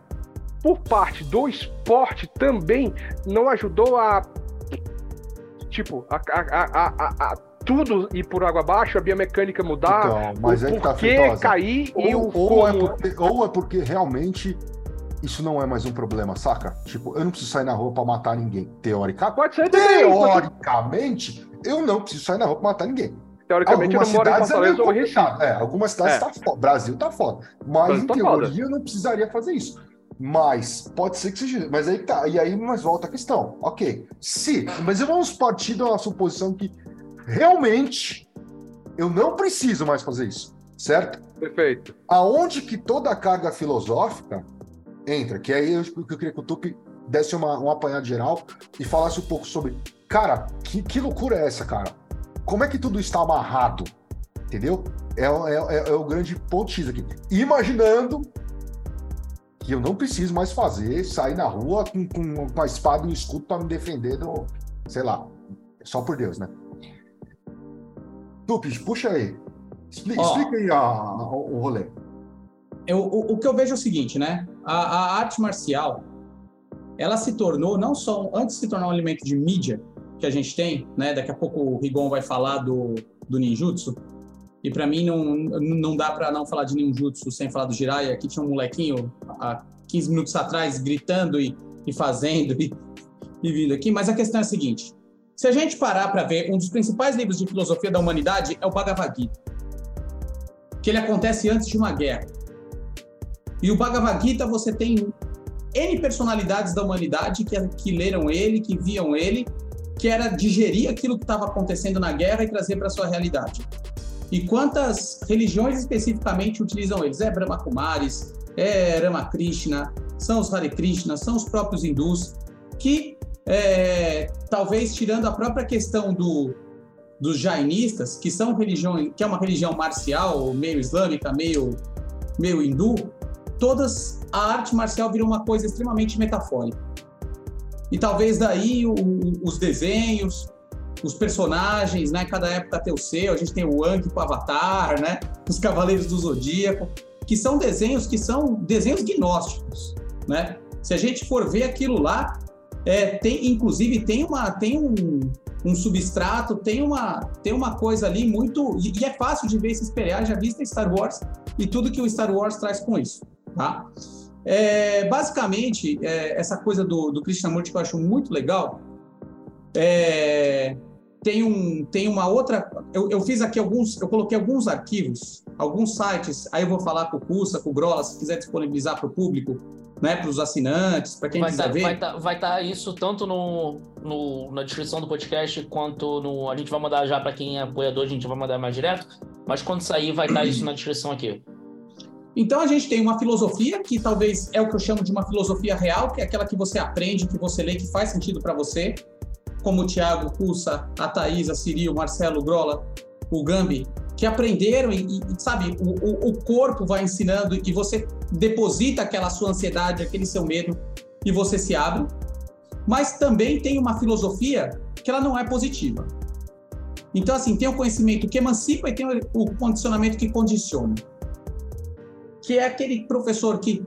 por 0.62 0.78
parte 0.80 1.24
do 1.24 1.48
esporte 1.48 2.30
também 2.38 2.94
não 3.26 3.48
ajudou 3.48 3.96
a 3.96 4.22
tipo 5.72 6.06
a, 6.10 6.16
a- 6.16 6.94
a- 7.32 7.36
tudo 7.64 8.08
ir 8.12 8.24
por 8.26 8.44
água 8.44 8.60
abaixo, 8.60 8.98
a 8.98 9.00
biomecânica 9.00 9.62
mudar, 9.62 10.04
Então, 10.06 10.34
mas 10.40 10.62
o 10.62 10.66
que 10.66 10.72
tá 10.80 10.90
porquê 10.90 11.16
Feitosa. 11.16 11.40
cair 11.40 11.92
e 11.96 12.14
Ou, 12.14 12.28
o 12.28 12.38
ou 12.38 12.68
é 12.68 12.72
como. 12.72 12.88
porque, 12.88 13.14
ou 13.18 13.44
é 13.44 13.48
porque 13.48 13.78
realmente 13.78 14.58
isso 15.22 15.42
não 15.44 15.62
é 15.62 15.66
mais 15.66 15.84
um 15.86 15.92
problema, 15.92 16.34
saca? 16.36 16.74
Tipo, 16.84 17.16
eu 17.16 17.24
não 17.24 17.30
preciso 17.30 17.52
sair 17.52 17.64
na 17.64 17.72
rua 17.72 17.92
pra 17.92 18.04
matar 18.04 18.36
ninguém. 18.36 18.64
Teoricamente, 18.82 19.36
Pode 19.36 19.54
ser 19.54 19.68
teoricamente, 19.70 21.48
eu 21.64 21.80
não 21.86 22.00
preciso 22.00 22.24
sair 22.24 22.38
na 22.38 22.46
rua 22.46 22.56
pra 22.56 22.64
matar 22.70 22.86
ninguém. 22.86 23.14
Teoricamente, 23.46 23.94
eu 23.94 24.00
não 24.00 24.08
moro 24.10 24.28
em 24.28 24.32
é 24.32 24.34
Fortaleza 24.38 24.60
meio 24.60 24.84
ou 24.86 24.92
em 24.92 24.98
Recife. 24.98 25.42
É, 25.42 25.52
algumas 25.52 25.90
cidades 25.92 26.16
É. 26.16 26.18
tá 26.18 26.30
foda. 26.32 26.56
Brasil 26.60 26.96
tá 26.96 27.10
foda. 27.12 27.46
Mas 27.64 27.86
Brasil 27.86 28.02
em 28.02 28.06
tá 28.08 28.14
teoria 28.14 28.48
foda. 28.48 28.60
eu 28.60 28.70
não 28.70 28.80
precisaria 28.80 29.30
fazer 29.30 29.52
isso. 29.52 29.80
Mas 30.24 30.82
pode 30.94 31.16
ser 31.18 31.32
que 31.32 31.38
seja. 31.40 31.68
Mas 31.70 31.88
aí 31.88 31.98
tá. 31.98 32.28
E 32.28 32.38
aí, 32.38 32.54
mas 32.54 32.82
volta 32.82 33.08
a 33.08 33.10
questão. 33.10 33.56
Ok. 33.60 34.06
Se. 34.20 34.66
Mas 34.84 35.00
vamos 35.00 35.32
partir 35.32 35.74
da 35.74 35.98
suposição 35.98 36.52
que 36.54 36.72
realmente 37.26 38.30
eu 38.96 39.10
não 39.10 39.34
preciso 39.34 39.84
mais 39.84 40.02
fazer 40.02 40.26
isso. 40.28 40.54
Certo? 40.78 41.20
Perfeito. 41.38 41.92
aonde 42.08 42.62
que 42.62 42.76
toda 42.78 43.10
a 43.10 43.16
carga 43.16 43.50
filosófica 43.50 44.44
entra, 45.06 45.40
que 45.40 45.52
aí 45.52 45.72
eu, 45.72 45.82
eu 45.96 46.04
queria 46.16 46.32
que 46.32 46.38
o 46.38 46.42
Tupi 46.42 46.76
desse 47.08 47.34
uma, 47.34 47.58
um 47.58 47.68
apanhado 47.68 48.04
geral 48.06 48.42
e 48.78 48.84
falasse 48.84 49.18
um 49.18 49.24
pouco 49.24 49.44
sobre, 49.44 49.76
cara, 50.08 50.46
que, 50.62 50.80
que 50.82 51.00
loucura 51.00 51.36
é 51.36 51.46
essa, 51.46 51.64
cara? 51.64 51.90
Como 52.44 52.62
é 52.62 52.68
que 52.68 52.78
tudo 52.78 53.00
está 53.00 53.20
amarrado? 53.20 53.82
Entendeu? 54.46 54.84
É, 55.16 55.28
o- 55.28 55.48
é, 55.48 55.54
é- 55.78 55.88
é 55.88 55.92
o 55.92 56.04
grande 56.04 56.36
ponto 56.48 56.70
X 56.70 56.88
aqui. 56.88 57.04
Imaginando 57.28 58.22
que 59.62 59.72
eu 59.72 59.80
não 59.80 59.94
preciso 59.94 60.34
mais 60.34 60.52
fazer, 60.52 61.04
sair 61.04 61.36
na 61.36 61.46
rua 61.46 61.84
com, 61.84 62.06
com, 62.08 62.46
com 62.48 62.62
a 62.62 62.66
espada 62.66 63.06
e 63.06 63.10
um 63.10 63.12
escudo 63.12 63.44
para 63.44 63.58
me 63.58 63.64
defender 63.64 64.16
do, 64.18 64.44
sei 64.88 65.02
lá, 65.02 65.26
só 65.84 66.02
por 66.02 66.16
Deus, 66.16 66.38
né? 66.38 66.48
Tupi, 68.46 68.76
puxa 68.80 69.10
aí. 69.10 69.36
Expli- 69.90 70.16
Ó. 70.18 70.22
explica 70.22 70.56
aí 70.56 70.70
a- 70.70 70.76
a- 70.78 71.30
o 71.30 71.60
rolê. 71.60 71.86
Eu, 72.86 72.98
o, 72.98 73.32
o 73.32 73.38
que 73.38 73.46
eu 73.46 73.54
vejo 73.54 73.72
é 73.72 73.74
o 73.74 73.78
seguinte, 73.78 74.18
né? 74.18 74.46
A, 74.64 74.74
a 74.74 75.16
arte 75.18 75.40
marcial, 75.40 76.02
ela 76.98 77.16
se 77.16 77.34
tornou 77.36 77.78
não 77.78 77.94
só 77.94 78.30
antes 78.34 78.56
de 78.56 78.62
se 78.62 78.68
tornar 78.68 78.88
um 78.88 78.92
elemento 78.92 79.24
de 79.24 79.36
mídia 79.36 79.80
que 80.18 80.26
a 80.26 80.30
gente 80.30 80.56
tem, 80.56 80.88
né? 80.96 81.14
Daqui 81.14 81.30
a 81.30 81.34
pouco 81.34 81.60
o 81.60 81.78
Rigon 81.78 82.08
vai 82.10 82.22
falar 82.22 82.58
do, 82.58 82.94
do 83.28 83.38
ninjutsu. 83.38 83.94
E 84.62 84.70
para 84.70 84.86
mim 84.86 85.04
não, 85.04 85.34
não 85.34 85.96
dá 85.96 86.12
para 86.12 86.30
não 86.30 86.46
falar 86.46 86.64
de 86.64 86.74
ninjutsu 86.74 87.30
sem 87.30 87.50
falar 87.50 87.66
do 87.66 87.74
Jiraiya. 87.74 88.12
Aqui 88.12 88.28
tinha 88.28 88.44
um 88.44 88.48
molequinho 88.48 89.12
há 89.40 89.62
15 89.88 90.10
minutos 90.10 90.36
atrás 90.36 90.78
gritando 90.78 91.40
e, 91.40 91.56
e 91.86 91.92
fazendo 91.92 92.52
e, 92.60 92.72
e 93.42 93.52
vindo 93.52 93.74
aqui. 93.74 93.90
Mas 93.90 94.08
a 94.08 94.14
questão 94.14 94.40
é 94.40 94.42
a 94.42 94.46
seguinte: 94.46 94.92
se 95.36 95.48
a 95.48 95.52
gente 95.52 95.76
parar 95.76 96.08
para 96.12 96.22
ver, 96.22 96.52
um 96.52 96.56
dos 96.56 96.68
principais 96.68 97.16
livros 97.16 97.38
de 97.38 97.46
filosofia 97.46 97.90
da 97.90 97.98
humanidade 97.98 98.56
é 98.60 98.66
o 98.66 98.70
Bhagavad 98.70 99.12
Gita, 99.20 99.40
que 100.80 100.90
ele 100.90 100.98
acontece 100.98 101.48
antes 101.50 101.66
de 101.66 101.76
uma 101.76 101.92
guerra. 101.92 102.26
E 103.60 103.70
o 103.70 103.76
Bhagavad 103.76 104.24
Gita 104.24 104.46
você 104.46 104.72
tem 104.72 105.12
N 105.74 106.00
personalidades 106.00 106.74
da 106.74 106.82
humanidade 106.82 107.44
que, 107.44 107.68
que 107.68 107.96
leram 107.96 108.30
ele, 108.30 108.60
que 108.60 108.78
viam 108.78 109.16
ele, 109.16 109.44
que 109.98 110.08
era 110.08 110.28
digerir 110.28 110.88
aquilo 110.90 111.18
que 111.18 111.24
estava 111.24 111.46
acontecendo 111.46 111.98
na 111.98 112.12
guerra 112.12 112.44
e 112.44 112.48
trazer 112.48 112.76
para 112.76 112.90
sua 112.90 113.06
realidade. 113.06 113.66
E 114.32 114.40
quantas 114.46 115.20
religiões 115.28 115.78
especificamente 115.80 116.62
utilizam 116.62 117.04
eles? 117.04 117.20
É 117.20 117.30
Brahma 117.30 117.58
Kumaris, 117.58 118.32
é 118.56 118.98
Ramakrishna, 118.98 119.92
são 120.18 120.40
os 120.40 120.52
Hare 120.52 120.70
Krishna, 120.70 121.18
são 121.18 121.36
os 121.36 121.44
próprios 121.44 121.84
hindus, 121.84 122.34
que 122.78 123.18
é, 123.44 124.32
talvez 124.48 124.94
tirando 124.94 125.26
a 125.26 125.32
própria 125.32 125.66
questão 125.66 126.14
do, 126.14 126.54
dos 127.20 127.38
jainistas, 127.38 128.16
que 128.16 128.30
são 128.30 128.54
religiões, 128.54 129.12
que 129.14 129.22
é 129.22 129.26
uma 129.26 129.38
religião 129.38 129.72
marcial, 129.74 130.54
meio 130.54 130.80
islâmica, 130.80 131.30
meio, 131.32 131.76
meio 132.38 132.62
hindu, 132.62 132.94
todas 133.58 134.20
a 134.32 134.54
arte 134.54 134.74
marcial 134.74 135.12
virou 135.12 135.26
uma 135.26 135.44
coisa 135.44 135.66
extremamente 135.66 136.18
metafórica. 136.18 136.78
E 137.90 137.98
talvez 137.98 138.38
daí 138.38 138.86
o- 138.86 138.94
os 139.42 139.58
desenhos, 139.58 140.46
os 141.02 141.14
personagens, 141.14 142.10
né? 142.10 142.24
Cada 142.24 142.48
época 142.48 142.80
tem 142.80 142.92
o 142.92 142.98
seu. 142.98 143.32
A 143.32 143.36
gente 143.36 143.52
tem 143.52 143.64
o 143.64 143.84
Aang 143.84 144.08
com 144.08 144.18
o 144.18 144.22
Avatar, 144.22 145.00
né? 145.00 145.20
Os 145.48 145.58
Cavaleiros 145.58 146.06
do 146.06 146.18
Zodíaco, 146.18 146.88
que 147.26 147.36
são 147.36 147.58
desenhos 147.58 148.06
que 148.06 148.18
são 148.18 148.54
desenhos 148.54 149.02
gnósticos, 149.02 149.94
né? 150.28 150.56
Se 150.82 150.94
a 150.94 150.96
gente 150.96 151.26
for 151.26 151.50
ver 151.50 151.64
aquilo 151.64 152.00
lá, 152.00 152.38
é, 152.84 153.18
tem 153.18 153.46
inclusive 153.46 154.04
tem 154.04 154.24
uma 154.24 154.50
tem 154.50 154.78
um, 154.78 155.20
um 155.64 155.74
substrato, 155.74 156.56
tem 156.56 156.82
uma 156.82 157.20
tem 157.42 157.52
uma 157.52 157.76
coisa 157.76 158.06
ali 158.06 158.26
muito 158.26 158.76
e, 158.78 158.92
e 158.98 159.04
é 159.04 159.12
fácil 159.14 159.48
de 159.48 159.58
ver 159.58 159.74
se 159.74 159.84
espelhar, 159.84 160.26
já 160.26 160.34
vista 160.34 160.64
Star 160.64 160.92
Wars 160.92 161.20
e 161.58 161.66
tudo 161.66 161.90
que 161.90 162.00
o 162.00 162.08
Star 162.08 162.34
Wars 162.34 162.56
traz 162.56 162.80
com 162.80 162.98
isso, 162.98 163.22
tá? 163.56 163.86
É, 164.44 165.08
basicamente, 165.08 165.98
é, 166.02 166.38
essa 166.38 166.56
coisa 166.56 166.84
do, 166.84 167.12
do 167.12 167.22
Krishnamurti 167.22 167.70
que 167.70 167.76
eu 167.76 167.80
acho 167.80 167.98
muito 167.98 168.32
legal, 168.32 168.80
é, 169.74 170.76
tem, 171.22 171.42
um, 171.42 171.84
tem 171.84 172.08
uma 172.08 172.26
outra. 172.26 172.70
Eu, 172.92 173.08
eu 173.10 173.20
fiz 173.20 173.40
aqui 173.40 173.58
alguns, 173.58 174.00
eu 174.00 174.08
coloquei 174.08 174.36
alguns 174.36 174.66
arquivos, 174.66 175.44
alguns 175.56 175.96
sites, 175.96 176.48
aí 176.52 176.62
eu 176.62 176.68
vou 176.68 176.80
falar 176.80 177.06
com 177.06 177.16
o 177.16 177.20
Cussa, 177.20 177.60
com 177.60 177.70
o 177.70 177.72
Grola, 177.72 178.02
se 178.02 178.18
quiser 178.18 178.38
disponibilizar 178.38 178.98
para 178.98 179.06
o 179.06 179.10
público, 179.10 179.60
né, 180.00 180.16
para 180.16 180.28
os 180.28 180.40
assinantes, 180.40 181.14
para 181.14 181.28
quem 181.28 181.40
vai 181.40 181.50
quiser 181.50 181.62
tá, 181.62 181.68
ver. 181.68 181.82
Vai 181.82 181.94
estar 181.94 182.18
tá, 182.18 182.38
tá 182.40 182.60
isso 182.60 182.92
tanto 182.94 183.26
no, 183.26 183.80
no, 184.02 184.50
na 184.50 184.64
descrição 184.64 185.00
do 185.00 185.06
podcast 185.06 185.62
quanto 185.66 186.20
no. 186.20 186.50
A 186.50 186.56
gente 186.56 186.70
vai 186.70 186.80
mandar 186.80 187.06
já 187.06 187.20
para 187.20 187.32
quem 187.32 187.58
é 187.58 187.62
apoiador, 187.62 188.04
a 188.04 188.08
gente 188.08 188.26
vai 188.26 188.36
mandar 188.36 188.58
mais 188.58 188.74
direto. 188.74 189.06
Mas 189.46 189.62
quando 189.62 189.80
sair, 189.80 190.12
vai 190.12 190.26
estar 190.26 190.40
tá 190.40 190.46
isso 190.46 190.64
na 190.64 190.72
descrição 190.72 191.12
aqui. 191.12 191.42
Então 192.34 192.60
a 192.60 192.66
gente 192.66 192.88
tem 192.88 193.00
uma 193.00 193.18
filosofia 193.18 193.82
que 193.82 194.00
talvez 194.00 194.50
é 194.52 194.60
o 194.60 194.68
que 194.68 194.74
eu 194.74 194.80
chamo 194.80 195.04
de 195.04 195.12
uma 195.12 195.24
filosofia 195.26 195.76
real, 195.76 196.10
que 196.12 196.20
é 196.20 196.24
aquela 196.24 196.46
que 196.46 196.56
você 196.56 196.78
aprende, 196.78 197.28
que 197.28 197.38
você 197.38 197.62
lê, 197.62 197.76
que 197.76 197.86
faz 197.92 198.10
sentido 198.10 198.40
para 198.40 198.54
você, 198.54 198.94
como 199.62 199.82
o 199.82 199.86
Thiago, 199.86 200.32
Cussa, 200.36 200.88
a 200.98 201.08
Thaís, 201.08 201.48
a 201.48 201.54
Siri, 201.54 201.88
o 201.88 201.94
Marcelo, 201.94 202.40
o 202.40 202.44
Grola, 202.44 202.86
o 203.30 203.42
Gambi, 203.42 203.86
que 204.16 204.26
aprenderam 204.26 204.92
e, 204.92 205.04
e 205.04 205.20
sabe, 205.38 205.76
o, 205.80 206.28
o, 206.28 206.44
corpo 206.44 206.86
vai 206.86 207.02
ensinando 207.02 207.56
e 207.66 207.72
você 207.72 208.06
deposita 208.30 209.02
aquela 209.02 209.30
sua 209.30 209.50
ansiedade, 209.50 210.02
aquele 210.02 210.26
seu 210.26 210.44
medo 210.44 210.78
e 211.24 211.32
você 211.32 211.58
se 211.58 211.74
abre. 211.74 212.06
Mas 212.86 213.18
também 213.18 213.60
tem 213.60 213.78
uma 213.78 213.98
filosofia 213.98 214.80
que 214.94 215.10
ela 215.10 215.20
não 215.20 215.38
é 215.38 215.44
positiva. 215.44 216.06
Então, 217.14 217.34
assim, 217.34 217.56
tem 217.56 217.68
o 217.68 217.76
conhecimento 217.76 218.28
que 218.28 218.38
emancipa 218.38 218.88
e 218.88 218.94
tem 218.94 219.06
o 219.34 219.54
condicionamento 219.56 220.16
que 220.16 220.30
condiciona. 220.30 220.94
Que 222.42 222.58
é 222.58 222.66
aquele 222.66 223.06
professor 223.06 223.58
que 223.58 223.84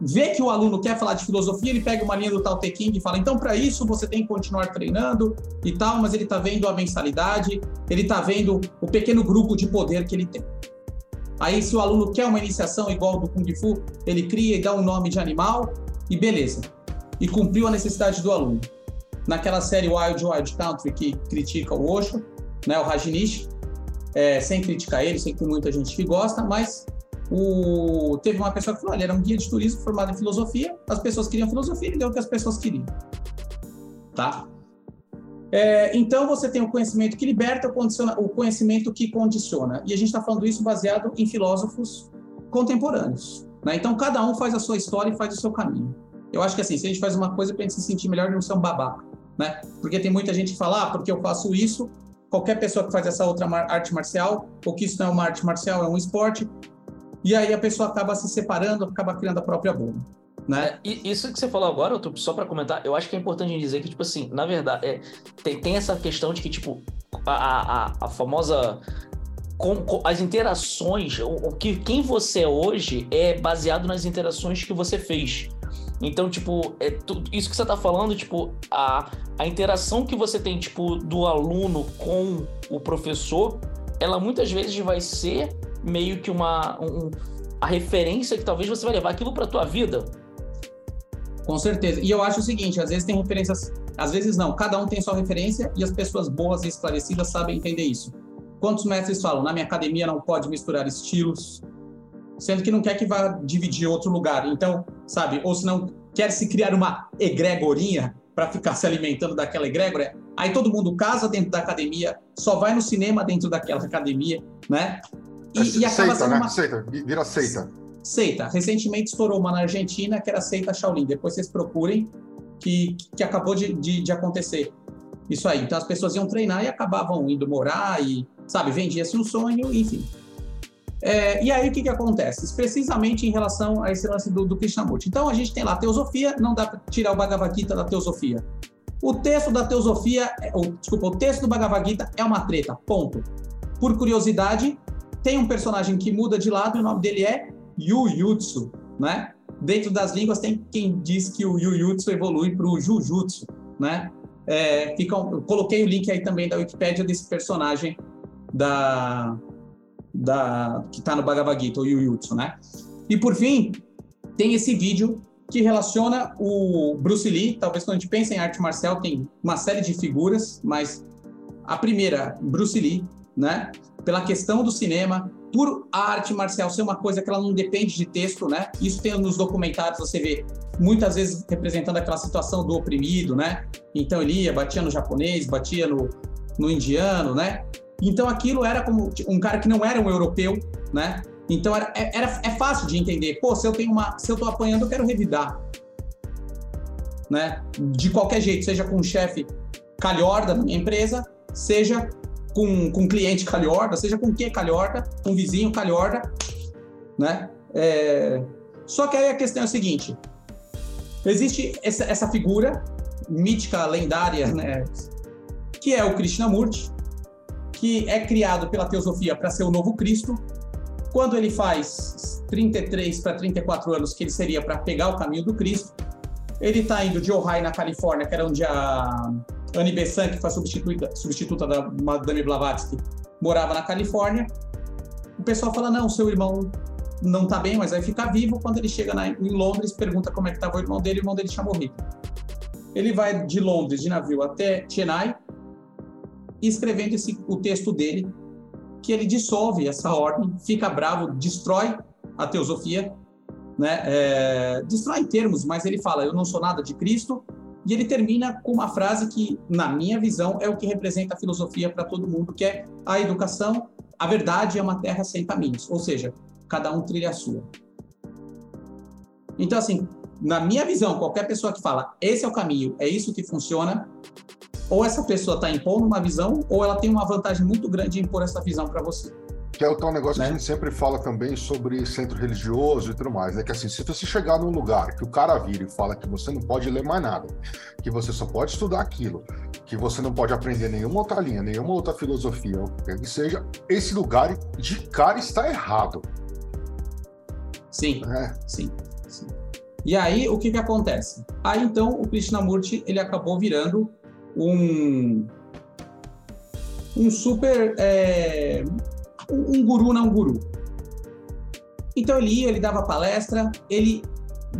vê 0.00 0.28
que 0.30 0.42
o 0.42 0.50
aluno 0.50 0.80
quer 0.80 0.98
falar 0.98 1.14
de 1.14 1.24
filosofia, 1.24 1.70
ele 1.70 1.80
pega 1.80 2.04
uma 2.04 2.14
linha 2.14 2.30
do 2.30 2.40
Tao 2.40 2.58
Te 2.58 2.72
e 2.78 3.00
fala, 3.00 3.18
então 3.18 3.36
para 3.36 3.56
isso 3.56 3.84
você 3.84 4.06
tem 4.06 4.22
que 4.22 4.28
continuar 4.28 4.66
treinando 4.68 5.34
e 5.64 5.72
tal, 5.72 6.00
mas 6.00 6.14
ele 6.14 6.24
está 6.24 6.38
vendo 6.38 6.68
a 6.68 6.72
mensalidade, 6.72 7.60
ele 7.90 8.02
está 8.02 8.20
vendo 8.20 8.60
o 8.80 8.86
pequeno 8.86 9.24
grupo 9.24 9.56
de 9.56 9.66
poder 9.66 10.06
que 10.06 10.14
ele 10.14 10.26
tem. 10.26 10.44
Aí 11.40 11.62
se 11.62 11.74
o 11.76 11.80
aluno 11.80 12.12
quer 12.12 12.26
uma 12.26 12.38
iniciação 12.38 12.90
igual 12.90 13.20
do 13.20 13.28
Kung 13.28 13.54
Fu, 13.56 13.80
ele 14.06 14.24
cria 14.24 14.56
e 14.56 14.60
dá 14.60 14.74
um 14.74 14.82
nome 14.82 15.08
de 15.08 15.18
animal 15.18 15.72
e 16.10 16.16
beleza. 16.16 16.60
E 17.20 17.28
cumpriu 17.28 17.66
a 17.66 17.70
necessidade 17.70 18.22
do 18.22 18.32
aluno. 18.32 18.60
Naquela 19.26 19.60
série 19.60 19.88
Wild 19.88 20.24
Wild 20.24 20.56
Country 20.56 20.92
que 20.92 21.12
critica 21.28 21.74
o 21.74 21.90
Osho, 21.90 22.24
né, 22.66 22.78
o 22.78 22.82
Rajneesh, 22.82 23.48
é, 24.14 24.40
sem 24.40 24.60
criticar 24.60 25.04
ele, 25.04 25.18
sei 25.18 25.32
que 25.32 25.38
tem 25.38 25.48
muita 25.48 25.70
gente 25.70 25.94
que 25.94 26.02
gosta, 26.02 26.42
mas 26.42 26.86
o... 27.30 28.18
Teve 28.18 28.38
uma 28.38 28.50
pessoa 28.50 28.74
que 28.74 28.80
falou: 28.80 28.94
ele 28.94 29.04
era 29.04 29.14
um 29.14 29.20
guia 29.20 29.36
de 29.36 29.48
turismo 29.48 29.82
formado 29.82 30.12
em 30.12 30.16
filosofia, 30.16 30.76
as 30.88 30.98
pessoas 30.98 31.28
queriam 31.28 31.48
filosofia, 31.48 31.88
ele 31.88 31.98
deu 31.98 32.08
o 32.08 32.12
que 32.12 32.18
as 32.18 32.26
pessoas 32.26 32.58
queriam. 32.58 32.86
Tá? 34.14 34.46
É, 35.50 35.96
então 35.96 36.26
você 36.26 36.48
tem 36.48 36.60
o 36.60 36.70
conhecimento 36.70 37.16
que 37.16 37.24
liberta, 37.24 37.68
o 37.68 38.28
conhecimento 38.28 38.92
que 38.92 39.10
condiciona. 39.10 39.82
E 39.86 39.94
a 39.94 39.96
gente 39.96 40.08
está 40.08 40.22
falando 40.22 40.46
isso 40.46 40.62
baseado 40.62 41.12
em 41.16 41.26
filósofos 41.26 42.10
contemporâneos. 42.50 43.46
Né? 43.64 43.76
Então 43.76 43.96
cada 43.96 44.24
um 44.24 44.34
faz 44.34 44.54
a 44.54 44.58
sua 44.58 44.76
história 44.76 45.10
e 45.10 45.16
faz 45.16 45.34
o 45.34 45.40
seu 45.40 45.50
caminho. 45.52 45.94
Eu 46.32 46.42
acho 46.42 46.54
que 46.54 46.60
assim, 46.60 46.76
se 46.76 46.86
a 46.86 46.88
gente 46.88 47.00
faz 47.00 47.16
uma 47.16 47.34
coisa 47.34 47.54
para 47.54 47.62
a 47.62 47.68
gente 47.68 47.74
se 47.74 47.82
sentir 47.82 48.08
melhor, 48.08 48.30
não 48.30 48.42
ser 48.42 48.52
um 48.52 48.60
babaca. 48.60 49.04
Né? 49.38 49.60
Porque 49.80 49.98
tem 49.98 50.10
muita 50.10 50.34
gente 50.34 50.52
que 50.52 50.58
fala, 50.58 50.82
ah, 50.82 50.90
porque 50.90 51.10
eu 51.10 51.20
faço 51.22 51.54
isso, 51.54 51.88
qualquer 52.28 52.58
pessoa 52.58 52.84
que 52.84 52.92
faz 52.92 53.06
essa 53.06 53.24
outra 53.24 53.46
arte 53.70 53.94
marcial, 53.94 54.48
ou 54.66 54.74
que 54.74 54.84
isso 54.84 54.98
não 54.98 55.06
é 55.06 55.10
uma 55.10 55.24
arte 55.24 55.46
marcial, 55.46 55.82
é 55.84 55.88
um 55.88 55.96
esporte, 55.96 56.48
e 57.24 57.34
aí 57.34 57.52
a 57.52 57.58
pessoa 57.58 57.88
acaba 57.88 58.14
se 58.14 58.28
separando, 58.28 58.84
acaba 58.84 59.14
criando 59.14 59.38
a 59.38 59.42
própria 59.42 59.72
bolha. 59.72 59.96
Né? 60.46 60.78
É, 60.82 60.90
isso 61.04 61.30
que 61.30 61.38
você 61.38 61.48
falou 61.48 61.68
agora, 61.68 62.00
só 62.14 62.32
para 62.32 62.46
comentar, 62.46 62.84
eu 62.84 62.96
acho 62.96 63.08
que 63.08 63.16
é 63.16 63.18
importante 63.18 63.58
dizer 63.58 63.82
que, 63.82 63.88
tipo 63.90 64.00
assim, 64.02 64.30
na 64.32 64.46
verdade, 64.46 64.86
é, 64.86 65.00
tem, 65.42 65.60
tem 65.60 65.76
essa 65.76 65.94
questão 65.96 66.32
de 66.32 66.40
que, 66.40 66.48
tipo, 66.48 66.82
a, 67.26 67.86
a, 67.86 67.92
a 68.00 68.08
famosa. 68.08 68.80
Com, 69.58 69.74
com, 69.74 70.00
as 70.04 70.20
interações, 70.20 71.18
o, 71.18 71.26
o, 71.26 71.52
que 71.52 71.76
quem 71.80 72.00
você 72.00 72.42
é 72.42 72.48
hoje 72.48 73.08
é 73.10 73.40
baseado 73.40 73.88
nas 73.88 74.04
interações 74.04 74.62
que 74.62 74.72
você 74.72 74.96
fez. 74.98 75.48
Então, 76.00 76.30
tipo, 76.30 76.76
é 76.78 76.92
tu, 76.92 77.24
isso 77.32 77.50
que 77.50 77.56
você 77.56 77.66
tá 77.66 77.76
falando, 77.76 78.14
tipo, 78.14 78.54
a, 78.70 79.10
a 79.36 79.46
interação 79.46 80.06
que 80.06 80.14
você 80.14 80.38
tem, 80.38 80.60
tipo, 80.60 80.94
do 80.94 81.26
aluno 81.26 81.84
com 81.98 82.46
o 82.70 82.78
professor, 82.78 83.58
ela 83.98 84.20
muitas 84.20 84.50
vezes 84.52 84.78
vai 84.78 85.00
ser 85.00 85.48
meio 85.88 86.20
que 86.20 86.30
uma 86.30 86.78
um, 86.80 87.10
a 87.60 87.66
referência 87.66 88.36
que 88.36 88.44
talvez 88.44 88.68
você 88.68 88.84
vai 88.84 88.94
levar 88.94 89.10
aquilo 89.10 89.32
para 89.32 89.46
tua 89.46 89.64
vida. 89.64 90.04
Com 91.44 91.58
certeza. 91.58 92.00
E 92.00 92.10
eu 92.10 92.22
acho 92.22 92.40
o 92.40 92.42
seguinte, 92.42 92.80
às 92.80 92.90
vezes 92.90 93.04
tem 93.04 93.16
referências, 93.16 93.72
às 93.96 94.12
vezes 94.12 94.36
não, 94.36 94.54
cada 94.54 94.78
um 94.78 94.86
tem 94.86 95.00
sua 95.00 95.16
referência 95.16 95.72
e 95.76 95.82
as 95.82 95.90
pessoas 95.90 96.28
boas 96.28 96.62
e 96.62 96.68
esclarecidas 96.68 97.28
sabem 97.28 97.56
entender 97.56 97.84
isso. 97.84 98.12
Quantos 98.60 98.84
mestres 98.84 99.22
falam, 99.22 99.42
na 99.42 99.52
minha 99.52 99.64
academia 99.64 100.06
não 100.06 100.20
pode 100.20 100.48
misturar 100.48 100.86
estilos, 100.86 101.62
sendo 102.38 102.62
que 102.62 102.70
não 102.70 102.82
quer 102.82 102.96
que 102.96 103.06
vá 103.06 103.28
dividir 103.44 103.86
outro 103.86 104.10
lugar. 104.10 104.46
Então, 104.46 104.84
sabe, 105.06 105.40
ou 105.42 105.54
se 105.54 105.64
não 105.64 105.86
quer 106.14 106.30
se 106.30 106.48
criar 106.48 106.74
uma 106.74 107.08
egregorinha 107.18 108.14
para 108.34 108.48
ficar 108.48 108.74
se 108.74 108.86
alimentando 108.86 109.34
daquela 109.34 109.66
egrégora, 109.66 110.14
aí 110.36 110.52
todo 110.52 110.70
mundo 110.70 110.94
casa 110.96 111.28
dentro 111.28 111.50
da 111.50 111.58
academia, 111.58 112.18
só 112.38 112.56
vai 112.56 112.74
no 112.74 112.82
cinema 112.82 113.24
dentro 113.24 113.48
daquela 113.48 113.82
academia, 113.82 114.42
né? 114.68 115.00
E, 115.62 115.78
e 115.78 115.84
acaba 115.84 115.90
seita, 115.96 116.14
sendo 116.14 116.30
né? 116.30 116.36
uma... 116.36 116.48
Seita, 116.48 116.86
vira 116.90 117.24
seita. 117.24 117.70
Seita. 118.02 118.48
Recentemente 118.48 119.10
estourou 119.10 119.38
uma 119.38 119.52
na 119.52 119.60
Argentina 119.60 120.20
que 120.20 120.30
era 120.30 120.40
seita 120.40 120.72
Shaolin. 120.72 121.06
Depois 121.06 121.34
vocês 121.34 121.48
procurem 121.48 122.08
que, 122.60 122.96
que 123.16 123.22
acabou 123.22 123.54
de, 123.54 123.72
de, 123.74 124.02
de 124.02 124.12
acontecer. 124.12 124.72
Isso 125.28 125.48
aí. 125.48 125.62
Então 125.62 125.76
as 125.76 125.84
pessoas 125.84 126.14
iam 126.14 126.26
treinar 126.26 126.64
e 126.64 126.68
acabavam 126.68 127.28
indo 127.28 127.46
morar 127.46 128.02
e, 128.02 128.26
sabe, 128.46 128.70
vendia-se 128.70 129.16
um 129.16 129.24
sonho, 129.24 129.72
enfim. 129.72 130.04
É, 131.00 131.44
e 131.44 131.52
aí 131.52 131.68
o 131.68 131.72
que, 131.72 131.82
que 131.82 131.88
acontece? 131.88 132.54
Precisamente 132.56 133.26
em 133.26 133.30
relação 133.30 133.82
a 133.82 133.92
esse 133.92 134.08
lance 134.08 134.30
do, 134.30 134.44
do 134.44 134.56
Krishnamurti. 134.56 135.08
Então 135.08 135.28
a 135.28 135.34
gente 135.34 135.52
tem 135.52 135.62
lá 135.62 135.72
a 135.72 135.76
teosofia, 135.76 136.34
não 136.40 136.54
dá 136.54 136.66
para 136.66 136.80
tirar 136.90 137.12
o 137.12 137.16
Bhagavad 137.16 137.54
Gita 137.54 137.74
da 137.74 137.84
teosofia. 137.84 138.44
O 139.00 139.14
texto 139.14 139.52
da 139.52 139.64
teosofia, 139.64 140.30
é, 140.42 140.50
o, 140.54 140.72
desculpa, 140.72 141.06
o 141.06 141.10
texto 141.16 141.42
do 141.42 141.48
Bhagavad 141.48 141.88
Gita 141.88 142.10
é 142.16 142.24
uma 142.24 142.40
treta, 142.40 142.76
ponto. 142.86 143.22
Por 143.78 143.96
curiosidade, 143.96 144.76
tem 145.22 145.38
um 145.38 145.46
personagem 145.46 145.96
que 145.96 146.12
muda 146.12 146.38
de 146.38 146.50
lado 146.50 146.76
e 146.76 146.80
o 146.80 146.82
nome 146.82 147.00
dele 147.00 147.24
é 147.24 147.48
Yu 147.78 148.08
Yutsu, 148.08 148.72
né? 148.98 149.32
Dentro 149.60 149.90
das 149.90 150.12
línguas 150.12 150.38
tem 150.38 150.64
quem 150.70 151.00
diz 151.00 151.30
que 151.30 151.44
o 151.44 151.58
Yu 151.58 151.74
Yutsu 151.74 152.10
evolui 152.10 152.54
para 152.54 152.66
o 152.66 152.80
Jujutsu, 152.80 153.46
né? 153.78 154.10
É, 154.46 154.96
fica, 154.96 155.16
coloquei 155.16 155.82
o 155.82 155.86
link 155.86 156.10
aí 156.10 156.22
também 156.22 156.48
da 156.48 156.56
Wikipédia 156.56 157.04
desse 157.04 157.28
personagem 157.28 157.98
da, 158.52 159.36
da 160.14 160.84
que 160.90 161.00
está 161.00 161.14
no 161.14 161.22
Bhagavad 161.22 161.62
Gita, 161.62 161.80
o 161.80 161.86
Yu 161.86 162.00
Yutsu, 162.00 162.34
né? 162.34 162.56
E 163.08 163.16
por 163.16 163.34
fim, 163.34 163.72
tem 164.36 164.54
esse 164.54 164.74
vídeo 164.74 165.22
que 165.50 165.62
relaciona 165.62 166.34
o 166.38 166.96
Bruce 166.98 167.28
Lee, 167.28 167.56
talvez 167.58 167.84
quando 167.84 167.96
a 167.96 168.00
gente 168.00 168.08
pensa 168.08 168.34
em 168.34 168.38
arte 168.38 168.60
marcial 168.60 169.00
tem 169.00 169.28
uma 169.42 169.56
série 169.56 169.80
de 169.80 169.94
figuras, 169.94 170.60
mas 170.62 171.06
a 171.64 171.76
primeira, 171.76 172.38
Bruce 172.40 172.78
Lee, 172.78 173.04
né? 173.36 173.72
Pela 174.08 174.22
questão 174.22 174.62
do 174.62 174.72
cinema, 174.72 175.30
por 175.52 175.86
a 175.92 176.12
arte 176.12 176.32
marcial 176.32 176.70
ser 176.70 176.80
uma 176.80 176.96
coisa 176.96 177.20
que 177.20 177.28
ela 177.28 177.42
não 177.42 177.52
depende 177.52 177.94
de 177.94 178.06
texto, 178.06 178.48
né? 178.48 178.72
Isso 178.80 179.02
tem 179.02 179.12
nos 179.20 179.36
documentários, 179.36 179.98
você 179.98 180.18
vê 180.18 180.46
muitas 180.80 181.16
vezes 181.16 181.44
representando 181.46 181.98
aquela 181.98 182.16
situação 182.16 182.66
do 182.66 182.72
oprimido, 182.74 183.36
né? 183.36 183.66
Então 183.94 184.22
ele 184.22 184.44
ia, 184.44 184.50
batia 184.50 184.80
no 184.80 184.90
japonês, 184.90 185.46
batia 185.46 185.86
no, 185.86 186.08
no 186.58 186.70
indiano, 186.70 187.34
né? 187.34 187.66
Então 188.00 188.26
aquilo 188.26 188.64
era 188.64 188.82
como 188.82 189.10
um 189.28 189.38
cara 189.38 189.58
que 189.58 189.68
não 189.68 189.84
era 189.84 190.00
um 190.00 190.08
europeu, 190.08 190.58
né? 190.90 191.20
Então 191.46 191.76
era, 191.76 191.92
é, 191.94 192.16
era, 192.16 192.40
é 192.42 192.50
fácil 192.56 192.86
de 192.86 192.96
entender. 192.96 193.38
Pô, 193.42 193.54
se 193.54 193.66
eu 193.66 193.72
tenho 193.72 193.92
uma, 193.92 194.18
se 194.18 194.32
eu 194.32 194.36
tô 194.36 194.46
apanhando, 194.46 194.86
eu 194.86 194.88
quero 194.88 195.06
revidar, 195.06 195.60
né? 197.28 197.62
De 197.78 198.08
qualquer 198.08 198.40
jeito, 198.40 198.64
seja 198.64 198.84
com 198.84 198.96
um 198.96 199.02
chefe 199.02 199.46
calhorda 200.00 200.54
da 200.54 200.62
minha 200.62 200.78
empresa, 200.78 201.22
seja 201.52 202.08
com, 202.58 202.90
com 202.90 203.06
cliente 203.06 203.44
calhorda, 203.44 203.96
seja 203.96 204.18
com 204.18 204.34
quem 204.34 204.50
calhorda, 204.50 205.04
com 205.22 205.32
vizinho 205.32 205.70
calhorda, 205.70 206.22
né? 207.16 207.50
É... 207.72 208.42
Só 208.84 209.06
que 209.06 209.16
aí 209.16 209.28
a 209.28 209.36
questão 209.36 209.62
é 209.62 209.64
a 209.64 209.68
seguinte: 209.68 210.16
existe 211.24 211.78
essa, 211.84 212.02
essa 212.02 212.28
figura 212.28 212.84
mítica, 213.28 213.86
lendária, 213.86 214.48
né? 214.48 214.84
Que 215.80 215.94
é 215.94 216.02
o 216.02 216.16
Krishnamurti, 216.16 216.90
que 217.70 218.10
é 218.10 218.26
criado 218.26 218.68
pela 218.70 218.86
teosofia 218.86 219.36
para 219.36 219.50
ser 219.50 219.62
o 219.62 219.70
novo 219.70 219.94
Cristo. 219.94 220.34
Quando 221.12 221.36
ele 221.36 221.50
faz 221.50 222.42
33 222.48 223.20
para 223.20 223.34
34 223.34 223.94
anos, 223.94 224.14
que 224.14 224.24
ele 224.24 224.32
seria 224.32 224.60
para 224.60 224.78
pegar 224.78 225.10
o 225.10 225.16
caminho 225.16 225.44
do 225.44 225.54
Cristo, 225.54 225.94
ele 226.60 226.80
está 226.80 227.04
indo 227.04 227.20
de 227.20 227.30
Ojai, 227.30 227.62
na 227.62 227.70
Califórnia, 227.70 228.26
que 228.26 228.34
era 228.34 228.44
onde 228.44 228.64
a 228.64 229.32
Annie 229.76 229.92
Besant, 229.92 230.30
que 230.30 230.38
foi 230.38 230.50
substituta, 230.50 231.14
substituta 231.14 231.66
da 231.66 231.90
Madame 232.02 232.42
Blavatsky, 232.42 232.96
morava 233.40 233.74
na 233.74 233.82
Califórnia. 233.82 234.46
O 235.38 235.42
pessoal 235.42 235.72
fala: 235.72 235.90
não, 235.90 236.08
seu 236.08 236.28
irmão 236.28 236.70
não 237.22 237.44
está 237.44 237.58
bem, 237.58 237.76
mas 237.76 237.90
vai 237.90 238.02
ficar 238.02 238.32
vivo. 238.32 238.60
Quando 238.60 238.78
ele 238.78 238.88
chega 238.88 239.14
na, 239.14 239.28
em 239.28 239.50
Londres, 239.50 239.92
pergunta 239.92 240.30
como 240.30 240.48
é 240.48 240.50
que 240.50 240.56
estava 240.56 240.76
o 240.76 240.80
irmão 240.80 241.00
dele, 241.00 241.20
o 241.20 241.22
irmão 241.22 241.34
dele 241.34 241.48
tinha 241.48 241.64
morrido. 241.64 241.94
Ele 242.94 243.12
vai 243.12 243.46
de 243.46 243.60
Londres, 243.60 244.00
de 244.00 244.08
navio, 244.08 244.42
até 244.42 244.86
Chennai, 244.88 245.36
escrevendo 246.60 247.14
esse, 247.14 247.38
o 247.46 247.56
texto 247.56 247.92
dele, 247.92 248.26
que 249.02 249.12
ele 249.12 249.26
dissolve 249.26 249.86
essa 249.86 250.12
ordem, 250.12 250.56
fica 250.58 250.88
bravo, 250.88 251.32
destrói 251.32 251.96
a 252.36 252.46
teosofia 252.46 253.14
né, 253.78 254.02
é, 254.04 254.82
destrói 254.82 255.20
em 255.20 255.24
termos, 255.24 255.64
mas 255.64 255.84
ele 255.84 256.02
fala: 256.02 256.24
Eu 256.24 256.34
não 256.34 256.44
sou 256.44 256.60
nada 256.60 256.82
de 256.82 256.92
Cristo. 256.94 257.44
E 257.88 257.94
ele 257.94 258.04
termina 258.04 258.60
com 258.60 258.72
uma 258.72 258.88
frase 258.88 259.28
que, 259.28 259.58
na 259.66 259.88
minha 259.88 260.20
visão, 260.20 260.58
é 260.60 260.68
o 260.68 260.76
que 260.76 260.86
representa 260.86 261.34
a 261.34 261.38
filosofia 261.38 261.88
para 261.88 262.04
todo 262.04 262.28
mundo, 262.28 262.52
que 262.52 262.62
é 262.62 262.86
a 263.06 263.18
educação, 263.18 263.88
a 264.18 264.26
verdade 264.26 264.78
é 264.78 264.82
uma 264.82 265.00
terra 265.00 265.24
sem 265.24 265.42
caminhos, 265.46 265.90
ou 265.90 265.98
seja, 265.98 266.34
cada 266.68 266.92
um 266.92 267.00
trilha 267.00 267.30
a 267.30 267.32
sua. 267.32 267.64
Então, 269.58 269.78
assim, 269.78 270.06
na 270.38 270.60
minha 270.60 270.84
visão, 270.84 271.18
qualquer 271.18 271.46
pessoa 271.46 271.72
que 271.72 271.80
fala 271.80 272.14
esse 272.20 272.44
é 272.44 272.48
o 272.48 272.52
caminho, 272.52 272.94
é 272.98 273.08
isso 273.08 273.32
que 273.32 273.42
funciona, 273.42 274.06
ou 274.90 275.02
essa 275.02 275.22
pessoa 275.22 275.54
está 275.54 275.70
impondo 275.70 276.04
uma 276.04 276.20
visão, 276.20 276.60
ou 276.68 276.84
ela 276.84 276.96
tem 276.96 277.08
uma 277.08 277.26
vantagem 277.26 277.64
muito 277.64 277.88
grande 277.88 278.20
em 278.20 278.22
impor 278.22 278.42
essa 278.42 278.60
visão 278.60 278.86
para 278.86 279.02
você. 279.02 279.32
Que 279.78 279.84
é 279.84 279.88
o 279.88 279.94
tal 279.94 280.12
negócio 280.12 280.40
Né? 280.40 280.46
que 280.46 280.50
a 280.50 280.52
gente 280.54 280.64
sempre 280.64 280.90
fala 280.90 281.20
também 281.20 281.54
sobre 281.54 282.04
centro 282.04 282.36
religioso 282.36 283.12
e 283.12 283.14
tudo 283.14 283.30
mais. 283.30 283.56
É 283.56 283.62
que 283.62 283.70
assim, 283.70 283.88
se 283.88 284.02
você 284.02 284.26
chegar 284.26 284.58
num 284.58 284.70
lugar 284.70 285.14
que 285.14 285.22
o 285.22 285.28
cara 285.28 285.56
vira 285.58 285.84
e 285.84 285.88
fala 285.88 286.16
que 286.16 286.28
você 286.28 286.50
não 286.50 286.60
pode 286.60 286.90
ler 286.90 287.04
mais 287.04 287.22
nada, 287.22 287.46
que 288.02 288.10
você 288.10 288.32
só 288.32 288.44
pode 288.44 288.72
estudar 288.72 289.00
aquilo, 289.00 289.44
que 289.86 289.96
você 289.96 290.20
não 290.20 290.34
pode 290.34 290.52
aprender 290.52 290.88
nenhuma 290.88 291.20
outra 291.20 291.40
linha, 291.40 291.62
nenhuma 291.62 291.90
outra 291.92 292.12
filosofia, 292.12 292.82
o 292.82 292.90
que 292.90 293.24
seja, 293.24 293.64
esse 293.88 294.14
lugar 294.14 294.56
de 294.76 295.06
cara 295.10 295.38
está 295.38 295.68
errado. 295.68 296.20
Sim, 297.88 298.20
Né? 298.26 298.54
sim, 298.66 298.90
sim. 299.28 299.46
E 300.04 300.16
aí, 300.16 300.48
o 300.48 300.58
que 300.58 300.72
que 300.72 300.76
acontece? 300.78 301.44
Aí, 301.62 301.84
então, 301.84 302.10
o 302.20 302.26
Krishnamurti, 302.26 303.04
ele 303.06 303.20
acabou 303.20 303.60
virando 303.60 304.10
um... 304.56 305.46
Um 307.16 307.30
super... 307.30 307.94
é, 307.96 308.84
um, 309.50 309.78
um 309.78 309.84
guru 309.84 310.12
não 310.12 310.28
guru. 310.28 310.60
Então, 312.16 312.38
ele 312.38 312.50
ia, 312.50 312.68
ele 312.68 312.80
dava 312.80 313.02
palestra, 313.02 313.70
ele... 313.88 314.22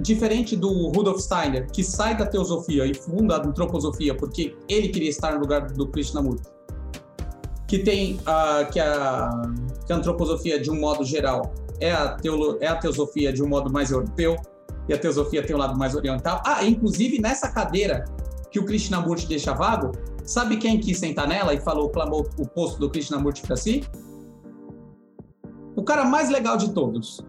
Diferente 0.00 0.54
do 0.54 0.88
Rudolf 0.88 1.18
Steiner, 1.18 1.66
que 1.72 1.82
sai 1.82 2.14
da 2.14 2.26
teosofia 2.26 2.84
e 2.84 2.92
funda 2.92 3.36
a 3.36 3.46
antroposofia 3.46 4.14
porque 4.14 4.54
ele 4.68 4.88
queria 4.90 5.08
estar 5.08 5.32
no 5.32 5.40
lugar 5.40 5.66
do 5.66 5.88
Krishnamurti, 5.88 6.42
que 7.66 7.78
tem 7.78 8.20
a, 8.26 8.66
que, 8.66 8.78
a, 8.78 9.30
que 9.86 9.92
a 9.92 9.96
antroposofia, 9.96 10.60
de 10.60 10.70
um 10.70 10.78
modo 10.78 11.04
geral, 11.04 11.54
é 11.80 11.90
a, 11.90 12.10
teolo, 12.16 12.58
é 12.60 12.66
a 12.66 12.76
teosofia 12.76 13.32
de 13.32 13.42
um 13.42 13.48
modo 13.48 13.72
mais 13.72 13.90
europeu, 13.90 14.36
e 14.86 14.92
a 14.92 14.98
teosofia 14.98 15.42
tem 15.42 15.56
um 15.56 15.58
lado 15.58 15.76
mais 15.76 15.94
oriental. 15.94 16.42
Ah, 16.44 16.62
inclusive 16.62 17.18
nessa 17.18 17.48
cadeira 17.50 18.04
que 18.50 18.60
o 18.60 18.66
Krishnamurti 18.66 19.26
deixa 19.26 19.54
vago, 19.54 19.92
sabe 20.22 20.58
quem 20.58 20.78
quis 20.78 20.98
sentar 20.98 21.26
nela 21.26 21.54
e 21.54 21.60
falou, 21.60 21.88
clamou 21.88 22.28
o 22.38 22.46
posto 22.46 22.78
do 22.78 22.90
Krishnamurti 22.90 23.40
para 23.40 23.56
si? 23.56 23.82
O 25.78 25.84
cara 25.84 26.04
mais 26.04 26.28
legal 26.28 26.56
de 26.56 26.72
todos. 26.72 27.24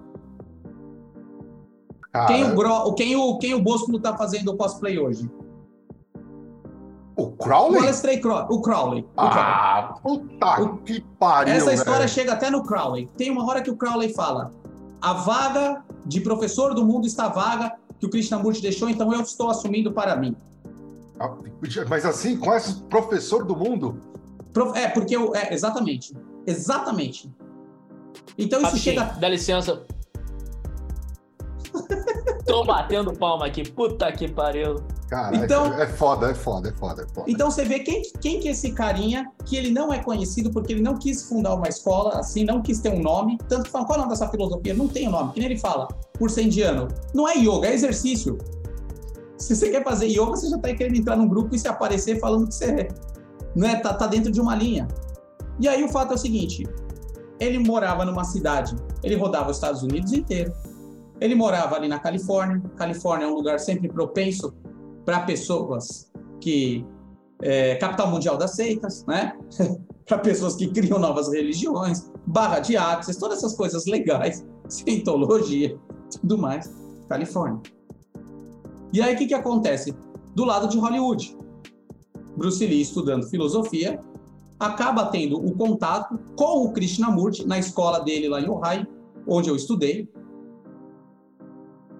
Cara, 2.11 2.25
Quem 2.25 2.43
o, 2.43 2.55
Gro, 2.55 2.93
quem, 2.95 3.15
o, 3.15 3.37
quem 3.37 3.53
o 3.53 3.61
Bosco 3.61 3.99
tá 3.99 4.17
fazendo 4.17 4.49
o 4.51 4.57
cosplay 4.57 4.97
hoje? 4.97 5.29
o 7.15 7.23
O 7.23 7.31
Crowley? 7.33 7.79
Aleister 7.79 8.19
Crowley. 8.19 8.47
O 8.49 8.61
Crowley. 8.61 9.01
O 9.01 9.13
Crowley. 9.13 9.33
Ah, 9.37 9.93
puta 10.01 10.61
O- 10.63 10.77
que 10.77 11.01
pariu, 11.19 11.53
Essa 11.53 11.73
história 11.73 11.99
velho. 11.99 12.09
chega 12.09 12.33
até 12.33 12.49
no 12.49 12.63
Crowley. 12.63 13.07
Tem 13.15 13.29
uma 13.29 13.45
hora 13.47 13.61
que 13.61 13.69
o 13.69 13.75
Crowley 13.77 14.11
fala: 14.13 14.51
a 14.99 15.13
vaga 15.13 15.83
de 16.05 16.21
professor 16.21 16.73
do 16.73 16.83
mundo 16.83 17.05
está 17.05 17.27
vaga, 17.27 17.75
que 17.99 18.05
o 18.07 18.09
Krishnamurti 18.09 18.61
deixou, 18.63 18.89
então 18.89 19.13
eu 19.13 19.21
estou 19.21 19.49
assumindo 19.51 19.91
para 19.91 20.15
mim. 20.15 20.35
Ah, 21.19 21.35
Mas 21.87 22.03
assim, 22.03 22.35
com 22.37 22.51
esse 22.55 22.81
professor 22.85 23.45
do 23.45 23.55
mundo, 23.55 24.01
É, 24.73 24.87
porque 24.87 25.15
eu. 25.15 25.35
É, 25.35 25.53
exatamente. 25.53 26.15
Exatamente. 26.47 27.29
Então 28.37 28.59
isso 28.59 28.67
Rapidinho, 28.71 28.99
chega. 28.99 29.19
Dá 29.19 29.29
licença. 29.29 29.81
Tô 32.45 32.63
batendo 32.65 33.13
palma 33.13 33.45
aqui. 33.45 33.69
Puta 33.69 34.11
que 34.11 34.27
pariu. 34.27 34.81
cara, 35.07 35.35
Então- 35.35 35.73
é, 35.73 35.83
é 35.83 35.87
foda, 35.87 36.31
é 36.31 36.35
foda, 36.35 36.69
é 36.69 36.71
foda, 36.73 37.03
é 37.03 37.13
foda. 37.13 37.29
Então 37.31 37.49
você 37.49 37.63
vê 37.63 37.79
quem, 37.79 38.01
quem 38.21 38.39
que 38.39 38.47
é 38.47 38.51
esse 38.51 38.71
carinha, 38.71 39.31
que 39.45 39.55
ele 39.55 39.71
não 39.71 39.93
é 39.93 39.99
conhecido 39.99 40.51
porque 40.51 40.73
ele 40.73 40.81
não 40.81 40.97
quis 40.97 41.23
fundar 41.23 41.53
uma 41.55 41.67
escola, 41.67 42.19
assim, 42.19 42.43
não 42.43 42.61
quis 42.61 42.79
ter 42.79 42.89
um 42.91 43.01
nome. 43.01 43.37
Tanto 43.47 43.63
que 43.63 43.69
falam, 43.69 43.85
qual 43.87 43.97
é 43.97 43.99
o 43.99 44.05
nome 44.05 44.13
dessa 44.13 44.29
filosofia? 44.29 44.73
Não 44.73 44.87
tem 44.87 45.07
o 45.07 45.11
nome. 45.11 45.33
Que 45.33 45.39
nem 45.39 45.49
ele 45.49 45.59
fala, 45.59 45.87
por 46.17 46.29
ser 46.29 46.43
indiano. 46.43 46.87
Não 47.13 47.27
é 47.27 47.35
yoga, 47.37 47.67
é 47.67 47.73
exercício. 47.73 48.37
Se 49.37 49.55
você 49.55 49.69
quer 49.69 49.83
fazer 49.83 50.07
yoga, 50.07 50.31
você 50.31 50.49
já 50.49 50.57
tá 50.57 50.73
querendo 50.73 50.95
entrar 50.97 51.15
num 51.15 51.27
grupo 51.27 51.55
e 51.55 51.59
se 51.59 51.67
aparecer 51.67 52.19
falando 52.19 52.47
que 52.47 52.55
você 52.55 52.87
né, 53.55 53.75
tá, 53.77 53.93
tá 53.93 54.05
dentro 54.07 54.31
de 54.31 54.41
uma 54.41 54.55
linha. 54.55 54.87
E 55.59 55.67
aí 55.67 55.83
o 55.83 55.89
fato 55.89 56.11
é 56.11 56.15
o 56.15 56.17
seguinte: 56.17 56.67
ele 57.39 57.59
morava 57.59 58.05
numa 58.05 58.23
cidade, 58.23 58.75
ele 59.03 59.15
rodava 59.15 59.49
os 59.49 59.57
Estados 59.57 59.81
Unidos 59.81 60.11
inteiro. 60.13 60.53
Ele 61.21 61.35
morava 61.35 61.75
ali 61.75 61.87
na 61.87 61.99
Califórnia. 61.99 62.61
Califórnia 62.75 63.25
é 63.25 63.27
um 63.27 63.35
lugar 63.35 63.59
sempre 63.59 63.87
propenso 63.89 64.53
para 65.05 65.21
pessoas 65.21 66.11
que 66.39 66.85
é, 67.41 67.75
capital 67.75 68.09
mundial 68.09 68.37
das 68.37 68.51
seitas, 68.51 69.05
né? 69.05 69.37
para 70.05 70.17
pessoas 70.19 70.55
que 70.55 70.67
criam 70.71 70.97
novas 70.97 71.31
religiões, 71.31 72.11
barra 72.25 72.59
de 72.59 72.75
artes, 72.75 73.15
todas 73.17 73.37
essas 73.37 73.55
coisas 73.55 73.85
legais, 73.85 74.45
cientologia, 74.67 75.77
tudo 76.19 76.37
mais, 76.37 76.73
Califórnia. 77.07 77.61
E 78.91 79.01
aí 79.01 79.13
o 79.13 79.17
que, 79.17 79.27
que 79.27 79.33
acontece? 79.33 79.95
Do 80.35 80.45
lado 80.45 80.67
de 80.67 80.79
Hollywood, 80.79 81.37
Bruce 82.35 82.65
Lee 82.65 82.81
estudando 82.81 83.29
filosofia, 83.29 84.03
acaba 84.59 85.05
tendo 85.05 85.37
o 85.37 85.55
contato 85.55 86.19
com 86.35 86.65
o 86.65 86.71
Krishnamurti 86.71 87.47
na 87.47 87.57
escola 87.57 87.99
dele 87.99 88.27
lá 88.27 88.41
em 88.41 88.49
Ohio, 88.49 88.87
onde 89.27 89.49
eu 89.49 89.55
estudei, 89.55 90.11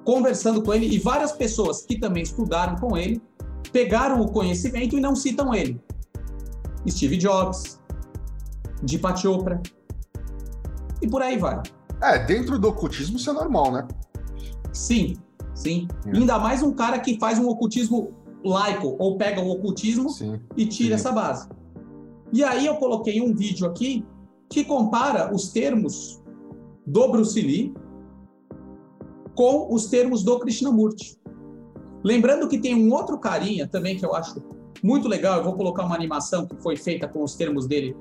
conversando 0.03 0.61
com 0.61 0.73
ele 0.73 0.87
e 0.87 0.99
várias 0.99 1.31
pessoas 1.31 1.83
que 1.83 1.97
também 1.97 2.23
estudaram 2.23 2.75
com 2.75 2.97
ele 2.97 3.21
pegaram 3.71 4.21
o 4.21 4.31
conhecimento 4.31 4.97
e 4.97 4.99
não 4.99 5.15
citam 5.15 5.53
ele. 5.53 5.79
Steve 6.87 7.17
Jobs, 7.17 7.79
Deepak 8.81 9.19
Chopra 9.19 9.61
e 11.01 11.07
por 11.07 11.21
aí 11.21 11.37
vai. 11.37 11.61
É, 12.01 12.17
dentro 12.25 12.57
do 12.57 12.69
ocultismo 12.69 13.17
isso 13.17 13.29
é 13.29 13.33
normal, 13.33 13.71
né? 13.71 13.87
Sim, 14.73 15.17
sim. 15.53 15.87
É. 16.05 16.17
Ainda 16.17 16.39
mais 16.39 16.63
um 16.63 16.71
cara 16.71 16.99
que 16.99 17.19
faz 17.19 17.37
um 17.37 17.47
ocultismo 17.47 18.13
laico 18.43 18.95
ou 18.97 19.17
pega 19.17 19.41
o 19.41 19.49
ocultismo 19.49 20.09
Sim. 20.09 20.39
e 20.55 20.65
tira 20.65 20.97
Sim. 20.97 21.01
essa 21.01 21.11
base. 21.11 21.49
E 22.31 22.43
aí 22.43 22.65
eu 22.65 22.75
coloquei 22.75 23.21
um 23.21 23.35
vídeo 23.35 23.67
aqui 23.67 24.05
que 24.49 24.63
compara 24.63 25.33
os 25.33 25.51
termos 25.51 26.21
do 26.85 27.07
Bruce 27.09 27.39
Lee 27.41 27.73
com 29.35 29.73
os 29.73 29.87
termos 29.87 30.23
do 30.23 30.39
Krishnamurti. 30.39 31.17
Lembrando 32.03 32.47
que 32.47 32.59
tem 32.59 32.75
um 32.75 32.93
outro 32.93 33.17
carinha 33.17 33.67
também 33.67 33.97
que 33.97 34.05
eu 34.05 34.15
acho 34.15 34.41
muito 34.83 35.07
legal, 35.07 35.37
eu 35.37 35.43
vou 35.43 35.53
colocar 35.53 35.85
uma 35.85 35.95
animação 35.95 36.45
que 36.45 36.55
foi 36.61 36.75
feita 36.75 37.07
com 37.07 37.23
os 37.23 37.35
termos 37.35 37.67
dele 37.67 37.95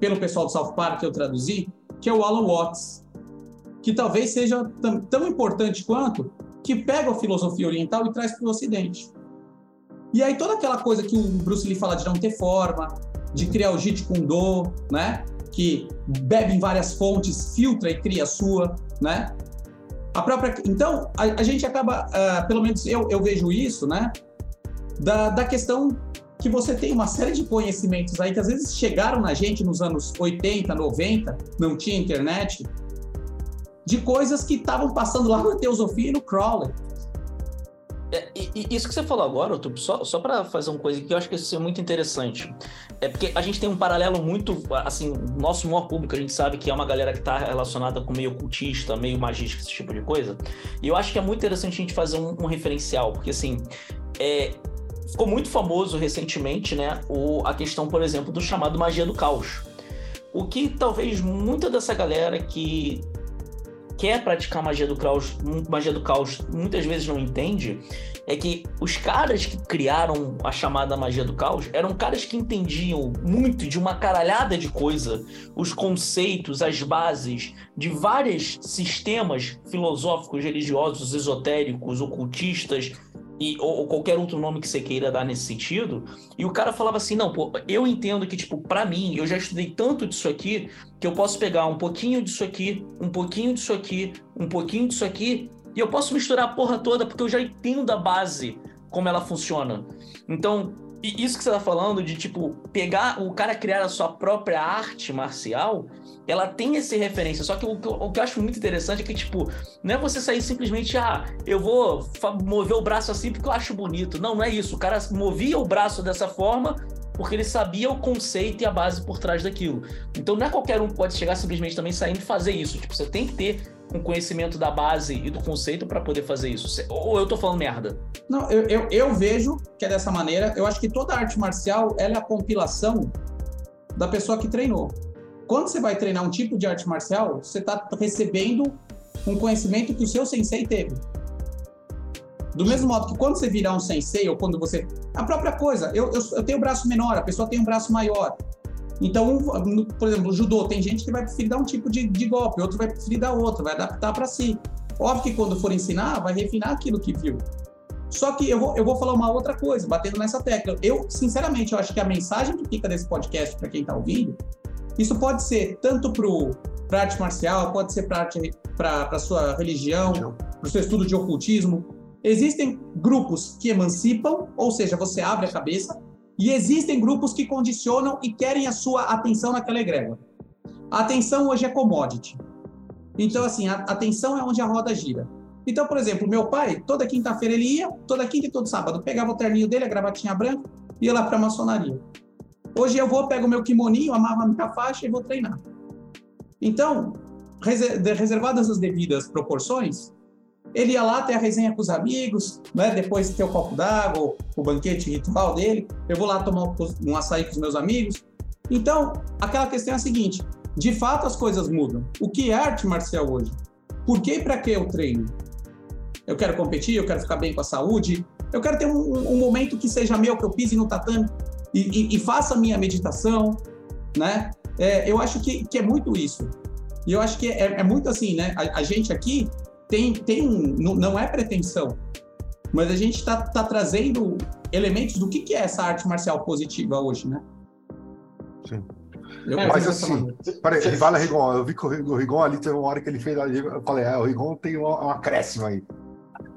pelo 0.00 0.18
pessoal 0.18 0.46
do 0.46 0.52
South 0.52 0.72
Park 0.72 1.00
que 1.00 1.06
eu 1.06 1.12
traduzi, 1.12 1.68
que 2.00 2.08
é 2.08 2.12
o 2.12 2.22
Alan 2.22 2.46
Watts, 2.46 3.04
que 3.82 3.92
talvez 3.92 4.30
seja 4.30 4.64
tam- 4.80 5.00
tão 5.02 5.26
importante 5.26 5.84
quanto 5.84 6.32
que 6.64 6.76
pega 6.76 7.10
a 7.10 7.14
filosofia 7.14 7.66
oriental 7.66 8.06
e 8.06 8.12
traz 8.12 8.32
para 8.32 8.46
o 8.46 8.50
Ocidente. 8.50 9.10
E 10.12 10.22
aí 10.22 10.36
toda 10.36 10.54
aquela 10.54 10.78
coisa 10.78 11.02
que 11.02 11.16
o 11.16 11.22
Bruce 11.22 11.66
Lee 11.66 11.76
fala 11.76 11.94
de 11.94 12.04
não 12.04 12.14
ter 12.14 12.30
forma, 12.36 12.88
de 13.46 14.04
Kune 14.04 14.26
Do, 14.26 14.72
né? 14.90 15.24
Que 15.52 15.88
bebe 16.06 16.54
em 16.54 16.60
várias 16.60 16.94
fontes, 16.94 17.54
filtra 17.54 17.90
e 17.90 18.00
cria 18.00 18.22
a 18.24 18.26
sua, 18.26 18.76
né? 19.00 19.34
A 20.14 20.22
própria, 20.22 20.54
então, 20.66 21.10
a, 21.16 21.40
a 21.40 21.42
gente 21.42 21.64
acaba, 21.64 22.06
ah, 22.12 22.44
pelo 22.48 22.62
menos 22.62 22.86
eu, 22.86 23.08
eu 23.10 23.22
vejo 23.22 23.52
isso, 23.52 23.86
né? 23.86 24.12
Da, 25.00 25.30
da 25.30 25.44
questão 25.44 25.96
que 26.40 26.48
você 26.48 26.74
tem 26.74 26.92
uma 26.92 27.06
série 27.06 27.32
de 27.32 27.44
conhecimentos 27.44 28.18
aí 28.20 28.32
que 28.32 28.40
às 28.40 28.46
vezes 28.46 28.76
chegaram 28.76 29.20
na 29.20 29.34
gente 29.34 29.64
nos 29.64 29.82
anos 29.82 30.12
80, 30.18 30.74
90, 30.74 31.36
não 31.58 31.76
tinha 31.76 31.98
internet, 31.98 32.64
de 33.84 33.98
coisas 33.98 34.44
que 34.44 34.54
estavam 34.54 34.92
passando 34.92 35.28
lá 35.28 35.42
na 35.42 35.56
Teosofia 35.56 36.10
e 36.10 36.12
no 36.12 36.20
Crowley. 36.20 36.70
É, 38.10 38.28
e- 38.34 38.66
e 38.70 38.74
isso 38.74 38.88
que 38.88 38.94
você 38.94 39.02
falou 39.02 39.24
agora, 39.24 39.58
Tup, 39.58 39.76
só, 39.76 40.02
só 40.02 40.18
para 40.18 40.44
fazer 40.44 40.70
uma 40.70 40.78
coisa 40.78 41.00
que 41.00 41.12
eu 41.12 41.16
acho 41.16 41.28
que 41.28 41.34
isso 41.34 41.54
é 41.54 41.58
muito 41.58 41.80
interessante. 41.80 42.52
É 43.00 43.08
porque 43.08 43.30
a 43.34 43.42
gente 43.42 43.60
tem 43.60 43.68
um 43.68 43.76
paralelo 43.76 44.22
muito, 44.22 44.62
assim, 44.84 45.12
nosso 45.38 45.68
maior 45.68 45.82
público, 45.88 46.14
a 46.14 46.18
gente 46.18 46.32
sabe 46.32 46.56
que 46.56 46.70
é 46.70 46.74
uma 46.74 46.86
galera 46.86 47.12
que 47.12 47.18
está 47.18 47.38
relacionada 47.38 48.00
com 48.00 48.12
meio 48.12 48.30
ocultista, 48.30 48.96
meio 48.96 49.18
magista, 49.18 49.60
esse 49.60 49.70
tipo 49.70 49.92
de 49.92 50.00
coisa. 50.00 50.36
E 50.82 50.88
eu 50.88 50.96
acho 50.96 51.12
que 51.12 51.18
é 51.18 51.22
muito 51.22 51.38
interessante 51.38 51.74
a 51.74 51.76
gente 51.76 51.92
fazer 51.92 52.18
um, 52.18 52.34
um 52.40 52.46
referencial, 52.46 53.12
porque 53.12 53.30
assim, 53.30 53.58
é, 54.18 54.52
ficou 55.10 55.26
muito 55.26 55.48
famoso 55.50 55.98
recentemente, 55.98 56.74
né, 56.74 57.00
o, 57.08 57.46
a 57.46 57.52
questão, 57.52 57.88
por 57.88 58.02
exemplo, 58.02 58.32
do 58.32 58.40
chamado 58.40 58.78
magia 58.78 59.04
do 59.04 59.12
caos. 59.14 59.62
O 60.32 60.46
que 60.46 60.68
talvez 60.68 61.20
muita 61.20 61.68
dessa 61.70 61.92
galera 61.94 62.38
que 62.38 63.02
quer 63.98 64.22
praticar 64.22 64.62
magia 64.62 64.86
do 64.86 64.96
caos, 64.96 65.36
magia 65.68 65.92
do 65.92 66.00
caos 66.00 66.40
muitas 66.52 66.86
vezes 66.86 67.08
não 67.08 67.18
entende 67.18 67.80
é 68.28 68.36
que 68.36 68.62
os 68.80 68.96
caras 68.96 69.44
que 69.44 69.56
criaram 69.56 70.36
a 70.44 70.52
chamada 70.52 70.96
magia 70.96 71.24
do 71.24 71.32
caos 71.32 71.68
eram 71.72 71.94
caras 71.94 72.24
que 72.24 72.36
entendiam 72.36 73.12
muito 73.26 73.66
de 73.66 73.78
uma 73.78 73.96
caralhada 73.96 74.56
de 74.56 74.68
coisa, 74.68 75.24
os 75.56 75.72
conceitos, 75.72 76.62
as 76.62 76.82
bases 76.82 77.54
de 77.76 77.88
vários 77.88 78.58
sistemas 78.60 79.58
filosóficos, 79.70 80.44
religiosos, 80.44 81.14
esotéricos, 81.14 82.00
ocultistas, 82.00 82.92
e, 83.40 83.56
ou, 83.60 83.78
ou, 83.78 83.86
qualquer 83.86 84.18
outro 84.18 84.38
nome 84.38 84.60
que 84.60 84.68
você 84.68 84.80
queira 84.80 85.12
dar 85.12 85.24
nesse 85.24 85.42
sentido. 85.42 86.04
E 86.36 86.44
o 86.44 86.50
cara 86.50 86.72
falava 86.72 86.96
assim: 86.96 87.14
não, 87.14 87.32
pô, 87.32 87.52
eu 87.68 87.86
entendo 87.86 88.26
que, 88.26 88.36
tipo, 88.36 88.58
para 88.58 88.84
mim, 88.84 89.14
eu 89.16 89.26
já 89.26 89.36
estudei 89.36 89.70
tanto 89.70 90.06
disso 90.06 90.28
aqui 90.28 90.68
que 91.00 91.06
eu 91.06 91.12
posso 91.12 91.38
pegar 91.38 91.66
um 91.66 91.78
pouquinho 91.78 92.22
disso 92.22 92.42
aqui, 92.42 92.84
um 93.00 93.08
pouquinho 93.08 93.54
disso 93.54 93.72
aqui, 93.72 94.12
um 94.36 94.48
pouquinho 94.48 94.88
disso 94.88 95.04
aqui, 95.04 95.50
e 95.74 95.80
eu 95.80 95.88
posso 95.88 96.12
misturar 96.14 96.46
a 96.46 96.48
porra 96.48 96.78
toda 96.78 97.06
porque 97.06 97.22
eu 97.22 97.28
já 97.28 97.40
entendo 97.40 97.90
a 97.90 97.96
base, 97.96 98.58
como 98.90 99.08
ela 99.08 99.20
funciona. 99.20 99.86
Então, 100.28 100.87
isso 101.02 101.38
que 101.38 101.44
você 101.44 101.50
tá 101.50 101.60
falando 101.60 102.02
de, 102.02 102.16
tipo, 102.16 102.50
pegar 102.72 103.22
o 103.22 103.32
cara 103.32 103.54
criar 103.54 103.82
a 103.82 103.88
sua 103.88 104.12
própria 104.12 104.60
arte 104.60 105.12
marcial 105.12 105.86
ela 106.28 106.46
tem 106.46 106.76
essa 106.76 106.94
referência. 106.94 107.42
Só 107.42 107.56
que 107.56 107.64
o, 107.64 107.72
o, 107.72 108.12
que 108.12 108.20
eu 108.20 108.22
acho 108.22 108.40
muito 108.42 108.58
interessante 108.58 109.00
é 109.00 109.04
que, 109.04 109.14
tipo, 109.14 109.50
não 109.82 109.94
é 109.94 109.98
você 109.98 110.20
sair 110.20 110.42
simplesmente, 110.42 110.96
ah, 110.98 111.24
eu 111.46 111.58
vou 111.58 112.06
mover 112.44 112.76
o 112.76 112.82
braço 112.82 113.10
assim 113.10 113.32
porque 113.32 113.48
eu 113.48 113.52
acho 113.52 113.72
bonito. 113.72 114.20
Não, 114.20 114.34
não 114.34 114.44
é 114.44 114.50
isso. 114.50 114.76
O 114.76 114.78
cara 114.78 114.98
movia 115.10 115.58
o 115.58 115.64
braço 115.64 116.02
dessa 116.02 116.28
forma 116.28 116.76
porque 117.14 117.34
ele 117.34 117.44
sabia 117.44 117.90
o 117.90 117.98
conceito 117.98 118.62
e 118.62 118.66
a 118.66 118.70
base 118.70 119.04
por 119.04 119.18
trás 119.18 119.42
daquilo. 119.42 119.82
Então 120.16 120.36
não 120.36 120.46
é 120.46 120.50
qualquer 120.50 120.80
um 120.80 120.86
que 120.86 120.94
pode 120.94 121.14
chegar 121.14 121.34
simplesmente 121.34 121.74
também 121.74 121.92
saindo 121.92 122.18
e 122.18 122.22
fazer 122.22 122.52
isso. 122.52 122.78
Tipo, 122.78 122.94
você 122.94 123.06
tem 123.06 123.26
que 123.26 123.34
ter 123.34 123.77
um 123.94 124.00
conhecimento 124.00 124.58
da 124.58 124.70
base 124.70 125.14
e 125.14 125.30
do 125.30 125.42
conceito 125.42 125.86
para 125.86 126.00
poder 126.00 126.22
fazer 126.22 126.50
isso. 126.50 126.84
Ou 126.88 127.18
eu 127.18 127.26
tô 127.26 127.36
falando 127.36 127.58
merda? 127.58 127.98
Não, 128.28 128.50
eu, 128.50 128.62
eu, 128.68 128.88
eu 128.90 129.14
vejo 129.14 129.56
que 129.78 129.84
é 129.84 129.88
dessa 129.88 130.10
maneira. 130.10 130.52
Eu 130.56 130.66
acho 130.66 130.80
que 130.80 130.88
toda 130.88 131.14
arte 131.14 131.38
marcial 131.38 131.96
é 131.98 132.06
a 132.06 132.20
compilação 132.20 133.10
da 133.96 134.06
pessoa 134.06 134.38
que 134.38 134.48
treinou. 134.48 134.90
Quando 135.46 135.68
você 135.68 135.80
vai 135.80 135.96
treinar 135.96 136.22
um 136.22 136.30
tipo 136.30 136.58
de 136.58 136.66
arte 136.66 136.86
marcial, 136.86 137.40
você 137.42 137.58
está 137.58 137.88
recebendo 137.98 138.64
um 139.26 139.36
conhecimento 139.36 139.94
que 139.94 140.04
o 140.04 140.06
seu 140.06 140.26
sensei 140.26 140.66
teve. 140.66 140.94
Do 142.54 142.64
mesmo 142.64 142.88
modo 142.88 143.06
que 143.06 143.16
quando 143.16 143.36
você 143.36 143.48
virar 143.48 143.74
um 143.74 143.80
sensei, 143.80 144.28
ou 144.28 144.36
quando 144.36 144.58
você. 144.58 144.86
A 145.14 145.24
própria 145.24 145.52
coisa, 145.52 145.90
eu, 145.94 146.10
eu, 146.12 146.20
eu 146.32 146.42
tenho 146.42 146.58
braço 146.58 146.88
menor, 146.88 147.16
a 147.16 147.22
pessoa 147.22 147.48
tem 147.48 147.58
um 147.60 147.64
braço 147.64 147.92
maior. 147.92 148.36
Então, 149.00 149.38
por 149.98 150.08
exemplo, 150.08 150.30
o 150.30 150.32
judô, 150.32 150.66
tem 150.66 150.82
gente 150.82 151.04
que 151.04 151.12
vai 151.12 151.22
preferir 151.22 151.48
dar 151.48 151.58
um 151.58 151.64
tipo 151.64 151.90
de, 151.90 152.08
de 152.08 152.26
golpe, 152.26 152.60
outro 152.60 152.76
vai 152.76 152.88
preferir 152.88 153.20
dar 153.20 153.32
outro, 153.32 153.62
vai 153.62 153.74
adaptar 153.74 154.12
para 154.12 154.26
si. 154.26 154.58
Óbvio 154.98 155.22
que 155.22 155.34
quando 155.34 155.58
for 155.58 155.70
ensinar, 155.70 156.20
vai 156.20 156.34
refinar 156.34 156.70
aquilo 156.70 156.98
que 156.98 157.12
viu. 157.16 157.38
Só 158.10 158.32
que 158.32 158.50
eu 158.50 158.58
vou, 158.58 158.76
eu 158.76 158.84
vou 158.84 158.96
falar 158.96 159.12
uma 159.12 159.30
outra 159.30 159.54
coisa, 159.54 159.86
batendo 159.86 160.18
nessa 160.18 160.42
tecla. 160.42 160.76
Eu, 160.82 161.06
sinceramente, 161.08 161.72
eu 161.72 161.78
acho 161.78 161.94
que 161.94 162.00
a 162.00 162.04
mensagem 162.04 162.56
que 162.56 162.68
fica 162.68 162.88
desse 162.88 163.06
podcast 163.06 163.56
para 163.56 163.68
quem 163.68 163.82
está 163.82 163.94
ouvindo 163.94 164.36
isso 164.98 165.16
pode 165.16 165.44
ser 165.44 165.78
tanto 165.80 166.12
para 166.12 167.02
arte 167.02 167.20
marcial, 167.20 167.72
pode 167.72 167.92
ser 167.92 168.08
para 168.08 169.08
a 169.10 169.18
sua 169.18 169.56
religião, 169.56 170.12
para 170.12 170.66
o 170.66 170.68
seu 170.68 170.80
estudo 170.80 171.06
de 171.06 171.14
ocultismo. 171.14 171.94
Existem 172.24 172.80
grupos 172.96 173.56
que 173.60 173.68
emancipam, 173.68 174.48
ou 174.56 174.72
seja, 174.72 174.96
você 174.96 175.20
abre 175.20 175.46
a 175.46 175.52
cabeça, 175.52 175.96
e 176.38 176.50
existem 176.52 177.00
grupos 177.00 177.32
que 177.32 177.46
condicionam 177.46 178.18
e 178.22 178.32
querem 178.32 178.66
a 178.66 178.72
sua 178.72 179.02
atenção 179.02 179.52
naquela 179.52 179.80
egrégora. 179.80 180.20
A 180.90 181.00
atenção 181.00 181.48
hoje 181.48 181.64
é 181.64 181.68
commodity. 181.68 182.38
Então, 183.18 183.44
assim, 183.44 183.68
a 183.68 183.74
atenção 183.74 184.38
é 184.38 184.42
onde 184.42 184.60
a 184.60 184.66
roda 184.66 184.94
gira. 184.94 185.28
Então, 185.66 185.86
por 185.86 185.98
exemplo, 185.98 186.28
meu 186.28 186.46
pai, 186.46 186.80
toda 186.86 187.06
quinta-feira 187.06 187.54
ele 187.54 187.78
ia, 187.78 187.90
toda 188.06 188.26
quinta 188.26 188.46
e 188.46 188.50
todo 188.50 188.68
sábado, 188.68 189.02
pegava 189.02 189.32
o 189.32 189.36
terninho 189.36 189.68
dele, 189.68 189.84
a 189.84 189.88
gravatinha 189.88 190.34
branca, 190.34 190.70
ia 191.00 191.12
lá 191.12 191.24
para 191.24 191.36
a 191.36 191.40
maçonaria. 191.40 192.00
Hoje 192.78 192.96
eu 192.96 193.08
vou, 193.08 193.26
pego 193.26 193.48
meu 193.48 193.62
kimoninho, 193.62 194.14
a 194.14 194.46
minha 194.46 194.68
faixa 194.70 195.04
e 195.04 195.10
vou 195.10 195.22
treinar. 195.22 195.58
Então, 196.62 197.14
reservadas 197.60 198.70
as 198.70 198.78
devidas 198.78 199.28
proporções, 199.28 200.12
ele 200.74 200.92
ia 200.92 201.02
lá 201.02 201.22
ter 201.22 201.34
a 201.34 201.38
resenha 201.38 201.74
com 201.74 201.80
os 201.80 201.88
amigos, 201.88 202.60
né? 202.74 202.94
depois 202.94 203.30
ter 203.30 203.42
o 203.42 203.48
copo 203.48 203.74
d'água, 203.74 204.34
o 204.56 204.62
banquete 204.62 205.10
ritual 205.10 205.54
dele. 205.54 205.88
Eu 206.08 206.16
vou 206.16 206.26
lá 206.26 206.42
tomar 206.42 206.74
um 207.04 207.16
açaí 207.16 207.44
com 207.44 207.52
os 207.52 207.58
meus 207.58 207.74
amigos. 207.74 208.22
Então, 208.70 209.12
aquela 209.40 209.66
questão 209.66 209.94
é 209.94 209.96
a 209.96 210.00
seguinte: 210.00 210.42
de 210.76 210.92
fato 210.92 211.26
as 211.26 211.36
coisas 211.36 211.68
mudam. 211.68 212.04
O 212.20 212.28
que 212.28 212.50
é 212.50 212.54
arte 212.54 212.86
marcial 212.86 213.30
hoje? 213.30 213.50
Por 214.06 214.20
que 214.20 214.34
e 214.34 214.42
para 214.42 214.58
que 214.58 214.70
eu 214.70 214.86
treino? 214.86 215.26
Eu 216.26 216.36
quero 216.36 216.56
competir, 216.56 216.94
eu 216.94 217.06
quero 217.06 217.20
ficar 217.20 217.36
bem 217.36 217.54
com 217.54 217.60
a 217.60 217.64
saúde, 217.64 218.24
eu 218.52 218.60
quero 218.60 218.78
ter 218.78 218.86
um, 218.86 219.32
um 219.32 219.38
momento 219.38 219.76
que 219.76 219.88
seja 219.88 220.16
meu, 220.16 220.36
que 220.36 220.44
eu 220.44 220.50
pise 220.50 220.76
no 220.76 220.86
tatame 220.86 221.26
e, 221.74 221.80
e, 221.80 222.16
e 222.16 222.18
faça 222.18 222.56
minha 222.56 222.78
meditação, 222.78 223.56
né? 224.16 224.50
É, 224.78 225.10
eu 225.10 225.20
acho 225.20 225.40
que, 225.40 225.64
que 225.66 225.78
é 225.78 225.82
muito 225.82 226.16
isso. 226.16 226.48
E 227.06 227.12
eu 227.12 227.20
acho 227.20 227.38
que 227.38 227.50
é, 227.50 227.80
é 227.80 227.82
muito 227.82 228.08
assim, 228.08 228.34
né? 228.34 228.54
A, 228.56 228.80
a, 228.80 228.82
gente 228.82 229.12
aqui 229.12 229.48
tem, 229.88 230.12
tem 230.12 230.46
não, 230.46 230.94
não 230.94 231.18
é 231.18 231.26
pretensão, 231.26 231.96
mas 232.72 232.90
a 232.90 232.96
gente 232.96 233.16
está 233.16 233.42
tá 233.42 233.64
trazendo 233.64 234.36
elementos 234.72 235.16
do 235.16 235.28
que, 235.28 235.40
que 235.40 235.54
é 235.54 235.60
essa 235.60 235.82
arte 235.82 236.06
marcial 236.06 236.44
positiva 236.44 237.00
hoje, 237.00 237.26
né? 237.28 237.42
Sim. 238.68 238.84
Eu 239.46 239.56
mas 239.68 239.86
assim, 239.86 240.28
peraí, 240.62 240.80
vale 240.96 241.18
Rigon, 241.18 241.54
eu 241.54 241.64
vi 241.64 241.74
que 241.74 241.84
o 241.84 242.16
Rigon 242.16 242.42
ali 242.42 242.58
teve 242.58 242.74
uma 242.74 242.88
hora 242.88 243.00
que 243.00 243.08
ele 243.08 243.18
fez 243.18 243.38
ali, 243.38 243.58
eu 243.58 243.82
falei, 243.82 244.04
é, 244.04 244.16
o 244.16 244.24
Rigon 244.24 244.56
tem 244.56 244.76
uma, 244.76 245.00
uma 245.00 245.14
acréscimo 245.14 245.66
aí. 245.66 245.82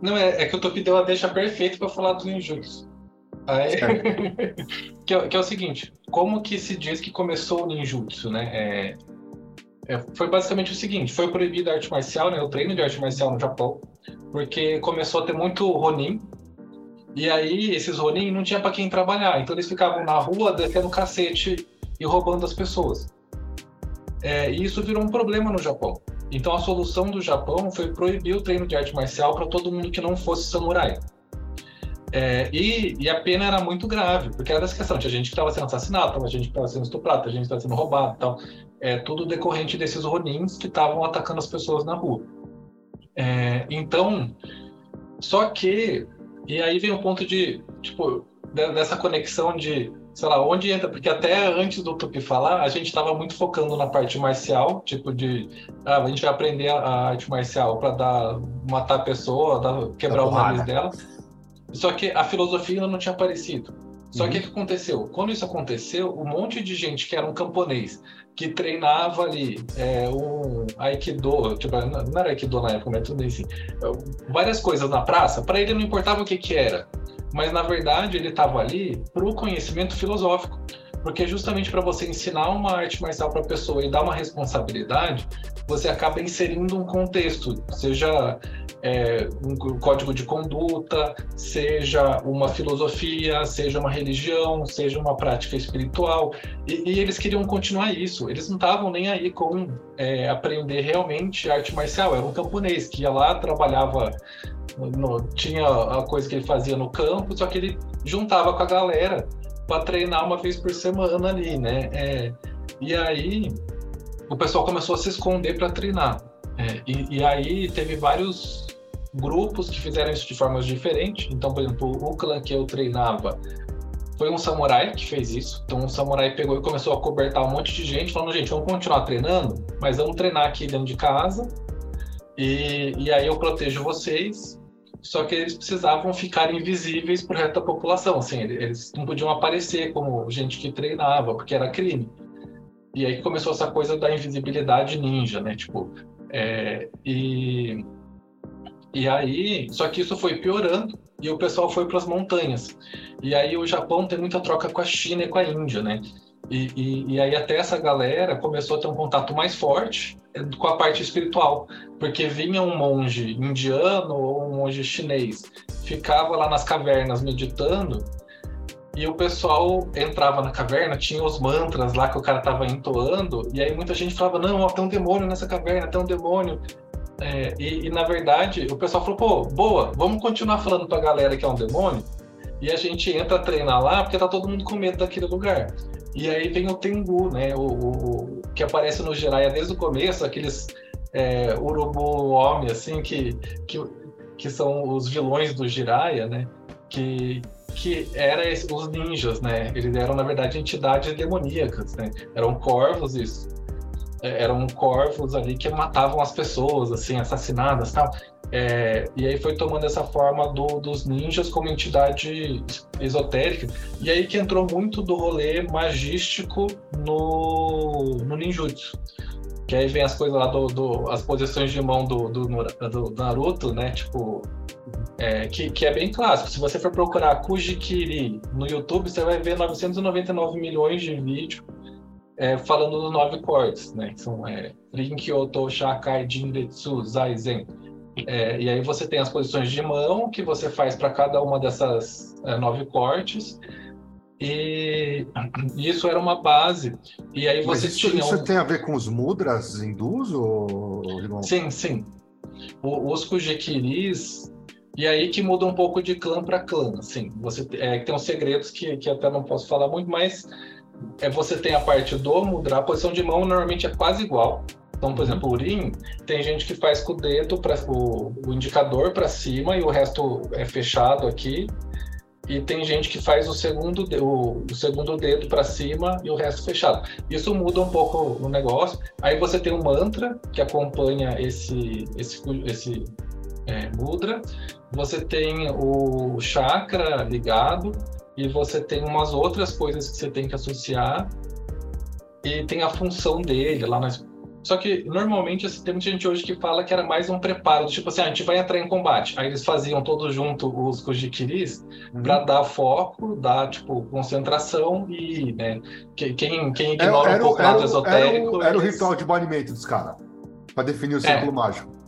Não, 0.02 0.18
é, 0.18 0.42
é 0.42 0.46
que 0.46 0.56
o 0.56 0.60
Topi 0.60 0.82
deu 0.82 0.98
a 0.98 1.04
deixa 1.04 1.30
perfeita 1.30 1.78
para 1.78 1.90
falar 1.90 2.14
dos 2.14 2.26
ninjutsu. 2.26 2.90
Aí, 3.48 3.76
que, 5.06 5.14
é, 5.14 5.28
que, 5.28 5.36
é 5.36 5.40
o 5.40 5.44
seguinte, 5.44 5.94
como 6.10 6.42
que 6.42 6.58
se 6.58 6.76
diz 6.76 7.00
que 7.00 7.12
começou 7.12 7.64
o 7.64 7.68
ninjutsu, 7.68 8.30
né? 8.30 8.50
É, 8.54 8.98
é, 9.92 10.02
foi 10.14 10.30
basicamente 10.30 10.72
o 10.72 10.76
seguinte, 10.76 11.12
foi 11.12 11.30
proibida 11.30 11.72
a 11.72 11.74
arte 11.74 11.92
marcial, 11.92 12.32
né? 12.32 12.42
O 12.42 12.48
treino 12.48 12.74
de 12.74 12.82
arte 12.82 12.98
marcial 12.98 13.32
no 13.32 13.38
Japão, 13.38 13.82
porque 14.32 14.80
começou 14.80 15.22
a 15.22 15.26
ter 15.26 15.34
muito 15.34 15.70
ronin, 15.70 16.22
e 17.14 17.30
aí 17.30 17.76
esses 17.76 17.98
ronin 17.98 18.32
não 18.32 18.42
tinha 18.42 18.62
para 18.62 18.72
quem 18.72 18.90
trabalhar, 18.90 19.42
então 19.42 19.54
eles 19.54 19.68
ficavam 19.68 20.06
na 20.06 20.18
rua 20.18 20.54
descendo 20.54 20.90
cacete 20.90 21.68
e 22.00 22.06
roubando 22.06 22.46
as 22.46 22.54
pessoas. 22.54 23.14
É, 24.24 24.50
e 24.50 24.64
isso 24.64 24.82
virou 24.82 25.04
um 25.04 25.10
problema 25.10 25.52
no 25.52 25.58
Japão. 25.58 26.00
Então 26.32 26.54
a 26.54 26.60
solução 26.60 27.12
do 27.12 27.20
Japão 27.20 27.70
foi 27.70 27.92
proibir 27.92 28.34
o 28.34 28.42
treino 28.42 28.66
de 28.66 28.78
arte 28.78 28.96
marcial 28.96 29.36
para 29.36 29.48
todo 29.48 29.70
mundo 29.70 29.92
que 29.92 30.00
não 30.00 30.16
fosse 30.16 30.50
samurai. 30.50 30.98
É, 32.14 32.50
e, 32.52 32.96
e, 33.00 33.10
a 33.10 33.22
pena 33.22 33.46
era 33.46 33.64
muito 33.64 33.88
grave, 33.88 34.32
porque 34.36 34.52
era 34.52 34.66
essa 34.66 34.76
questão: 34.76 34.98
tinha 34.98 35.10
gente 35.10 35.30
que 35.30 35.34
estava 35.34 35.52
sendo 35.52 35.66
assassinado, 35.66 36.18
tinha 36.18 36.30
gente 36.30 36.44
que 36.44 36.50
estava 36.50 36.68
sendo 36.68 36.84
estuprado, 36.84 37.24
tinha 37.24 37.34
gente 37.34 37.42
que 37.42 37.46
estava 37.46 37.62
sendo 37.62 37.76
roubado 37.76 38.18
tal. 38.20 38.40
É, 38.82 38.98
tudo 38.98 39.26
decorrente 39.26 39.78
desses 39.78 40.04
ronins 40.04 40.58
que 40.58 40.68
estavam 40.68 41.04
atacando 41.06 41.40
as 41.40 41.48
pessoas 41.48 41.86
na 41.86 41.94
rua. 41.94 42.24
É, 43.16 43.66
então, 43.70 44.36
só 45.20 45.50
que. 45.50 46.08
E 46.48 46.62
aí 46.62 46.80
vem 46.80 46.92
o 46.92 47.00
ponto 47.00 47.26
de, 47.26 47.64
tipo, 47.82 48.26
dessa 48.54 48.98
conexão 48.98 49.56
de, 49.56 49.94
sei 50.14 50.28
lá, 50.28 50.46
onde 50.46 50.72
entra, 50.72 50.90
porque 50.90 51.08
até 51.08 51.48
antes 51.48 51.84
do 51.84 51.96
Tupi 51.96 52.20
falar, 52.20 52.62
a 52.62 52.68
gente 52.68 52.88
estava 52.88 53.14
muito 53.14 53.36
focando 53.36 53.78
na 53.78 53.88
parte 53.88 54.18
marcial, 54.18 54.82
tipo 54.82 55.14
de, 55.14 55.48
ah, 55.86 56.04
a 56.04 56.08
gente 56.08 56.22
vai 56.22 56.32
aprender 56.32 56.70
a, 56.70 56.80
a 56.80 57.08
arte 57.10 57.30
marcial 57.30 57.78
para 57.78 57.92
dar 57.92 58.40
matar 58.70 58.96
a 58.96 59.00
pessoa, 59.00 59.62
dar, 59.62 59.90
quebrar 59.98 60.26
o 60.26 60.32
nariz 60.32 60.66
dela. 60.66 60.90
Só 61.74 61.92
que 61.92 62.12
a 62.12 62.24
filosofia 62.24 62.86
não 62.86 62.98
tinha 62.98 63.14
aparecido. 63.14 63.74
Só 64.12 64.26
uhum. 64.26 64.30
que 64.30 64.40
o 64.40 64.42
que 64.42 64.48
aconteceu? 64.50 65.08
Quando 65.08 65.32
isso 65.32 65.46
aconteceu, 65.46 66.14
um 66.20 66.26
monte 66.26 66.62
de 66.62 66.76
gente 66.76 67.08
que 67.08 67.16
era 67.16 67.26
um 67.26 67.34
camponês, 67.34 68.02
que 68.36 68.50
treinava 68.50 69.24
ali 69.24 69.64
é, 69.78 70.10
um 70.10 70.68
aikido, 70.78 71.56
tipo, 71.58 71.78
não 71.78 72.20
era 72.20 72.30
aikido 72.30 72.62
na 72.62 72.72
época, 72.72 72.92
mas 72.92 73.08
tudo 73.08 73.24
assim, 73.24 73.46
várias 74.30 74.60
coisas 74.60 74.90
na 74.90 75.02
praça, 75.02 75.42
para 75.42 75.62
ele 75.62 75.74
não 75.74 75.82
importava 75.82 76.22
o 76.22 76.26
que 76.26 76.38
que 76.38 76.56
era, 76.56 76.90
mas 77.34 77.54
na 77.54 77.62
verdade 77.62 78.18
ele 78.18 78.28
estava 78.28 78.60
ali 78.60 79.02
para 79.14 79.24
o 79.24 79.34
conhecimento 79.34 79.96
filosófico 79.96 80.60
porque 81.04 81.26
justamente 81.26 81.72
para 81.72 81.82
você 81.82 82.08
ensinar 82.08 82.50
uma 82.50 82.74
arte 82.74 83.02
marcial 83.02 83.32
para 83.32 83.42
a 83.42 83.46
pessoa 83.46 83.84
e 83.84 83.90
dar 83.90 84.04
uma 84.04 84.14
responsabilidade, 84.14 85.28
você 85.68 85.90
acaba 85.90 86.22
inserindo 86.22 86.78
um 86.78 86.86
contexto, 86.86 87.64
seja 87.72 88.40
é, 88.84 89.30
um 89.44 89.56
código 89.80 90.14
de 90.14 90.24
conduta, 90.24 91.16
seja 91.36 92.18
uma 92.24 92.48
filosofia, 92.48 93.46
seja 93.46 93.80
uma 93.80 93.92
religião, 93.92 94.66
seja 94.66 95.00
uma 95.00 95.16
prática 95.16 95.56
espiritual. 95.56 96.34
E, 96.68 96.90
e 96.90 97.00
eles 97.00 97.18
queriam 97.18 97.44
continuar 97.44 97.94
isso. 97.94 98.30
Eles 98.30 98.50
não 98.50 98.58
estavam 98.58 98.90
nem 98.90 99.10
aí 99.10 99.32
com 99.32 99.68
é, 99.98 100.30
aprender 100.30 100.82
realmente 100.82 101.50
arte 101.50 101.76
marcial. 101.76 102.16
Era 102.16 102.26
um 102.26 102.34
camponês 102.34 102.88
que 102.88 103.04
ia 103.04 103.12
lá, 103.12 103.36
trabalhava, 103.36 104.12
no, 104.78 105.22
tinha 105.36 105.68
a 105.68 106.04
coisa 106.04 106.28
que 106.28 106.36
ele 106.36 106.46
fazia 106.46 106.76
no 106.76 106.90
campo, 106.90 107.38
só 107.38 107.46
que 107.46 107.58
ele 107.58 107.78
juntava 108.04 108.54
com 108.54 108.64
a 108.64 108.66
galera 108.66 109.28
para 109.68 109.84
treinar 109.84 110.26
uma 110.26 110.38
vez 110.38 110.58
por 110.58 110.74
semana 110.74 111.30
ali, 111.30 111.58
né? 111.58 111.90
É, 111.94 112.34
e 112.80 112.96
aí 112.96 113.54
o 114.30 114.36
pessoal 114.36 114.66
começou 114.66 114.96
a 114.96 114.98
se 114.98 115.10
esconder 115.10 115.56
para 115.58 115.70
treinar. 115.70 116.24
É, 116.58 116.82
e, 116.86 117.18
e 117.18 117.24
aí 117.24 117.70
teve 117.70 117.96
vários 117.96 118.68
grupos 119.14 119.70
que 119.70 119.80
fizeram 119.80 120.12
isso 120.12 120.28
de 120.28 120.36
formas 120.36 120.66
diferentes. 120.66 121.28
Então, 121.32 121.54
por 121.54 121.64
exemplo, 121.64 121.92
o 121.92 122.16
clã 122.16 122.40
que 122.42 122.54
eu 122.54 122.66
treinava 122.66 123.40
foi 124.18 124.30
um 124.30 124.38
samurai 124.38 124.94
que 124.94 125.06
fez 125.06 125.32
isso. 125.32 125.64
Então, 125.66 125.80
um 125.80 125.90
samurai 125.90 126.36
pegou 126.36 126.58
e 126.58 126.62
começou 126.62 126.94
a 126.94 127.02
cobertar 127.02 127.44
um 127.46 127.50
monte 127.50 127.74
de 127.74 127.84
gente, 127.84 128.14
falando: 128.14 128.34
gente, 128.34 128.50
vamos 128.50 128.72
continuar 128.72 129.02
treinando, 129.02 129.66
mas 129.82 129.98
vamos 129.98 130.16
treinar 130.16 130.46
aqui 130.46 130.68
dentro 130.68 130.86
de 130.86 130.96
casa. 130.96 131.48
E, 132.38 132.94
e 132.98 133.12
aí 133.12 133.28
eu 133.28 133.38
protejo 133.38 133.84
vocês. 133.84 134.60
Só 135.02 135.24
que 135.24 135.34
eles 135.34 135.56
precisavam 135.56 136.14
ficar 136.14 136.54
invisíveis 136.54 137.24
para 137.24 137.36
o 137.36 137.40
resto 137.40 137.56
da 137.56 137.62
população. 137.62 138.20
Assim, 138.20 138.42
eles 138.42 138.92
não 138.96 139.04
podiam 139.04 139.32
aparecer 139.32 139.92
como 139.94 140.30
gente 140.30 140.60
que 140.60 140.72
treinava, 140.72 141.34
porque 141.34 141.56
era 141.56 141.72
crime. 141.72 142.08
E 142.94 143.06
aí 143.06 143.22
começou 143.24 143.54
essa 143.54 143.72
coisa 143.72 143.98
da 143.98 144.14
invisibilidade 144.14 145.00
ninja, 145.00 145.42
né? 145.42 145.56
Tipo, 145.56 145.90
é, 146.30 146.88
e 147.04 147.84
e 148.94 149.08
aí, 149.08 149.68
só 149.72 149.88
que 149.88 150.02
isso 150.02 150.18
foi 150.18 150.36
piorando 150.38 150.98
e 151.22 151.30
o 151.30 151.38
pessoal 151.38 151.70
foi 151.70 151.88
para 151.88 151.98
as 151.98 152.06
montanhas. 152.06 152.78
E 153.22 153.34
aí 153.36 153.56
o 153.56 153.66
Japão 153.66 154.08
tem 154.08 154.18
muita 154.18 154.40
troca 154.40 154.70
com 154.70 154.82
a 154.82 154.86
China 154.86 155.24
e 155.24 155.28
com 155.28 155.38
a 155.38 155.44
Índia, 155.44 155.82
né? 155.82 156.02
E, 156.50 156.72
e, 156.76 157.14
e, 157.14 157.22
aí 157.22 157.36
até 157.36 157.58
essa 157.58 157.78
galera 157.78 158.36
começou 158.36 158.78
a 158.78 158.80
ter 158.82 158.88
um 158.88 158.96
contato 158.96 159.34
mais 159.34 159.56
forte 159.56 160.20
com 160.58 160.68
a 160.68 160.76
parte 160.76 161.02
espiritual, 161.02 161.68
porque 162.00 162.28
vinha 162.28 162.62
um 162.62 162.76
monge 162.76 163.32
indiano 163.40 164.16
ou 164.16 164.46
um 164.46 164.56
monge 164.58 164.84
chinês, 164.84 165.44
ficava 165.84 166.36
lá 166.36 166.50
nas 166.50 166.64
cavernas 166.64 167.22
meditando 167.22 168.04
e 168.96 169.08
o 169.08 169.14
pessoal 169.14 169.88
entrava 169.96 170.42
na 170.42 170.52
caverna, 170.52 170.98
tinha 170.98 171.24
os 171.24 171.40
mantras 171.40 171.94
lá 171.94 172.10
que 172.10 172.18
o 172.18 172.22
cara 172.22 172.42
tava 172.42 172.66
entoando, 172.66 173.48
e 173.54 173.62
aí 173.62 173.74
muita 173.74 173.94
gente 173.94 174.14
falava: 174.14 174.40
Não, 174.40 174.60
ó, 174.62 174.68
tem 174.68 174.84
um 174.84 174.90
demônio 174.90 175.28
nessa 175.28 175.48
caverna, 175.48 175.88
tem 175.88 176.02
um 176.02 176.06
demônio. 176.06 176.62
É, 177.22 177.54
e, 177.60 177.86
e, 177.86 177.90
na 177.90 178.04
verdade, 178.04 178.68
o 178.72 178.76
pessoal 178.76 179.06
falou: 179.06 179.18
Pô, 179.18 179.46
boa, 179.46 179.92
vamos 179.96 180.22
continuar 180.22 180.58
falando 180.58 180.88
pra 180.88 181.00
galera 181.00 181.38
que 181.38 181.46
é 181.46 181.48
um 181.48 181.54
demônio, 181.54 182.04
e 182.60 182.72
a 182.72 182.76
gente 182.76 183.16
entra 183.16 183.38
treinar 183.38 183.82
lá 183.82 184.04
porque 184.04 184.18
tá 184.18 184.28
todo 184.28 184.50
mundo 184.50 184.64
com 184.64 184.76
medo 184.76 184.98
daquele 184.98 185.28
lugar. 185.28 185.74
E 186.16 186.30
aí 186.30 186.50
vem 186.50 186.68
o 186.68 186.74
Tengu, 186.74 187.32
né? 187.32 187.56
O, 187.56 187.62
o, 187.62 188.42
que 188.54 188.64
aparece 188.64 189.04
no 189.04 189.14
Jiraiya 189.14 189.52
desde 189.52 189.74
o 189.74 189.78
começo, 189.78 190.26
aqueles 190.26 190.68
é, 191.14 191.56
urubu 191.60 192.30
homem, 192.32 192.72
assim, 192.72 193.02
que, 193.02 193.34
que, 193.68 193.82
que 194.38 194.50
são 194.50 194.90
os 194.90 195.08
vilões 195.08 195.54
do 195.54 195.68
Jiraiya, 195.68 196.28
né? 196.28 196.48
Que, 196.90 197.42
que 197.76 198.10
eram 198.16 198.44
os 198.76 198.88
ninjas, 198.90 199.40
né? 199.42 199.72
Eles 199.74 199.96
eram, 199.96 200.16
na 200.16 200.24
verdade, 200.24 200.58
entidades 200.58 201.14
demoníacas, 201.14 201.96
né? 201.96 202.12
Eram 202.36 202.56
corvos, 202.56 203.16
isso. 203.16 203.48
Eram 204.22 204.68
corvos 204.68 205.34
ali 205.34 205.58
que 205.58 205.70
matavam 205.70 206.22
as 206.22 206.32
pessoas, 206.32 206.92
assim, 206.92 207.18
assassinadas 207.18 207.92
tal. 207.92 208.12
É, 208.52 209.06
e 209.16 209.26
aí 209.26 209.38
foi 209.38 209.56
tomando 209.56 209.86
essa 209.86 210.04
forma 210.04 210.52
do, 210.52 210.80
dos 210.82 211.06
ninjas 211.06 211.50
como 211.50 211.70
entidade 211.70 212.64
esotérica. 213.00 213.68
E 214.02 214.12
aí 214.12 214.28
que 214.28 214.38
entrou 214.38 214.68
muito 214.70 215.02
do 215.02 215.16
rolê 215.16 215.62
magístico 215.64 216.68
no, 217.06 218.18
no 218.26 218.36
ninjutsu. 218.36 219.00
Que 219.68 219.76
aí 219.78 219.88
vem 219.88 220.04
as 220.04 220.16
coisas 220.16 220.38
lá 220.38 220.48
do, 220.48 220.68
do 220.68 221.10
as 221.10 221.22
posições 221.22 221.72
de 221.72 221.82
mão 221.82 222.04
do, 222.04 222.28
do, 222.28 222.46
do 222.46 223.14
Naruto, 223.18 223.74
né? 223.74 223.92
Tipo, 223.92 224.42
é, 225.18 225.48
que, 225.48 225.70
que 225.70 225.86
é 225.86 225.94
bem 225.94 226.12
clássico. 226.12 226.50
Se 226.50 226.60
você 226.60 226.78
for 226.78 226.92
procurar 226.92 227.36
Kujikiri 227.38 228.42
no 228.54 228.68
YouTube, 228.68 229.10
você 229.10 229.24
vai 229.24 229.40
ver 229.40 229.58
999 229.58 230.60
milhões 230.60 231.02
de 231.02 231.16
vídeos 231.16 231.64
é, 232.38 232.58
falando 232.58 233.00
dos 233.02 233.12
nove 233.12 233.42
cortes, 233.42 233.94
né? 233.94 234.14
Que 234.14 234.22
são 234.22 234.48
é, 234.48 234.74
Rinkyoto, 234.94 235.70
Shakai, 235.70 236.28
Jinretsu, 236.30 237.04
Zaizen. 237.04 237.68
É, 238.28 238.60
e 238.60 238.70
aí 238.70 238.82
você 238.82 239.08
tem 239.08 239.20
as 239.20 239.30
posições 239.30 239.72
de 239.72 239.82
mão 239.82 240.30
que 240.30 240.44
você 240.44 240.70
faz 240.70 240.96
para 240.96 241.12
cada 241.12 241.42
uma 241.42 241.60
dessas 241.60 242.36
é, 242.46 242.58
nove 242.58 242.86
cortes. 242.86 243.60
E 244.40 245.28
isso 245.78 246.08
era 246.08 246.20
uma 246.20 246.42
base. 246.42 246.98
E 247.32 247.48
aí 247.48 247.62
você 247.62 247.86
Mas 247.86 247.96
isso, 247.96 248.10
tinha. 248.10 248.20
Isso 248.22 248.36
um... 248.36 248.44
tem 248.44 248.58
a 248.58 248.64
ver 248.64 248.84
com 248.84 248.96
os 248.96 249.08
mudras 249.08 249.82
hindus, 249.82 250.34
ou, 250.34 251.04
irmão? 251.20 251.44
Sim, 251.44 251.70
sim. 251.70 252.06
O, 252.82 253.12
os 253.14 253.24
kujikiris. 253.24 254.52
E 254.98 255.08
aí 255.08 255.30
que 255.30 255.42
muda 255.42 255.66
um 255.66 255.74
pouco 255.74 256.02
de 256.02 256.16
clã 256.16 256.44
para 256.44 256.60
clã. 256.60 256.96
Assim, 256.98 257.32
você 257.38 257.68
é, 257.74 258.00
tem 258.00 258.14
uns 258.14 258.24
segredos 258.24 258.72
que, 258.72 258.98
que 258.98 259.10
até 259.10 259.30
não 259.30 259.44
posso 259.44 259.68
falar 259.68 259.88
muito, 259.88 260.10
mas 260.10 260.46
é, 261.20 261.30
você 261.30 261.58
tem 261.58 261.76
a 261.76 261.80
parte 261.80 262.16
do 262.16 262.44
mudra. 262.44 262.78
A 262.78 262.82
posição 262.82 263.12
de 263.12 263.24
mão 263.24 263.46
normalmente 263.46 263.86
é 263.86 263.90
quase 263.90 264.24
igual. 264.24 264.64
Então, 264.98 265.16
por 265.16 265.24
exemplo, 265.24 265.50
o 265.50 265.54
urim, 265.54 265.92
tem 266.28 266.44
gente 266.44 266.66
que 266.66 266.76
faz 266.76 267.02
com 267.02 267.14
o 267.14 267.18
dedo, 267.18 267.58
pra, 267.58 267.76
o, 267.88 268.34
o 268.46 268.54
indicador 268.54 269.12
para 269.14 269.28
cima 269.28 269.76
e 269.76 269.82
o 269.82 269.90
resto 269.90 270.42
é 270.54 270.64
fechado 270.64 271.28
aqui. 271.28 271.68
E 272.48 272.60
tem 272.62 272.84
gente 272.84 273.10
que 273.10 273.22
faz 273.22 273.48
o 273.48 273.54
segundo, 273.54 274.04
o, 274.24 274.64
o 274.70 274.76
segundo 274.76 275.16
dedo 275.16 275.48
para 275.48 275.64
cima 275.64 276.18
e 276.24 276.30
o 276.30 276.36
resto 276.36 276.64
fechado. 276.64 277.08
Isso 277.30 277.54
muda 277.56 277.82
um 277.82 277.90
pouco 277.90 278.44
o 278.44 278.50
negócio. 278.50 279.00
Aí 279.22 279.40
você 279.40 279.60
tem 279.60 279.74
um 279.74 279.82
mantra 279.82 280.40
que 280.52 280.62
acompanha 280.62 281.36
esse, 281.40 282.06
esse, 282.18 282.42
esse 282.66 283.06
é, 283.68 283.90
mudra. 283.96 284.42
Você 284.92 285.22
tem 285.22 285.72
o 285.72 286.40
chakra 286.40 287.24
ligado 287.24 287.92
e 288.38 288.48
você 288.48 288.82
tem 288.82 289.04
umas 289.04 289.34
outras 289.34 289.78
coisas 289.78 290.10
que 290.10 290.18
você 290.18 290.30
tem 290.30 290.48
que 290.48 290.56
associar 290.56 291.30
e 292.44 292.66
tem 292.66 292.82
a 292.82 292.90
função 292.90 293.42
dele 293.42 293.86
lá 293.86 294.00
nas 294.00 294.26
só 294.64 294.78
que 294.78 295.04
normalmente 295.06 295.66
assim, 295.66 295.84
tem 295.84 295.94
muita 295.94 296.10
gente 296.10 296.28
hoje 296.28 296.44
que 296.44 296.56
fala 296.56 296.84
que 296.84 296.94
era 296.94 297.04
mais 297.04 297.30
um 297.30 297.40
preparo, 297.40 297.88
tipo 297.88 298.10
assim, 298.10 298.22
ah, 298.22 298.26
a 298.26 298.28
gente 298.28 298.44
vai 298.44 298.60
entrar 298.60 298.78
em 298.78 298.88
combate. 298.88 299.34
Aí 299.40 299.48
eles 299.48 299.66
faziam 299.66 300.04
todos 300.04 300.36
junto 300.36 300.72
os 300.88 301.02
Kujikiris 301.02 301.84
uhum. 302.14 302.22
para 302.22 302.40
dar 302.44 302.64
foco, 302.64 303.36
dar 303.38 303.70
tipo 303.70 304.04
concentração 304.04 305.08
e, 305.10 305.52
né, 305.54 305.82
quem, 306.16 306.36
quem 306.74 306.94
ignora 306.94 307.32
era, 307.32 307.44
um 307.44 307.48
pouco 307.48 307.62
o 307.62 307.66
lado 307.66 307.84
esotérico. 307.84 308.62
Era, 308.62 308.70
era 308.70 308.78
o 308.78 308.82
ritual 308.82 309.16
de 309.16 309.26
banimento 309.26 309.74
dos 309.74 309.86
caras, 309.86 310.16
para 310.76 310.84
definir 310.84 311.16
o 311.16 311.18
é. 311.18 311.22
círculo 311.22 311.52
é. 311.52 311.56
mágico. 311.56 312.01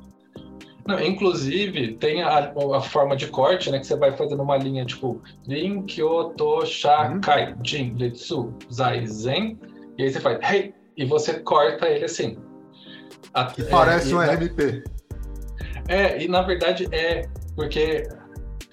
Não, 0.85 0.99
inclusive, 0.99 1.93
tem 1.95 2.21
a, 2.21 2.51
a, 2.75 2.81
forma 2.81 3.15
de 3.15 3.27
corte, 3.27 3.71
né? 3.71 3.79
Que 3.79 3.87
você 3.87 3.95
vai 3.95 4.11
fazendo 4.11 4.43
uma 4.43 4.57
linha 4.57 4.85
tipo 4.85 5.21
Rin, 5.47 5.83
Kyoto, 5.83 6.65
Shakai, 6.65 7.53
uhum. 7.53 7.59
Jin, 7.63 7.95
Retsu, 7.97 8.53
Zai, 8.71 9.05
Zen. 9.07 9.57
E 9.97 10.03
aí 10.03 10.11
você 10.11 10.19
faz 10.19 10.39
Hey! 10.41 10.73
e 10.97 11.05
você 11.05 11.39
corta 11.39 11.87
ele 11.87 12.05
assim. 12.05 12.37
Que 13.55 13.63
parece 13.63 14.11
é, 14.11 14.15
um 14.15 14.19
na... 14.19 14.33
RMP. 14.33 14.83
É, 15.87 16.23
e 16.23 16.27
na 16.27 16.41
verdade 16.41 16.87
é, 16.91 17.27
porque, 17.55 18.07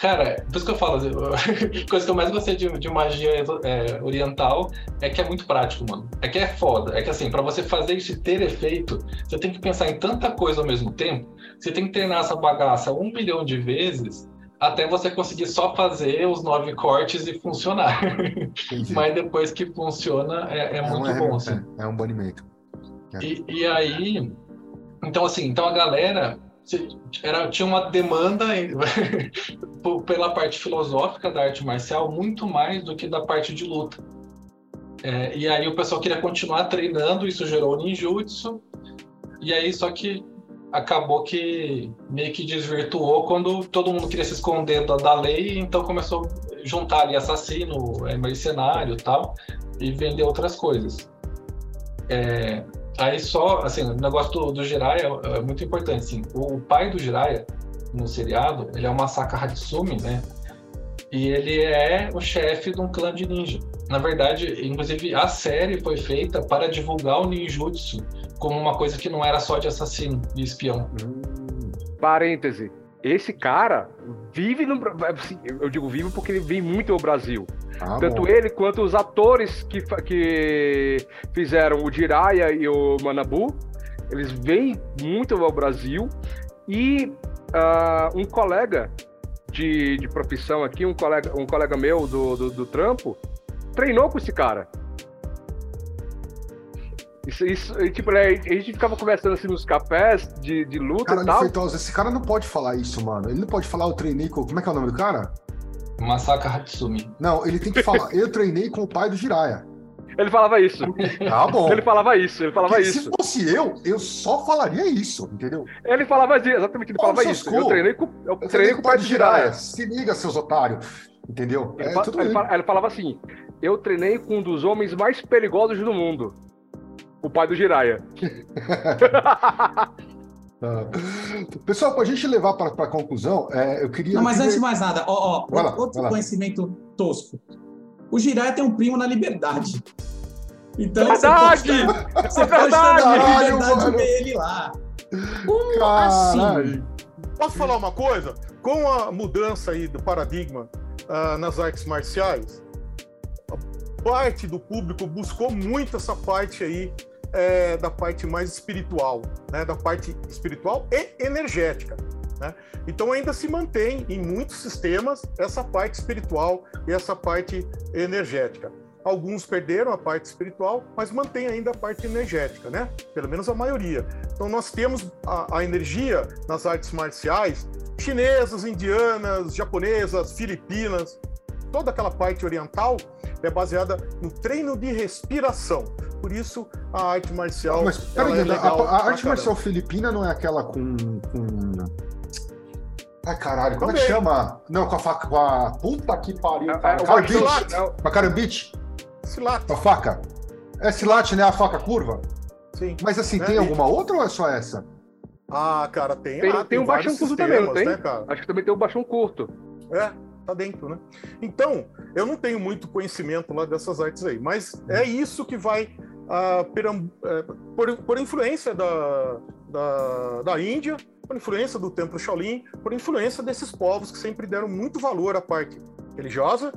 cara, 0.00 0.44
por 0.50 0.56
isso 0.56 0.64
que 0.64 0.72
eu 0.72 0.76
falo, 0.76 0.98
coisa 1.88 2.04
que 2.04 2.10
eu 2.10 2.14
mais 2.14 2.30
gostei 2.30 2.56
de, 2.56 2.68
de 2.78 2.88
magia 2.88 3.44
é, 3.62 4.02
oriental 4.02 4.70
é 5.00 5.10
que 5.10 5.20
é 5.20 5.24
muito 5.24 5.46
prático, 5.46 5.84
mano. 5.88 6.08
É 6.22 6.28
que 6.28 6.38
é 6.38 6.48
foda. 6.48 6.98
É 6.98 7.02
que 7.02 7.10
assim, 7.10 7.30
para 7.30 7.42
você 7.42 7.62
fazer 7.62 7.94
isso 7.94 8.18
ter 8.22 8.40
efeito, 8.40 8.98
você 9.28 9.38
tem 9.38 9.52
que 9.52 9.60
pensar 9.60 9.88
em 9.90 9.98
tanta 9.98 10.30
coisa 10.30 10.62
ao 10.62 10.66
mesmo 10.66 10.90
tempo, 10.92 11.28
você 11.58 11.70
tem 11.70 11.86
que 11.86 11.92
treinar 11.92 12.20
essa 12.20 12.34
bagaça 12.34 12.92
um 12.92 13.12
milhão 13.12 13.44
de 13.44 13.58
vezes 13.58 14.28
até 14.58 14.86
você 14.86 15.10
conseguir 15.10 15.46
só 15.46 15.74
fazer 15.74 16.26
os 16.26 16.42
nove 16.42 16.74
cortes 16.74 17.26
e 17.26 17.38
funcionar. 17.38 18.00
Mas 18.90 19.14
depois 19.14 19.52
que 19.52 19.66
funciona, 19.66 20.48
é, 20.50 20.76
é, 20.76 20.76
é 20.76 20.82
muito 20.82 21.10
um, 21.10 21.18
bom. 21.18 21.36
Assim. 21.36 21.62
É, 21.78 21.86
um 21.86 21.96
banimento. 21.96 22.44
É. 23.14 23.24
E, 23.24 23.44
e, 23.48 23.66
aí, 23.66 24.32
então 25.02 25.24
assim, 25.24 25.46
então 25.46 25.66
a 25.66 25.72
galera 25.72 26.38
era, 27.22 27.48
tinha 27.48 27.66
uma 27.66 27.90
demanda 27.90 28.46
pela 30.06 30.30
parte 30.30 30.58
filosófica 30.58 31.30
da 31.30 31.42
arte 31.44 31.64
marcial 31.64 32.10
muito 32.10 32.46
mais 32.46 32.84
do 32.84 32.94
que 32.96 33.08
da 33.08 33.22
parte 33.22 33.54
de 33.54 33.64
luta. 33.64 33.98
É, 35.02 35.36
e 35.36 35.48
aí 35.48 35.66
o 35.66 35.74
pessoal 35.74 36.00
queria 36.00 36.20
continuar 36.20 36.64
treinando, 36.64 37.26
isso 37.26 37.46
gerou 37.46 37.74
o 37.74 37.76
ninjutsu. 37.76 38.60
E 39.40 39.54
aí, 39.54 39.72
só 39.72 39.90
que 39.90 40.22
acabou 40.72 41.22
que 41.24 41.90
meio 42.08 42.32
que 42.32 42.44
desvirtuou 42.44 43.24
quando 43.24 43.64
todo 43.64 43.92
mundo 43.92 44.08
queria 44.08 44.24
se 44.24 44.34
esconder 44.34 44.86
da, 44.86 44.96
da 44.96 45.14
lei, 45.14 45.58
então 45.58 45.82
começou 45.82 46.26
a 46.26 46.66
juntar 46.66 47.02
ali 47.02 47.16
assassino, 47.16 48.06
é, 48.06 48.16
mercenário 48.16 48.96
tal, 48.96 49.34
e 49.80 49.90
vender 49.90 50.22
outras 50.22 50.54
coisas. 50.54 51.10
É, 52.08 52.62
aí 52.98 53.18
só, 53.18 53.62
assim, 53.62 53.82
o 53.82 53.94
negócio 53.94 54.32
do, 54.32 54.52
do 54.52 54.64
Jiraiya 54.64 55.08
é, 55.24 55.38
é 55.38 55.40
muito 55.40 55.62
importante, 55.64 56.00
assim, 56.00 56.22
o, 56.34 56.54
o, 56.54 56.60
pai 56.60 56.90
do 56.90 56.98
Jiraiya, 56.98 57.46
no 57.92 58.06
seriado, 58.06 58.70
ele 58.74 58.86
é 58.86 58.90
o 58.90 58.94
Masaka 58.94 59.36
Hatsumi, 59.36 60.00
né, 60.00 60.22
e 61.12 61.28
ele 61.28 61.62
é 61.62 62.08
o 62.14 62.20
chefe 62.20 62.72
de 62.72 62.80
um 62.80 62.88
clã 62.88 63.12
de 63.12 63.26
ninja. 63.26 63.58
Na 63.88 63.98
verdade, 63.98 64.64
inclusive, 64.64 65.14
a 65.14 65.26
série 65.26 65.80
foi 65.80 65.96
feita 65.96 66.40
para 66.40 66.68
divulgar 66.68 67.20
o 67.20 67.28
ninjutsu 67.28 68.06
como 68.38 68.58
uma 68.58 68.76
coisa 68.76 68.96
que 68.96 69.08
não 69.08 69.24
era 69.24 69.40
só 69.40 69.58
de 69.58 69.66
assassino 69.66 70.22
e 70.36 70.42
espião. 70.42 70.88
Hum. 71.02 71.72
Parêntese. 72.00 72.70
Esse 73.02 73.32
cara 73.32 73.88
vive 74.32 74.66
no 74.66 74.78
assim, 75.06 75.38
eu 75.60 75.70
digo 75.70 75.88
vive 75.88 76.10
porque 76.10 76.32
ele 76.32 76.40
vem 76.40 76.60
muito 76.60 76.92
ao 76.92 76.98
Brasil. 76.98 77.46
Ah, 77.80 77.98
Tanto 77.98 78.22
bom. 78.22 78.28
ele 78.28 78.50
quanto 78.50 78.82
os 78.82 78.94
atores 78.94 79.62
que, 79.62 79.80
que 80.04 80.98
fizeram 81.32 81.82
o 81.82 81.90
Jiraya 81.90 82.52
e 82.52 82.68
o 82.68 82.98
Manabu 83.02 83.46
Eles 84.10 84.30
vêm 84.30 84.78
muito 85.00 85.42
ao 85.42 85.50
Brasil 85.50 86.08
e 86.68 87.10
uh, 87.54 88.18
um 88.18 88.24
colega 88.24 88.90
de, 89.50 89.96
de 89.96 90.08
profissão 90.08 90.62
aqui, 90.62 90.84
um 90.84 90.94
colega, 90.94 91.32
um 91.38 91.46
colega 91.46 91.76
meu 91.76 92.06
do, 92.06 92.36
do, 92.36 92.50
do 92.50 92.66
trampo, 92.66 93.16
treinou 93.74 94.08
com 94.08 94.18
esse 94.18 94.32
cara. 94.32 94.68
Isso, 97.30 97.46
isso, 97.46 97.90
tipo, 97.92 98.10
né, 98.10 98.28
a 98.28 98.54
gente 98.54 98.72
ficava 98.72 98.96
conversando 98.96 99.34
assim 99.34 99.46
nos 99.46 99.64
cafés 99.64 100.28
de, 100.40 100.64
de 100.64 100.78
luta 100.80 101.04
Caralho, 101.04 101.22
e 101.22 101.26
tal. 101.26 101.40
Feitosa, 101.40 101.76
esse 101.76 101.92
cara 101.92 102.10
não 102.10 102.20
pode 102.20 102.46
falar 102.46 102.74
isso, 102.74 103.04
mano. 103.04 103.30
Ele 103.30 103.38
não 103.40 103.46
pode 103.46 103.68
falar, 103.68 103.86
eu 103.86 103.92
treinei 103.92 104.28
com. 104.28 104.44
Como 104.44 104.58
é 104.58 104.62
que 104.62 104.68
é 104.68 104.72
o 104.72 104.74
nome 104.74 104.88
do 104.88 104.96
cara? 104.96 105.32
Masaka 106.00 106.48
Hatsumi. 106.48 107.08
Não, 107.20 107.46
ele 107.46 107.58
tem 107.60 107.72
que 107.72 107.82
falar, 107.82 108.12
eu 108.14 108.30
treinei 108.32 108.68
com 108.68 108.82
o 108.82 108.88
pai 108.88 109.08
do 109.10 109.16
Jiraya. 109.16 109.64
Ele 110.18 110.28
falava 110.28 110.60
isso. 110.60 110.84
Tá 111.28 111.46
bom. 111.46 111.70
Ele 111.70 111.82
falava 111.82 112.16
isso, 112.16 112.42
ele 112.42 112.52
falava 112.52 112.74
Porque 112.74 112.88
isso. 112.88 113.04
Se 113.04 113.10
fosse 113.16 113.54
eu, 113.54 113.74
eu 113.84 113.98
só 113.98 114.44
falaria 114.44 114.86
isso, 114.86 115.30
entendeu? 115.32 115.64
Ele 115.84 116.04
falava 116.04 116.36
exatamente, 116.36 116.90
ele 116.90 116.98
Pau 116.98 117.14
falava 117.14 117.30
isso. 117.30 117.54
Eu 117.54 117.64
treinei 117.66 117.94
com, 117.94 118.08
eu 118.26 118.38
Eu 118.42 118.48
treinei 118.48 118.74
com 118.74 118.80
o 118.80 118.82
pai 118.82 118.96
do 118.96 119.04
Jiraya. 119.04 119.52
Se 119.52 119.86
liga, 119.86 120.14
seus 120.14 120.36
otários. 120.36 121.08
Entendeu? 121.28 121.76
Ele, 121.78 121.90
É 121.90 121.92
fa- 121.92 122.02
tudo 122.02 122.18
ele 122.18 122.28
ele. 122.28 122.34
fa- 122.34 122.48
ele 122.52 122.62
falava 122.64 122.88
assim: 122.88 123.20
eu 123.62 123.78
treinei 123.78 124.18
com 124.18 124.38
um 124.38 124.42
dos 124.42 124.64
homens 124.64 124.92
mais 124.94 125.20
perigosos 125.20 125.78
do 125.78 125.92
mundo. 125.94 126.34
O 127.22 127.28
pai 127.30 127.46
do 127.46 127.54
Jiraya. 127.54 128.02
Ah. 130.62 130.84
Pessoal, 131.64 131.94
para 131.94 132.02
a 132.02 132.04
gente 132.04 132.26
levar 132.26 132.52
para 132.52 132.68
a 132.84 132.86
conclusão, 132.86 133.48
é, 133.50 133.82
eu 133.82 133.88
queria. 133.90 134.12
Não, 134.16 134.22
mas 134.22 134.38
antes 134.38 134.52
de 134.56 134.60
mais 134.60 134.78
nada, 134.78 135.06
ó, 135.08 135.46
ó, 135.50 135.54
lá, 135.54 135.74
outro 135.74 136.06
conhecimento 136.06 136.66
tosco. 136.98 137.40
O 138.10 138.18
Jiraiya 138.18 138.52
tem 138.52 138.62
um 138.62 138.76
primo 138.76 138.94
na 138.98 139.06
Liberdade. 139.06 139.82
Então 140.78 141.06
Verdade! 141.06 141.62
você 141.62 141.86
pode, 141.86 142.02
estar- 142.02 142.30
você 142.30 142.40
É 142.42 142.46
pode 142.46 142.64
estar 142.64 142.82
na 142.82 142.92
verdade! 142.94 143.44
Liberdade 143.44 143.70
Caralho, 143.74 143.90
de 143.90 143.96
ver 143.96 144.20
ele 144.20 144.34
lá. 144.34 144.72
Como 145.46 145.84
assim? 145.84 146.82
Posso 147.38 147.56
falar 147.56 147.76
uma 147.78 147.92
coisa? 147.92 148.34
Com 148.60 148.86
a 148.86 149.10
mudança 149.10 149.70
aí 149.70 149.88
do 149.88 150.02
paradigma 150.02 150.68
ah, 151.08 151.38
nas 151.38 151.58
artes 151.58 151.86
marciais, 151.86 152.62
parte 154.04 154.46
do 154.46 154.60
público 154.60 155.06
buscou 155.06 155.50
muito 155.50 155.96
essa 155.96 156.14
parte 156.14 156.62
aí 156.64 156.92
é, 157.32 157.76
da 157.76 157.90
parte 157.90 158.26
mais 158.26 158.50
espiritual, 158.52 159.22
né? 159.52 159.64
Da 159.64 159.74
parte 159.74 160.16
espiritual 160.28 160.86
e 160.90 161.24
energética. 161.24 161.96
Né? 162.40 162.54
Então 162.86 163.12
ainda 163.12 163.32
se 163.32 163.46
mantém 163.46 164.06
em 164.08 164.18
muitos 164.18 164.56
sistemas 164.56 165.22
essa 165.38 165.62
parte 165.62 165.94
espiritual 165.94 166.64
e 166.88 166.92
essa 166.92 167.14
parte 167.14 167.66
energética. 167.92 168.72
Alguns 169.04 169.46
perderam 169.46 169.92
a 169.92 169.98
parte 169.98 170.26
espiritual, 170.26 170.84
mas 170.96 171.10
mantém 171.10 171.46
ainda 171.46 171.70
a 171.70 171.74
parte 171.74 172.06
energética, 172.06 172.68
né? 172.68 172.90
Pelo 173.14 173.28
menos 173.28 173.48
a 173.48 173.54
maioria. 173.54 174.06
Então 174.34 174.48
nós 174.48 174.70
temos 174.70 175.10
a, 175.26 175.58
a 175.58 175.64
energia 175.64 176.26
nas 176.48 176.66
artes 176.66 176.92
marciais 176.92 177.66
chinesas, 177.98 178.64
indianas, 178.64 179.54
japonesas, 179.54 180.32
filipinas, 180.32 181.18
toda 181.70 181.90
aquela 181.90 182.10
parte 182.10 182.44
oriental 182.44 182.96
é 183.42 183.50
baseada 183.50 183.96
no 184.22 184.30
treino 184.30 184.76
de 184.76 184.92
respiração. 184.92 185.84
Por 186.20 186.32
isso 186.32 186.68
a 186.92 187.12
arte 187.12 187.32
marcial 187.32 187.82
Mas 187.84 187.96
peraí, 187.98 188.38
é 188.38 188.40
a, 188.42 188.44
legal 188.44 188.82
a 188.82 188.84
pra 188.84 188.92
arte 188.96 189.04
caramba. 189.04 189.28
marcial 189.28 189.56
filipina 189.56 190.12
não 190.12 190.24
é 190.26 190.30
aquela 190.30 190.62
com. 190.64 190.96
com... 190.96 192.00
Ai, 193.26 193.36
caralho, 193.38 193.78
como 193.78 193.90
é 193.90 193.94
que 193.94 194.00
Também. 194.00 194.14
chama? 194.16 194.60
Não, 194.68 194.86
com 194.88 194.96
a 194.96 194.98
faca. 194.98 195.26
Com 195.28 195.36
a. 195.36 195.70
Puta 195.72 196.16
que 196.18 196.38
pariu. 196.40 196.70
É, 196.70 196.78
cara. 196.78 197.02
é 197.02 197.04
Carambite. 197.04 197.74
Com 198.02 198.08
a 198.08 198.10
carambite? 198.10 198.72
Silate, 199.24 199.66
Com 199.66 199.72
a 199.74 199.76
faca? 199.76 200.20
É 200.80 200.90
silate, 200.90 201.36
né? 201.36 201.42
A 201.42 201.52
faca 201.52 201.78
curva? 201.78 202.20
sim. 202.74 202.96
Mas 203.02 203.18
assim, 203.18 203.40
É, 203.40 203.44
tem 203.44 203.58
alguma 203.58 203.86
outra 203.86 204.16
ou 204.16 204.22
é 204.22 204.28
só 204.28 204.48
essa? 204.48 204.84
Ah, 205.50 205.86
cara, 205.92 206.16
tem. 206.16 206.40
Tem- 206.40 206.50
ah, 206.50 206.64
tem 206.64 206.78
um 206.78 206.86
vários 206.86 207.06
baixão 207.12 207.18
curto 207.28 207.36
também, 207.36 207.62
não 207.66 207.74
tem? 207.74 207.84
Né, 207.84 207.96
cara? 207.98 208.24
Acho 208.28 208.40
que 208.40 208.46
também 208.46 208.64
tem 208.64 208.72
o 208.72 208.76
baixão 208.76 209.04
curto. 209.04 209.50
É, 209.92 210.10
tá 210.46 210.54
dentro, 210.54 210.88
né? 210.88 210.98
Então, 211.40 211.86
eu 212.14 212.26
não 212.26 212.36
tenho 212.36 212.58
muito 212.58 212.88
conhecimento 212.88 213.52
lá 213.52 213.64
dessas 213.64 214.00
artes 214.00 214.24
aí, 214.24 214.38
mas 214.38 214.82
é 214.88 215.04
isso 215.04 215.44
que 215.44 215.56
vai, 215.56 215.96
ah, 216.28 216.64
é, 217.24 217.42
por, 217.76 217.96
por 217.98 218.18
influência 218.18 218.74
da, 218.74 219.40
da, 219.68 220.42
da 220.42 220.60
Índia, 220.60 220.96
por 221.26 221.36
influência 221.36 221.78
do 221.78 221.90
Templo 221.90 222.18
Shaolin, 222.18 222.64
por 222.82 222.92
influência 222.92 223.42
desses 223.42 223.70
povos 223.70 224.10
que 224.10 224.18
sempre 224.18 224.46
deram 224.46 224.68
muito 224.68 224.98
valor 224.98 225.36
à 225.36 225.40
parte 225.40 225.80
religiosa 226.16 226.72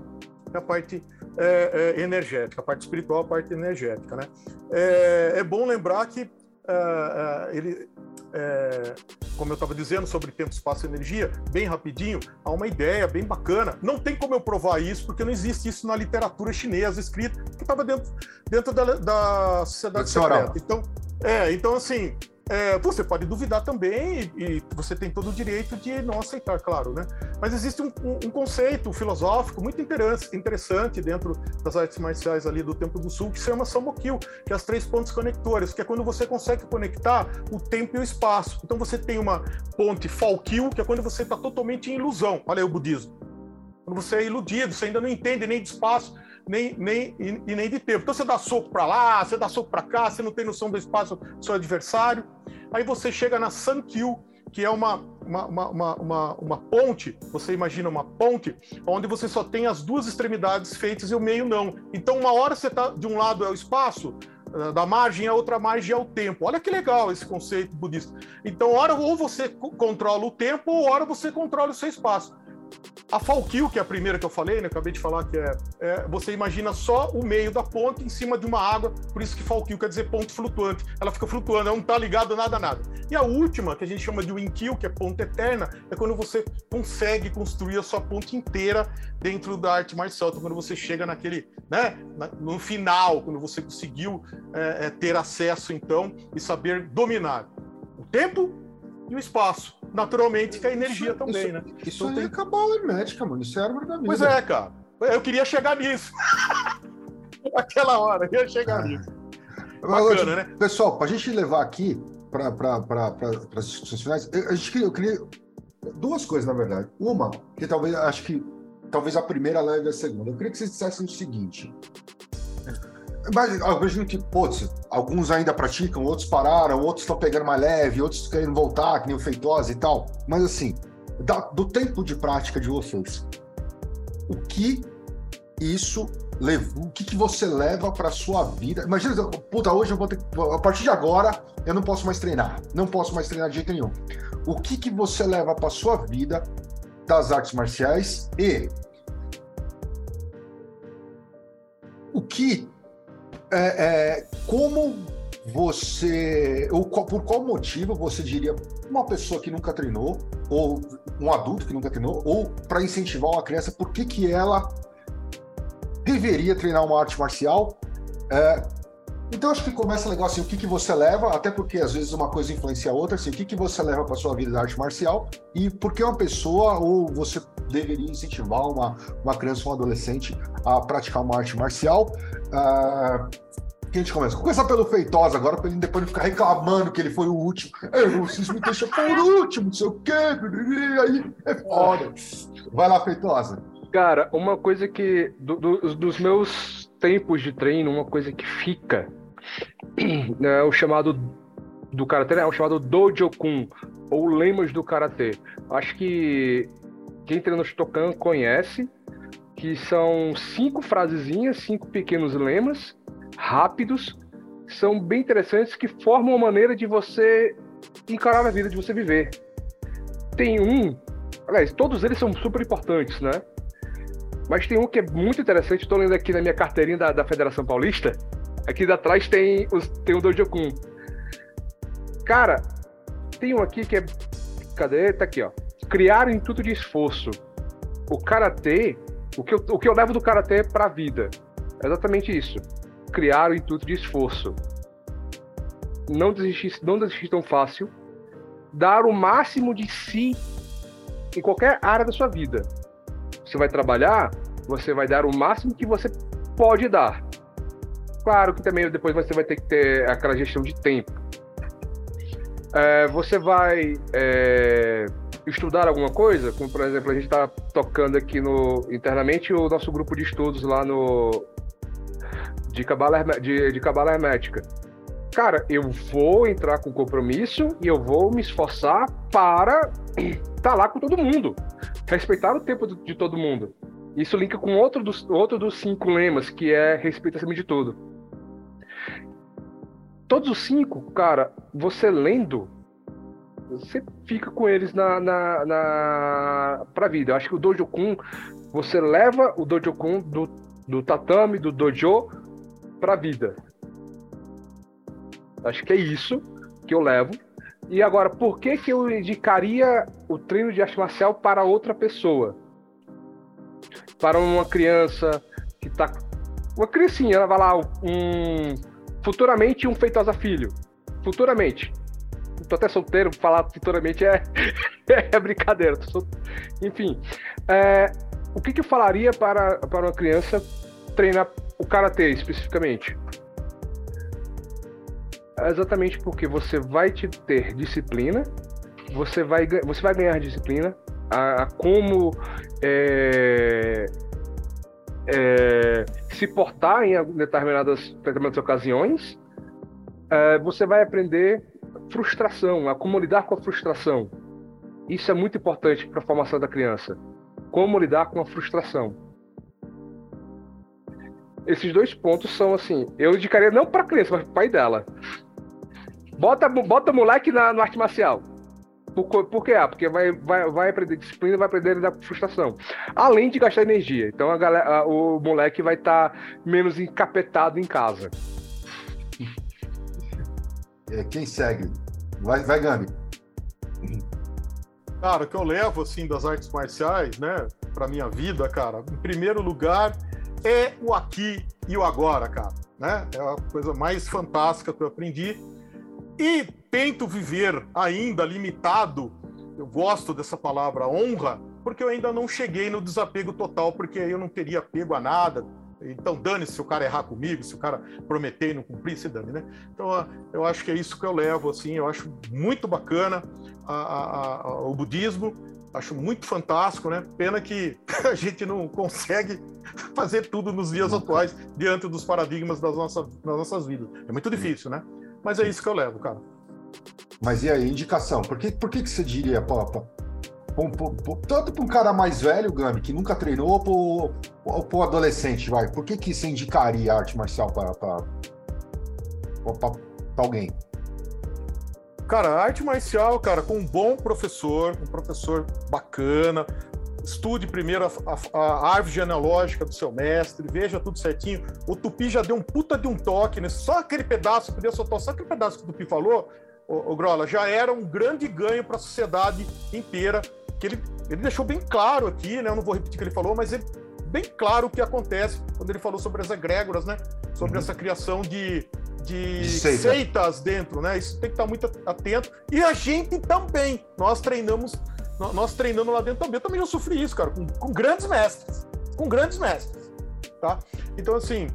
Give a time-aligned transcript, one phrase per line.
[0.53, 1.03] e à parte
[1.37, 4.27] é, é, energética, a parte espiritual, a parte energética, né?
[4.71, 6.29] É, é bom lembrar que
[6.67, 7.89] ah, ah, ele,
[8.33, 8.95] é,
[9.37, 13.23] como eu estava dizendo sobre tempo, espaço e energia, bem rapidinho, há uma ideia bem
[13.23, 13.77] bacana.
[13.81, 17.63] Não tem como eu provar isso, porque não existe isso na literatura chinesa escrita, que
[17.63, 18.13] estava dentro,
[18.49, 20.53] dentro da, da sociedade secreta.
[20.55, 20.81] Então,
[21.21, 22.15] é, então assim,
[22.49, 26.59] é, você pode duvidar também e, e você tem todo o direito de não aceitar,
[26.59, 27.07] claro, né?
[27.41, 32.61] Mas existe um, um- um conceito filosófico muito interess- interessante dentro das artes marciais ali
[32.61, 35.81] do Templo do Sul que se chama Samokyo, que é as três pontes conectores, que
[35.81, 38.59] é quando você consegue conectar o tempo e o espaço.
[38.63, 39.43] Então você tem uma
[39.77, 42.41] ponte Falkyo, que é quando você está totalmente em ilusão.
[42.45, 43.17] Olha aí o budismo.
[43.85, 46.13] Quando você é iludido, você ainda não entende nem de espaço,
[46.47, 48.01] nem, nem, e, e nem de tempo.
[48.03, 50.69] Então você dá soco para lá, você dá soco para cá, você não tem noção
[50.69, 52.23] do espaço do seu adversário.
[52.73, 54.17] Aí você chega na Sankyo,
[54.51, 54.95] que é uma,
[55.25, 58.55] uma, uma, uma, uma, ponte, você imagina uma ponte,
[58.85, 61.75] onde você só tem as duas extremidades feitas e o meio não.
[61.93, 64.15] Então, uma hora você está de um lado é o espaço,
[64.53, 66.45] eh, da margem, a outra margem é o tempo.
[66.45, 68.13] Olha que legal esse conceito budista.
[68.45, 72.35] Então, hora ou você co- controla o tempo, ou hora você controla o seu espaço.
[73.11, 74.65] A Falkio, que é a primeira que eu falei, né?
[74.65, 78.39] Acabei de falar que é, é, Você imagina só o meio da ponte em cima
[78.39, 80.83] de uma água, por isso que Falkio quer dizer ponto flutuante.
[80.99, 82.81] Ela fica flutuando, ela não tá ligada nada a nada.
[83.11, 86.15] E a última, que a gente chama de Winkyo, que é ponto eterna, é quando
[86.15, 90.31] você consegue construir a sua ponte inteira dentro da arte marcial.
[90.31, 91.95] Então, quando você chega naquele, né?
[92.39, 94.23] no final, quando você conseguiu
[94.55, 97.47] é, é, ter acesso, então, e saber dominar
[97.97, 98.51] o tempo
[99.09, 99.75] e o espaço.
[99.93, 101.63] Naturalmente, que a energia Isso- também, isso- né?
[101.85, 103.41] Isso Então aí tem- é cabala hermética, mano.
[103.41, 104.05] Isso é árvore da vida.
[104.07, 104.71] Pois é, cara.
[105.01, 106.11] Eu queria chegar nisso.
[107.55, 108.83] Aquela hora, eu ia chegar Ah.
[108.87, 109.09] nisso.
[109.81, 110.43] Bacana, né?
[110.57, 112.01] Pessoal, para a gente levar aqui
[112.31, 113.13] para pra,
[113.55, 115.21] as discussões finais, eu, a gente queria, eu queria
[115.95, 116.87] duas coisas, na verdade.
[116.99, 118.43] Uma, que talvez, acho que
[118.89, 120.29] talvez a primeira leve a segunda.
[120.31, 121.73] Eu queria que vocês dissessem o seguinte.
[123.33, 128.27] Mas imagino que, putz, alguns ainda praticam, outros pararam, outros estão pegando mais leve, outros
[128.27, 130.07] querendo voltar, que nem o Feitosa e tal.
[130.27, 130.75] Mas assim,
[131.19, 133.25] da- do tempo de prática de vocês,
[134.27, 134.83] o que
[135.61, 136.07] isso
[136.39, 138.83] levou, o que, que você leva para sua vida?
[138.83, 140.19] Imagina, puta, hoje eu vou ter
[140.53, 143.71] a partir de agora eu não posso mais treinar, não posso mais treinar de jeito
[143.71, 143.91] nenhum.
[144.45, 146.43] O que que você leva para sua vida
[147.07, 148.69] das artes marciais e
[152.13, 152.69] o que
[153.53, 155.05] é, é, como
[155.45, 158.55] você, ou por qual motivo você diria
[158.89, 160.17] uma pessoa que nunca treinou,
[160.49, 160.79] ou
[161.19, 164.69] um adulto que nunca treinou, ou para incentivar uma criança, por que, que ela
[166.03, 167.77] deveria treinar uma arte marcial?
[168.31, 168.61] É,
[169.31, 172.13] então acho que começa legal assim, o que, que você leva, até porque às vezes
[172.13, 174.61] uma coisa influencia a outra, assim, o que, que você leva para sua vida da
[174.61, 179.71] arte marcial e por que uma pessoa ou você deveria incentivar uma, uma criança ou
[179.71, 182.11] um adolescente a praticar uma arte marcial.
[182.51, 183.27] Ah,
[183.91, 184.35] que a gente começa?
[184.35, 187.71] Começar pelo Feitosa agora, para ele depois não ficar reclamando que ele foi o último.
[187.91, 190.11] É, vocês me deixam por último, não sei o quê.
[190.13, 192.11] Aí é foda.
[192.71, 193.61] Vai lá, Feitosa.
[193.91, 195.31] Cara, uma coisa que.
[195.39, 199.09] do- do- dos meus tempos de treino, uma coisa que fica
[200.41, 201.19] é o chamado
[201.91, 203.67] do karatê, é o chamado Dojo-kun,
[204.09, 205.31] ou lemas do karatê.
[205.69, 206.69] Acho que
[207.25, 208.89] quem treina no Shotokan conhece,
[209.53, 212.97] que são cinco frasezinhas, cinco pequenos lemas,
[213.35, 214.17] rápidos,
[214.69, 217.53] são bem interessantes, que formam uma maneira de você
[218.07, 219.29] encarar a vida, de você viver.
[220.37, 220.97] Tem um,
[221.49, 223.41] aliás, todos eles são super importantes, né?
[224.49, 227.23] Mas tem um que é muito interessante, estou lendo aqui na minha carteirinha da, da
[227.23, 228.11] Federação Paulista.
[228.67, 230.69] Aqui atrás tem, os, tem o Dojo-kun.
[232.25, 232.61] Cara,
[233.39, 234.05] tem um aqui que é.
[234.75, 235.13] Cadê?
[235.13, 235.51] Tá aqui, ó.
[235.89, 237.29] Criar intuito de esforço.
[238.09, 238.97] O karatê,
[239.37, 241.29] o que eu, o que eu levo do karatê pra vida.
[241.83, 242.57] É exatamente isso.
[243.11, 244.55] Criar o intuito de esforço.
[246.09, 247.89] Não desistir, não desistir tão fácil.
[248.73, 250.35] Dar o máximo de si
[251.35, 252.61] em qualquer área da sua vida
[253.53, 254.31] você vai trabalhar,
[254.67, 256.09] você vai dar o máximo que você
[256.57, 257.23] pode dar.
[258.23, 261.11] Claro que também depois você vai ter que ter aquela gestão de tempo.
[262.73, 265.05] É, você vai é,
[265.45, 269.91] estudar alguma coisa, como por exemplo a gente está tocando aqui no internamente o nosso
[269.91, 271.45] grupo de estudos lá no
[272.71, 274.63] de cabala de, de cabala hermética.
[275.35, 280.99] Cara, eu vou entrar com compromisso e eu vou me esforçar para estar lá com
[280.99, 281.55] todo mundo
[282.07, 283.73] respeitar o tempo de todo mundo.
[284.15, 287.95] Isso linka com outro dos, outro dos cinco lemas, que é respeito acima de tudo.
[290.27, 292.67] Todos os cinco, cara, você lendo,
[293.69, 297.31] você fica com eles na, na, na pra vida.
[297.31, 298.15] Eu acho que o Dojo Kun,
[298.71, 300.49] você leva o Dojo Kun do,
[300.87, 302.29] do tatame, do dojo,
[302.99, 303.55] pra vida.
[305.63, 306.41] Acho que é isso
[306.85, 307.31] que eu levo.
[307.89, 312.55] E agora, por que, que eu indicaria o treino de arte marcial para outra pessoa?
[314.19, 315.41] Para uma criança
[315.81, 316.11] que tá.
[316.77, 318.75] Uma criancinha, ela vai lá, um.
[319.23, 320.69] Futuramente um feitosa filho.
[321.23, 321.93] Futuramente.
[322.67, 324.41] Tô até solteiro, falar futuramente é,
[325.31, 325.95] é brincadeira.
[326.09, 326.27] sol-
[326.81, 327.19] Enfim.
[327.67, 328.11] é,
[328.55, 330.63] o que, que eu falaria para, para uma criança
[331.15, 331.47] treinar
[331.77, 333.17] o karatê especificamente?
[335.59, 338.43] É exatamente porque você vai te ter disciplina,
[339.13, 340.95] você vai, você vai ganhar disciplina
[341.29, 342.31] a, a como
[342.81, 344.05] é,
[345.27, 349.39] é, se portar em determinadas, determinadas ocasiões.
[350.29, 351.63] É, você vai aprender
[352.11, 354.29] frustração, a como lidar com a frustração.
[355.07, 357.17] Isso é muito importante para a formação da criança.
[357.71, 359.15] Como lidar com a frustração.
[361.65, 364.69] Esses dois pontos são assim, eu indicaria não para a criança, mas para o pai
[364.69, 365.05] dela.
[366.37, 368.43] Bota, bota moleque na, no arte marcial.
[369.15, 369.73] Por, por quê?
[369.73, 372.77] Ah, porque vai, vai, vai aprender disciplina, vai aprender a lidar com frustração.
[373.15, 374.27] Além de gastar energia.
[374.27, 376.33] Então a galera, a- o moleque vai estar
[376.65, 378.31] menos encapetado em casa.
[381.11, 381.89] É, quem segue?
[382.41, 383.05] Vai, vai Gami.
[385.21, 389.17] Cara, o que eu levo assim das artes marciais, né, para minha vida, cara, em
[389.17, 390.11] primeiro lugar
[390.63, 393.27] é o aqui e o agora, cara, né?
[393.35, 395.57] É a coisa mais fantástica que eu aprendi
[396.39, 399.31] e tento viver ainda limitado.
[399.77, 404.37] Eu gosto dessa palavra honra, porque eu ainda não cheguei no desapego total, porque eu
[404.37, 405.65] não teria apego a nada.
[406.01, 409.29] Então, dane-se se o cara errar comigo, se o cara prometer e não cumprir, se
[409.29, 409.63] dane, né?
[409.93, 410.09] Então,
[410.51, 413.41] eu acho que é isso que eu levo, assim, eu acho muito bacana
[413.85, 415.55] a- a- a- o budismo,
[415.93, 417.23] acho muito fantástico, né?
[417.37, 417.97] Pena que
[418.29, 419.61] a gente não consegue
[420.15, 424.07] fazer tudo nos dias atuais, diante dos paradigmas das nossas, das nossas vidas.
[424.27, 425.03] É muito difícil, né?
[425.43, 426.41] Mas é isso que eu levo, cara.
[427.43, 428.41] Mas e aí, indicação?
[428.41, 430.07] Por que, por que, que você diria, Papa?
[431.47, 433.83] Tanto para um cara mais velho, Gami, que nunca treinou,
[434.65, 435.91] ou para o adolescente, vai?
[435.91, 437.91] Por que, que você indicaria arte marcial para
[440.37, 440.71] alguém?
[442.27, 446.65] Cara, arte marcial, cara, com um bom professor, um professor bacana,
[447.23, 451.65] estude primeiro a, a, a, árvore genealógica do seu mestre, veja tudo certinho.
[451.87, 453.69] O Tupi já deu um puta de um toque, né?
[453.69, 456.49] Só aquele pedaço, podia soltar só aquele pedaço que o Tupi falou,
[456.87, 460.41] o, o Grola, já era um grande ganho para a sociedade inteira,
[460.79, 462.69] que ele, ele deixou bem claro aqui, né?
[462.69, 463.83] Eu não vou repetir o que ele falou, mas ele
[464.33, 467.17] bem claro o que acontece quando ele falou sobre as egrégoras, né?
[467.53, 467.83] Sobre uhum.
[467.83, 468.89] essa criação de,
[469.23, 470.09] de, de seita.
[470.09, 471.19] seitas dentro, né?
[471.19, 472.51] Isso tem que estar muito atento.
[472.71, 474.03] E a gente também.
[474.17, 474.95] Nós treinamos,
[475.53, 476.55] nós treinando lá dentro também.
[476.55, 478.87] Eu também já sofri isso, cara, com, com grandes mestres.
[479.15, 480.11] Com grandes mestres.
[480.59, 480.79] Tá?
[481.15, 481.67] Então, assim,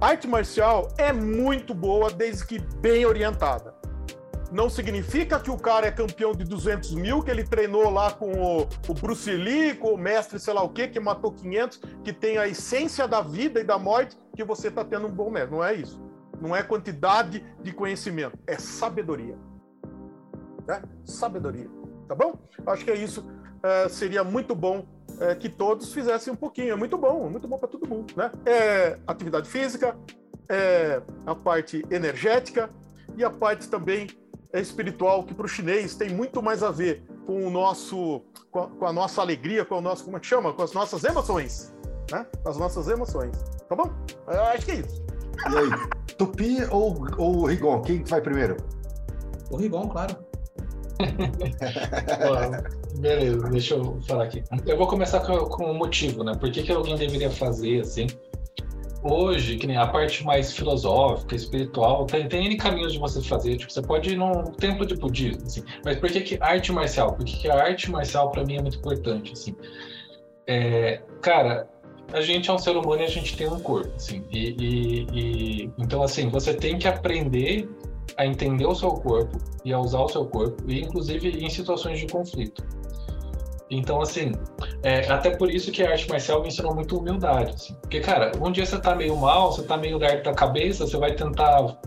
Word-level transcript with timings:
arte 0.00 0.28
marcial 0.28 0.88
é 0.96 1.12
muito 1.12 1.74
boa 1.74 2.12
desde 2.12 2.46
que 2.46 2.60
bem 2.60 3.04
orientada 3.04 3.77
não 4.50 4.70
significa 4.70 5.38
que 5.38 5.50
o 5.50 5.56
cara 5.56 5.86
é 5.86 5.90
campeão 5.90 6.32
de 6.32 6.44
200 6.44 6.94
mil, 6.94 7.22
que 7.22 7.30
ele 7.30 7.44
treinou 7.44 7.90
lá 7.90 8.10
com 8.10 8.32
o, 8.32 8.68
o 8.88 8.94
Bruce 8.94 9.30
Lee, 9.30 9.74
com 9.74 9.92
o 9.92 9.98
mestre 9.98 10.38
sei 10.38 10.54
lá 10.54 10.62
o 10.62 10.70
quê, 10.70 10.88
que 10.88 10.98
matou 10.98 11.32
500, 11.32 11.80
que 12.02 12.12
tem 12.12 12.38
a 12.38 12.48
essência 12.48 13.06
da 13.06 13.20
vida 13.20 13.60
e 13.60 13.64
da 13.64 13.78
morte, 13.78 14.16
que 14.34 14.42
você 14.42 14.68
está 14.68 14.84
tendo 14.84 15.06
um 15.06 15.10
bom 15.10 15.30
mestre. 15.30 15.54
Não 15.54 15.62
é 15.62 15.74
isso. 15.74 16.00
Não 16.40 16.54
é 16.54 16.62
quantidade 16.62 17.44
de 17.62 17.72
conhecimento, 17.72 18.38
é 18.46 18.56
sabedoria. 18.58 19.36
É? 20.68 20.82
Sabedoria. 21.04 21.68
Tá 22.06 22.14
bom? 22.14 22.38
Acho 22.66 22.84
que 22.84 22.90
é 22.90 22.96
isso. 22.96 23.28
É, 23.62 23.88
seria 23.88 24.22
muito 24.22 24.54
bom 24.54 24.86
é, 25.20 25.34
que 25.34 25.48
todos 25.48 25.92
fizessem 25.92 26.32
um 26.32 26.36
pouquinho. 26.36 26.72
É 26.72 26.76
muito 26.76 26.96
bom, 26.96 27.28
muito 27.28 27.48
bom 27.48 27.58
para 27.58 27.68
todo 27.68 27.88
mundo. 27.88 28.14
Né? 28.16 28.30
É 28.46 28.98
atividade 29.06 29.48
física, 29.48 29.96
é 30.48 31.02
a 31.26 31.34
parte 31.34 31.84
energética 31.90 32.70
e 33.16 33.24
a 33.24 33.30
parte 33.30 33.68
também 33.68 34.06
espiritual 34.52 35.24
que 35.24 35.34
para 35.34 35.46
o 35.46 35.48
chinês 35.48 35.94
tem 35.94 36.10
muito 36.10 36.42
mais 36.42 36.62
a 36.62 36.70
ver 36.70 37.02
com 37.26 37.46
o 37.46 37.50
nosso, 37.50 38.22
com 38.50 38.60
a, 38.60 38.68
com 38.68 38.86
a, 38.86 38.92
nossa 38.92 39.20
alegria, 39.20 39.64
com 39.64 39.76
o 39.76 39.80
nosso, 39.80 40.04
como 40.04 40.16
é 40.16 40.20
que 40.20 40.26
chama, 40.26 40.52
com 40.52 40.62
as 40.62 40.72
nossas 40.72 41.04
emoções, 41.04 41.74
né? 42.10 42.26
Com 42.42 42.48
as 42.48 42.56
nossas 42.56 42.88
emoções, 42.88 43.36
tá 43.68 43.76
bom? 43.76 43.90
Eu 44.26 44.42
acho 44.44 44.64
que 44.64 44.72
é 44.72 44.74
isso. 44.76 45.04
E 45.50 45.56
aí, 45.56 45.68
Tupi 46.16 46.64
ou, 46.70 47.06
ou 47.18 47.44
Rigon? 47.44 47.82
Quem 47.82 48.02
vai 48.04 48.20
primeiro? 48.20 48.56
O 49.50 49.56
Rigon, 49.56 49.88
claro. 49.88 50.16
Beleza, 52.98 53.48
deixa 53.50 53.74
eu 53.74 54.00
falar 54.02 54.24
aqui. 54.24 54.42
Eu 54.66 54.76
vou 54.76 54.88
começar 54.88 55.20
com, 55.20 55.38
com 55.46 55.70
o 55.70 55.74
motivo, 55.74 56.24
né? 56.24 56.34
Por 56.34 56.50
que, 56.50 56.62
que 56.62 56.72
alguém 56.72 56.96
deveria 56.96 57.30
fazer 57.30 57.80
assim? 57.80 58.08
Hoje, 59.02 59.56
que 59.56 59.66
nem 59.66 59.76
a 59.76 59.86
parte 59.86 60.24
mais 60.24 60.52
filosófica, 60.52 61.34
espiritual, 61.34 62.06
tem, 62.06 62.28
tem 62.28 62.46
N 62.46 62.56
caminhos 62.56 62.92
de 62.92 62.98
você 62.98 63.22
fazer. 63.22 63.56
Tipo, 63.56 63.72
você 63.72 63.82
pode 63.82 64.10
ir 64.10 64.16
num 64.16 64.44
templo 64.52 64.84
de 64.86 64.94
budismo, 64.96 65.46
assim. 65.46 65.62
Mas 65.84 65.98
por 65.98 66.10
que, 66.10 66.20
que 66.20 66.38
arte 66.40 66.72
marcial? 66.72 67.14
Por 67.14 67.24
que, 67.24 67.36
que 67.36 67.48
a 67.48 67.62
arte 67.62 67.90
marcial, 67.90 68.30
para 68.30 68.44
mim, 68.44 68.56
é 68.56 68.62
muito 68.62 68.78
importante, 68.78 69.32
assim? 69.32 69.54
É, 70.46 71.02
cara, 71.20 71.68
a 72.12 72.20
gente 72.20 72.48
é 72.48 72.52
um 72.52 72.58
ser 72.58 72.76
humano 72.76 73.02
e 73.02 73.04
a 73.04 73.08
gente 73.08 73.36
tem 73.36 73.48
um 73.48 73.60
corpo, 73.60 73.92
assim. 73.96 74.24
E, 74.30 74.56
e, 74.58 75.06
e, 75.12 75.70
então, 75.78 76.02
assim, 76.02 76.28
você 76.28 76.54
tem 76.54 76.78
que 76.78 76.88
aprender 76.88 77.68
a 78.16 78.26
entender 78.26 78.66
o 78.66 78.74
seu 78.74 78.90
corpo 78.90 79.38
e 79.64 79.72
a 79.72 79.78
usar 79.78 80.00
o 80.00 80.08
seu 80.08 80.26
corpo, 80.26 80.64
e 80.66 80.80
inclusive 80.80 81.28
em 81.28 81.48
situações 81.48 82.00
de 82.00 82.06
conflito. 82.06 82.64
Então, 83.70 84.00
assim, 84.00 84.32
é, 84.82 85.10
até 85.10 85.36
por 85.36 85.50
isso 85.50 85.70
que 85.70 85.82
a 85.82 85.90
arte 85.90 86.08
marcial 86.08 86.40
me 86.42 86.48
ensinou 86.48 86.74
muito 86.74 86.98
humildade. 86.98 87.52
Assim. 87.54 87.74
Porque, 87.80 88.00
cara, 88.00 88.32
um 88.40 88.50
dia 88.50 88.64
você 88.64 88.78
tá 88.78 88.94
meio 88.94 89.16
mal, 89.16 89.52
você 89.52 89.62
tá 89.62 89.76
meio 89.76 89.98
lerdo 89.98 90.24
da 90.24 90.32
cabeça, 90.32 90.86
você 90.86 90.96
vai 90.96 91.14
tentar 91.14 91.78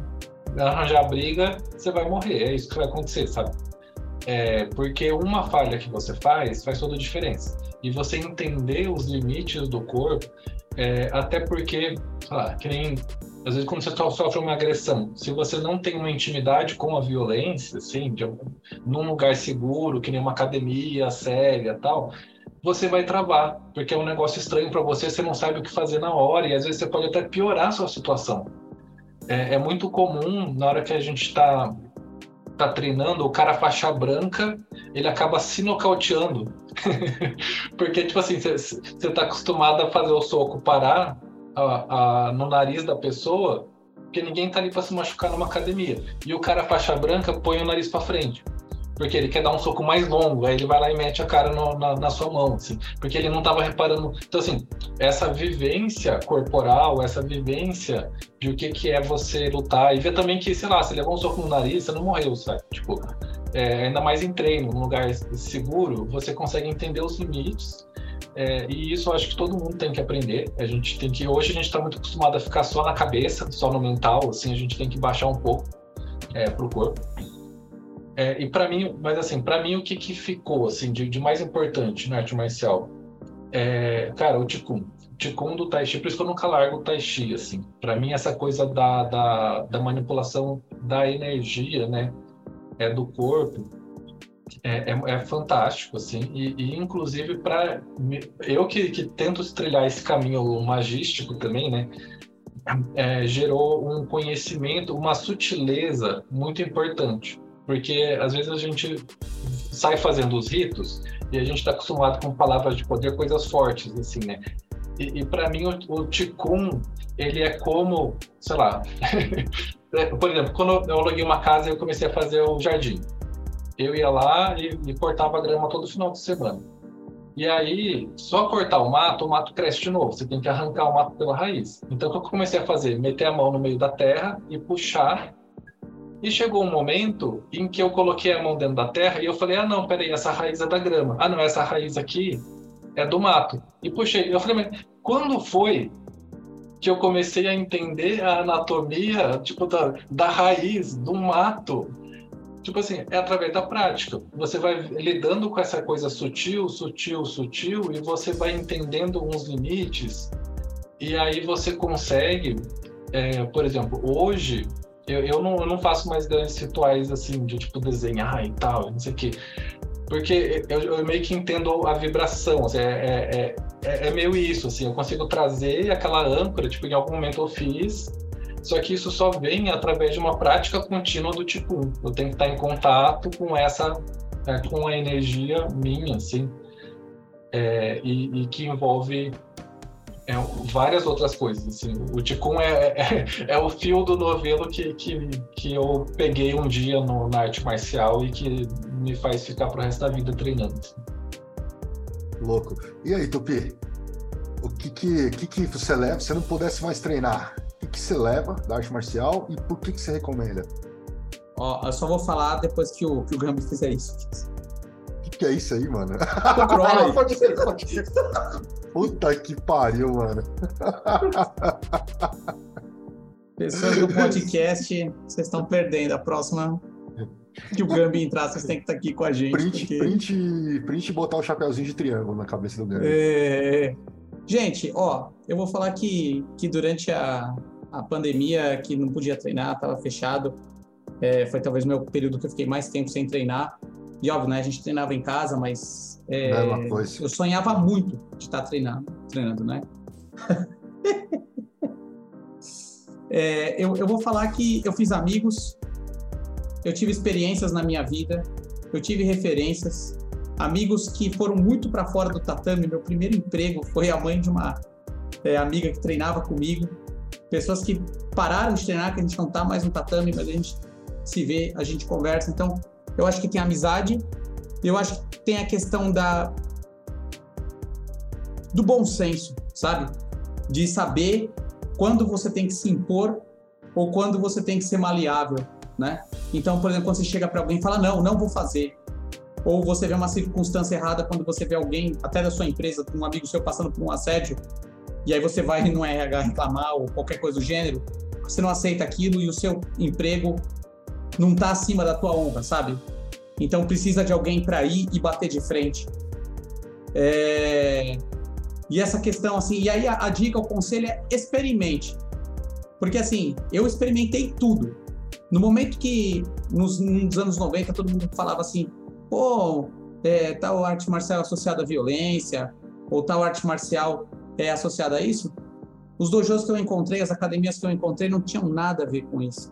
arranjar 0.57 1.07
briga, 1.07 1.57
você 1.75 1.91
vai 1.91 2.07
morrer. 2.07 2.43
É 2.43 2.53
isso 2.53 2.69
que 2.69 2.75
vai 2.75 2.85
acontecer, 2.85 3.27
sabe? 3.27 3.51
É, 4.27 4.65
porque 4.65 5.11
uma 5.11 5.49
falha 5.49 5.77
que 5.77 5.89
você 5.89 6.13
faz 6.15 6.63
faz 6.63 6.79
toda 6.79 6.95
a 6.95 6.97
diferença. 6.97 7.57
E 7.83 7.91
você 7.91 8.17
entender 8.17 8.89
os 8.89 9.07
limites 9.07 9.67
do 9.67 9.81
corpo, 9.81 10.25
é, 10.77 11.09
até 11.11 11.39
porque, 11.39 11.95
sei 12.27 12.37
lá, 12.37 12.55
que 12.55 12.67
nem 12.67 12.95
às 13.45 13.55
vezes 13.55 13.67
quando 13.67 13.81
você 13.81 13.89
sofre 13.95 14.39
uma 14.39 14.53
agressão, 14.53 15.11
se 15.15 15.31
você 15.31 15.57
não 15.57 15.79
tem 15.79 15.95
uma 15.95 16.11
intimidade 16.11 16.75
com 16.75 16.95
a 16.95 17.01
violência, 17.01 17.79
assim, 17.79 18.13
de, 18.13 18.23
num 18.85 19.09
lugar 19.09 19.35
seguro, 19.35 19.99
que 19.99 20.11
nem 20.11 20.21
uma 20.21 20.31
academia 20.31 21.09
séria 21.09 21.73
tal, 21.81 22.13
você 22.63 22.87
vai 22.87 23.03
travar, 23.03 23.59
porque 23.73 23.95
é 23.95 23.97
um 23.97 24.05
negócio 24.05 24.39
estranho 24.39 24.69
para 24.69 24.81
você, 24.81 25.09
você 25.09 25.23
não 25.23 25.33
sabe 25.33 25.59
o 25.59 25.63
que 25.63 25.71
fazer 25.71 25.97
na 25.97 26.13
hora, 26.13 26.47
e 26.47 26.53
às 26.53 26.65
vezes 26.65 26.79
você 26.79 26.87
pode 26.87 27.07
até 27.07 27.23
piorar 27.23 27.69
a 27.69 27.71
sua 27.71 27.87
situação. 27.87 28.45
É, 29.27 29.55
é 29.55 29.57
muito 29.57 29.89
comum, 29.89 30.53
na 30.53 30.67
hora 30.67 30.83
que 30.83 30.93
a 30.93 30.99
gente 30.99 31.23
está 31.23 31.75
tá 32.57 32.69
treinando, 32.69 33.25
o 33.25 33.29
cara 33.29 33.53
faixa 33.53 33.91
branca, 33.91 34.59
ele 34.93 35.07
acaba 35.07 35.39
se 35.39 35.63
nocauteando. 35.63 36.51
porque, 37.77 38.05
tipo 38.05 38.19
assim, 38.19 38.39
você 38.39 38.79
está 38.79 39.23
acostumado 39.23 39.83
a 39.83 39.89
fazer 39.89 40.11
o 40.11 40.21
soco 40.21 40.61
parar, 40.61 41.17
a, 41.55 42.27
a, 42.27 42.31
no 42.31 42.47
nariz 42.47 42.83
da 42.83 42.95
pessoa, 42.95 43.67
porque 43.95 44.21
ninguém 44.21 44.49
tá 44.49 44.59
ali 44.59 44.71
para 44.71 44.81
se 44.81 44.93
machucar 44.93 45.31
numa 45.31 45.45
academia. 45.45 46.03
E 46.25 46.33
o 46.33 46.39
cara 46.39 46.63
faixa 46.63 46.95
branca 46.95 47.33
põe 47.33 47.61
o 47.61 47.65
nariz 47.65 47.87
para 47.87 48.01
frente. 48.01 48.43
Porque 49.01 49.17
ele 49.17 49.29
quer 49.29 49.41
dar 49.41 49.51
um 49.51 49.57
soco 49.57 49.81
mais 49.81 50.07
longo, 50.07 50.45
aí 50.45 50.53
ele 50.53 50.67
vai 50.67 50.79
lá 50.79 50.91
e 50.91 50.95
mete 50.95 51.23
a 51.23 51.25
cara 51.25 51.51
no, 51.51 51.73
na, 51.79 51.95
na, 51.95 52.11
sua 52.11 52.31
mão, 52.31 52.53
assim, 52.53 52.77
porque 52.99 53.17
ele 53.17 53.29
não 53.29 53.39
estava 53.39 53.63
reparando. 53.63 54.13
Então, 54.27 54.39
assim, 54.39 54.67
essa 54.99 55.33
vivência 55.33 56.19
corporal, 56.23 57.01
essa 57.01 57.19
vivência 57.19 58.11
de 58.39 58.49
o 58.49 58.55
que, 58.55 58.69
que 58.69 58.91
é 58.91 59.01
você 59.01 59.49
lutar, 59.49 59.95
e 59.95 59.99
ver 59.99 60.13
também 60.13 60.37
que, 60.37 60.53
sei 60.53 60.69
lá, 60.69 60.83
se 60.83 60.93
levou 60.93 61.15
um 61.15 61.17
soco 61.17 61.41
no 61.41 61.47
nariz, 61.47 61.85
você 61.85 61.91
não 61.93 62.03
morreu, 62.03 62.35
sabe? 62.35 62.61
Tipo, 62.71 63.01
é, 63.55 63.87
ainda 63.87 64.01
mais 64.01 64.21
em 64.21 64.31
treino, 64.31 64.71
num 64.71 64.81
lugar 64.81 65.11
seguro, 65.15 66.05
você 66.05 66.31
consegue 66.31 66.69
entender 66.69 67.01
os 67.01 67.17
limites 67.17 67.87
é, 68.35 68.65
e 68.69 68.93
isso 68.93 69.09
eu 69.09 69.13
acho 69.13 69.29
que 69.29 69.35
todo 69.35 69.57
mundo 69.57 69.75
tem 69.77 69.91
que 69.91 69.99
aprender. 69.99 70.53
A 70.59 70.65
gente 70.67 70.99
tem 70.99 71.09
que 71.09 71.27
hoje 71.27 71.51
a 71.51 71.53
gente 71.55 71.65
está 71.65 71.81
muito 71.81 71.97
acostumado 71.97 72.37
a 72.37 72.39
ficar 72.39 72.63
só 72.63 72.85
na 72.85 72.93
cabeça, 72.93 73.51
só 73.51 73.71
no 73.73 73.79
mental. 73.79 74.29
Assim, 74.29 74.53
a 74.53 74.55
gente 74.55 74.77
tem 74.77 74.87
que 74.87 74.99
baixar 74.99 75.27
um 75.27 75.35
pouco 75.35 75.65
é, 76.33 76.49
para 76.49 76.65
o 76.65 76.69
corpo. 76.69 77.01
É, 78.15 78.41
e 78.41 78.49
para 78.49 78.67
mim, 78.67 78.95
mas 78.99 79.17
assim, 79.17 79.41
para 79.41 79.61
mim 79.61 79.75
o 79.75 79.83
que, 79.83 79.95
que 79.95 80.13
ficou 80.13 80.67
assim 80.67 80.91
de, 80.91 81.07
de, 81.07 81.19
mais 81.19 81.39
importante 81.39 82.09
na 82.09 82.17
arte 82.17 82.35
marcial, 82.35 82.89
é, 83.51 84.11
cara, 84.15 84.39
o 84.39 84.45
Ticum. 84.45 84.85
Ticum 85.17 85.55
do 85.55 85.69
Tai 85.69 85.85
Chi, 85.85 85.99
por 85.99 86.07
isso 86.07 86.17
que 86.17 86.23
eu 86.23 86.27
nunca 86.27 86.47
largo 86.47 86.77
o 86.77 86.83
Tai 86.83 86.99
Chi, 86.99 87.33
assim. 87.33 87.63
Para 87.79 87.95
mim 87.95 88.11
essa 88.11 88.35
coisa 88.35 88.65
da, 88.65 89.03
da, 89.03 89.61
da 89.63 89.79
manipulação 89.79 90.61
da 90.83 91.09
energia, 91.09 91.87
né, 91.87 92.11
é 92.79 92.89
do 92.89 93.05
corpo 93.05 93.69
é, 94.63 94.91
é, 94.91 95.01
é, 95.07 95.19
fantástico, 95.19 95.97
assim, 95.97 96.29
e, 96.33 96.53
e 96.57 96.75
inclusive 96.75 97.37
para 97.37 97.81
eu 98.41 98.67
que, 98.67 98.89
que, 98.89 99.05
tento 99.05 99.41
trilhar 99.53 99.85
esse 99.85 100.03
caminho 100.03 100.61
magístico 100.61 101.35
também, 101.35 101.71
né, 101.71 101.87
é, 102.95 103.25
gerou 103.25 103.89
um 103.89 104.05
conhecimento, 104.05 104.95
uma 104.95 105.15
sutileza 105.15 106.23
muito 106.29 106.61
importante, 106.61 107.39
porque 107.71 108.17
às 108.19 108.33
vezes 108.33 108.51
a 108.51 108.57
gente 108.57 108.97
sai 109.71 109.95
fazendo 109.95 110.35
os 110.35 110.49
ritos 110.49 111.01
e 111.31 111.39
a 111.39 111.43
gente 111.45 111.59
está 111.59 111.71
acostumado 111.71 112.21
com 112.21 112.35
palavras 112.35 112.75
de 112.75 112.85
poder, 112.85 113.15
coisas 113.15 113.49
fortes, 113.49 113.97
assim, 113.97 114.19
né, 114.25 114.41
e, 114.99 115.21
e 115.21 115.25
para 115.25 115.49
mim 115.49 115.67
o, 115.67 116.01
o 116.01 116.05
Ticum, 116.07 116.81
ele 117.17 117.41
é 117.41 117.57
como, 117.59 118.17
sei 118.41 118.57
lá, 118.57 118.81
por 120.19 120.31
exemplo, 120.31 120.51
quando 120.53 120.91
eu 120.91 120.99
aluguei 120.99 121.23
uma 121.23 121.39
casa 121.39 121.69
eu 121.69 121.77
comecei 121.77 122.09
a 122.09 122.13
fazer 122.13 122.41
o 122.41 122.59
jardim, 122.59 122.99
eu 123.77 123.95
ia 123.95 124.09
lá 124.09 124.53
e, 124.59 124.77
e 124.85 124.93
cortava 124.93 125.37
a 125.37 125.41
grama 125.41 125.69
todo 125.69 125.87
final 125.87 126.11
de 126.11 126.19
semana. 126.19 126.59
E 127.37 127.47
aí, 127.47 128.09
só 128.17 128.49
cortar 128.49 128.79
o 128.79 128.91
mato, 128.91 129.25
o 129.25 129.29
mato 129.29 129.53
cresce 129.53 129.79
de 129.79 129.89
novo. 129.89 130.11
Você 130.11 130.27
tem 130.27 130.41
que 130.41 130.49
arrancar 130.49 130.89
o 130.89 130.93
mato 130.93 131.15
pela 131.15 131.35
raiz. 131.35 131.81
Então, 131.89 132.09
o 132.09 132.11
que 132.11 132.17
eu 132.17 132.21
comecei 132.21 132.59
a 132.59 132.65
fazer? 132.65 132.99
Meter 132.99 133.27
a 133.27 133.31
mão 133.31 133.53
no 133.53 133.57
meio 133.57 133.77
da 133.77 133.87
terra 133.87 134.37
e 134.49 134.59
puxar. 134.59 135.33
E 136.21 136.29
chegou 136.29 136.63
um 136.63 136.69
momento 136.69 137.43
em 137.51 137.67
que 137.67 137.81
eu 137.81 137.89
coloquei 137.89 138.33
a 138.33 138.43
mão 138.43 138.55
dentro 138.55 138.75
da 138.75 138.87
terra 138.87 139.21
e 139.21 139.25
eu 139.25 139.33
falei: 139.33 139.57
ah, 139.57 139.67
não, 139.67 139.87
peraí, 139.87 140.11
essa 140.11 140.31
raiz 140.31 140.61
é 140.61 140.67
da 140.67 140.77
grama. 140.77 141.17
Ah, 141.19 141.27
não, 141.27 141.39
essa 141.39 141.63
raiz 141.63 141.97
aqui 141.97 142.39
é 142.95 143.05
do 143.05 143.19
mato. 143.19 143.61
E 143.81 143.89
puxei. 143.89 144.33
Eu 144.33 144.39
falei: 144.39 144.55
mas 144.55 144.85
quando 145.01 145.39
foi 145.39 145.91
que 146.79 146.89
eu 146.89 146.97
comecei 146.97 147.47
a 147.47 147.53
entender 147.53 148.23
a 148.23 148.39
anatomia, 148.39 149.39
tipo, 149.43 149.67
da, 149.67 149.93
da 150.09 150.29
raiz, 150.29 150.95
do 150.95 151.13
mato? 151.13 151.87
Tipo 152.63 152.79
assim, 152.79 153.05
é 153.09 153.17
através 153.17 153.53
da 153.53 153.63
prática. 153.63 154.21
Você 154.35 154.59
vai 154.59 154.79
lidando 154.81 155.49
com 155.49 155.59
essa 155.59 155.81
coisa 155.81 156.09
sutil, 156.09 156.69
sutil, 156.69 157.25
sutil, 157.25 157.91
e 157.91 157.99
você 157.99 158.33
vai 158.33 158.51
entendendo 158.51 159.23
uns 159.23 159.47
limites, 159.47 160.29
e 160.99 161.17
aí 161.17 161.41
você 161.41 161.75
consegue, 161.75 162.55
é, 163.11 163.43
por 163.45 163.65
exemplo, 163.65 163.99
hoje, 164.03 164.67
eu, 165.11 165.25
eu, 165.25 165.41
não, 165.41 165.55
eu 165.57 165.65
não 165.65 165.77
faço 165.77 166.07
mais 166.07 166.25
grandes 166.25 166.57
rituais 166.57 167.11
assim, 167.11 167.45
de 167.45 167.57
tipo 167.57 167.79
desenhar 167.79 168.45
e 168.45 168.51
tal, 168.51 168.91
não 168.91 168.99
sei 168.99 169.11
o 169.11 169.15
quê. 169.15 169.31
porque 170.07 170.63
eu, 170.69 170.79
eu, 170.79 171.05
meio 171.05 171.21
que 171.21 171.33
entendo 171.33 171.87
a 171.87 171.93
vibração, 171.93 172.65
assim, 172.65 172.79
é, 172.79 172.81
é, 172.81 173.55
é, 173.83 174.07
é, 174.07 174.11
meio 174.11 174.35
isso, 174.35 174.67
assim, 174.67 174.85
eu 174.85 174.93
consigo 174.93 175.27
trazer 175.27 175.91
aquela 175.91 176.27
âncora, 176.27 176.67
tipo, 176.67 176.87
em 176.87 176.93
algum 176.93 177.13
momento 177.13 177.41
eu 177.41 177.47
fiz, 177.47 178.11
só 178.63 178.79
que 178.79 178.93
isso 178.93 179.09
só 179.09 179.31
vem 179.31 179.69
através 179.69 180.13
de 180.13 180.19
uma 180.19 180.37
prática 180.37 180.79
contínua 180.81 181.31
do 181.31 181.43
tipo 181.43 181.75
1. 181.75 181.93
Eu 182.03 182.11
tenho 182.11 182.29
que 182.29 182.35
estar 182.35 182.47
em 182.47 182.55
contato 182.55 183.35
com 183.37 183.57
essa, 183.57 183.93
é, 184.45 184.67
com 184.67 184.87
a 184.87 184.95
energia 184.95 185.67
minha, 185.73 186.15
assim, 186.15 186.49
é, 187.51 187.99
e, 188.03 188.43
e, 188.43 188.47
que 188.47 188.65
envolve 188.65 189.31
é, 190.27 190.33
várias 190.65 191.05
outras 191.05 191.35
coisas. 191.35 191.67
Assim. 191.67 191.93
O 192.13 192.21
Ticum 192.21 192.59
é, 192.59 192.93
é, 192.95 193.25
é, 193.47 193.57
o 193.57 193.69
fio 193.69 194.03
do 194.03 194.17
novelo 194.17 194.67
que, 194.69 194.93
que, 194.93 195.27
que 195.55 195.73
eu 195.73 196.05
peguei 196.15 196.53
um 196.53 196.67
dia 196.67 196.99
no, 197.01 197.27
na 197.27 197.41
arte 197.41 197.63
marcial 197.63 198.23
e 198.23 198.31
que 198.31 198.67
me 198.93 199.15
faz 199.15 199.45
ficar 199.45 199.67
pro 199.67 199.81
resto 199.81 199.99
da 200.01 200.09
vida 200.09 200.31
treinando. 200.31 200.75
Assim. 200.79 200.95
Louco. 202.41 202.75
E 203.03 203.13
aí, 203.13 203.27
Tupi? 203.27 203.75
O 204.63 204.69
que 204.69 204.89
que, 204.91 205.29
que 205.31 205.47
que 205.47 205.65
você 205.65 205.95
leva 205.95 206.19
se 206.19 206.33
não 206.33 206.41
pudesse 206.41 206.83
mais 206.83 206.99
treinar? 206.99 207.55
O 207.57 207.79
que, 207.79 207.87
que 207.87 207.99
você 207.99 208.15
leva 208.15 208.53
da 208.67 208.75
arte 208.75 208.93
marcial 208.93 209.47
e 209.49 209.55
por 209.55 209.79
que, 209.79 209.91
que 209.91 209.99
você 209.99 210.11
recomenda? 210.11 210.61
Ó, 211.57 211.81
eu 211.83 211.91
só 211.91 212.07
vou 212.07 212.19
falar 212.19 212.57
depois 212.57 212.91
que 212.91 213.05
o, 213.05 213.23
que 213.23 213.35
o 213.35 213.39
Gambi 213.39 213.61
fizer 213.61 213.89
isso. 213.89 214.15
Que, 215.41 215.47
é 215.47 215.51
isso 215.53 215.73
aí, 215.73 215.89
mano? 215.89 216.13
pode 217.15 217.35
ser, 217.35 217.55
pode 217.55 217.89
ser. 217.89 218.05
Puta 218.93 219.35
que 219.35 219.59
pariu, 219.59 220.13
mano. 220.13 220.43
Pessoas 223.57 223.97
do 223.97 224.07
podcast, 224.07 225.11
vocês 225.27 225.47
estão 225.47 225.65
perdendo. 225.65 226.11
A 226.11 226.19
próxima 226.19 226.79
que 227.75 227.81
o 227.81 227.87
Gambi 227.87 228.21
entrar, 228.21 228.49
vocês 228.49 228.65
têm 228.65 228.77
que 228.77 228.83
estar 228.83 228.93
aqui 228.93 229.15
com 229.15 229.23
a 229.23 229.31
gente. 229.31 229.53
Print, 229.53 229.79
porque... 229.79 229.97
print, 229.97 230.83
print 230.85 231.09
e 231.09 231.11
botar 231.11 231.37
o 231.37 231.41
chapéuzinho 231.41 231.87
de 231.87 231.95
triângulo 231.95 232.37
na 232.37 232.45
cabeça 232.45 232.77
do 232.77 232.85
Gambi. 232.85 233.07
É... 233.07 233.95
Gente, 234.45 234.91
ó, 234.93 235.31
eu 235.47 235.57
vou 235.57 235.65
falar 235.65 235.91
que, 235.93 236.45
que 236.55 236.67
durante 236.67 237.11
a, 237.11 237.51
a 237.91 238.03
pandemia, 238.03 238.77
que 238.77 238.95
não 238.95 239.09
podia 239.09 239.35
treinar, 239.35 239.73
estava 239.73 239.97
fechado, 239.97 240.53
é, 241.19 241.47
foi 241.47 241.59
talvez 241.59 241.83
o 241.83 241.87
meu 241.87 242.01
período 242.01 242.37
que 242.37 242.45
eu 242.45 242.49
fiquei 242.51 242.67
mais 242.67 242.89
tempo 242.89 243.09
sem 243.09 243.25
treinar. 243.25 243.79
E 244.21 244.29
óbvio, 244.29 244.49
né? 244.49 244.59
A 244.59 244.63
gente 244.63 244.83
treinava 244.83 245.13
em 245.13 245.21
casa, 245.21 245.57
mas 245.57 246.21
é, 246.29 246.51
eu 247.19 247.29
sonhava 247.29 247.73
muito 247.77 248.19
de 248.37 248.45
estar 248.45 248.61
treinando, 248.61 249.05
treinando, 249.29 249.63
né? 249.63 249.81
é, 253.29 253.83
eu, 253.83 253.95
eu 253.95 254.05
vou 254.05 254.21
falar 254.21 254.47
que 254.51 254.81
eu 254.85 254.93
fiz 254.93 255.11
amigos, 255.11 255.77
eu 256.85 256.93
tive 256.93 257.11
experiências 257.11 257.71
na 257.71 257.81
minha 257.81 258.03
vida, 258.03 258.43
eu 258.93 259.01
tive 259.01 259.23
referências, 259.23 260.17
amigos 260.59 261.09
que 261.09 261.35
foram 261.35 261.55
muito 261.55 261.89
para 261.89 262.05
fora 262.05 262.29
do 262.29 262.39
tatame. 262.39 262.87
Meu 262.87 262.99
primeiro 262.99 263.35
emprego 263.35 263.85
foi 263.87 264.09
a 264.09 264.19
mãe 264.19 264.39
de 264.39 264.49
uma 264.49 264.79
é, 265.43 265.57
amiga 265.57 265.91
que 265.91 265.99
treinava 265.99 266.41
comigo. 266.41 266.87
Pessoas 267.49 267.83
que 267.83 268.01
pararam 268.35 268.73
de 268.73 268.85
treinar, 268.85 269.13
que 269.13 269.19
a 269.19 269.23
gente 269.23 269.37
não 269.37 269.47
está 269.47 269.63
mais 269.63 269.83
no 269.83 269.91
tatame, 269.91 270.31
mas 270.35 270.47
a 270.47 270.51
gente 270.51 270.77
se 271.25 271.43
vê, 271.43 271.73
a 271.75 271.83
gente 271.83 272.05
conversa. 272.05 272.51
Então, 272.51 272.79
eu 273.17 273.25
acho 273.25 273.41
que 273.41 273.47
tem 273.47 273.59
amizade, 273.59 274.19
eu 274.83 274.97
acho 274.97 275.21
que 275.29 275.39
tem 275.39 275.57
a 275.57 275.65
questão 275.65 276.11
da 276.11 276.53
do 278.73 278.83
bom 278.83 279.05
senso, 279.05 279.55
sabe? 279.73 280.11
De 280.69 280.87
saber 280.87 281.53
quando 281.97 282.25
você 282.25 282.49
tem 282.49 282.67
que 282.67 282.73
se 282.73 282.89
impor 282.89 283.41
ou 283.93 284.11
quando 284.11 284.39
você 284.39 284.61
tem 284.61 284.79
que 284.79 284.85
ser 284.85 284.97
maleável, 284.97 285.57
né? 285.97 286.21
Então, 286.53 286.79
por 286.79 286.89
exemplo, 286.89 287.07
quando 287.07 287.17
você 287.17 287.25
chega 287.25 287.47
para 287.47 287.59
alguém 287.59 287.79
e 287.79 287.81
fala 287.81 287.97
não, 287.97 288.23
não 288.23 288.37
vou 288.37 288.49
fazer, 288.49 288.97
ou 289.65 289.83
você 289.83 290.07
vê 290.07 290.13
uma 290.13 290.27
circunstância 290.27 290.95
errada 290.95 291.23
quando 291.23 291.45
você 291.45 291.65
vê 291.65 291.75
alguém, 291.75 292.13
até 292.23 292.41
da 292.41 292.49
sua 292.49 292.65
empresa, 292.65 293.05
um 293.13 293.25
amigo 293.25 293.45
seu 293.45 293.61
passando 293.61 293.91
por 293.91 294.03
um 294.03 294.11
assédio, 294.11 294.55
e 295.25 295.33
aí 295.33 295.39
você 295.39 295.61
vai 295.61 295.87
no 295.89 296.03
RH 296.03 296.41
reclamar 296.41 296.95
ou 296.95 297.05
qualquer 297.11 297.39
coisa 297.39 297.59
do 297.59 297.63
gênero, 297.63 298.01
você 298.41 298.61
não 298.61 298.69
aceita 298.69 299.03
aquilo 299.03 299.39
e 299.39 299.47
o 299.47 299.53
seu 299.53 299.79
emprego 299.99 300.55
não 301.37 301.53
está 301.53 301.71
acima 301.71 302.03
da 302.03 302.13
tua 302.13 302.35
honra, 302.35 302.63
sabe? 302.63 302.97
Então 303.59 303.85
precisa 303.85 304.23
de 304.23 304.33
alguém 304.33 304.63
para 304.63 304.83
ir 304.83 305.07
e 305.11 305.19
bater 305.19 305.49
de 305.49 305.61
frente. 305.61 306.07
É... 307.13 308.17
E 308.89 308.99
essa 308.99 309.19
questão, 309.19 309.55
assim, 309.55 309.79
e 309.79 309.89
aí 309.89 310.07
a, 310.07 310.25
a 310.25 310.29
dica, 310.29 310.59
o 310.59 310.63
conselho 310.63 311.07
é 311.07 311.23
experimente. 311.31 312.17
Porque, 312.99 313.17
assim, 313.17 313.55
eu 313.71 313.87
experimentei 313.87 314.53
tudo. 314.59 314.95
No 315.49 315.59
momento 315.59 315.97
que, 315.97 316.43
nos, 316.69 316.99
nos 316.99 317.37
anos 317.37 317.57
90, 317.57 317.93
todo 317.93 318.09
mundo 318.11 318.29
falava 318.35 318.61
assim, 318.61 318.87
pô, 319.29 319.89
é, 320.23 320.53
tal 320.53 320.83
arte 320.83 321.09
marcial 321.09 321.41
associada 321.41 321.83
à 321.83 321.85
violência, 321.85 322.73
ou 323.09 323.23
tal 323.23 323.43
arte 323.43 323.65
marcial 323.65 324.27
é 324.57 324.69
associada 324.69 325.17
a 325.17 325.21
isso, 325.21 325.53
os 326.19 326.29
dojos 326.29 326.65
que 326.65 326.71
eu 326.71 326.77
encontrei, 326.77 327.21
as 327.21 327.31
academias 327.31 327.79
que 327.79 327.85
eu 327.85 327.91
encontrei, 327.91 328.29
não 328.29 328.41
tinham 328.41 328.67
nada 328.67 329.03
a 329.03 329.07
ver 329.07 329.23
com 329.23 329.41
isso. 329.41 329.71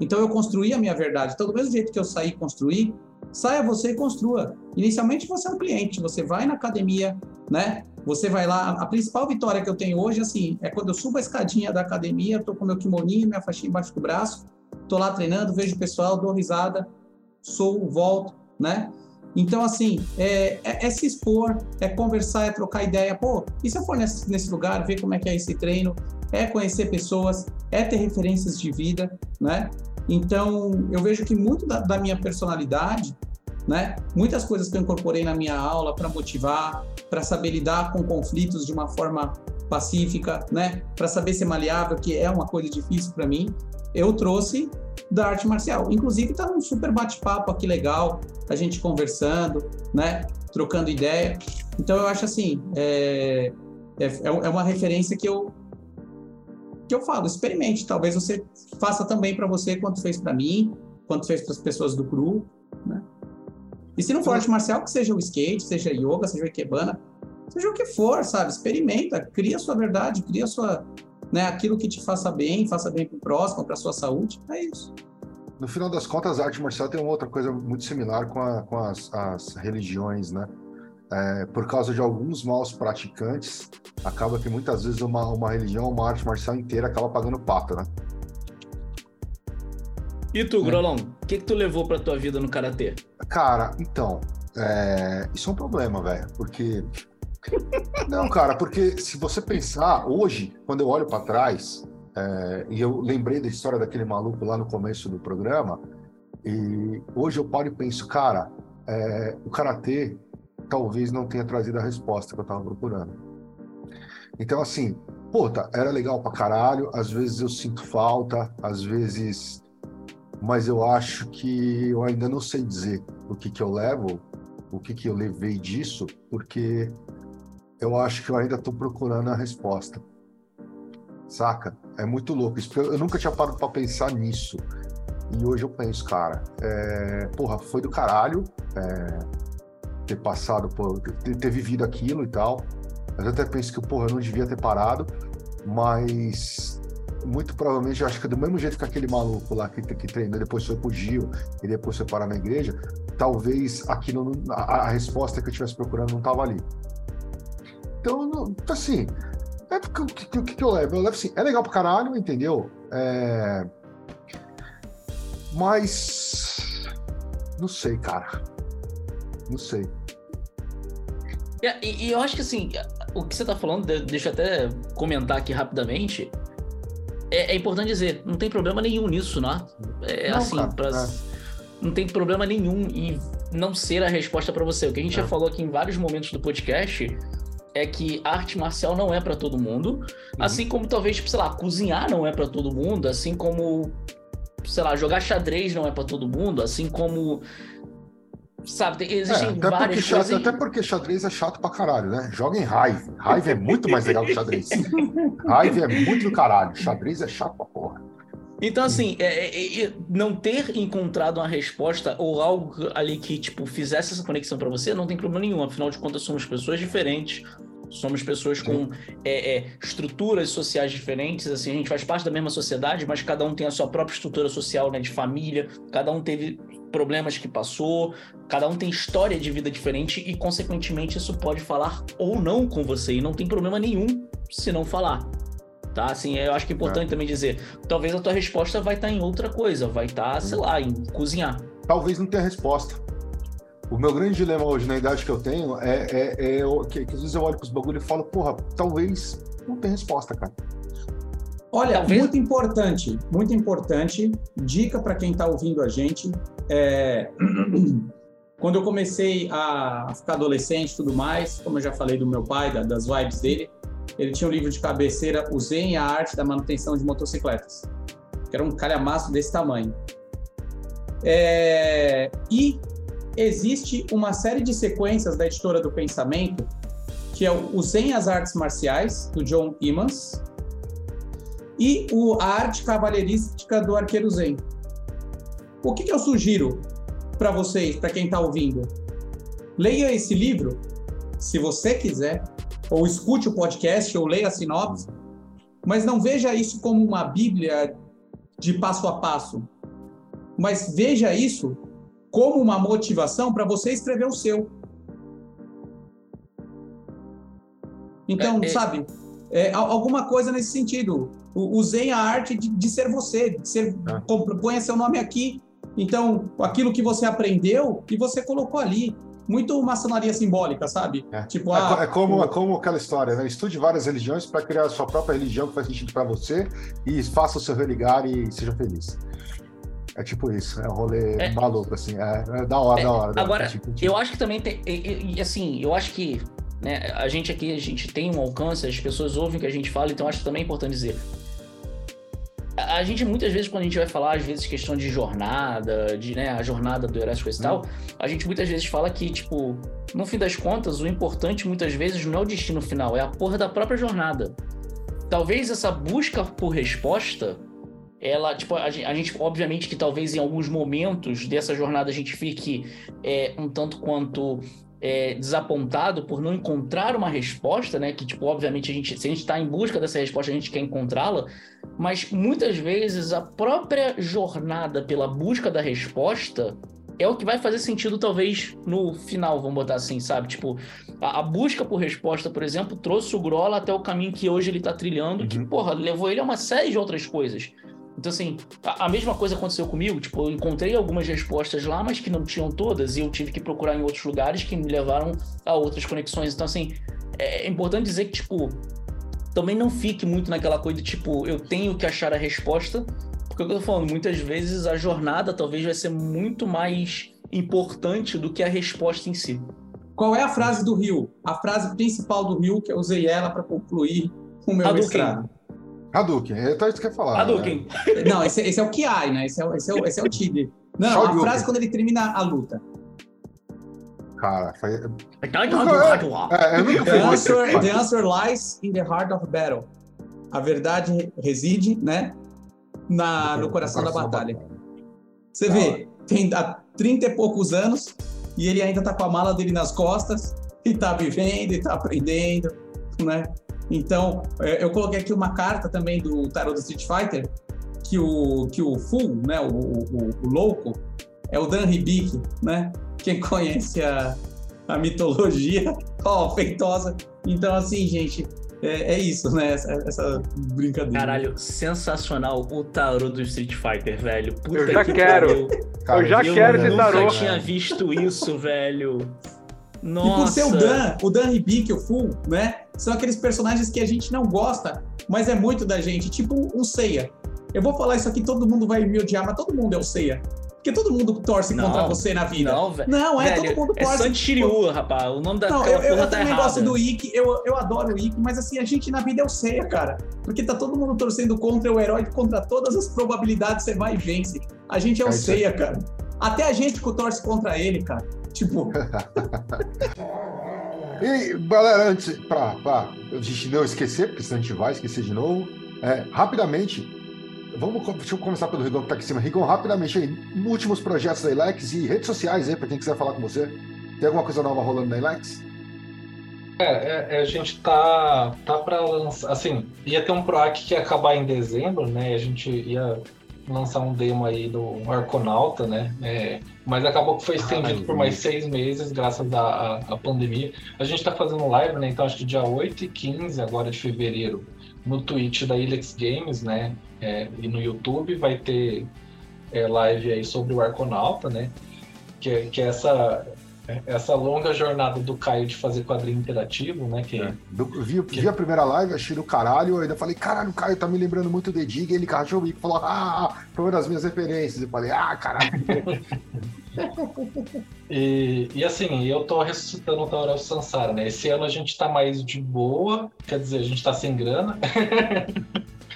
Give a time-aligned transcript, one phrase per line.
[0.00, 1.32] Então eu construí a minha verdade.
[1.34, 2.94] Então, do mesmo jeito que eu saí e construí,
[3.32, 4.54] saia você e construa.
[4.76, 7.16] Inicialmente você é um cliente, você vai na academia,
[7.50, 7.84] né?
[8.04, 8.70] Você vai lá.
[8.70, 11.80] A principal vitória que eu tenho hoje, assim, é quando eu subo a escadinha da
[11.80, 14.46] academia, tô com meu kimoninho, minha faixinha embaixo do braço,
[14.88, 16.86] tô lá treinando, vejo o pessoal, dou risada,
[17.42, 18.92] sou, volto, né?
[19.34, 23.14] Então, assim, é, é, é, se expor, é conversar, é trocar ideia.
[23.14, 25.94] Pô, e se eu for nesse, nesse lugar, ver como é que é esse treino?
[26.32, 29.70] É conhecer pessoas, é ter referências de vida, né?
[30.08, 33.16] Então, eu vejo que muito da, da minha personalidade,
[33.66, 33.96] né?
[34.14, 38.64] Muitas coisas que eu incorporei na minha aula para motivar, para saber lidar com conflitos
[38.64, 39.32] de uma forma
[39.68, 40.82] pacífica, né?
[40.94, 43.52] Para saber ser maleável, que é uma coisa difícil para mim,
[43.94, 44.70] eu trouxe
[45.10, 45.90] da arte marcial.
[45.90, 50.26] Inclusive, tá um super bate-papo aqui legal, a gente conversando, né?
[50.52, 51.38] Trocando ideia.
[51.78, 53.52] Então, eu acho assim, é,
[53.98, 55.52] é, é uma referência que eu,
[56.86, 57.86] que eu falo, experimente.
[57.86, 58.44] Talvez você
[58.78, 60.74] faça também para você quanto fez para mim,
[61.06, 62.46] quanto fez para as pessoas do cru,
[62.84, 63.02] né?
[63.96, 67.00] E se não for arte marcial, que seja o skate, seja yoga, seja o ikebana,
[67.48, 68.50] seja o que for, sabe?
[68.50, 70.84] Experimenta, cria a sua verdade, cria a sua,
[71.32, 74.40] né, aquilo que te faça bem, faça bem para o próximo, para sua saúde.
[74.50, 74.94] É isso.
[75.58, 78.62] No final das contas, a arte marcial tem uma outra coisa muito similar com, a,
[78.62, 80.46] com as, as religiões, né?
[81.12, 83.70] É, por causa de alguns maus praticantes,
[84.04, 87.84] acaba que muitas vezes uma, uma religião, uma arte marcial inteira acaba pagando pato, né?
[90.34, 92.94] E tu, Grolão, o que, que tu levou pra tua vida no Karatê?
[93.28, 94.20] Cara, então,
[94.56, 95.28] é...
[95.32, 96.84] isso é um problema, velho, porque...
[98.08, 102.66] Não, cara, porque se você pensar, hoje, quando eu olho para trás, é...
[102.68, 105.80] e eu lembrei da história daquele maluco lá no começo do programa,
[106.44, 108.50] e hoje eu paro e penso, cara,
[108.86, 109.36] é...
[109.44, 110.18] o Karatê
[110.68, 113.12] talvez não tenha trazido a resposta que eu tava procurando.
[114.38, 114.96] Então, assim,
[115.32, 119.62] puta, era legal pra caralho, às vezes eu sinto falta, às vezes
[120.40, 124.20] mas eu acho que eu ainda não sei dizer o que, que eu levo,
[124.70, 126.92] o que, que eu levei disso, porque
[127.80, 130.00] eu acho que eu ainda estou procurando a resposta.
[131.28, 131.76] Saca?
[131.98, 132.58] É muito louco.
[132.58, 134.56] Isso, eu nunca tinha parado para pensar nisso.
[135.36, 138.44] E hoje eu penso, cara, é, porra, foi do caralho.
[138.76, 139.18] É,
[140.06, 142.60] ter passado, por, ter, ter vivido aquilo e tal.
[143.16, 145.06] Mas eu até penso que, porra, eu não devia ter parado,
[145.66, 146.80] mas
[147.26, 150.38] muito provavelmente, eu acho que do mesmo jeito que aquele maluco lá que, que treinou,
[150.38, 151.28] depois foi pro Gil
[151.62, 152.72] e depois foi parar na igreja,
[153.18, 156.60] talvez aquilo, a, a resposta que eu estivesse procurando não tava ali.
[158.00, 159.06] Então, não, assim,
[159.70, 160.96] é porque o que, que, que, eu levo?
[160.96, 162.70] Eu levo assim, é legal pra caralho, entendeu?
[162.92, 163.66] É...
[165.52, 166.84] Mas.
[167.58, 168.42] Não sei, cara.
[169.50, 169.86] Não sei.
[171.82, 172.70] E, e, eu acho que assim,
[173.14, 176.30] o que você tá falando, deixa eu até comentar aqui rapidamente.
[177.30, 179.60] É, é importante dizer, não tem problema nenhum nisso, né?
[180.02, 181.08] É não, assim, pra, é.
[181.82, 183.18] não tem problema nenhum em
[183.52, 184.86] não ser a resposta para você.
[184.86, 185.26] O que a gente já é.
[185.26, 187.16] falou aqui em vários momentos do podcast
[187.74, 190.04] é que arte marcial não é para todo mundo, uhum.
[190.38, 193.92] assim como talvez, tipo, sei lá, cozinhar não é para todo mundo, assim como,
[194.64, 197.42] sei lá, jogar xadrez não é para todo mundo, assim como
[198.66, 200.32] sabe, existem é, até várias porque, coisas...
[200.32, 202.30] Até porque xadrez é chato pra caralho, né?
[202.32, 203.14] Joga em raiva.
[203.18, 204.68] Raiva é muito mais legal que xadrez.
[205.46, 206.76] raiva é muito do caralho.
[206.76, 208.02] Xadrez é chato pra porra.
[208.60, 213.66] Então, assim, é, é, é, não ter encontrado uma resposta ou algo ali que, tipo,
[213.66, 215.62] fizesse essa conexão para você, não tem problema nenhum.
[215.62, 217.44] Afinal de contas, somos pessoas diferentes,
[217.90, 218.90] somos pessoas com
[219.24, 223.44] é, é, estruturas sociais diferentes, assim, a gente faz parte da mesma sociedade, mas cada
[223.44, 226.58] um tem a sua própria estrutura social, né, de família, cada um teve
[226.90, 228.14] problemas que passou,
[228.48, 232.82] cada um tem história de vida diferente e, consequentemente, isso pode falar ou não com
[232.82, 235.28] você, e não tem problema nenhum se não falar
[235.96, 236.12] tá?
[236.12, 237.10] Assim, eu acho que é importante é.
[237.10, 237.58] também dizer,
[237.88, 240.78] talvez a tua resposta vai estar tá em outra coisa, vai estar, tá, sei lá,
[240.78, 241.58] em cozinhar.
[241.86, 242.94] Talvez não tenha resposta.
[243.90, 247.14] O meu grande dilema hoje, na idade que eu tenho, é, é, é que, que,
[247.14, 250.52] às vezes eu olho para os bagulhos e falo, porra, talvez não tenha resposta, cara.
[251.72, 252.20] Olha, talvez...
[252.20, 256.30] muito importante, muito importante, dica para quem está ouvindo a gente,
[256.68, 257.30] é...
[258.58, 262.42] quando eu comecei a ficar adolescente e tudo mais, como eu já falei do meu
[262.42, 263.70] pai, das vibes dele,
[264.18, 267.82] ele tinha um livro de cabeceira, e a Arte da Manutenção de Motocicletas,
[268.48, 269.94] que era um calhamaço desse tamanho.
[271.22, 272.30] É...
[272.50, 272.80] E
[273.36, 276.66] existe uma série de sequências da editora do pensamento,
[277.34, 280.42] que é o e as Artes Marciais, do John Emmons,
[281.78, 284.56] e o, a Arte Cavalheirística do Arqueiro Zen.
[285.84, 286.80] O que, que eu sugiro
[287.38, 288.82] para vocês, para quem está ouvindo?
[289.78, 290.78] Leia esse livro,
[291.38, 292.42] se você quiser,
[292.90, 295.06] ou escute o podcast, ou leia a sinopse,
[295.86, 297.96] mas não veja isso como uma Bíblia
[298.58, 299.62] de passo a passo,
[300.58, 301.76] mas veja isso
[302.30, 304.68] como uma motivação para você escrever o seu.
[308.28, 308.68] Então, é, é...
[308.68, 309.06] sabe,
[309.50, 311.30] é, alguma coisa nesse sentido.
[311.54, 313.96] Usei a arte de, de ser você, de ser,
[314.60, 315.62] ponha seu nome aqui.
[315.96, 319.16] Então, aquilo que você aprendeu e você colocou ali
[319.48, 321.24] muito maçonaria simbólica, sabe?
[321.30, 321.42] É.
[321.42, 323.46] Tipo, é, ah, é, como, é como aquela história, né?
[323.46, 326.68] Estude várias religiões para criar a sua própria religião que faz sentido para você
[327.06, 329.18] e faça o seu religar e seja feliz.
[330.16, 332.16] É tipo isso, é um rolê é, maluco, assim.
[332.16, 333.32] É, é da hora, é, da hora.
[333.34, 334.04] Da agora, tipo, tipo.
[334.04, 334.80] eu acho que também tem.
[334.86, 336.40] E, e, assim, eu acho que
[336.80, 339.70] né, a gente aqui, a gente tem um alcance, as pessoas ouvem o que a
[339.70, 341.16] gente fala, então acho que também é importante dizer
[342.76, 346.34] a gente muitas vezes quando a gente vai falar às vezes questão de jornada, de
[346.34, 347.82] né, a jornada do Erasmo e tal,
[348.18, 349.78] a gente muitas vezes fala que tipo,
[350.14, 353.28] no fim das contas, o importante muitas vezes não é o destino final, é a
[353.28, 354.54] porra da própria jornada.
[355.30, 357.56] Talvez essa busca por resposta,
[358.20, 362.12] ela, tipo, a gente, a gente obviamente que talvez em alguns momentos dessa jornada a
[362.12, 362.84] gente fique
[363.22, 364.60] é, um tanto quanto
[365.00, 368.12] é, desapontado por não encontrar uma resposta, né?
[368.12, 370.70] Que, tipo, obviamente, a gente, se a gente está em busca dessa resposta, a gente
[370.70, 371.46] quer encontrá-la,
[371.98, 376.76] mas muitas vezes a própria jornada pela busca da resposta
[377.18, 380.48] é o que vai fazer sentido, talvez, no final, vamos botar assim, sabe?
[380.48, 380.78] Tipo,
[381.20, 384.70] a, a busca por resposta, por exemplo, trouxe o Grola até o caminho que hoje
[384.70, 385.48] ele está trilhando, uhum.
[385.48, 387.72] que, porra, levou ele a uma série de outras coisas.
[388.18, 390.20] Então, assim, a, a, mesma coisa aconteceu comigo.
[390.20, 393.60] Tipo, eu encontrei algumas respostas lá, mas que não tinham todas, e eu tive que
[393.60, 395.32] procurar em outros lugares que me levaram
[395.64, 396.54] a outras conexões.
[396.54, 396.94] Então, assim,
[397.38, 398.68] é, é importante dizer que, tipo,
[399.54, 403.04] também não fique muito naquela coisa de, tipo, eu tenho que achar a resposta,
[403.48, 406.66] porque é o que eu tô falando, muitas vezes a jornada talvez vai ser muito
[406.66, 409.60] mais importante do que a resposta em si.
[410.14, 411.30] Qual é a frase do Rio?
[411.44, 414.32] A frase principal do Rio, que eu usei ela para concluir
[414.66, 415.48] o meu mestrado.
[416.16, 417.42] Hadouken, é isso que quer falar.
[417.42, 417.86] Hadouken.
[418.06, 418.24] Né?
[418.26, 419.44] Não, esse, esse, é o Kiai, né?
[419.44, 420.72] Esse é, esse é, o, esse é o Tigre.
[420.98, 421.36] Não, Shoryuken.
[421.36, 422.80] a frase quando ele termina a luta.
[424.38, 424.94] Cara, foi...
[424.94, 424.96] É,
[425.42, 425.48] é,
[427.04, 429.84] the, answer, the answer lies in the heart of battle.
[430.52, 432.34] A verdade reside, né?
[433.08, 434.58] Na, no coração, da batalha.
[435.52, 438.14] Você vê, tem há 30 e poucos anos,
[438.56, 441.92] e ele ainda tá com a mala dele nas costas e tá vivendo e tá
[441.94, 442.74] aprendendo,
[443.22, 443.44] né?
[443.90, 447.48] Então, é, eu coloquei aqui uma carta também do tarot do Street Fighter,
[448.08, 450.92] que o, que o Full, né, o, o, o louco,
[451.50, 452.92] é o Dan Hibiki, né?
[453.18, 454.36] Quem conhece a,
[454.88, 457.16] a mitologia, ó, feitosa.
[457.46, 458.46] Então, assim, gente,
[458.82, 459.72] é, é, isso, né?
[459.72, 460.42] Essa, essa,
[460.74, 461.18] brincadeira.
[461.18, 464.54] Caralho, sensacional o tarô do Street Fighter, velho.
[464.54, 465.68] Puta eu já que quero.
[466.04, 467.18] Cara, eu já eu quero esse tarô.
[467.18, 469.18] Eu nunca tinha visto isso, velho.
[470.02, 470.28] Nossa.
[470.28, 472.82] E por ser o Dan, o Dan Hibiki, o Full, né?
[472.96, 476.30] São aqueles personagens que a gente não gosta, mas é muito da gente.
[476.30, 477.30] Tipo um Seiya.
[477.74, 480.02] Eu vou falar isso aqui, todo mundo vai me odiar, mas todo mundo é o
[480.02, 480.40] Seiya.
[480.86, 482.72] Porque todo mundo torce não, contra você na vida.
[482.72, 483.10] Não, velho.
[483.10, 484.14] Não, é, velho, todo mundo é torce.
[484.14, 485.32] É Santi Shiryu, rapaz.
[485.32, 486.62] O nome da não, eu, eu, eu tá também errado.
[486.62, 489.44] gosto do Ikki, eu, eu adoro o Ikki, mas assim, a gente na vida é
[489.44, 490.16] o Seiya, cara.
[490.44, 494.16] Porque tá todo mundo torcendo contra o herói, contra todas as probabilidades você vai e
[494.16, 494.60] vence.
[494.88, 495.98] A gente é o é Seiya, cara.
[496.38, 498.24] Até a gente que torce contra ele, cara.
[498.52, 498.92] Tipo.
[501.22, 502.76] e, galera, antes, pra
[503.32, 505.68] a gente não esquecer, porque senão a gente vai esquecer de novo,
[506.02, 507.06] é, rapidamente,
[507.78, 509.40] Vamos, deixa eu começar pelo Rigon que tá aqui em cima.
[509.40, 510.34] Rigon, rapidamente aí,
[510.64, 513.66] últimos projetos da Ilex e redes sociais aí, para quem quiser falar com você.
[514.18, 515.62] Tem alguma coisa nova rolando na Ilex?
[516.78, 521.00] É, é, a gente tá, tá para lançar, assim, ia ter um PROAC que ia
[521.00, 522.34] acabar em dezembro, né?
[522.34, 523.18] A gente ia
[523.68, 526.14] lançar um demo aí do Arconauta, né?
[526.22, 530.72] É, mas acabou que foi estendido ah, por mais seis meses, graças à, à pandemia.
[530.98, 532.08] A gente tá fazendo live, né?
[532.08, 534.64] Então acho que dia 8 e 15 agora de fevereiro
[535.04, 536.94] no Twitch da Ilex Games, né?
[537.20, 539.06] É, e no YouTube vai ter
[539.72, 541.70] é, live aí sobre o Arconauta, né?
[542.40, 543.46] Que, que é essa,
[544.06, 547.22] essa longa jornada do Caio de fazer quadrinho interativo, né?
[547.22, 547.52] Que, é.
[547.76, 548.40] Eu vi, que...
[548.40, 551.18] vi, a primeira live, achei do caralho, eu ainda falei, caralho, o Caio tá me
[551.18, 554.24] lembrando muito do Dig, ele cachou o bico e falou, ah, foi uma das minhas
[554.24, 554.82] referências.
[554.82, 555.70] Eu falei, ah, caralho.
[558.10, 561.28] e, e assim, eu tô ressuscitando o Tower of Sansara, né?
[561.28, 564.78] Esse ano a gente tá mais de boa, quer dizer, a gente tá sem grana.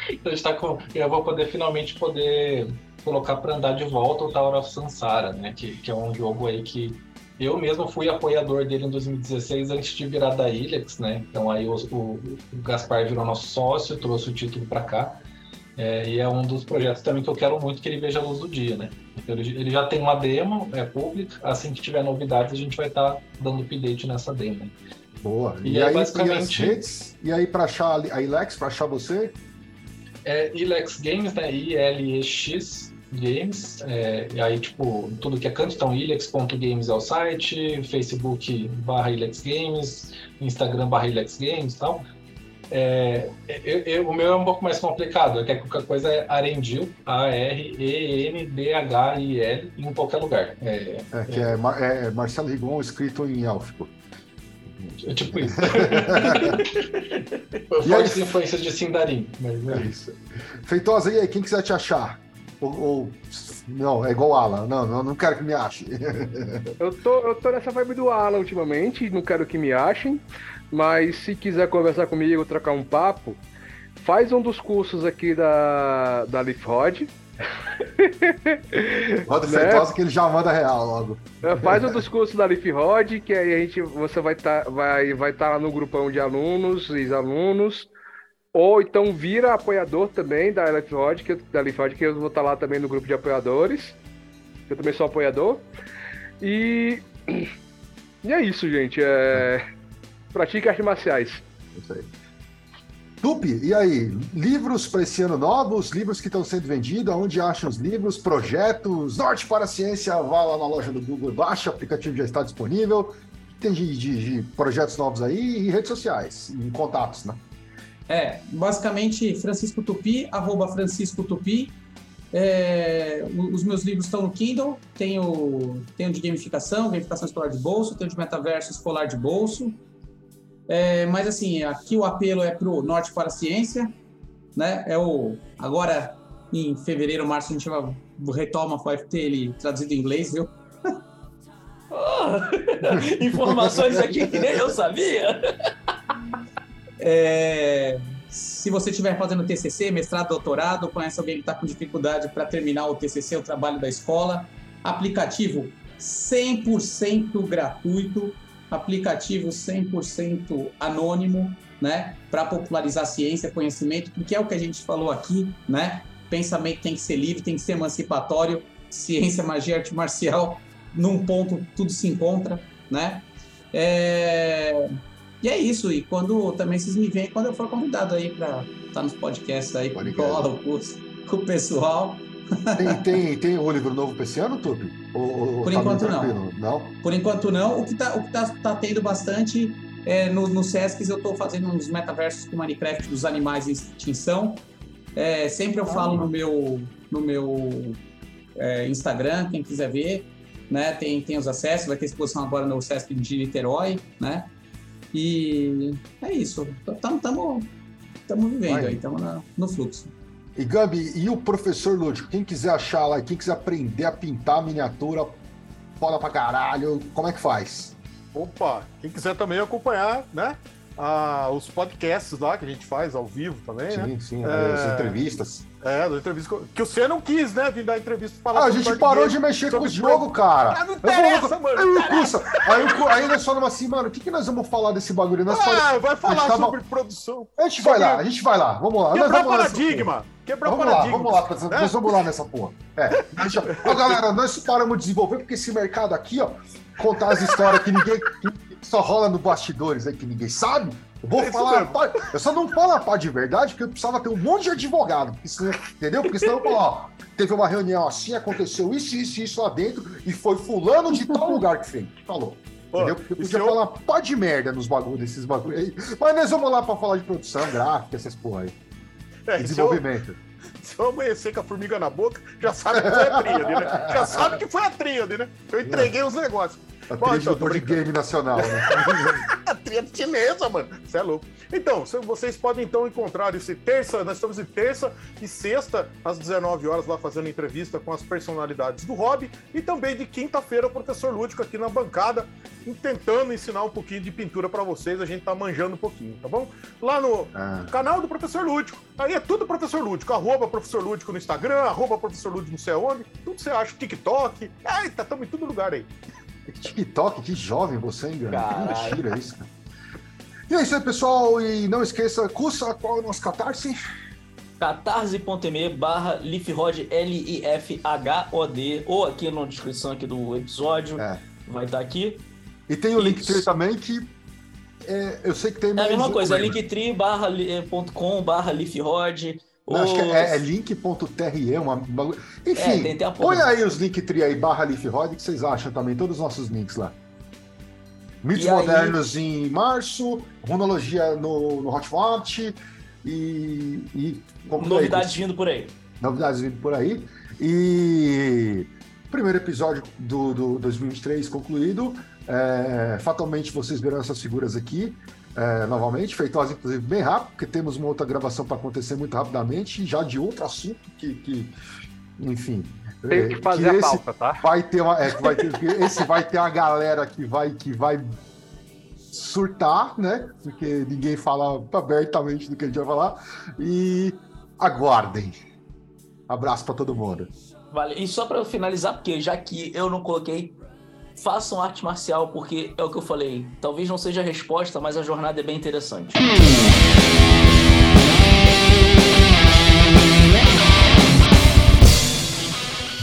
[0.08, 0.78] então a gente tá com.
[0.94, 2.68] Eu vou poder finalmente poder
[3.04, 5.52] colocar para andar de volta o Tower of Sansara, né?
[5.54, 6.94] Que, que é um jogo aí que
[7.40, 11.24] eu mesmo fui apoiador dele em 2016 antes de virar da Ilex, né?
[11.28, 12.20] Então aí o, o,
[12.52, 15.20] o Gaspar virou nosso sócio, trouxe o título para cá.
[15.78, 18.22] É, e é um dos projetos também que eu quero muito que ele veja a
[18.22, 18.90] luz do dia, né?
[19.16, 22.76] Então, ele, ele já tem uma demo, é pública, assim que tiver novidades a gente
[22.76, 24.70] vai estar tá dando update nessa demo.
[25.22, 25.56] Boa.
[25.64, 26.62] E, e aí, basicamente...
[26.62, 29.32] E, redes, e aí para achar a Ilex, para achar você?
[30.26, 31.50] É Ilex Games, né?
[31.50, 33.82] I-L-E-X Games.
[33.86, 39.10] É, e aí, tipo, tudo que é canto, então ilex.games é o site, Facebook barra
[39.10, 42.02] Ilex Games, Instagram barra Ilex Games e tal.
[42.72, 43.28] É,
[43.64, 46.88] eu, eu, o meu é um pouco mais complicado, é que qualquer coisa é Arendil,
[47.04, 48.52] A-R-E-N-D-H-I-L,
[49.76, 50.54] em qualquer lugar.
[50.62, 53.88] É, é que é, é, é Marcelo Rigon escrito em élfico.
[55.04, 55.56] É tipo isso.
[57.88, 59.26] Fortes influências de Sindarin.
[59.40, 60.14] Mas é isso.
[60.64, 62.20] Feitosa, e aí, quem quiser te achar?
[62.60, 63.10] Ou, ou,
[63.66, 64.66] não, é igual o Alan.
[64.66, 65.86] Não, não, não quero que me ache.
[66.78, 70.20] eu, tô, eu tô nessa vibe do Alan ultimamente, não quero que me achem.
[70.70, 73.34] Mas se quiser conversar comigo, trocar um papo,
[74.04, 77.02] faz um dos cursos aqui da, da Leaf Rod.
[79.26, 79.58] Roda né?
[79.58, 81.18] Feitosa que ele já manda real logo.
[81.42, 84.64] É, faz um dos cursos da Leaf Rod, que aí a gente, você vai estar
[84.64, 87.88] tá, vai, vai tá lá no grupão de alunos, ex-alunos.
[88.52, 92.26] Ou então vira apoiador também da Leaf Rod, que, da Leaf Rod, que eu vou
[92.26, 93.94] estar tá lá também no grupo de apoiadores.
[94.68, 95.58] Eu também sou apoiador.
[96.42, 97.00] E,
[98.24, 99.00] e é isso, gente.
[99.00, 99.64] É...
[100.32, 101.42] Pratique artes marciais.
[101.76, 102.04] Isso aí.
[103.22, 104.06] Tupi, e aí?
[104.34, 105.90] Livros para esse ano novos?
[105.90, 107.14] Livros que estão sendo vendidos?
[107.14, 108.18] Onde acham os livros?
[108.18, 109.16] Projetos?
[109.16, 112.42] Norte para a Ciência, vá lá na loja do Google, baixa, o aplicativo já está
[112.42, 113.14] disponível.
[113.60, 117.34] Tem de, de, de projetos novos aí e redes sociais, em contatos, né?
[118.10, 121.70] É, basicamente, Francisco Tupi, arroba Francisco Tupi.
[122.32, 127.94] É, os meus livros estão no Kindle, tenho, tenho de gamificação, gamificação escolar de bolso,
[127.94, 129.72] tenho de metaverso escolar de bolso,
[130.68, 133.92] é, mas assim, aqui o apelo é para o Norte para a Ciência,
[134.56, 134.84] né?
[134.86, 136.16] É o agora
[136.52, 137.96] em fevereiro, março a gente vai,
[138.32, 140.48] retoma, vai ter ele traduzido em inglês, viu?
[141.92, 142.38] Oh,
[143.20, 145.40] informações aqui que nem eu sabia.
[147.00, 147.98] É,
[148.28, 152.86] se você estiver fazendo TCC, mestrado, doutorado, conhece alguém que está com dificuldade para terminar
[152.86, 154.48] o TCC, o trabalho da escola,
[154.84, 158.32] aplicativo 100% gratuito
[158.70, 165.10] aplicativo 100% anônimo, né, para popularizar ciência, conhecimento, porque é o que a gente falou
[165.10, 166.02] aqui, né?
[166.28, 170.60] Pensamento tem que ser livre, tem que ser emancipatório, ciência, magia, arte marcial
[170.94, 172.60] num ponto tudo se encontra,
[172.90, 173.22] né?
[173.72, 174.90] É,
[175.42, 175.92] E é isso.
[175.92, 179.74] E quando também vocês me veem, quando eu for convidado aí para estar nos podcasts
[179.74, 182.16] aí, com o curso com o pessoal.
[182.76, 184.90] Tem, tem, tem o livro novo pra esse ano, Tupi?
[185.14, 186.52] Ou- Por tá enquanto, não.
[186.58, 186.82] Não?
[187.00, 187.80] Por enquanto não.
[187.80, 189.72] O que tá, o que tá, tá tendo bastante
[190.04, 194.56] é no, no Sesc eu estou fazendo uns metaversos com Minecraft dos animais em extinção.
[195.14, 196.80] É, sempre eu falo no meu,
[197.10, 197.92] no meu
[198.56, 200.26] é, Instagram, quem quiser ver,
[200.70, 200.92] né?
[200.92, 204.44] Tem, tem os acessos, vai ter exposição agora no Sesc de Niterói, né?
[205.14, 206.66] E é isso.
[208.20, 209.22] Estamos vivendo aí, estamos
[209.56, 210.06] no fluxo.
[210.56, 212.28] E Gabi, e o professor Lúdico?
[212.28, 215.26] Quem quiser achar lá, quem quiser aprender a pintar miniatura,
[215.98, 217.96] foda pra caralho, como é que faz?
[218.34, 220.56] Opa, quem quiser também acompanhar, né?
[220.98, 224.04] Ah, os podcasts lá que a gente faz ao vivo também, né?
[224.04, 224.74] Sim, sim, É.
[224.74, 225.64] as entrevistas.
[225.82, 227.70] É, da entrevista que- que você não quis, né?
[227.70, 230.08] Vir dar entrevista pra falar Ah, a sobre gente parou de mexer com o sobre
[230.10, 230.74] jogo, cara.
[230.78, 233.88] Ah, não Eu vou- interessa, mano, Aí, o Cursa, aí, o aí nós falamos assim,
[233.88, 235.42] mano, o que, que nós vamos falar desse bagulho?
[235.42, 237.48] Nós falamos- Ah, vai falar tava- sobre produção.
[237.58, 239.12] A gente vai lá, a gente vai lá, vamos lá.
[239.14, 240.24] Quebrar lá paradigma.
[240.44, 241.16] Quebrar Vamos lá, paradigma.
[241.18, 241.86] vamos lá, nós né?
[241.92, 242.72] vamos lá nessa porra.
[242.98, 243.78] É, deixa...
[243.84, 246.50] Ó, galera, nós paramos de desenvolver porque esse mercado aqui, ó,
[246.98, 248.20] contar as histórias que ninguém
[248.82, 250.90] só rola no bastidores aí que ninguém sabe.
[251.22, 253.88] Eu vou É falar, pá, eu só não falo a pá de verdade porque eu
[253.88, 256.22] precisava ter um monte de advogado, porque senão- entendeu?
[256.22, 257.04] Porque senão eu falo, ó,
[257.36, 261.50] teve uma reunião assim, aconteceu isso, isso, isso lá dentro e foi fulano de tal
[261.50, 262.56] lugar que fez, falou.
[262.90, 263.16] Pô, Entendeu?
[263.16, 265.94] Porque eu podia eu- falar pá de merda nos bagulhos, desses bagulhos aí.
[266.18, 268.74] Mas nós vamos lá pra falar de produção, gráfica, essas porra aí.
[269.46, 270.34] É, Desenvolvimento.
[270.82, 274.06] se eu amanhecer com a formiga na boca, já sabe que foi a tríade, né?
[274.12, 275.48] Já sabe que foi a tríade, né?
[275.70, 276.80] Eu entreguei os negócios.
[277.10, 277.86] A Bom, trilha então, brincando.
[277.94, 279.60] game nacional, né?
[279.66, 280.88] A tríade chinesa, mano.
[281.04, 281.44] Você é louco.
[281.72, 286.88] Então, vocês podem então encontrar esse terça, nós estamos em terça e sexta, às 19
[286.88, 289.50] horas, lá fazendo entrevista com as personalidades do hobby.
[289.72, 292.46] E também de quinta-feira, o professor Lúdico aqui na bancada,
[293.00, 295.20] tentando ensinar um pouquinho de pintura pra vocês.
[295.20, 296.68] A gente tá manjando um pouquinho, tá bom?
[297.00, 298.98] Lá no Ah, canal do professor Lúdico.
[299.18, 300.32] Aí é tudo professor Lúdico.
[300.32, 303.24] Arroba professor Lúdico no Instagram, arroba professor Lúdico não sei aonde.
[303.44, 303.94] Tudo você acha.
[303.96, 304.70] TikTok.
[305.02, 306.04] Eita, estamos em todo lugar aí.
[306.66, 308.56] Que TikTok, que jovem você, hein, Gano?
[308.58, 309.70] Que mentira isso, cara.
[310.70, 311.60] E é isso aí, pessoal.
[311.60, 313.96] E não esqueça, cursa qual é o nosso catarse?
[314.78, 321.38] catarse.me barra lifrod, L-I-F-H-O-D, ou aqui na descrição aqui do episódio, É.
[321.68, 322.38] vai estar aqui.
[322.88, 323.52] E tem o link Isso.
[323.52, 324.26] dele também que
[325.06, 326.80] é, eu sei que tem É a mais mesma coisa, é lembra?
[326.80, 327.84] linktree barra li- eh,
[328.44, 329.60] barra lifrod.
[329.90, 332.38] Não, acho que é, é link.tre, uma um bagulho.
[332.66, 336.36] Enfim, É, tem põe aí os linktree aí, barra Leafrod, que vocês acham também, todos
[336.36, 337.12] os nossos links lá.
[338.42, 342.72] Mitos E aí- modernos em março, runologia no, no Hotmart e,
[344.14, 345.86] e é, Novidades vindo por aí.
[346.22, 347.22] novidades vindo por aí.
[347.60, 348.86] E
[349.30, 352.14] primeiro episódio do, do 2023 concluído.
[352.48, 355.14] É, fatalmente vocês verão essas figuras aqui
[355.56, 360.06] é, novamente, feitosas inclusive bem rápido, porque temos uma outra gravação para acontecer muito rapidamente,
[360.06, 361.74] já de outro assunto que, que
[362.38, 362.84] enfim.
[363.20, 364.52] Tem é, que fazer a esse pauta, tá?
[364.62, 367.70] vai ter uma, é, que vai ter, que esse vai ter a galera que vai
[367.70, 368.24] que vai
[369.16, 370.48] surtar, né?
[370.62, 373.44] Porque ninguém fala abertamente do que a gente vai falar.
[373.78, 374.34] E
[374.78, 375.52] aguardem.
[376.48, 377.46] Abraço para todo mundo.
[377.92, 378.14] Vale.
[378.14, 380.74] E só pra eu finalizar, porque já que eu não coloquei,
[381.42, 383.66] façam arte marcial, porque é o que eu falei.
[383.80, 386.34] Talvez não seja a resposta, mas a jornada é bem interessante.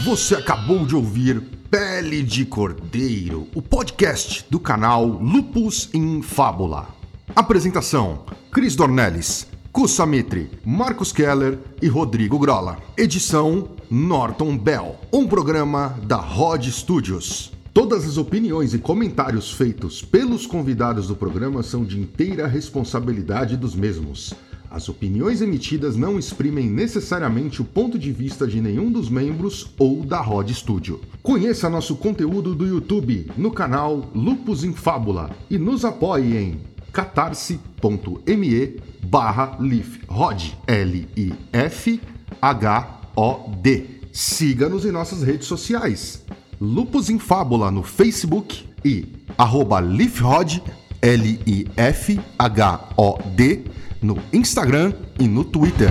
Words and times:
Você 0.04 0.34
acabou 0.34 0.84
de 0.86 0.96
ouvir 0.96 1.40
Pele 1.70 2.22
de 2.22 2.44
Cordeiro, 2.46 3.46
o 3.54 3.60
podcast 3.60 4.44
do 4.48 4.58
canal 4.58 5.04
Lupus 5.04 5.90
in 5.92 6.22
Fábula. 6.22 6.88
Apresentação: 7.36 8.20
Cris 8.50 8.74
Dornelles, 8.74 9.46
Kusa 9.70 10.06
Mitri, 10.06 10.50
Marcos 10.64 11.12
Keller 11.12 11.58
e 11.80 11.88
Rodrigo 11.88 12.38
Grola. 12.38 12.78
Edição: 12.96 13.68
Norton 13.90 14.56
Bell. 14.56 14.96
Um 15.12 15.26
programa 15.26 15.94
da 16.02 16.16
Rod 16.16 16.66
Studios. 16.68 17.52
Todas 17.78 18.04
as 18.08 18.16
opiniões 18.16 18.74
e 18.74 18.78
comentários 18.80 19.52
feitos 19.52 20.02
pelos 20.02 20.44
convidados 20.48 21.06
do 21.06 21.14
programa 21.14 21.62
são 21.62 21.84
de 21.84 21.96
inteira 21.96 22.48
responsabilidade 22.48 23.56
dos 23.56 23.76
mesmos. 23.76 24.34
As 24.68 24.88
opiniões 24.88 25.40
emitidas 25.40 25.94
não 25.94 26.18
exprimem 26.18 26.68
necessariamente 26.68 27.62
o 27.62 27.64
ponto 27.64 27.96
de 27.96 28.10
vista 28.10 28.48
de 28.48 28.60
nenhum 28.60 28.90
dos 28.90 29.08
membros 29.08 29.72
ou 29.78 30.04
da 30.04 30.20
Rod 30.20 30.50
Studio. 30.50 31.00
Conheça 31.22 31.70
nosso 31.70 31.94
conteúdo 31.94 32.52
do 32.52 32.66
YouTube 32.66 33.30
no 33.36 33.52
canal 33.52 34.10
Lupus 34.12 34.64
em 34.64 34.72
Fábula 34.72 35.30
e 35.48 35.56
nos 35.56 35.84
apoie 35.84 36.36
em 36.36 36.60
catarse.me 36.92 38.76
barra 39.04 39.56
lifrod 39.60 40.58
L-I-F-H-O-D. 40.66 42.00
Siga-nos 44.12 44.84
em 44.84 44.90
nossas 44.90 45.22
redes 45.22 45.46
sociais. 45.46 46.24
Lupus 46.60 47.08
em 47.08 47.18
Fábula 47.20 47.70
no 47.70 47.84
Facebook 47.84 48.64
e 48.84 49.06
arroba 49.36 49.80
lifrod 49.80 50.62
L-I-F-H-O-D 51.00 51.64
no 54.02 54.18
Instagram 54.32 54.92
e 55.20 55.28
no 55.28 55.44
Twitter. 55.44 55.88